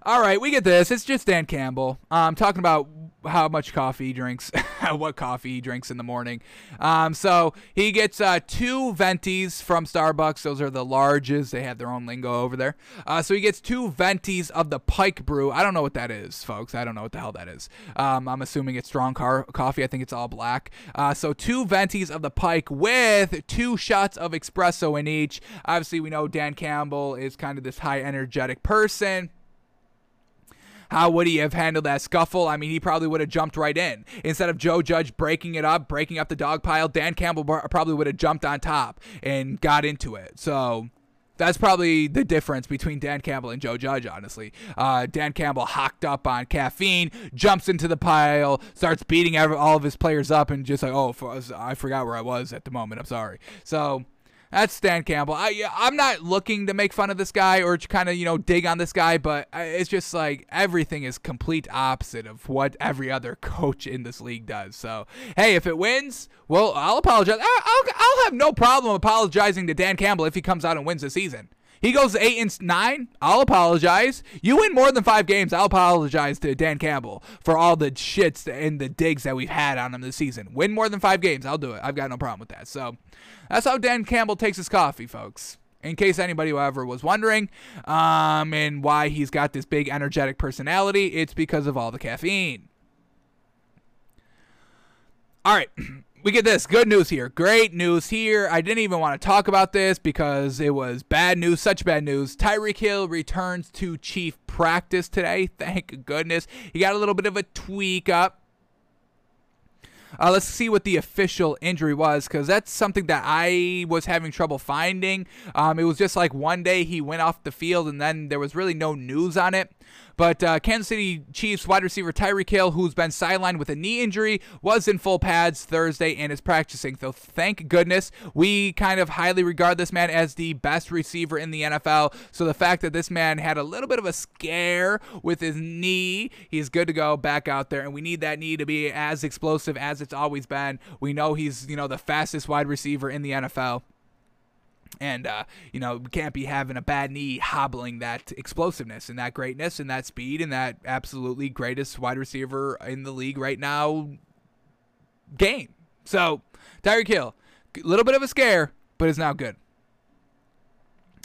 All 0.03 0.22
right, 0.22 0.40
we 0.40 0.52
get 0.52 0.64
this. 0.64 0.91
It's 0.91 1.03
just 1.03 1.28
Dan 1.28 1.45
Campbell. 1.45 1.99
I'm 2.11 2.30
um, 2.30 2.36
talking 2.36 2.60
about 2.60 2.88
how 3.26 3.49
much 3.49 3.74
coffee 3.74 4.07
he 4.07 4.14
drinks, 4.14 4.52
what 4.91 5.16
coffee 5.16 5.56
he 5.56 5.61
drinks 5.61 5.91
in 5.91 5.98
the 5.98 6.03
morning. 6.03 6.41
Um, 6.80 7.14
so 7.14 7.53
he 7.76 7.91
gets 7.91 8.22
uh, 8.22 8.40
two 8.45 8.94
ventis 8.94 9.61
from 9.61 9.86
Starbucks. 9.86 10.41
Those 10.41 10.61
are 10.61 10.70
the 10.70 10.86
larges. 10.86 11.49
They 11.49 11.64
have 11.64 11.78
their 11.78 11.90
own 11.90 12.06
lingo 12.06 12.41
over 12.41 12.56
there. 12.56 12.76
Uh, 13.06 13.22
so 13.22 13.34
he 13.34 13.41
gets 13.41 13.60
two 13.60 13.91
ventis 13.91 14.49
of 14.52 14.70
the 14.70 14.80
Pike 14.80 15.26
Brew. 15.26 15.52
I 15.52 15.64
don't 15.64 15.74
know 15.74 15.82
what 15.82 15.95
that 15.95 16.11
is, 16.11 16.44
folks. 16.44 16.74
I 16.74 16.86
don't 16.86 16.95
know 16.95 17.02
what 17.02 17.11
the 17.11 17.20
hell 17.20 17.34
that 17.34 17.48
is. 17.48 17.70
Um, 17.95 18.28
I'm 18.28 18.41
assuming 18.41 18.76
it's 18.76 18.88
strong 18.88 19.14
car- 19.14 19.45
coffee. 19.52 19.84
I 19.84 19.88
think 19.88 20.03
it's 20.03 20.14
all 20.14 20.28
black. 20.28 20.72
Uh, 20.95 21.14
so 21.14 21.34
two 21.34 21.66
ventis 21.66 22.10
of 22.10 22.22
the 22.22 22.32
Pike 22.32 22.70
with 22.72 23.45
two 23.48 23.76
shots 23.76 24.18
of 24.18 24.32
espresso 24.32 24.98
in 24.99 25.07
each. 25.07 25.41
Obviously, 25.66 25.99
we 25.99 26.10
know 26.10 26.28
Dan 26.28 26.53
Campbell 26.53 27.16
is 27.16 27.36
kind 27.36 27.57
of 27.57 27.64
this 27.64 27.80
high 27.80 28.02
energetic 28.02 28.64
person. 28.64 29.30
How 30.90 31.10
would 31.10 31.28
he 31.28 31.38
have 31.38 31.53
handled 31.53 31.86
that 31.86 32.02
scuffle? 32.02 32.48
I 32.48 32.57
mean, 32.57 32.72
he 32.72 32.80
probably 32.80 33.07
would 33.07 33.22
have 33.22 33.30
jumped 33.30 33.57
right 33.57 33.78
in. 33.78 34.06
Instead 34.24 34.49
of 34.49 34.57
Joe 34.57 34.82
Judge 34.82 35.16
breaking 35.18 35.56
it 35.56 35.66
up, 35.66 35.88
breaking 35.88 36.20
up 36.20 36.30
the 36.30 36.36
dog 36.36 36.64
pile, 36.64 36.88
Dan 36.88 37.14
Campbell 37.14 37.45
probably 37.45 37.94
would 37.94 38.07
have 38.07 38.18
jumped 38.18 38.45
on 38.45 38.60
top 38.60 38.99
and 39.22 39.61
got 39.61 39.86
into 39.86 40.16
it. 40.16 40.40
So 40.40 40.90
that's 41.38 41.57
probably 41.57 42.07
the 42.07 42.26
difference 42.26 42.68
between 42.68 42.99
Dan 42.99 43.22
Campbell 43.22 43.49
and 43.49 43.61
Joe 43.61 43.78
Judge, 43.78 44.06
honestly. 44.06 44.52
Uh, 44.78 45.06
Dan 45.06 45.32
Campbell 45.32 45.66
hocked 45.66 46.03
up 46.03 46.28
on 46.28 46.45
caffeine, 46.48 47.11
jumps 47.34 47.70
into 47.70 47.88
the 47.88 47.95
pile, 47.95 48.61
starts 48.74 49.03
beating 49.03 49.38
all 49.38 49.78
of 49.78 49.84
his 49.84 49.95
players 49.95 50.32
up, 50.32 50.52
and 50.52 50.66
just 50.66 50.84
like, 50.84 50.91
oh, 50.91 51.16
I 51.56 51.76
forgot 51.76 52.06
where 52.06 52.18
I 52.18 52.22
was 52.22 52.52
at 52.52 52.66
the 52.66 52.72
moment. 52.72 52.99
I'm 52.99 53.06
sorry. 53.06 53.40
So 53.64 54.03
that's 54.52 54.80
Dan 54.80 55.04
Campbell. 55.04 55.36
I 55.36 55.64
I'm 55.76 55.96
not 55.96 56.22
looking 56.24 56.68
to 56.68 56.74
make 56.74 56.92
fun 56.92 57.10
of 57.10 57.18
this 57.18 57.32
guy 57.32 57.62
or 57.62 57.78
kind 57.78 58.10
of 58.10 58.16
you 58.16 58.26
know 58.26 58.38
dig 58.38 58.66
on 58.66 58.78
this 58.78 58.92
guy, 58.92 59.18
but 59.18 59.48
it's 59.54 59.90
just 59.90 60.14
like 60.14 60.48
everything 60.50 61.04
is 61.04 61.18
complete 61.18 61.68
opposite 61.72 62.26
of 62.26 62.50
what 62.50 62.76
every 62.80 63.12
other 63.12 63.36
coach 63.36 63.86
in 63.86 64.04
this 64.04 64.22
league 64.22 64.46
does. 64.46 64.76
So 64.76 65.06
hey, 65.36 65.56
if 65.56 65.68
it 65.68 65.78
wins, 65.78 66.30
well, 66.48 66.74
I'll 66.76 66.98
apologize. 66.98 67.40
I'll 67.40 67.84
I'll 67.96 68.24
have 68.26 68.34
no 68.34 68.52
problem 68.52 68.96
apologizing 68.96 69.68
to 69.68 69.74
Dan 69.74 69.98
Campbell 69.98 70.26
if 70.26 70.36
he 70.36 70.42
comes 70.42 70.66
out 70.66 70.78
and 70.78 70.86
wins 70.86 71.04
the 71.04 71.10
season. 71.10 71.50
He 71.81 71.91
goes 71.91 72.15
eight 72.15 72.38
and 72.39 72.61
nine. 72.61 73.07
I'll 73.22 73.41
apologize. 73.41 74.23
You 74.41 74.57
win 74.57 74.73
more 74.73 74.91
than 74.91 75.03
five 75.03 75.26
games. 75.26 75.53
I'll 75.53 75.65
apologize 75.65 76.39
to 76.39 76.53
Dan 76.56 76.77
Campbell 76.77 77.23
for 77.41 77.57
all 77.57 77.76
the 77.76 77.91
shits 77.91 78.51
and 78.51 78.80
the 78.81 78.89
digs 78.89 79.23
that 79.23 79.35
we've 79.35 79.49
had 79.49 79.77
on 79.77 79.93
him 79.93 80.01
this 80.01 80.15
season. 80.15 80.49
Win 80.53 80.72
more 80.72 80.89
than 80.89 80.99
five 80.99 81.22
games. 81.22 81.45
I'll 81.45 81.57
do 81.57 81.72
it. 81.72 81.81
I've 81.84 81.95
got 81.95 82.10
no 82.10 82.18
problem 82.18 82.39
with 82.39 82.49
that. 82.49 82.68
So 82.68 82.97
that's 83.49 83.65
how 83.65 83.77
Dan 83.77 84.03
Campbell 84.03 84.35
takes 84.35 84.57
his 84.57 84.69
coffee, 84.69 85.07
folks. 85.07 85.57
In 85.81 85.95
case 85.95 86.19
anybody 86.19 86.51
ever 86.51 86.85
was 86.85 87.03
wondering, 87.03 87.49
um, 87.85 88.53
and 88.53 88.84
why 88.84 89.07
he's 89.07 89.30
got 89.30 89.53
this 89.53 89.64
big 89.64 89.88
energetic 89.88 90.38
personality, 90.38 91.14
it's 91.14 91.34
because 91.34 91.68
of 91.68 91.77
all 91.77 91.89
the 91.89 91.99
caffeine. 91.99 92.68
All 95.45 95.56
right. 95.56 95.69
we 96.22 96.32
get 96.32 96.44
this 96.44 96.68
good 96.68 96.88
news 96.88 97.10
here. 97.10 97.30
Great 97.30 97.74
news 97.74 98.10
here. 98.10 98.50
I 98.52 98.60
didn't 98.62 98.80
even 98.80 99.00
want 99.00 99.20
to 99.20 99.26
talk 99.26 99.48
about 99.48 99.72
this 99.72 100.00
because 100.00 100.60
it 100.60 100.74
was 100.74 101.02
bad 101.02 101.38
news, 101.38 101.62
such 101.62 101.86
bad 101.86 102.04
news. 102.04 102.36
Tyreek 102.36 102.78
Hill 102.78 103.08
returns 103.08 103.70
to 103.72 103.98
chief 103.98 104.38
practice 104.46 105.08
today. 105.08 105.48
Thank 105.58 106.06
goodness. 106.06 106.46
He 106.74 106.80
got 106.80 106.94
a 106.94 106.98
little 106.98 107.16
bit 107.16 107.26
of 107.26 107.38
a 107.38 107.44
tweak 107.44 108.10
up. 108.10 108.41
Uh, 110.20 110.32
let's 110.32 110.46
see 110.46 110.68
what 110.68 110.84
the 110.84 110.98
official 110.98 111.58
injury 111.62 111.94
was 111.94 112.28
because 112.28 112.48
that's 112.48 112.72
something 112.72 113.06
that 113.06 113.24
I 113.26 113.86
was 113.88 114.06
having 114.06 114.32
trouble 114.32 114.58
finding. 114.58 115.28
Um, 115.56 115.80
it 115.80 115.84
was 115.84 115.98
just 115.98 116.16
like 116.16 116.34
one 116.34 116.64
day 116.64 116.84
he 116.84 117.00
went 117.00 117.22
off 117.22 117.44
the 117.44 117.52
field 117.52 117.88
and 117.88 118.02
then 118.02 118.28
there 118.28 118.40
was 118.40 118.56
really 118.56 118.74
no 118.74 118.96
news 118.96 119.38
on 119.38 119.54
it. 119.54 119.72
But 120.20 120.44
uh, 120.44 120.60
Kansas 120.60 120.90
City 120.90 121.24
Chiefs 121.32 121.66
wide 121.66 121.82
receiver 121.82 122.12
Tyreek 122.12 122.50
Hill, 122.50 122.72
who's 122.72 122.94
been 122.94 123.10
sidelined 123.10 123.58
with 123.58 123.70
a 123.70 123.76
knee 123.76 124.04
injury, 124.04 124.41
was 124.62 124.86
in 124.86 124.98
full 124.98 125.18
pads 125.18 125.64
Thursday 125.64 126.14
and 126.18 126.30
is 126.30 126.41
practicing. 126.41 126.98
So 126.98 127.14
thank 127.14 127.70
goodness. 127.70 128.12
We 128.34 128.74
kind 128.74 129.00
of 129.00 129.12
highly 129.12 129.44
regard 129.44 129.78
this 129.78 129.94
man 129.94 130.10
as 130.10 130.36
the 130.36 130.52
best 130.52 130.91
receiver 130.91 131.38
in 131.38 131.52
the 131.52 131.62
NFL. 131.62 132.14
So 132.34 132.44
the 132.44 132.54
fact 132.54 132.82
that 132.82 132.91
this 132.91 133.10
man 133.10 133.38
had 133.38 133.58
a 133.58 133.64
little 133.64 133.88
bit 133.88 133.98
of 133.98 134.04
a 134.04 134.12
scare 134.12 135.00
with 135.24 135.40
his 135.40 135.56
knee, 135.56 136.32
he's 136.50 136.68
good 136.68 136.88
to 136.88 136.94
go 136.94 137.16
back 137.16 137.48
out 137.48 137.70
there. 137.70 137.80
And 137.80 137.94
we 137.94 138.02
need 138.02 138.20
that 138.20 138.40
knee 138.40 138.58
to 138.58 138.66
be 138.66 138.91
as 138.91 139.24
explosive 139.24 139.78
as 139.78 140.02
it's 140.02 140.14
always 140.14 140.46
been. 140.46 140.82
We 141.00 141.14
know 141.14 141.34
he's, 141.34 141.66
you 141.70 141.78
know, 141.78 141.88
the 141.88 141.98
fastest 141.98 142.50
wide 142.50 142.68
receiver 142.68 143.10
in 143.10 143.22
the 143.22 143.32
NFL. 143.32 143.84
And, 145.02 145.26
uh, 145.26 145.46
you 145.72 145.80
know, 145.80 145.98
we 145.98 146.10
can't 146.10 146.34
be 146.34 146.46
having 146.46 146.76
a 146.76 146.82
bad 146.82 147.12
knee 147.12 147.38
hobbling 147.38 148.00
that 148.00 148.34
explosiveness 148.38 149.10
and 149.10 149.18
that 149.18 149.34
greatness 149.34 149.80
and 149.80 149.90
that 149.90 150.06
speed 150.06 150.42
and 150.42 150.52
that 150.52 150.78
absolutely 150.86 151.48
greatest 151.50 152.00
wide 152.00 152.18
receiver 152.18 152.78
in 152.86 153.04
the 153.04 153.12
league 153.12 153.38
right 153.38 153.60
now 153.60 154.10
game. 155.38 155.70
So, 156.04 156.42
Tyreek 156.84 157.08
Hill, 157.08 157.36
a 157.78 157.88
little 157.88 158.04
bit 158.04 158.16
of 158.16 158.22
a 158.22 158.28
scare, 158.28 158.74
but 158.98 159.10
it's 159.10 159.18
now 159.18 159.34
good. 159.34 159.56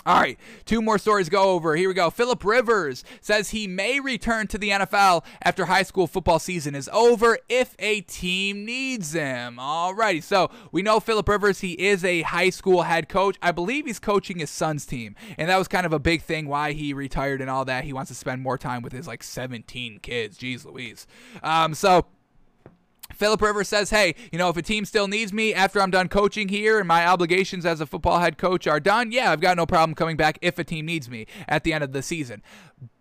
All 0.06 0.20
right, 0.20 0.39
two 0.66 0.82
more 0.82 0.98
stories 0.98 1.31
go 1.31 1.52
over. 1.52 1.76
Here 1.76 1.89
we 1.89 1.94
go. 1.94 2.10
Philip 2.10 2.44
Rivers 2.44 3.05
says 3.22 3.51
he 3.51 3.66
may 3.66 4.01
return 4.01 4.47
to 4.48 4.59
the 4.59 4.68
NFL 4.68 5.24
after 5.43 5.64
high 5.64 5.82
school 5.82 6.06
football 6.06 6.39
season 6.39 6.74
is 6.74 6.90
over 6.93 7.39
if 7.48 7.74
a 7.78 8.02
team 8.02 8.66
needs 8.66 9.14
him. 9.14 9.59
All 9.59 9.94
righty, 9.94 10.20
so 10.20 10.51
we 10.72 10.82
know 10.82 11.01
Philip 11.01 11.26
Rivers, 11.26 11.60
he 11.60 11.72
is 11.72 12.05
a 12.05 12.20
high 12.22 12.51
school 12.51 12.82
head 12.82 13.09
coach. 13.09 13.36
I 13.40 13.51
believe 13.51 13.86
he's 13.86 13.98
coaching 13.98 14.39
his 14.39 14.51
son's 14.51 14.85
team, 14.85 15.16
and 15.39 15.48
that 15.48 15.56
was 15.56 15.68
kind 15.68 15.86
of 15.86 15.94
a 15.94 15.98
big 15.98 16.20
thing 16.20 16.48
why 16.48 16.72
he 16.72 16.93
retired 16.93 17.40
and 17.40 17.48
all 17.48 17.64
that. 17.64 17.85
He 17.85 17.94
wants 17.94 18.10
to 18.10 18.14
spend 18.14 18.43
more 18.43 18.59
time 18.59 18.82
with 18.82 18.93
his 18.93 19.06
like 19.06 19.22
17 19.22 20.01
kids. 20.01 20.36
Jeez 20.36 20.66
Louise. 20.66 21.06
Um, 21.43 21.72
so 21.72 22.05
Philip 23.15 23.41
Rivers 23.41 23.69
says, 23.69 23.91
hey, 23.91 24.15
you 24.32 24.39
know, 24.39 24.49
if 24.49 24.57
a 24.57 24.62
team 24.62 24.85
still 24.85 25.09
needs 25.09 25.32
me 25.32 25.55
after 25.55 25.81
I'm 25.81 25.91
done 25.91 26.09
coaching 26.09 26.49
here 26.49 26.78
and 26.78 26.89
my 26.89 27.07
obligations 27.07 27.65
as 27.66 27.81
a 27.81 27.86
football 27.86 28.20
head 28.20 28.39
coach 28.39 28.66
are 28.66 28.81
done, 28.81 29.12
yeah, 29.12 29.31
I've 29.31 29.41
got 29.41 29.57
no 29.57 29.66
problem 29.66 29.95
coming 29.95 30.16
back 30.16 30.39
if 30.43 30.59
a 30.59 30.65
team 30.65 30.86
needs 30.86 31.09
me 31.09 31.27
at 31.49 31.65
the 31.65 31.73
end 31.73 31.85
of 31.85 31.93
the 31.93 32.03
season. 32.03 32.43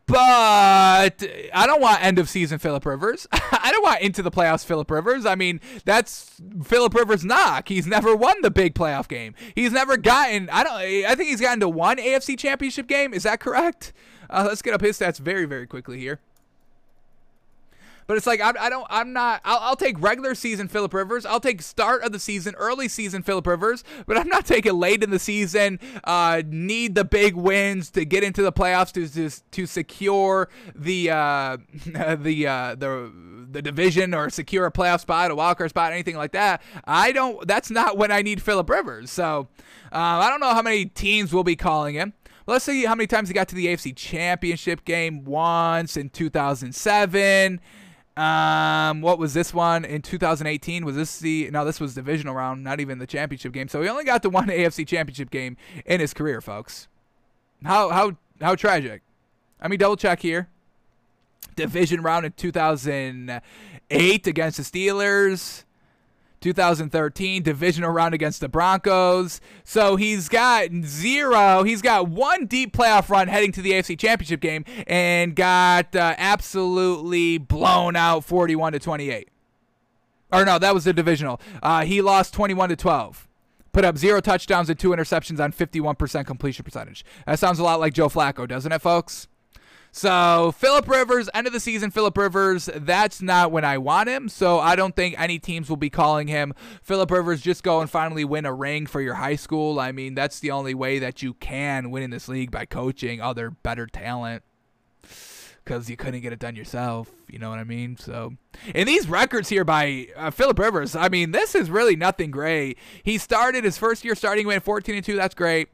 But 0.05 1.23
I 1.53 1.65
don't 1.65 1.81
want 1.81 2.03
end 2.03 2.19
of 2.19 2.27
season 2.27 2.59
Philip 2.59 2.85
Rivers. 2.85 3.25
I 3.31 3.71
don't 3.71 3.83
want 3.83 4.01
into 4.01 4.21
the 4.21 4.31
playoffs 4.31 4.65
Philip 4.65 4.91
Rivers. 4.91 5.25
I 5.25 5.35
mean, 5.35 5.61
that's 5.85 6.41
Philip 6.63 6.93
Rivers' 6.93 7.23
knock. 7.23 7.69
He's 7.69 7.87
never 7.87 8.15
won 8.15 8.41
the 8.41 8.51
big 8.51 8.75
playoff 8.75 9.07
game. 9.07 9.33
He's 9.55 9.71
never 9.71 9.95
gotten. 9.95 10.49
I 10.49 10.63
don't. 10.63 10.73
I 10.73 11.15
think 11.15 11.29
he's 11.29 11.39
gotten 11.39 11.61
to 11.61 11.69
one 11.69 11.97
AFC 11.97 12.37
Championship 12.37 12.87
game. 12.87 13.13
Is 13.13 13.23
that 13.23 13.39
correct? 13.39 13.93
Uh, 14.29 14.45
let's 14.47 14.61
get 14.61 14.73
up 14.73 14.81
his 14.81 14.99
stats 14.99 15.19
very, 15.19 15.45
very 15.45 15.67
quickly 15.67 15.99
here. 15.99 16.19
But 18.07 18.17
it's 18.17 18.27
like 18.27 18.41
I, 18.41 18.53
I 18.59 18.69
don't 18.69 18.87
I'm 18.89 19.13
not 19.13 19.41
I'll, 19.43 19.59
I'll 19.59 19.75
take 19.75 20.01
regular 20.01 20.35
season 20.35 20.67
Philip 20.67 20.93
Rivers. 20.93 21.25
I'll 21.25 21.39
take 21.39 21.61
start 21.61 22.03
of 22.03 22.11
the 22.11 22.19
season, 22.19 22.55
early 22.55 22.87
season 22.87 23.23
Philip 23.23 23.47
Rivers. 23.47 23.83
But 24.05 24.17
I'm 24.17 24.27
not 24.27 24.45
taking 24.45 24.73
late 24.73 25.03
in 25.03 25.09
the 25.09 25.19
season. 25.19 25.79
Uh, 26.03 26.41
need 26.45 26.95
the 26.95 27.05
big 27.05 27.35
wins 27.35 27.89
to 27.91 28.05
get 28.05 28.23
into 28.23 28.41
the 28.41 28.51
playoffs 28.51 28.91
to 28.93 29.07
to, 29.07 29.43
to 29.51 29.65
secure 29.65 30.49
the 30.75 31.11
uh, 31.11 31.57
the 32.17 32.47
uh, 32.47 32.75
the 32.75 33.11
the 33.53 33.61
division 33.61 34.13
or 34.13 34.29
secure 34.29 34.65
a 34.65 34.71
playoff 34.71 35.01
spot, 35.01 35.31
a 35.31 35.35
wildcard 35.35 35.69
spot, 35.69 35.93
anything 35.93 36.17
like 36.17 36.31
that. 36.33 36.61
I 36.85 37.11
don't. 37.11 37.47
That's 37.47 37.69
not 37.69 37.97
when 37.97 38.11
I 38.11 38.21
need 38.21 38.41
Philip 38.41 38.69
Rivers. 38.69 39.11
So 39.11 39.47
uh, 39.91 39.97
I 39.97 40.29
don't 40.29 40.39
know 40.39 40.53
how 40.53 40.61
many 40.61 40.85
teams 40.85 41.33
will 41.33 41.43
be 41.43 41.55
calling 41.55 41.95
him. 41.95 42.13
Let's 42.45 42.65
see 42.65 42.83
how 42.83 42.95
many 42.95 43.07
times 43.07 43.29
he 43.29 43.33
got 43.33 43.47
to 43.49 43.55
the 43.55 43.67
AFC 43.67 43.95
Championship 43.95 44.83
game. 44.83 45.23
Once 45.23 45.95
in 45.95 46.09
2007. 46.09 47.61
Um, 48.15 49.01
what 49.01 49.17
was 49.17 49.33
this 49.33 49.53
one 49.53 49.85
in 49.85 50.03
2018? 50.03 50.85
Was 50.85 50.95
this 50.95 51.19
the 51.19 51.49
no? 51.51 51.65
This 51.65 51.79
was 51.79 51.95
divisional 51.95 52.35
round, 52.35 52.63
not 52.63 52.79
even 52.79 52.99
the 52.99 53.07
championship 53.07 53.53
game. 53.53 53.67
So 53.67 53.81
he 53.81 53.89
only 53.89 54.03
got 54.03 54.21
the 54.21 54.29
one 54.29 54.47
AFC 54.49 54.87
Championship 54.87 55.31
game 55.31 55.57
in 55.85 55.99
his 55.99 56.13
career, 56.13 56.39
folks. 56.39 56.87
How 57.63 57.89
how 57.89 58.17
how 58.39 58.55
tragic. 58.55 59.01
Let 59.61 59.71
me 59.71 59.77
double 59.77 59.95
check 59.97 60.19
here. 60.19 60.49
Division 61.55 62.01
round 62.03 62.25
in 62.25 62.33
2008 62.33 64.27
against 64.27 64.57
the 64.57 64.63
Steelers. 64.63 65.63
2013 66.43 67.41
divisional 67.41 67.89
round 67.89 68.13
against 68.13 68.41
the 68.41 68.49
Broncos. 68.49 69.39
So 69.63 69.95
he's 69.95 70.27
got 70.27 70.69
zero. 70.83 71.63
He's 71.63 71.81
got 71.81 72.09
one 72.09 72.45
deep 72.45 72.75
playoff 72.75 73.09
run 73.09 73.29
heading 73.29 73.53
to 73.53 73.61
the 73.61 73.71
AFC 73.71 73.97
Championship 73.97 74.41
game 74.41 74.65
and 74.85 75.35
got 75.35 75.95
uh, 75.95 76.15
absolutely 76.17 77.37
blown 77.37 77.95
out 77.95 78.25
41 78.25 78.73
to 78.73 78.79
28. 78.79 79.29
Or 80.33 80.43
no, 80.43 80.59
that 80.59 80.73
was 80.73 80.83
the 80.83 80.93
divisional. 80.93 81.39
Uh, 81.61 81.85
he 81.85 82.01
lost 82.01 82.33
21 82.33 82.69
to 82.69 82.75
12. 82.75 83.27
Put 83.71 83.85
up 83.85 83.97
zero 83.97 84.19
touchdowns 84.19 84.69
and 84.69 84.77
two 84.77 84.89
interceptions 84.89 85.39
on 85.39 85.53
51% 85.53 86.25
completion 86.25 86.63
percentage. 86.65 87.05
That 87.25 87.39
sounds 87.39 87.57
a 87.57 87.63
lot 87.63 87.79
like 87.79 87.93
Joe 87.93 88.09
Flacco, 88.09 88.47
doesn't 88.47 88.71
it, 88.71 88.81
folks? 88.81 89.27
So 89.95 90.51
Philip 90.57 90.89
Rivers, 90.89 91.29
end 91.35 91.45
of 91.45 91.53
the 91.53 91.59
season, 91.59 91.91
Philip 91.91 92.17
Rivers. 92.17 92.67
That's 92.75 93.21
not 93.21 93.51
when 93.51 93.63
I 93.63 93.77
want 93.77 94.09
him. 94.09 94.27
So 94.27 94.59
I 94.59 94.75
don't 94.75 94.95
think 94.95 95.13
any 95.19 95.37
teams 95.37 95.69
will 95.69 95.77
be 95.77 95.91
calling 95.91 96.27
him 96.27 96.55
Philip 96.81 97.11
Rivers. 97.11 97.41
Just 97.41 97.61
go 97.63 97.79
and 97.79 97.87
finally 97.87 98.25
win 98.25 98.47
a 98.47 98.53
ring 98.53 98.87
for 98.87 99.01
your 99.01 99.13
high 99.13 99.35
school. 99.35 99.79
I 99.79 99.91
mean, 99.91 100.15
that's 100.15 100.39
the 100.39 100.49
only 100.49 100.73
way 100.73 100.97
that 100.97 101.21
you 101.21 101.35
can 101.35 101.91
win 101.91 102.01
in 102.01 102.09
this 102.09 102.27
league 102.27 102.49
by 102.49 102.65
coaching 102.65 103.21
other 103.21 103.51
better 103.51 103.85
talent. 103.85 104.41
Because 105.63 105.89
you 105.91 105.95
couldn't 105.95 106.21
get 106.21 106.33
it 106.33 106.39
done 106.39 106.55
yourself, 106.57 107.09
you 107.29 107.39
know 107.39 107.49
what 107.49 107.59
I 107.59 107.63
mean. 107.63 107.95
So, 107.95 108.33
and 108.75 108.89
these 108.89 109.07
records 109.07 109.47
here 109.47 109.63
by 109.63 110.07
uh, 110.17 110.31
Philip 110.31 110.59
Rivers, 110.59 110.93
I 110.93 111.07
mean, 111.07 111.31
this 111.31 111.55
is 111.55 111.69
really 111.69 111.95
nothing 111.95 112.31
great. 112.31 112.77
He 113.03 113.17
started 113.17 113.63
his 113.63 113.77
first 113.77 114.03
year 114.03 114.15
starting 114.15 114.47
win 114.47 114.59
14 114.59 114.95
and 114.95 115.05
two. 115.05 115.15
That's 115.15 115.35
great. 115.35 115.69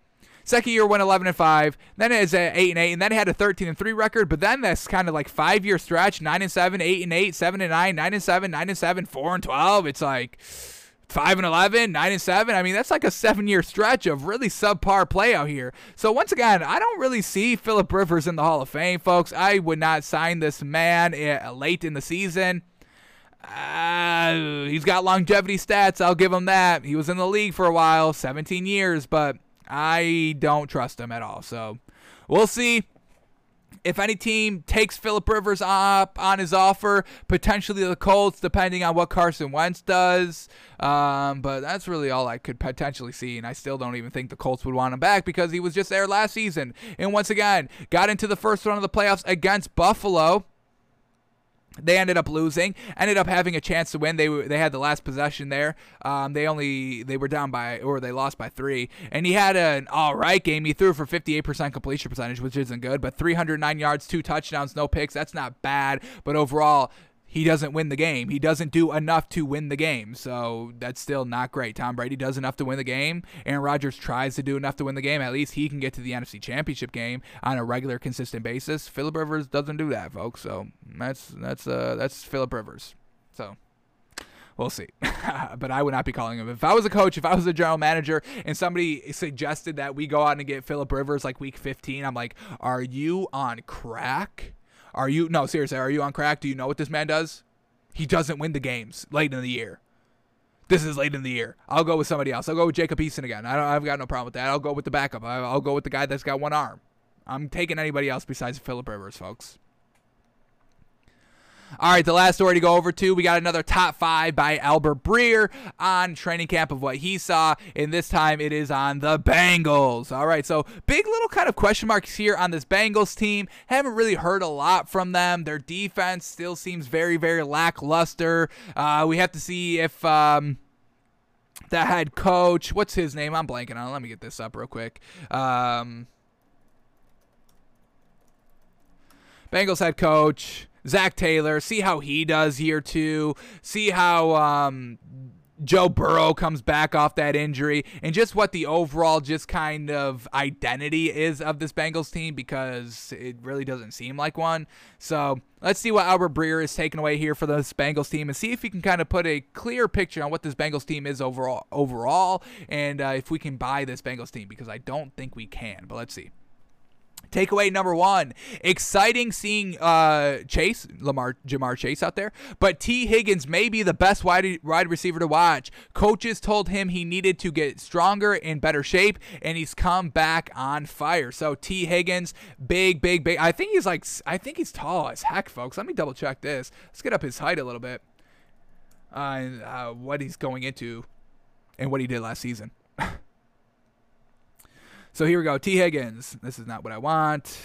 Second 0.50 0.74
year 0.74 0.88
went 0.88 1.04
11 1.04 1.28
and 1.28 1.36
5. 1.36 1.78
Then 1.96 2.12
it 2.12 2.22
was 2.22 2.34
at 2.34 2.58
8 2.58 2.72
and 2.72 2.80
8, 2.80 2.94
and 2.94 3.02
then 3.04 3.12
it 3.12 3.16
had 3.16 3.30
a 3.30 3.36
13 3.36 3.68
and 3.68 3.78
3 3.78 3.94
record. 3.94 4.28
But 4.30 4.40
then 4.40 4.62
this 4.62 4.88
kind 4.88 5.08
of 5.08 5.14
like 5.14 5.30
five 5.30 5.64
year 5.64 5.78
stretch 5.78 6.24
9 6.24 6.42
and 6.42 6.52
7, 6.52 6.82
8 6.82 7.04
and 7.04 7.14
8, 7.14 7.36
7 7.36 7.62
and 7.62 7.70
9, 7.70 7.96
9 7.96 8.14
and 8.16 8.24
7, 8.24 8.50
9 8.50 8.70
and 8.70 8.76
7, 8.76 9.06
4 9.06 9.36
and 9.36 9.44
12. 9.44 9.86
It's 9.86 10.02
like 10.02 10.42
5 10.42 11.38
and 11.38 11.46
11, 11.46 11.92
9 11.92 12.12
and 12.12 12.20
7. 12.20 12.56
I 12.56 12.64
mean, 12.64 12.74
that's 12.74 12.90
like 12.90 13.04
a 13.04 13.12
seven 13.12 13.48
year 13.48 13.62
stretch 13.62 14.08
of 14.08 14.26
really 14.26 14.48
subpar 14.48 15.08
play 15.08 15.36
out 15.36 15.50
here. 15.50 15.72
So, 15.96 16.12
once 16.12 16.32
again, 16.32 16.64
I 16.64 16.80
don't 16.80 17.00
really 17.00 17.22
see 17.22 17.56
Philip 17.56 17.94
Rivers 17.94 18.26
in 18.26 18.36
the 18.36 18.42
Hall 18.42 18.64
of 18.64 18.70
Fame, 18.70 19.00
folks. 19.00 19.32
I 19.32 19.60
would 19.60 19.78
not 19.78 20.04
sign 20.04 20.40
this 20.40 20.64
man 20.64 21.14
eh, 21.14 21.48
late 21.52 21.84
in 21.84 21.94
the 21.94 22.02
season. 22.02 22.64
Uh, 23.44 24.64
he's 24.64 24.84
got 24.84 25.04
longevity 25.04 25.58
stats. 25.58 26.02
I'll 26.02 26.16
give 26.16 26.34
him 26.34 26.46
that. 26.46 26.86
He 26.86 26.96
was 26.96 27.08
in 27.08 27.18
the 27.18 27.28
league 27.28 27.54
for 27.54 27.68
a 27.68 27.72
while, 27.72 28.14
17 28.14 28.66
years, 28.66 29.06
but 29.06 29.38
I 29.70 30.36
don't 30.40 30.68
trust 30.68 31.00
him 31.00 31.12
at 31.12 31.22
all. 31.22 31.42
So 31.42 31.78
we'll 32.28 32.48
see. 32.48 32.84
If 33.86 33.98
any 33.98 34.16
team 34.16 34.64
takes 34.68 34.98
Philip 34.98 35.30
Rivers 35.30 35.62
up 35.62 36.20
on 36.20 36.40
his 36.40 36.54
offer, 36.54 37.06
potentially 37.30 37.86
the 37.86 37.96
Colts, 37.96 38.42
depending 38.42 38.84
on 38.84 38.94
what 38.94 39.10
Carson 39.10 39.52
Wentz 39.54 39.82
does. 39.82 40.50
Um, 40.82 41.42
but 41.42 41.62
that's 41.62 41.88
really 41.88 42.12
all 42.12 42.28
I 42.28 42.40
could 42.40 42.60
potentially 42.60 43.14
see. 43.14 43.38
And 43.38 43.48
I 43.48 43.54
still 43.54 43.78
don't 43.78 43.96
even 43.96 44.12
think 44.12 44.32
the 44.32 44.36
Colts 44.36 44.66
would 44.66 44.76
want 44.76 44.94
him 44.94 45.00
back 45.00 45.24
because 45.24 45.52
he 45.52 45.62
was 45.62 45.74
just 45.74 45.90
there 45.90 46.08
last 46.08 46.34
season. 46.34 46.74
And 46.98 47.14
once 47.14 47.30
again, 47.30 47.70
got 47.90 48.10
into 48.10 48.28
the 48.28 48.36
first 48.36 48.66
round 48.66 48.78
of 48.78 48.82
the 48.82 48.90
playoffs 48.90 49.24
against 49.26 49.74
Buffalo. 49.76 50.46
They 51.84 51.98
ended 51.98 52.18
up 52.18 52.30
losing. 52.30 52.76
Ended 52.98 53.18
up 53.18 53.28
having 53.28 53.56
a 53.56 53.62
chance 53.62 53.92
to 53.92 54.00
win. 54.00 54.16
They 54.16 54.28
they 54.28 54.58
had 54.58 54.72
the 54.72 54.80
last 54.80 55.04
possession 55.04 55.50
there. 55.50 55.76
Um, 56.04 56.34
they 56.34 56.48
only 56.48 57.04
they 57.04 57.18
were 57.18 57.28
down 57.28 57.52
by 57.52 57.80
or 57.80 58.00
they 58.00 58.12
lost 58.12 58.38
by 58.38 58.50
three. 58.50 58.90
And 59.12 59.26
he 59.26 59.34
had 59.34 59.56
an 59.56 59.88
all 59.90 60.16
right 60.16 60.44
game. 60.44 60.66
He 60.66 60.74
threw 60.74 60.94
for 60.94 61.06
58% 61.06 61.74
completion 61.74 62.10
percentage, 62.10 62.42
which 62.42 62.58
isn't 62.58 62.80
good, 62.82 63.02
but 63.02 63.16
309 63.16 63.80
yards, 63.80 64.08
two 64.08 64.22
touchdowns, 64.22 64.76
no 64.76 64.88
picks. 64.88 65.14
That's 65.14 65.34
not 65.34 65.62
bad. 65.62 66.02
But 66.24 66.36
overall, 66.36 66.92
he 67.30 67.44
doesn't 67.44 67.74
win 67.74 67.90
the 67.90 67.96
game. 67.96 68.30
He 68.30 68.40
doesn't 68.40 68.72
do 68.72 68.92
enough 68.92 69.30
to 69.30 69.46
win 69.46 69.70
the 69.70 69.76
game. 69.76 70.16
So 70.16 70.74
that's 70.80 71.00
still 71.00 71.26
not 71.26 71.52
great. 71.52 71.76
Tom 71.76 71.96
Brady 71.96 72.16
does 72.16 72.40
enough 72.40 72.56
to 72.58 72.66
win 72.66 72.78
the 72.78 72.84
game. 72.84 73.22
Aaron 73.46 73.62
Rodgers 73.62 73.96
tries 73.96 74.36
to 74.36 74.44
do 74.44 74.58
enough 74.58 74.76
to 74.78 74.86
win 74.86 74.96
the 74.96 75.02
game. 75.02 75.22
At 75.22 75.32
least 75.32 75.54
he 75.54 75.70
can 75.70 75.80
get 75.80 75.94
to 75.94 76.02
the 76.02 76.12
NFC 76.12 76.42
Championship 76.42 76.92
game 76.92 77.22
on 77.44 77.60
a 77.60 77.64
regular, 77.64 78.00
consistent 78.00 78.44
basis. 78.44 78.88
Philip 78.88 79.16
Rivers 79.16 79.46
doesn't 79.46 79.78
do 79.78 79.90
that, 79.90 80.12
folks. 80.12 80.42
So 80.42 80.70
that's 80.84 81.28
that's 81.28 81.68
uh 81.68 81.96
that's 81.96 82.24
Philip 82.24 82.52
Rivers. 82.52 82.96
So 83.32 83.58
we'll 84.58 84.72
see. 84.72 84.88
but 85.00 85.70
I 85.70 85.84
would 85.84 85.94
not 85.94 86.06
be 86.06 86.12
calling 86.12 86.40
him. 86.40 86.50
If 86.50 86.64
I 86.64 86.74
was 86.74 86.84
a 86.84 86.90
coach, 86.90 87.16
if 87.16 87.26
I 87.26 87.36
was 87.36 87.46
a 87.46 87.54
general 87.54 87.78
manager, 87.78 88.24
and 88.44 88.58
somebody 88.58 89.12
suggested 89.12 89.76
that 89.76 89.96
we 89.96 90.08
go 90.08 90.24
out 90.24 90.40
and 90.40 90.48
get 90.48 90.64
Philip 90.64 90.92
Rivers 90.92 91.24
like 91.24 91.40
week 91.40 91.58
15, 91.58 92.04
I'm 92.04 92.16
like, 92.16 92.34
are 92.60 92.82
you 92.82 93.28
on 93.32 93.60
crack? 93.68 94.54
Are 95.00 95.08
you 95.08 95.30
no 95.30 95.46
seriously? 95.46 95.78
Are 95.78 95.90
you 95.90 96.04
on 96.04 96.12
crack? 96.12 96.42
Do 96.42 96.50
you 96.50 96.56
know 96.56 96.68
what 96.68 96.76
this 96.76 96.90
man 96.90 97.08
does? 97.08 97.44
He 97.94 98.06
doesn't 98.06 98.38
win 98.38 98.52
the 98.52 98.60
games 98.60 99.08
late 99.12 99.34
in 99.34 99.42
the 99.42 99.48
year. 99.50 99.80
This 100.68 100.84
is 100.84 100.98
late 100.98 101.16
in 101.16 101.24
the 101.24 101.30
year. 101.30 101.56
I'll 101.70 101.86
go 101.86 101.96
with 101.96 102.06
somebody 102.06 102.34
else. 102.34 102.50
I'll 102.50 102.56
go 102.56 102.66
with 102.66 102.76
Jacob 102.76 103.00
Eason 103.00 103.24
again. 103.24 103.46
I 103.46 103.56
don't. 103.56 103.64
I've 103.64 103.86
got 103.86 103.98
no 103.98 104.06
problem 104.06 104.26
with 104.26 104.34
that. 104.34 104.50
I'll 104.50 104.60
go 104.60 104.74
with 104.74 104.84
the 104.84 104.92
backup. 104.92 105.24
I'll 105.24 105.62
go 105.62 105.74
with 105.74 105.86
the 105.86 105.90
guy 105.90 106.06
that's 106.06 106.22
got 106.22 106.42
one 106.42 106.52
arm. 106.52 106.82
I'm 107.26 107.48
taking 107.48 107.80
anybody 107.80 108.10
else 108.10 108.26
besides 108.26 108.60
Philip 108.60 108.90
Rivers, 108.90 109.16
folks. 109.16 109.58
All 111.78 111.92
right, 111.92 112.04
the 112.04 112.14
last 112.14 112.36
story 112.36 112.56
to 112.56 112.60
go 112.60 112.76
over 112.76 112.92
to, 112.92 113.14
we 113.14 113.22
got 113.22 113.38
another 113.38 113.62
top 113.62 113.96
five 113.96 114.36
by 114.36 114.58
Albert 114.58 115.04
Breer 115.04 115.50
on 115.80 116.16
training 116.16 116.48
camp 116.48 116.72
of 116.72 116.82
what 116.82 116.98
he 116.98 117.18
saw, 117.18 117.56
and 117.76 117.94
this 117.94 118.10
time 118.10 118.42
it 118.42 118.52
is 118.52 118.72
on 118.72 119.00
the 119.00 119.20
Bengals. 119.20 120.12
All 120.12 120.26
right, 120.26 120.46
so 120.46 120.66
big 120.88 121.06
little 121.06 121.28
kind 121.28 121.48
of 121.48 121.56
question 121.56 121.88
marks 121.88 122.16
here 122.16 122.36
on 122.36 122.52
this 122.52 122.66
Bengals 122.66 123.16
team. 123.16 123.48
Haven't 123.68 123.94
really 123.94 124.16
heard 124.16 124.42
a 124.42 124.48
lot 124.48 124.90
from 124.90 125.12
them. 125.12 125.44
Their 125.44 125.60
defense 125.60 126.26
still 126.26 126.56
seems 126.56 126.88
very, 126.88 127.18
very 127.18 127.44
lackluster. 127.44 128.50
Uh, 128.76 129.06
we 129.08 129.18
have 129.18 129.32
to 129.34 129.40
see 129.40 129.80
if. 129.80 130.04
Um, 130.04 130.58
the 131.70 131.86
head 131.86 132.16
coach, 132.16 132.74
what's 132.74 132.96
his 132.96 133.14
name? 133.14 133.36
I'm 133.36 133.46
blanking 133.46 133.76
on. 133.76 133.90
It. 133.90 133.92
Let 133.92 134.02
me 134.02 134.08
get 134.08 134.22
this 134.22 134.40
up 134.40 134.56
real 134.56 134.66
quick. 134.66 135.02
Um, 135.30 136.08
Bengals 139.52 139.80
head 139.80 139.96
coach. 139.96 140.69
Zac 140.88 141.16
Taylor, 141.16 141.60
see 141.60 141.82
how 141.82 142.00
he 142.00 142.26
does 142.26 142.58
here 142.58 142.82
too. 142.82 143.36
See 143.62 143.90
how 143.90 144.36
um, 144.36 144.98
Joe 145.64 145.90
Burrow 145.90 146.34
comes 146.34 146.62
back 146.62 146.96
off 146.96 147.16
that 147.16 147.36
injury, 147.36 147.84
and 148.02 148.14
just 148.14 148.34
what 148.34 148.52
the 148.52 148.66
overall 148.66 149.20
just 149.20 149.48
kind 149.48 149.92
of 149.92 150.28
identity 150.34 151.12
is 151.12 151.42
of 151.42 151.60
this 151.60 151.74
Bengals 151.74 152.12
team 152.12 152.34
because 152.34 153.14
it 153.18 153.36
really 153.42 153.66
doesn't 153.66 153.92
seem 153.92 154.16
like 154.16 154.38
one. 154.38 154.68
So 155.00 155.40
let's 155.62 155.80
see 155.80 155.92
what 155.92 156.06
Albert 156.06 156.34
Breer 156.34 156.64
is 156.64 156.74
taking 156.74 157.00
away 157.00 157.18
here 157.18 157.36
for 157.36 157.46
this 157.46 157.74
Bengals 157.74 158.10
team, 158.10 158.30
and 158.30 158.38
see 158.38 158.52
if 158.52 158.62
he 158.62 158.70
can 158.70 158.82
kind 158.82 159.02
of 159.02 159.10
put 159.10 159.28
a 159.28 159.42
clear 159.42 159.88
picture 159.88 160.24
on 160.24 160.32
what 160.32 160.44
this 160.44 160.56
Bengals 160.56 160.86
team 160.86 161.06
is 161.06 161.20
overall. 161.20 161.68
Overall, 161.72 162.42
and 162.70 163.02
uh, 163.02 163.14
if 163.16 163.30
we 163.30 163.38
can 163.38 163.58
buy 163.58 163.84
this 163.84 164.02
Bengals 164.02 164.32
team 164.32 164.48
because 164.48 164.70
I 164.70 164.78
don't 164.78 165.14
think 165.18 165.36
we 165.36 165.46
can. 165.46 165.86
But 165.88 165.96
let's 165.96 166.14
see. 166.14 166.32
Takeaway 167.32 167.72
number 167.72 167.96
one: 167.96 168.34
exciting 168.62 169.32
seeing 169.32 169.78
uh, 169.80 170.40
Chase 170.48 170.88
Lamar 171.00 171.36
Ja'Marr 171.48 171.78
Chase 171.78 172.02
out 172.04 172.16
there, 172.16 172.32
but 172.60 172.80
Tee 172.80 173.06
Higgins 173.06 173.48
may 173.48 173.70
be 173.70 173.84
the 173.84 173.94
best 173.94 174.24
wide 174.24 174.60
wide 174.64 174.90
receiver 174.90 175.20
to 175.20 175.28
watch. 175.28 175.72
Coaches 175.94 176.40
told 176.40 176.70
him 176.70 176.90
he 176.90 177.06
needed 177.06 177.40
to 177.40 177.52
get 177.52 177.80
stronger 177.80 178.34
in 178.34 178.60
better 178.60 178.84
shape, 178.84 179.20
and 179.42 179.58
he's 179.58 179.74
come 179.74 180.10
back 180.10 180.50
on 180.56 180.86
fire. 180.86 181.32
So 181.32 181.56
Tee 181.56 181.86
Higgins, 181.86 182.34
big, 182.66 183.02
big, 183.02 183.24
big. 183.24 183.38
I 183.38 183.52
think 183.52 183.74
he's 183.74 183.86
like 183.86 184.06
I 184.26 184.38
think 184.38 184.58
he's 184.58 184.72
tall 184.72 185.10
as 185.10 185.24
heck, 185.24 185.50
folks. 185.50 185.78
Let 185.78 185.86
me 185.86 185.94
double 185.94 186.14
check 186.14 186.42
this. 186.42 186.72
Let's 186.88 187.02
get 187.02 187.14
up 187.14 187.22
his 187.22 187.40
height 187.40 187.60
a 187.60 187.64
little 187.64 187.80
bit. 187.80 188.02
Uh, 189.14 189.48
uh, 189.66 189.92
what 189.92 190.22
he's 190.22 190.36
going 190.36 190.64
into, 190.64 191.04
and 191.78 191.92
what 191.92 192.02
he 192.02 192.08
did 192.08 192.22
last 192.22 192.42
season. 192.42 192.72
So 195.14 195.26
here 195.26 195.40
we 195.40 195.44
go. 195.44 195.58
Tee 195.58 195.78
Higgins. 195.78 196.38
This 196.42 196.60
is 196.60 196.68
not 196.68 196.84
what 196.84 196.94
I 196.94 196.98
want. 196.98 197.58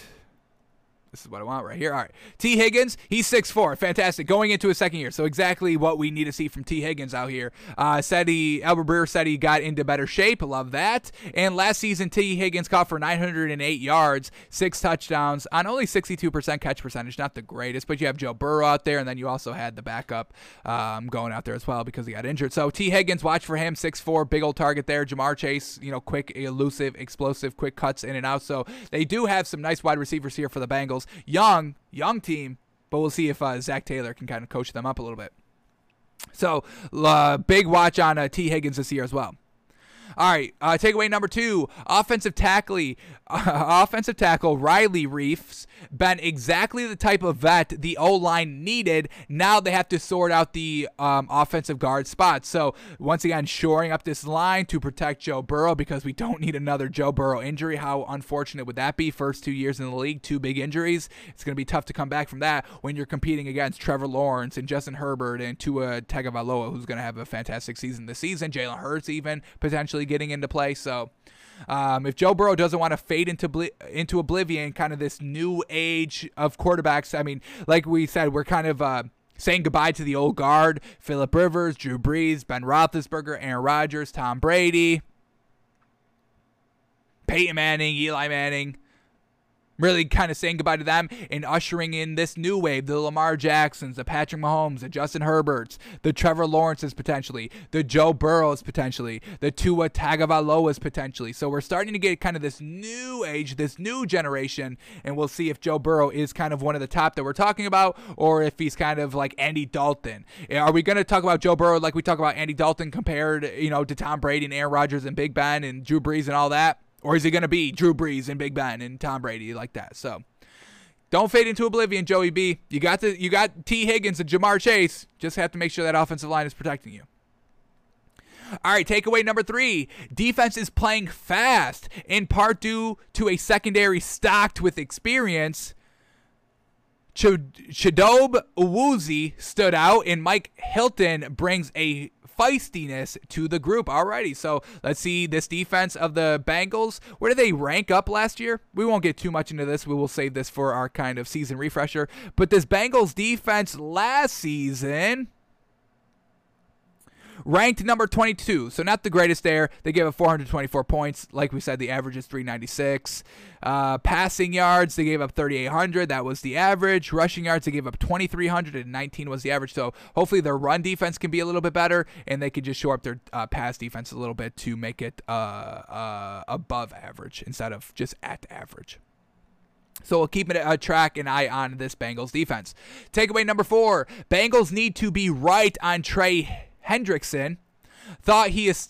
This 1.15 1.21
is 1.21 1.31
what 1.31 1.39
I 1.39 1.45
want 1.45 1.65
right 1.65 1.77
here. 1.77 1.93
All 1.93 1.99
right. 1.99 2.11
Tee 2.37 2.57
Higgins, 2.57 2.97
he's 3.07 3.25
6'4. 3.31 3.77
Fantastic. 3.77 4.27
Going 4.27 4.51
into 4.51 4.67
his 4.67 4.77
second 4.77 4.99
year. 4.99 5.11
So 5.11 5.23
exactly 5.23 5.77
what 5.77 5.97
we 5.97 6.11
need 6.11 6.25
to 6.25 6.33
see 6.33 6.49
from 6.49 6.65
Tee 6.65 6.81
Higgins 6.81 7.13
out 7.13 7.29
here. 7.29 7.53
Uh, 7.77 8.01
said 8.01 8.27
he, 8.27 8.61
Albert 8.61 8.87
Breer 8.87 9.07
said 9.07 9.25
he 9.25 9.37
got 9.37 9.61
into 9.61 9.85
better 9.85 10.07
shape. 10.07 10.41
Love 10.41 10.71
that. 10.71 11.11
And 11.33 11.55
last 11.55 11.77
season, 11.79 12.09
Tee 12.09 12.35
Higgins 12.35 12.67
caught 12.67 12.89
for 12.89 12.99
908 12.99 13.79
yards, 13.79 14.29
six 14.49 14.81
touchdowns 14.81 15.47
on 15.53 15.67
only 15.67 15.85
62% 15.85 16.59
catch 16.59 16.81
percentage. 16.81 17.17
Not 17.17 17.33
the 17.33 17.41
greatest, 17.41 17.87
but 17.87 18.01
you 18.01 18.07
have 18.07 18.17
Joe 18.17 18.33
Burrow 18.33 18.65
out 18.65 18.83
there, 18.83 18.99
and 18.99 19.07
then 19.07 19.17
you 19.17 19.29
also 19.29 19.53
had 19.53 19.77
the 19.77 19.81
backup 19.81 20.33
um, 20.65 21.07
going 21.07 21.31
out 21.31 21.45
there 21.45 21.55
as 21.55 21.65
well 21.65 21.85
because 21.85 22.05
he 22.05 22.11
got 22.11 22.25
injured. 22.25 22.51
So 22.51 22.69
Tee 22.69 22.89
Higgins, 22.89 23.23
watch 23.23 23.45
for 23.45 23.55
him. 23.55 23.75
6'4, 23.75 24.29
big 24.29 24.43
old 24.43 24.57
target 24.57 24.85
there. 24.85 25.05
Ja'Marr 25.05 25.37
Chase, 25.37 25.79
you 25.81 25.91
know, 25.91 26.01
quick, 26.01 26.33
elusive, 26.35 26.93
explosive, 26.97 27.55
quick 27.55 27.77
cuts 27.77 28.03
in 28.03 28.17
and 28.17 28.25
out. 28.25 28.41
So 28.41 28.65
they 28.91 29.05
do 29.05 29.27
have 29.27 29.47
some 29.47 29.61
nice 29.61 29.81
wide 29.81 29.97
receivers 29.97 30.35
here 30.35 30.49
for 30.49 30.59
the 30.59 30.67
Bengals. 30.67 31.04
Young, 31.25 31.75
young 31.91 32.21
team, 32.21 32.57
but 32.89 32.99
we'll 32.99 33.09
see 33.09 33.29
if 33.29 33.41
uh, 33.41 33.59
Zac 33.61 33.85
Taylor 33.85 34.13
can 34.13 34.27
kind 34.27 34.43
of 34.43 34.49
coach 34.49 34.73
them 34.73 34.85
up 34.85 34.99
a 34.99 35.01
little 35.01 35.17
bit. 35.17 35.33
So, 36.31 36.63
uh, 36.93 37.37
big 37.37 37.67
watch 37.67 37.99
on 37.99 38.17
uh, 38.17 38.27
Tee 38.27 38.49
Higgins 38.49 38.77
this 38.77 38.91
year 38.91 39.03
as 39.03 39.13
well. 39.13 39.35
All 40.17 40.31
right, 40.31 40.53
uh, 40.61 40.77
takeaway 40.79 41.09
number 41.09 41.27
two: 41.27 41.69
offensive 41.85 42.35
tackle, 42.35 42.93
uh, 43.27 43.81
offensive 43.83 44.17
tackle 44.17 44.57
Riley 44.57 45.05
Reiff's 45.05 45.67
been 45.91 46.19
exactly 46.19 46.85
the 46.85 46.95
type 46.95 47.23
of 47.23 47.37
vet 47.37 47.69
the 47.69 47.97
O 47.97 48.15
line 48.15 48.63
needed. 48.63 49.09
Now 49.29 49.59
they 49.59 49.71
have 49.71 49.89
to 49.89 49.99
sort 49.99 50.31
out 50.31 50.53
the 50.53 50.89
um, 50.99 51.27
offensive 51.29 51.79
guard 51.79 52.07
spots. 52.07 52.47
So 52.49 52.75
once 52.99 53.25
again, 53.25 53.45
shoring 53.45 53.91
up 53.91 54.03
this 54.03 54.25
line 54.25 54.65
to 54.67 54.79
protect 54.79 55.21
Joe 55.21 55.41
Burrow 55.41 55.75
because 55.75 56.05
we 56.05 56.13
don't 56.13 56.41
need 56.41 56.55
another 56.55 56.89
Joe 56.89 57.11
Burrow 57.11 57.41
injury. 57.41 57.77
How 57.77 58.05
unfortunate 58.05 58.65
would 58.65 58.75
that 58.75 58.97
be? 58.97 59.11
First 59.11 59.43
two 59.43 59.51
years 59.51 59.79
in 59.79 59.89
the 59.89 59.95
league, 59.95 60.21
two 60.21 60.39
big 60.39 60.57
injuries. 60.57 61.09
It's 61.27 61.43
going 61.43 61.53
to 61.53 61.55
be 61.55 61.65
tough 61.65 61.85
to 61.85 61.93
come 61.93 62.09
back 62.09 62.29
from 62.29 62.39
that 62.39 62.65
when 62.81 62.95
you're 62.95 63.05
competing 63.05 63.47
against 63.47 63.79
Trevor 63.79 64.07
Lawrence 64.07 64.57
and 64.57 64.67
Justin 64.67 64.95
Herbert 64.95 65.41
and 65.41 65.57
Tua 65.57 66.01
Tagovailoa, 66.01 66.71
who's 66.71 66.85
going 66.85 66.97
to 66.97 67.03
have 67.03 67.17
a 67.17 67.25
fantastic 67.25 67.77
season 67.77 68.05
this 68.05 68.19
season. 68.19 68.51
Jalen 68.51 68.79
Hurts 68.79 69.09
even 69.09 69.41
potentially 69.59 69.94
getting 70.03 70.31
into 70.31 70.49
play. 70.49 70.73
So 70.73 71.11
um, 71.69 72.05
if 72.05 72.15
Joe 72.15 72.33
Burrow 72.33 72.55
doesn't 72.55 72.79
want 72.79 72.91
to 72.91 72.97
fade 72.97 73.29
into 73.29 73.69
into 73.89 74.19
oblivion, 74.19 74.73
kind 74.73 74.91
of 74.91 74.99
this 74.99 75.21
new 75.21 75.63
age 75.69 76.29
of 76.35 76.57
quarterbacks, 76.57 77.17
I 77.17 77.23
mean, 77.23 77.41
like 77.67 77.85
we 77.85 78.05
said, 78.05 78.33
we're 78.33 78.43
kind 78.43 78.67
of. 78.67 78.81
Uh, 78.81 79.03
saying 79.37 79.63
goodbye 79.63 79.91
to 79.91 80.01
the 80.01 80.15
old 80.15 80.37
guard 80.37 80.79
Philip 80.97 81.35
Rivers, 81.35 81.75
Drew 81.75 81.99
Brees, 81.99 82.47
Ben 82.47 82.61
Roethlisberger, 82.61 83.37
Aaron 83.41 83.65
Rodgers, 83.65 84.09
Tom 84.09 84.39
Brady, 84.39 85.01
Peyton 87.27 87.55
Manning, 87.55 87.97
Eli 87.97 88.29
Manning 88.29 88.77
really 89.77 90.05
kind 90.05 90.31
of 90.31 90.37
saying 90.37 90.57
goodbye 90.57 90.77
to 90.77 90.83
them 90.83 91.09
and 91.29 91.45
ushering 91.45 91.93
in 91.93 92.15
this 92.15 92.37
new 92.37 92.57
wave 92.57 92.85
the 92.85 92.99
Lamar 92.99 93.37
Jacksons, 93.37 93.95
the 93.95 94.05
Patrick 94.05 94.41
Mahomes, 94.41 94.79
the 94.79 94.89
Justin 94.89 95.21
Herberts, 95.21 95.77
the 96.01 96.13
Trevor 96.13 96.47
Lawrences 96.47 96.93
potentially, 96.93 97.51
the 97.71 97.83
Joe 97.83 98.13
Burrows 98.13 98.61
potentially, 98.61 99.21
the 99.39 99.51
Tua 99.51 99.89
Tagovailoas 99.89 100.79
potentially. 100.79 101.33
So 101.33 101.49
we're 101.49 101.61
starting 101.61 101.93
to 101.93 101.99
get 101.99 102.21
kind 102.21 102.35
of 102.35 102.41
this 102.41 102.61
new 102.61 103.23
age, 103.25 103.55
this 103.55 103.77
new 103.79 104.05
generation, 104.05 104.77
and 105.03 105.17
we'll 105.17 105.27
see 105.27 105.49
if 105.49 105.59
Joe 105.59 105.79
Burrow 105.79 106.09
is 106.09 106.33
kind 106.33 106.53
of 106.53 106.61
one 106.61 106.75
of 106.75 106.81
the 106.81 106.87
top 106.87 107.15
that 107.15 107.23
we're 107.23 107.33
talking 107.33 107.65
about 107.65 107.97
or 108.17 108.41
if 108.41 108.57
he's 108.57 108.75
kind 108.75 108.99
of 108.99 109.13
like 109.13 109.35
Andy 109.37 109.65
Dalton. 109.65 110.25
Eh, 110.49 110.57
are 110.57 110.71
we 110.71 110.81
going 110.81 110.97
to 110.97 111.03
talk 111.03 111.23
about 111.23 111.41
Joe 111.41 111.55
Burrow 111.55 111.79
like 111.79 111.95
we 111.95 112.01
talk 112.01 112.19
about 112.19 112.35
Andy 112.35 112.53
Dalton 112.53 112.91
compared, 112.91 113.51
you 113.57 113.69
know, 113.69 113.83
to 113.83 113.95
Tom 113.95 114.19
Brady 114.19 114.45
and 114.45 114.53
Aaron 114.53 114.71
Rodgers 114.71 115.05
and 115.05 115.15
Big 115.15 115.33
Ben 115.33 115.63
and 115.63 115.83
Drew 115.83 115.99
Brees 115.99 116.27
and 116.27 116.35
all 116.35 116.49
that? 116.49 116.79
Or 117.05 117.15
is 117.15 117.21
he 117.21 117.29
going 117.29 117.43
to 117.43 117.47
be 117.47 117.71
Drew 117.71 117.93
Brees 117.93 118.29
and 118.29 118.39
Big 118.39 118.55
Ben 118.55 118.81
and 118.81 118.99
Tom 118.99 119.21
Brady 119.21 119.53
like 119.53 119.73
that? 119.73 119.95
So 119.95 120.23
don't 121.11 121.31
fade 121.31 121.45
into 121.45 121.67
oblivion, 121.67 122.03
Joey 122.03 122.31
B. 122.31 122.61
You 122.67 122.79
got 122.79 123.01
the 123.01 123.21
you 123.21 123.29
got 123.29 123.63
Tee 123.67 123.85
Higgins 123.85 124.19
and 124.19 124.27
Ja'Marr 124.27 124.59
Chase. 124.59 125.05
Just 125.19 125.35
have 125.35 125.51
to 125.51 125.59
make 125.59 125.71
sure 125.71 125.85
that 125.85 125.93
offensive 125.93 126.31
line 126.31 126.47
is 126.47 126.55
protecting 126.55 126.93
you. 126.93 127.03
All 128.63 128.71
right, 128.71 128.87
takeaway 128.87 129.23
number 129.23 129.43
three. 129.43 129.87
Defense 130.11 130.57
is 130.57 130.71
playing 130.71 131.05
fast, 131.05 131.89
in 132.07 132.25
part 132.25 132.59
due 132.59 132.97
to 133.13 133.29
a 133.29 133.37
secondary 133.37 133.99
stocked 133.99 134.59
with 134.59 134.79
experience. 134.79 135.75
Chidobe 137.13 138.41
Awuzie 138.57 139.33
stood 139.39 139.75
out, 139.75 140.07
and 140.07 140.23
Mike 140.23 140.51
Hilton 140.55 141.33
brings 141.35 141.71
a 141.75 142.09
feistiness 142.37 143.17
to 143.29 143.47
the 143.47 143.59
group. 143.59 143.87
Alrighty, 143.87 144.35
so 144.35 144.61
let's 144.83 144.99
see 144.99 145.25
this 145.25 145.47
defense 145.47 145.95
of 145.95 146.13
the 146.13 146.43
Bengals. 146.45 146.99
Where 147.19 147.29
did 147.29 147.37
they 147.37 147.51
rank 147.51 147.91
up 147.91 148.09
last 148.09 148.39
year? 148.39 148.61
We 148.73 148.85
won't 148.85 149.03
get 149.03 149.17
too 149.17 149.31
much 149.31 149.51
into 149.51 149.65
this. 149.65 149.87
We 149.87 149.95
will 149.95 150.07
save 150.07 150.33
this 150.33 150.49
for 150.49 150.73
our 150.73 150.89
kind 150.89 151.17
of 151.17 151.27
season 151.27 151.57
refresher. 151.57 152.07
But 152.35 152.49
this 152.49 152.65
Bengals 152.65 153.13
defense 153.13 153.77
last 153.77 154.35
season 154.35 155.29
ranked 157.45 157.83
number 157.83 158.07
22. 158.07 158.71
So 158.71 158.83
not 158.83 159.03
the 159.03 159.09
greatest 159.09 159.43
there. 159.43 159.69
They 159.83 159.91
gave 159.91 160.05
up 160.05 160.15
424 160.15 160.83
points. 160.83 161.27
Like 161.31 161.53
we 161.53 161.61
said, 161.61 161.79
the 161.79 161.91
average 161.91 162.17
is 162.17 162.25
396. 162.25 163.23
Uh, 163.63 163.97
passing 163.99 164.53
yards, 164.53 164.95
they 164.95 165.05
gave 165.05 165.21
up 165.21 165.31
3,800. 165.31 166.09
That 166.09 166.25
was 166.25 166.41
the 166.41 166.57
average. 166.57 167.13
Rushing 167.13 167.45
yards, 167.45 167.65
they 167.65 167.71
gave 167.71 167.87
up 167.87 167.99
2,319 167.99 169.29
was 169.29 169.43
the 169.43 169.51
average. 169.51 169.73
So 169.73 169.93
hopefully 170.15 170.41
their 170.41 170.57
run 170.57 170.81
defense 170.81 171.17
can 171.17 171.31
be 171.31 171.39
a 171.39 171.45
little 171.45 171.61
bit 171.61 171.73
better, 171.73 172.05
and 172.27 172.41
they 172.41 172.49
can 172.49 172.63
just 172.63 172.79
shore 172.79 172.95
up 172.95 173.03
their 173.03 173.19
uh, 173.31 173.47
pass 173.47 173.77
defense 173.77 174.11
a 174.11 174.17
little 174.17 174.35
bit 174.35 174.57
to 174.57 174.75
make 174.75 175.01
it 175.01 175.21
uh, 175.27 175.31
uh 175.31 176.43
above 176.47 176.93
average 176.93 177.43
instead 177.43 177.71
of 177.71 177.93
just 177.95 178.15
at 178.21 178.45
average. 178.49 178.99
So 180.03 180.19
we'll 180.19 180.27
keep 180.27 180.51
a 180.51 180.77
track 180.77 181.17
and 181.17 181.27
eye 181.27 181.47
on 181.47 181.77
this 181.77 181.95
Bengals 181.95 182.31
defense. 182.31 182.75
Takeaway 183.13 183.45
number 183.45 183.63
four: 183.63 184.07
Bengals 184.29 184.71
need 184.71 184.95
to 184.97 185.09
be 185.09 185.29
right 185.29 185.75
on 185.81 186.01
Trey 186.01 186.67
Hendrickson. 186.87 187.57
Thought 188.21 188.49
he 188.49 188.67
is 188.67 188.89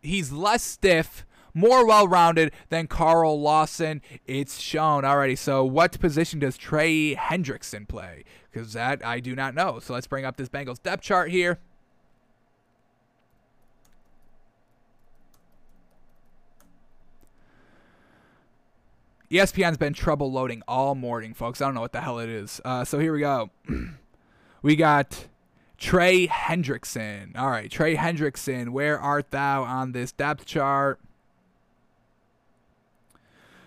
he's 0.00 0.32
less 0.32 0.62
stiff 0.62 1.24
more 1.54 1.86
well 1.86 2.06
rounded 2.06 2.52
than 2.68 2.86
Carl 2.86 3.40
Lawson. 3.40 4.00
It's 4.26 4.58
shown 4.58 5.04
already. 5.04 5.36
So, 5.36 5.64
what 5.64 5.98
position 6.00 6.38
does 6.38 6.56
Trey 6.56 7.14
Hendrickson 7.14 7.88
play? 7.88 8.24
Because 8.50 8.72
that 8.72 9.04
I 9.04 9.20
do 9.20 9.34
not 9.34 9.54
know. 9.54 9.78
So, 9.80 9.92
let's 9.92 10.06
bring 10.06 10.24
up 10.24 10.36
this 10.36 10.48
Bengals 10.48 10.82
depth 10.82 11.02
chart 11.02 11.30
here. 11.30 11.58
ESPN's 19.30 19.76
been 19.76 19.92
trouble 19.92 20.32
loading 20.32 20.62
all 20.66 20.94
morning, 20.94 21.34
folks. 21.34 21.60
I 21.60 21.66
don't 21.66 21.74
know 21.74 21.82
what 21.82 21.92
the 21.92 22.00
hell 22.00 22.18
it 22.18 22.30
is. 22.30 22.62
Uh, 22.64 22.82
so 22.84 22.98
here 22.98 23.12
we 23.12 23.20
go. 23.20 23.50
we 24.62 24.74
got 24.74 25.26
Trey 25.78 26.26
Hendrickson. 26.26 27.38
All 27.38 27.50
right, 27.50 27.70
Trey 27.70 27.96
Hendrickson, 27.96 28.70
where 28.70 28.98
art 28.98 29.30
thou 29.30 29.62
on 29.62 29.92
this 29.92 30.10
depth 30.12 30.44
chart? 30.44 30.98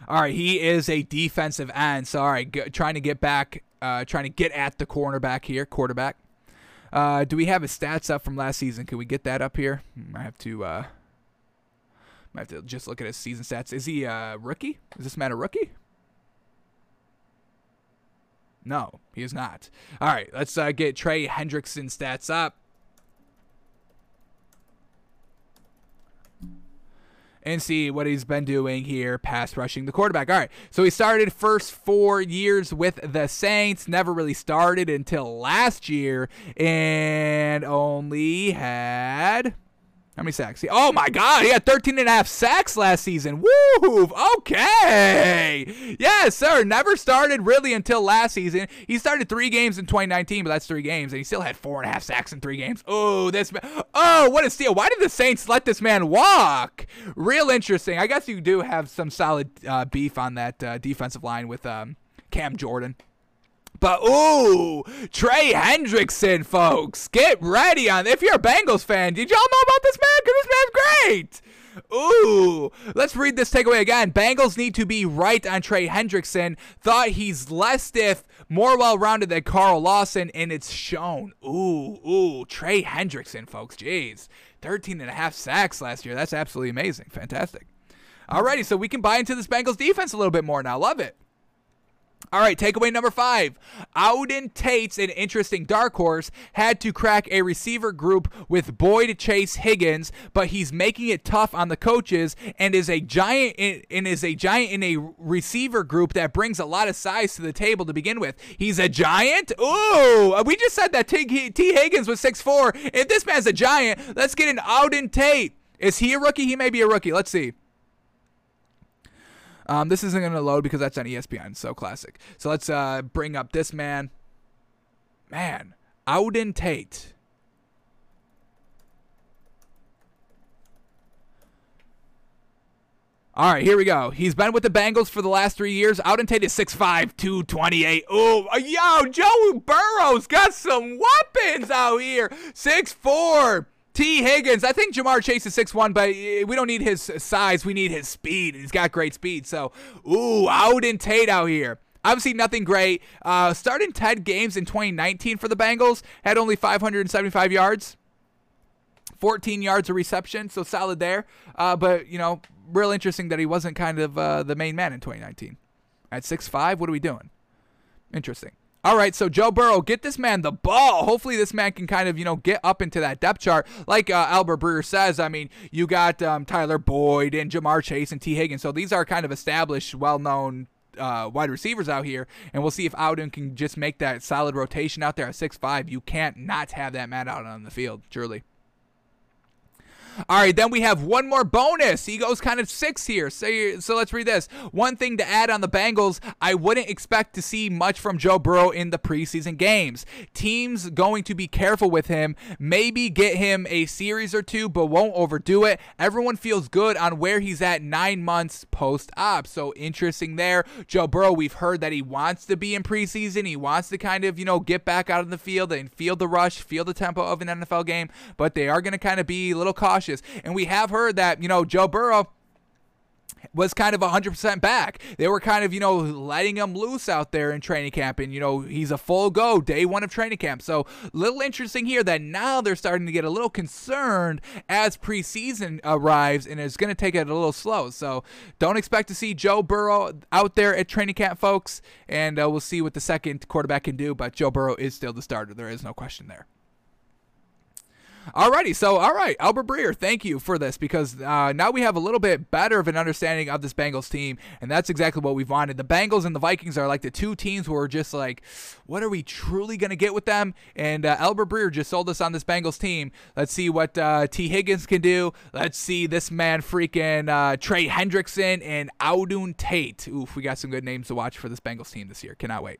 All 0.07 0.21
right, 0.21 0.33
he 0.33 0.59
is 0.59 0.89
a 0.89 1.03
defensive 1.03 1.71
end. 1.73 2.07
So, 2.07 2.21
all 2.21 2.31
right, 2.31 2.51
g- 2.51 2.69
trying 2.71 2.95
to 2.95 2.99
get 2.99 3.21
back, 3.21 3.63
uh, 3.81 4.03
trying 4.03 4.25
to 4.25 4.29
get 4.29 4.51
at 4.51 4.77
the 4.77 4.85
cornerback 4.85 5.45
here, 5.45 5.65
quarterback. 5.65 6.17
Uh, 6.91 7.23
do 7.23 7.37
we 7.37 7.45
have 7.45 7.61
his 7.61 7.71
stats 7.71 8.09
up 8.09 8.21
from 8.23 8.35
last 8.35 8.57
season? 8.57 8.85
Can 8.85 8.97
we 8.97 9.05
get 9.05 9.23
that 9.23 9.41
up 9.41 9.55
here? 9.55 9.81
Hmm, 9.95 10.15
I 10.17 10.23
have 10.23 10.37
to. 10.39 10.65
Uh, 10.65 10.83
I 12.35 12.39
have 12.39 12.49
to 12.49 12.61
just 12.61 12.87
look 12.87 12.99
at 12.99 13.07
his 13.07 13.15
season 13.15 13.45
stats. 13.45 13.71
Is 13.71 13.85
he 13.85 14.03
a 14.03 14.37
rookie? 14.37 14.79
Is 14.97 15.05
this 15.05 15.15
man 15.15 15.31
a 15.31 15.35
rookie? 15.35 15.71
No, 18.63 18.99
he 19.15 19.23
is 19.23 19.33
not. 19.33 19.69
All 19.99 20.07
right, 20.07 20.29
let's 20.33 20.57
uh, 20.57 20.71
get 20.71 20.95
Trey 20.95 21.27
Hendrickson 21.27 21.85
stats 21.85 22.29
up. 22.29 22.55
and 27.43 27.61
see 27.61 27.89
what 27.89 28.05
he's 28.05 28.23
been 28.23 28.45
doing 28.45 28.83
here, 28.83 29.17
pass 29.17 29.57
rushing 29.57 29.85
the 29.85 29.91
quarterback. 29.91 30.29
All 30.29 30.37
right, 30.37 30.51
so 30.69 30.83
he 30.83 30.89
started 30.89 31.33
first 31.33 31.71
four 31.71 32.21
years 32.21 32.73
with 32.73 32.99
the 33.03 33.27
Saints, 33.27 33.87
never 33.87 34.13
really 34.13 34.33
started 34.33 34.89
until 34.89 35.39
last 35.39 35.89
year, 35.89 36.29
and 36.55 37.63
only 37.63 38.51
had 38.51 39.55
how 40.17 40.23
many 40.23 40.33
sacks? 40.33 40.63
Oh 40.69 40.91
my 40.91 41.09
God, 41.09 41.43
he 41.43 41.51
had 41.51 41.65
13 41.65 41.97
and 41.97 42.07
a 42.07 42.11
half 42.11 42.27
sacks 42.27 42.75
last 42.75 43.03
season. 43.03 43.41
Woo! 43.41 44.11
Okay. 44.37 45.95
Yes, 45.99 46.35
sir. 46.35 46.65
Never 46.65 46.97
started 46.97 47.45
really 47.45 47.73
until 47.73 48.01
last 48.01 48.33
season. 48.33 48.67
He 48.87 48.97
started 48.97 49.29
three 49.29 49.49
games 49.49 49.77
in 49.77 49.85
2019, 49.85 50.43
but 50.43 50.49
that's 50.49 50.67
three 50.67 50.81
games, 50.81 51.13
and 51.13 51.17
he 51.17 51.23
still 51.23 51.41
had 51.41 51.55
four 51.55 51.81
and 51.81 51.89
a 51.89 51.93
half 51.93 52.03
sacks 52.03 52.33
in 52.33 52.41
three 52.41 52.57
games. 52.57 52.83
Oh, 52.87 53.31
this 53.31 53.53
man. 53.53 53.61
Oh, 53.93 54.29
what 54.29 54.45
a 54.45 54.49
steal. 54.49 54.75
Why 54.75 54.89
did 54.89 54.99
the 54.99 55.09
Saints 55.09 55.47
let 55.47 55.63
this 55.63 55.81
man 55.81 56.09
walk? 56.09 56.85
Real 57.15 57.49
interesting. 57.49 57.97
I 57.97 58.07
guess 58.07 58.27
you 58.27 58.41
do 58.41 58.61
have 58.61 58.89
some 58.89 59.09
solid 59.09 59.49
uh, 59.65 59.85
beef 59.85 60.17
on 60.17 60.35
that 60.35 60.61
uh, 60.61 60.77
defensive 60.77 61.23
line 61.23 61.47
with 61.47 61.65
um, 61.65 61.95
Cam 62.31 62.57
Jordan. 62.57 62.95
But 63.81 64.07
ooh, 64.07 64.83
Trey 65.11 65.53
Hendrickson, 65.53 66.45
folks, 66.45 67.07
get 67.07 67.41
ready 67.41 67.89
on. 67.89 68.05
If 68.05 68.21
you're 68.21 68.35
a 68.35 68.39
Bengals 68.39 68.85
fan, 68.85 69.15
did 69.15 69.31
y'all 69.31 69.39
know 69.39 69.61
about 69.63 69.81
this 69.81 69.97
man? 69.99 70.21
Cause 70.23 70.33
this 70.43 70.47
man's 70.53 70.71
great. 71.03 71.41
Ooh, 71.91 72.71
let's 72.93 73.15
read 73.15 73.35
this 73.35 73.49
takeaway 73.49 73.79
again. 73.79 74.11
Bengals 74.11 74.55
need 74.55 74.75
to 74.75 74.85
be 74.85 75.03
right 75.03 75.45
on 75.47 75.63
Trey 75.63 75.87
Hendrickson. 75.87 76.57
Thought 76.79 77.09
he's 77.09 77.49
less 77.49 77.81
stiff, 77.81 78.23
more 78.49 78.77
well 78.77 78.99
rounded 78.99 79.29
than 79.29 79.41
Carl 79.41 79.81
Lawson, 79.81 80.29
and 80.35 80.51
it's 80.51 80.69
shown. 80.69 81.33
Ooh, 81.43 81.97
ooh, 82.07 82.45
Trey 82.45 82.83
Hendrickson, 82.83 83.49
folks. 83.49 83.75
Jeez. 83.75 84.27
13 84.61 85.01
and 85.01 85.09
a 85.09 85.13
half 85.13 85.33
sacks 85.33 85.81
last 85.81 86.05
year. 86.05 86.13
That's 86.13 86.33
absolutely 86.33 86.69
amazing. 86.69 87.07
Fantastic. 87.09 87.65
Alrighty, 88.29 88.63
so 88.63 88.77
we 88.77 88.87
can 88.87 89.01
buy 89.01 89.17
into 89.17 89.33
this 89.33 89.47
Bengals 89.47 89.75
defense 89.75 90.13
a 90.13 90.17
little 90.17 90.29
bit 90.29 90.45
more 90.45 90.61
now. 90.61 90.77
Love 90.77 90.99
it. 90.99 91.17
All 92.33 92.39
right, 92.39 92.57
takeaway 92.57 92.93
number 92.93 93.11
five. 93.11 93.59
Auden 93.95 94.53
Tate's 94.53 94.97
an 94.97 95.09
interesting 95.09 95.65
dark 95.65 95.95
horse. 95.95 96.31
Had 96.53 96.79
to 96.81 96.93
crack 96.93 97.27
a 97.29 97.41
receiver 97.41 97.91
group 97.91 98.33
with 98.47 98.77
Boyd 98.77 99.17
Chase 99.19 99.55
Higgins, 99.55 100.11
but 100.33 100.47
he's 100.47 100.71
making 100.71 101.09
it 101.09 101.25
tough 101.25 101.53
on 101.53 101.67
the 101.67 101.75
coaches 101.75 102.35
and 102.57 102.73
is 102.73 102.89
a 102.89 103.01
giant 103.01 103.55
in, 103.57 103.83
and 103.91 104.07
is 104.07 104.23
a 104.23 104.33
giant 104.33 104.71
in 104.71 104.83
a 104.83 104.97
receiver 105.17 105.83
group 105.83 106.13
that 106.13 106.33
brings 106.33 106.59
a 106.59 106.65
lot 106.65 106.87
of 106.87 106.95
size 106.95 107.35
to 107.35 107.41
the 107.41 107.53
table 107.53 107.85
to 107.85 107.93
begin 107.93 108.19
with. 108.19 108.35
He's 108.57 108.79
a 108.79 108.87
giant. 108.87 109.51
Ooh, 109.59 110.41
we 110.45 110.55
just 110.55 110.75
said 110.75 110.93
that 110.93 111.07
T, 111.07 111.25
Tee 111.49 111.73
Higgins 111.73 112.07
was 112.07 112.21
6'4". 112.21 112.91
If 112.93 113.09
this 113.09 113.25
man's 113.25 113.47
a 113.47 113.53
giant, 113.53 114.15
let's 114.15 114.35
get 114.35 114.47
an 114.47 114.57
Auden 114.57 115.11
Tate. 115.11 115.57
Is 115.79 115.97
he 115.97 116.13
a 116.13 116.19
rookie? 116.19 116.45
He 116.45 116.55
may 116.55 116.69
be 116.69 116.81
a 116.81 116.87
rookie. 116.87 117.11
Let's 117.11 117.31
see. 117.31 117.53
Um, 119.71 119.87
this 119.87 120.03
isn't 120.03 120.19
going 120.19 120.33
to 120.33 120.41
load 120.41 120.63
because 120.63 120.81
that's 120.81 120.97
on 120.97 121.05
ESPN, 121.05 121.55
so 121.55 121.73
classic. 121.73 122.19
So 122.37 122.49
let's 122.49 122.69
uh, 122.69 123.03
bring 123.03 123.37
up 123.37 123.53
this 123.53 123.71
man. 123.71 124.09
Man, 125.29 125.75
Auden 126.05 126.53
Tate. 126.53 127.13
All 133.33 133.53
right, 133.53 133.63
here 133.63 133.77
we 133.77 133.85
go. 133.85 134.09
He's 134.09 134.35
been 134.35 134.51
with 134.51 134.63
the 134.63 134.69
Bengals 134.69 135.09
for 135.09 135.21
the 135.21 135.29
last 135.29 135.55
three 135.55 135.71
years. 135.71 136.01
Auden 136.01 136.27
Tate 136.27 136.43
is 136.43 136.51
6'5", 136.51 137.15
228. 137.15 138.03
Oh, 138.09 138.49
yo, 138.57 139.09
Joe 139.09 139.61
Burrow's 139.65 140.27
got 140.27 140.53
some 140.53 140.99
weapons 140.99 141.71
out 141.71 141.99
here. 141.99 142.27
6'4", 142.53 143.67
Tee 143.93 144.23
Higgins. 144.23 144.63
I 144.63 144.71
think 144.71 144.95
Ja'Marr 144.95 145.21
Chase 145.21 145.45
is 145.45 145.53
six 145.53 145.73
one, 145.73 145.93
but 145.93 146.09
we 146.09 146.45
don't 146.47 146.67
need 146.67 146.81
his 146.81 147.11
size. 147.17 147.65
We 147.65 147.73
need 147.73 147.91
his 147.91 148.07
speed. 148.07 148.55
He's 148.55 148.71
got 148.71 148.91
great 148.91 149.13
speed. 149.13 149.45
So, 149.45 149.71
ooh, 150.07 150.47
Auden 150.47 150.99
Tate 150.99 151.29
out 151.29 151.47
here. 151.47 151.79
Obviously, 152.03 152.33
nothing 152.33 152.63
great. 152.63 153.01
Uh, 153.23 153.53
starting 153.53 153.91
10 153.91 154.19
games 154.19 154.57
in 154.57 154.65
2019 154.65 155.37
for 155.37 155.47
the 155.47 155.55
Bengals, 155.55 156.01
had 156.23 156.37
only 156.37 156.55
575 156.55 157.51
yards, 157.51 157.95
14 159.19 159.61
yards 159.61 159.89
of 159.89 159.95
reception, 159.95 160.49
so 160.49 160.63
solid 160.63 160.99
there. 160.99 161.27
Uh, 161.55 161.75
but, 161.75 162.07
you 162.07 162.17
know, 162.17 162.41
real 162.71 162.91
interesting 162.91 163.29
that 163.29 163.37
he 163.37 163.45
wasn't 163.45 163.75
kind 163.75 163.99
of 163.99 164.17
uh, 164.17 164.41
the 164.41 164.55
main 164.55 164.75
man 164.75 164.93
in 164.93 164.99
2019. 164.99 165.57
At 166.11 166.23
6'5, 166.23 166.79
what 166.79 166.89
are 166.89 166.91
we 166.91 166.99
doing? 166.99 167.29
Interesting. 168.13 168.51
All 168.83 168.97
right, 168.97 169.13
so 169.13 169.29
Joe 169.29 169.51
Burrow, 169.51 169.81
get 169.81 170.01
this 170.01 170.17
man 170.17 170.41
the 170.41 170.51
ball. 170.51 171.05
Hopefully, 171.05 171.37
this 171.37 171.53
man 171.53 171.71
can 171.71 171.85
kind 171.85 172.09
of, 172.09 172.17
you 172.17 172.25
know, 172.25 172.37
get 172.37 172.59
up 172.63 172.81
into 172.81 172.99
that 172.99 173.19
depth 173.19 173.39
chart. 173.39 173.67
Like 173.87 174.09
uh, 174.09 174.25
Albert 174.27 174.59
Breer 174.59 174.83
says, 174.83 175.19
I 175.19 175.29
mean, 175.29 175.51
you 175.69 175.85
got 175.85 176.19
um, 176.23 176.45
Tyler 176.45 176.79
Boyd 176.79 177.35
and 177.35 177.51
Ja'Marr 177.51 177.83
Chase 177.83 178.11
and 178.11 178.19
Tee 178.19 178.33
Higgins. 178.33 178.63
So 178.63 178.71
these 178.71 178.91
are 178.91 179.05
kind 179.05 179.23
of 179.23 179.31
established, 179.31 179.93
well 179.93 180.17
known 180.17 180.65
uh, 180.97 181.29
wide 181.31 181.51
receivers 181.51 181.89
out 181.89 182.05
here, 182.05 182.27
and 182.53 182.63
we'll 182.63 182.71
see 182.71 182.87
if 182.87 182.93
Auden 182.93 183.31
can 183.31 183.55
just 183.55 183.77
make 183.77 183.99
that 183.99 184.23
solid 184.23 184.55
rotation 184.55 185.03
out 185.03 185.15
there 185.15 185.27
at 185.27 185.35
six 185.35 185.57
five. 185.57 185.87
You 185.87 186.01
can't 186.01 186.37
not 186.37 186.71
have 186.71 186.93
that 186.93 187.07
man 187.07 187.27
out 187.27 187.45
on 187.45 187.63
the 187.63 187.71
field, 187.71 188.01
surely. 188.09 188.43
All 190.29 190.39
right, 190.39 190.55
then 190.55 190.71
we 190.71 190.81
have 190.81 191.03
one 191.03 191.27
more 191.27 191.43
bonus. 191.43 192.05
He 192.05 192.17
goes 192.17 192.41
kind 192.41 192.59
of 192.59 192.69
six 192.69 193.07
here. 193.07 193.29
So, 193.29 193.79
so 193.79 193.95
let's 193.95 194.13
read 194.13 194.27
this. 194.27 194.47
One 194.71 194.95
thing 194.95 195.17
to 195.17 195.27
add 195.27 195.49
on 195.49 195.61
the 195.61 195.69
Bengals, 195.69 196.19
I 196.41 196.53
wouldn't 196.53 196.89
expect 196.89 197.33
to 197.35 197.41
see 197.41 197.69
much 197.69 197.99
from 197.99 198.17
Joe 198.17 198.37
Burrow 198.37 198.69
in 198.69 198.89
the 198.89 198.99
preseason 198.99 199.57
games. 199.57 200.05
Teams 200.33 200.89
going 200.89 201.23
to 201.23 201.35
be 201.35 201.47
careful 201.47 201.89
with 201.89 202.07
him, 202.07 202.35
maybe 202.59 203.09
get 203.09 203.37
him 203.37 203.65
a 203.69 203.85
series 203.85 204.35
or 204.35 204.41
two, 204.41 204.69
but 204.69 204.87
won't 204.87 205.13
overdo 205.15 205.65
it. 205.65 205.79
Everyone 205.97 206.35
feels 206.35 206.67
good 206.67 206.97
on 206.97 207.17
where 207.17 207.39
he's 207.39 207.61
at 207.61 207.81
nine 207.81 208.23
months 208.23 208.65
post 208.71 209.11
op. 209.17 209.47
So 209.47 209.73
interesting 209.75 210.35
there. 210.35 210.65
Joe 210.87 211.07
Burrow, 211.07 211.31
we've 211.31 211.53
heard 211.53 211.81
that 211.81 211.91
he 211.91 212.01
wants 212.01 212.45
to 212.47 212.57
be 212.57 212.75
in 212.75 212.83
preseason. 212.83 213.47
He 213.47 213.55
wants 213.55 213.89
to 213.89 213.97
kind 213.97 214.25
of, 214.25 214.37
you 214.37 214.45
know, 214.45 214.59
get 214.59 214.85
back 214.85 215.09
out 215.09 215.23
in 215.23 215.29
the 215.29 215.37
field 215.37 215.71
and 215.71 215.91
feel 215.91 216.15
the 216.15 216.27
rush, 216.27 216.59
feel 216.59 216.83
the 216.83 216.93
tempo 216.93 217.21
of 217.21 217.41
an 217.41 217.47
NFL 217.47 217.85
game, 217.85 218.09
but 218.37 218.55
they 218.55 218.67
are 218.67 218.81
going 218.81 218.93
to 218.93 218.97
kind 218.97 219.19
of 219.19 219.27
be 219.27 219.51
a 219.51 219.57
little 219.57 219.73
cautious 219.73 220.10
And 220.43 220.55
we 220.55 220.65
have 220.65 220.89
heard 220.89 221.15
that, 221.15 221.41
you 221.41 221.47
know, 221.47 221.63
Joe 221.63 221.87
Burrow 221.87 222.27
was 223.53 223.73
kind 223.73 223.93
of 223.93 224.01
100% 224.01 224.61
back. 224.61 225.01
They 225.17 225.27
were 225.27 225.39
kind 225.39 225.65
of, 225.65 225.73
you 225.73 225.79
know, 225.79 225.97
letting 225.97 226.57
him 226.57 226.73
loose 226.73 227.09
out 227.09 227.31
there 227.31 227.51
in 227.51 227.61
training 227.61 227.91
camp. 227.91 228.19
And, 228.19 228.33
you 228.33 228.39
know, 228.39 228.61
he's 228.61 228.91
a 228.91 228.97
full 228.97 229.29
go 229.29 229.61
day 229.61 229.85
one 229.85 230.03
of 230.03 230.09
training 230.09 230.37
camp. 230.37 230.61
So, 230.61 230.85
little 231.13 231.41
interesting 231.41 231.85
here 231.85 232.03
that 232.03 232.21
now 232.21 232.61
they're 232.61 232.75
starting 232.75 233.05
to 233.07 233.11
get 233.11 233.25
a 233.25 233.29
little 233.29 233.49
concerned 233.49 234.41
as 234.69 234.97
preseason 234.97 235.79
arrives 235.83 236.47
and 236.47 236.59
it's 236.59 236.77
going 236.77 236.89
to 236.89 236.95
take 236.95 237.15
it 237.15 237.29
a 237.29 237.33
little 237.33 237.53
slow. 237.53 237.89
So, 237.89 238.23
don't 238.59 238.77
expect 238.77 239.07
to 239.09 239.15
see 239.15 239.33
Joe 239.33 239.63
Burrow 239.63 240.13
out 240.31 240.55
there 240.55 240.75
at 240.75 240.87
training 240.87 241.15
camp, 241.15 241.39
folks. 241.39 241.81
And 242.07 242.39
uh, 242.39 242.49
we'll 242.49 242.59
see 242.59 242.81
what 242.81 242.93
the 242.93 242.99
second 242.99 243.47
quarterback 243.47 243.83
can 243.83 243.95
do. 243.95 244.15
But 244.15 244.33
Joe 244.33 244.51
Burrow 244.51 244.75
is 244.75 244.95
still 244.95 245.13
the 245.13 245.21
starter. 245.21 245.53
There 245.53 245.69
is 245.69 245.83
no 245.83 245.93
question 245.93 246.27
there. 246.27 246.47
Alrighty, 248.35 248.75
so 248.75 248.97
all 248.97 249.13
right, 249.13 249.35
Albert 249.39 249.67
Breer, 249.67 249.95
thank 249.95 250.23
you 250.23 250.39
for 250.39 250.57
this 250.57 250.77
because 250.77 251.19
uh, 251.21 251.51
now 251.53 251.71
we 251.71 251.81
have 251.81 251.95
a 251.95 251.99
little 251.99 252.19
bit 252.19 252.51
better 252.51 252.79
of 252.79 252.87
an 252.87 252.95
understanding 252.95 253.49
of 253.49 253.61
this 253.61 253.73
Bengals 253.73 254.09
team, 254.09 254.37
and 254.61 254.69
that's 254.69 254.89
exactly 254.89 255.21
what 255.21 255.35
we've 255.35 255.49
wanted. 255.49 255.75
The 255.75 255.83
Bengals 255.83 256.23
and 256.23 256.35
the 256.35 256.39
Vikings 256.39 256.77
are 256.77 256.87
like 256.87 257.01
the 257.01 257.11
two 257.11 257.35
teams 257.35 257.65
who 257.65 257.75
are 257.75 257.87
just 257.87 258.13
like, 258.13 258.43
what 258.85 259.03
are 259.03 259.09
we 259.09 259.23
truly 259.23 259.75
gonna 259.75 259.95
get 259.95 260.13
with 260.13 260.25
them? 260.25 260.53
And 260.75 261.05
uh, 261.05 261.17
Albert 261.19 261.49
Breer 261.49 261.71
just 261.71 261.89
sold 261.89 262.09
us 262.09 262.21
on 262.21 262.31
this 262.31 262.43
Bengals 262.43 262.79
team. 262.79 263.11
Let's 263.35 263.51
see 263.51 263.69
what 263.69 263.97
uh, 263.97 264.27
Tee 264.27 264.47
Higgins 264.49 264.85
can 264.85 265.01
do. 265.01 265.33
Let's 265.51 265.77
see 265.77 266.07
this 266.07 266.31
man 266.31 266.61
freaking 266.61 267.27
uh, 267.27 267.57
Trey 267.57 267.87
Hendrickson 267.87 268.63
and 268.63 268.89
Auden 268.99 269.57
Tate. 269.57 270.07
Oof, 270.07 270.35
we 270.35 270.43
got 270.43 270.57
some 270.57 270.69
good 270.69 270.85
names 270.85 271.07
to 271.07 271.15
watch 271.15 271.37
for 271.37 271.49
this 271.49 271.59
Bengals 271.59 271.91
team 271.91 272.07
this 272.07 272.23
year. 272.23 272.35
Cannot 272.35 272.63
wait. 272.63 272.79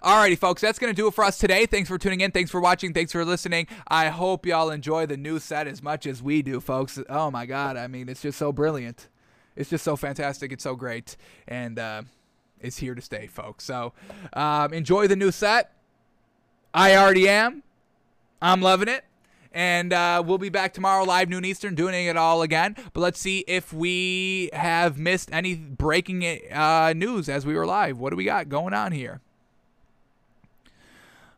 Alrighty, 0.00 0.38
folks, 0.38 0.62
that's 0.62 0.78
going 0.78 0.92
to 0.92 0.96
do 0.96 1.06
it 1.06 1.14
for 1.14 1.22
us 1.22 1.36
today. 1.36 1.66
Thanks 1.66 1.88
for 1.88 1.98
tuning 1.98 2.22
in. 2.22 2.30
Thanks 2.30 2.50
for 2.50 2.60
watching. 2.60 2.94
Thanks 2.94 3.12
for 3.12 3.24
listening. 3.24 3.66
I 3.88 4.08
hope 4.08 4.46
y'all 4.46 4.70
enjoy 4.70 5.04
the 5.04 5.18
new 5.18 5.38
set 5.38 5.66
as 5.66 5.82
much 5.82 6.06
as 6.06 6.22
we 6.22 6.40
do, 6.40 6.60
folks. 6.60 6.98
Oh 7.10 7.30
my 7.30 7.44
God. 7.44 7.76
I 7.76 7.88
mean, 7.88 8.08
it's 8.08 8.22
just 8.22 8.38
so 8.38 8.52
brilliant. 8.52 9.08
It's 9.54 9.68
just 9.68 9.84
so 9.84 9.96
fantastic. 9.96 10.50
It's 10.50 10.64
so 10.64 10.76
great. 10.76 11.16
And 11.46 11.78
uh, 11.78 12.02
it's 12.58 12.78
here 12.78 12.94
to 12.94 13.02
stay, 13.02 13.26
folks. 13.26 13.64
So 13.64 13.92
um, 14.32 14.72
enjoy 14.72 15.08
the 15.08 15.16
new 15.16 15.30
set. 15.30 15.72
I 16.72 16.96
already 16.96 17.28
am. 17.28 17.62
I'm 18.40 18.62
loving 18.62 18.88
it. 18.88 19.04
And 19.54 19.92
uh, 19.92 20.22
we'll 20.24 20.38
be 20.38 20.48
back 20.48 20.72
tomorrow, 20.72 21.04
live 21.04 21.28
noon 21.28 21.44
Eastern, 21.44 21.74
doing 21.74 22.06
it 22.06 22.16
all 22.16 22.40
again. 22.40 22.74
But 22.94 23.00
let's 23.00 23.20
see 23.20 23.44
if 23.46 23.70
we 23.70 24.48
have 24.54 24.98
missed 24.98 25.28
any 25.30 25.54
breaking 25.54 26.24
uh, 26.50 26.94
news 26.96 27.28
as 27.28 27.44
we 27.44 27.54
were 27.54 27.66
live. 27.66 27.98
What 27.98 28.10
do 28.10 28.16
we 28.16 28.24
got 28.24 28.48
going 28.48 28.72
on 28.72 28.92
here? 28.92 29.20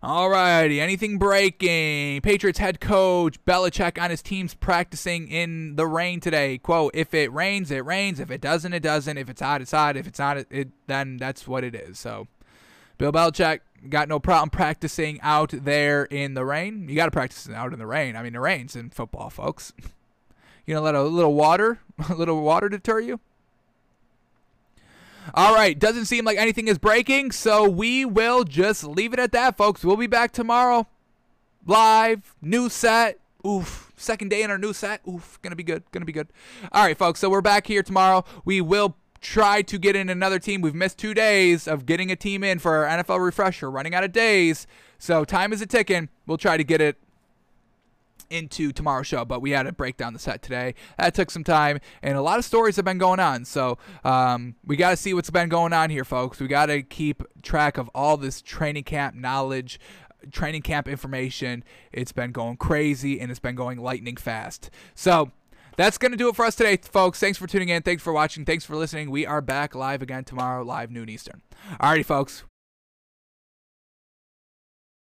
Alrighty, 0.04 0.80
anything 0.80 1.16
breaking? 1.16 2.20
Patriots 2.20 2.58
head 2.58 2.78
coach 2.78 3.42
Belichick 3.46 3.98
on 3.98 4.10
his 4.10 4.20
team's 4.20 4.52
practicing 4.52 5.28
in 5.28 5.76
the 5.76 5.86
rain 5.86 6.20
today. 6.20 6.58
Quote, 6.58 6.94
if 6.94 7.14
it 7.14 7.32
rains, 7.32 7.70
it 7.70 7.86
rains. 7.86 8.20
If 8.20 8.30
it 8.30 8.42
doesn't, 8.42 8.74
it 8.74 8.82
doesn't. 8.82 9.16
If 9.16 9.30
it's 9.30 9.40
hot, 9.40 9.62
it's 9.62 9.70
hot. 9.70 9.96
If 9.96 10.06
it's 10.06 10.18
not, 10.18 10.36
it, 10.36 10.46
it 10.50 10.68
then 10.88 11.16
that's 11.16 11.48
what 11.48 11.64
it 11.64 11.74
is. 11.74 11.98
So, 11.98 12.28
Bill 12.98 13.12
Belichick 13.12 13.60
got 13.88 14.10
no 14.10 14.20
problem 14.20 14.50
practicing 14.50 15.22
out 15.22 15.52
there 15.52 16.04
in 16.04 16.34
the 16.34 16.44
rain. 16.44 16.86
You 16.86 16.96
got 16.96 17.06
to 17.06 17.10
practice 17.10 17.48
out 17.48 17.72
in 17.72 17.78
the 17.78 17.86
rain. 17.86 18.14
I 18.14 18.22
mean, 18.22 18.34
it 18.34 18.40
rains 18.40 18.76
in 18.76 18.90
football, 18.90 19.30
folks. 19.30 19.72
You 20.66 20.74
know, 20.74 20.80
let 20.80 20.94
a 20.94 21.02
little 21.02 21.34
water, 21.34 21.80
a 22.08 22.14
little 22.14 22.42
water 22.42 22.70
deter 22.70 22.98
you. 22.98 23.20
All 25.32 25.54
right, 25.54 25.78
doesn't 25.78 26.04
seem 26.04 26.24
like 26.24 26.36
anything 26.36 26.68
is 26.68 26.76
breaking, 26.76 27.32
so 27.32 27.68
we 27.68 28.04
will 28.04 28.44
just 28.44 28.84
leave 28.84 29.14
it 29.14 29.18
at 29.18 29.32
that, 29.32 29.56
folks. 29.56 29.82
We'll 29.82 29.96
be 29.96 30.06
back 30.06 30.32
tomorrow. 30.32 30.86
Live, 31.64 32.34
new 32.42 32.68
set. 32.68 33.20
Oof, 33.46 33.92
second 33.96 34.28
day 34.28 34.42
in 34.42 34.50
our 34.50 34.58
new 34.58 34.74
set. 34.74 35.00
Oof, 35.08 35.38
gonna 35.40 35.56
be 35.56 35.62
good. 35.62 35.82
Gonna 35.92 36.04
be 36.04 36.12
good. 36.12 36.28
All 36.72 36.84
right, 36.84 36.96
folks. 36.96 37.20
So 37.20 37.30
we're 37.30 37.40
back 37.40 37.66
here 37.66 37.82
tomorrow. 37.82 38.24
We 38.44 38.60
will 38.60 38.96
try 39.22 39.62
to 39.62 39.78
get 39.78 39.96
in 39.96 40.10
another 40.10 40.38
team. 40.38 40.60
We've 40.60 40.74
missed 40.74 40.98
two 40.98 41.14
days 41.14 41.66
of 41.66 41.86
getting 41.86 42.10
a 42.10 42.16
team 42.16 42.44
in 42.44 42.58
for 42.58 42.84
our 42.84 42.98
NFL 42.98 43.24
refresher. 43.24 43.70
Running 43.70 43.94
out 43.94 44.04
of 44.04 44.12
days, 44.12 44.66
so 44.98 45.24
time 45.24 45.52
is 45.54 45.62
a 45.62 45.66
ticking. 45.66 46.10
We'll 46.26 46.38
try 46.38 46.58
to 46.58 46.64
get 46.64 46.82
it 46.82 46.98
into 48.30 48.72
tomorrow's 48.72 49.06
show, 49.06 49.24
but 49.24 49.40
we 49.40 49.50
had 49.50 49.64
to 49.64 49.72
break 49.72 49.96
down 49.96 50.12
the 50.12 50.18
set 50.18 50.42
today. 50.42 50.74
That 50.98 51.14
took 51.14 51.30
some 51.30 51.44
time, 51.44 51.80
and 52.02 52.16
a 52.16 52.22
lot 52.22 52.38
of 52.38 52.44
stories 52.44 52.76
have 52.76 52.84
been 52.84 52.98
going 52.98 53.20
on. 53.20 53.44
So 53.44 53.78
um, 54.04 54.56
we 54.64 54.76
got 54.76 54.90
to 54.90 54.96
see 54.96 55.14
what's 55.14 55.30
been 55.30 55.48
going 55.48 55.72
on 55.72 55.90
here, 55.90 56.04
folks. 56.04 56.40
We 56.40 56.48
got 56.48 56.66
to 56.66 56.82
keep 56.82 57.22
track 57.42 57.78
of 57.78 57.90
all 57.94 58.16
this 58.16 58.42
training 58.42 58.84
camp 58.84 59.14
knowledge, 59.14 59.78
training 60.30 60.62
camp 60.62 60.88
information. 60.88 61.64
It's 61.92 62.12
been 62.12 62.32
going 62.32 62.56
crazy, 62.56 63.20
and 63.20 63.30
it's 63.30 63.40
been 63.40 63.54
going 63.54 63.78
lightning 63.78 64.16
fast. 64.16 64.70
So 64.94 65.30
that's 65.76 65.98
going 65.98 66.12
to 66.12 66.18
do 66.18 66.28
it 66.28 66.36
for 66.36 66.44
us 66.44 66.54
today, 66.54 66.76
folks. 66.76 67.18
Thanks 67.18 67.38
for 67.38 67.46
tuning 67.46 67.68
in. 67.68 67.82
Thanks 67.82 68.02
for 68.02 68.12
watching. 68.12 68.44
Thanks 68.44 68.64
for 68.64 68.76
listening. 68.76 69.10
We 69.10 69.26
are 69.26 69.40
back 69.40 69.74
live 69.74 70.02
again 70.02 70.24
tomorrow, 70.24 70.62
live 70.62 70.90
noon 70.90 71.08
Eastern. 71.08 71.42
Alrighty, 71.80 72.04
folks. 72.04 72.44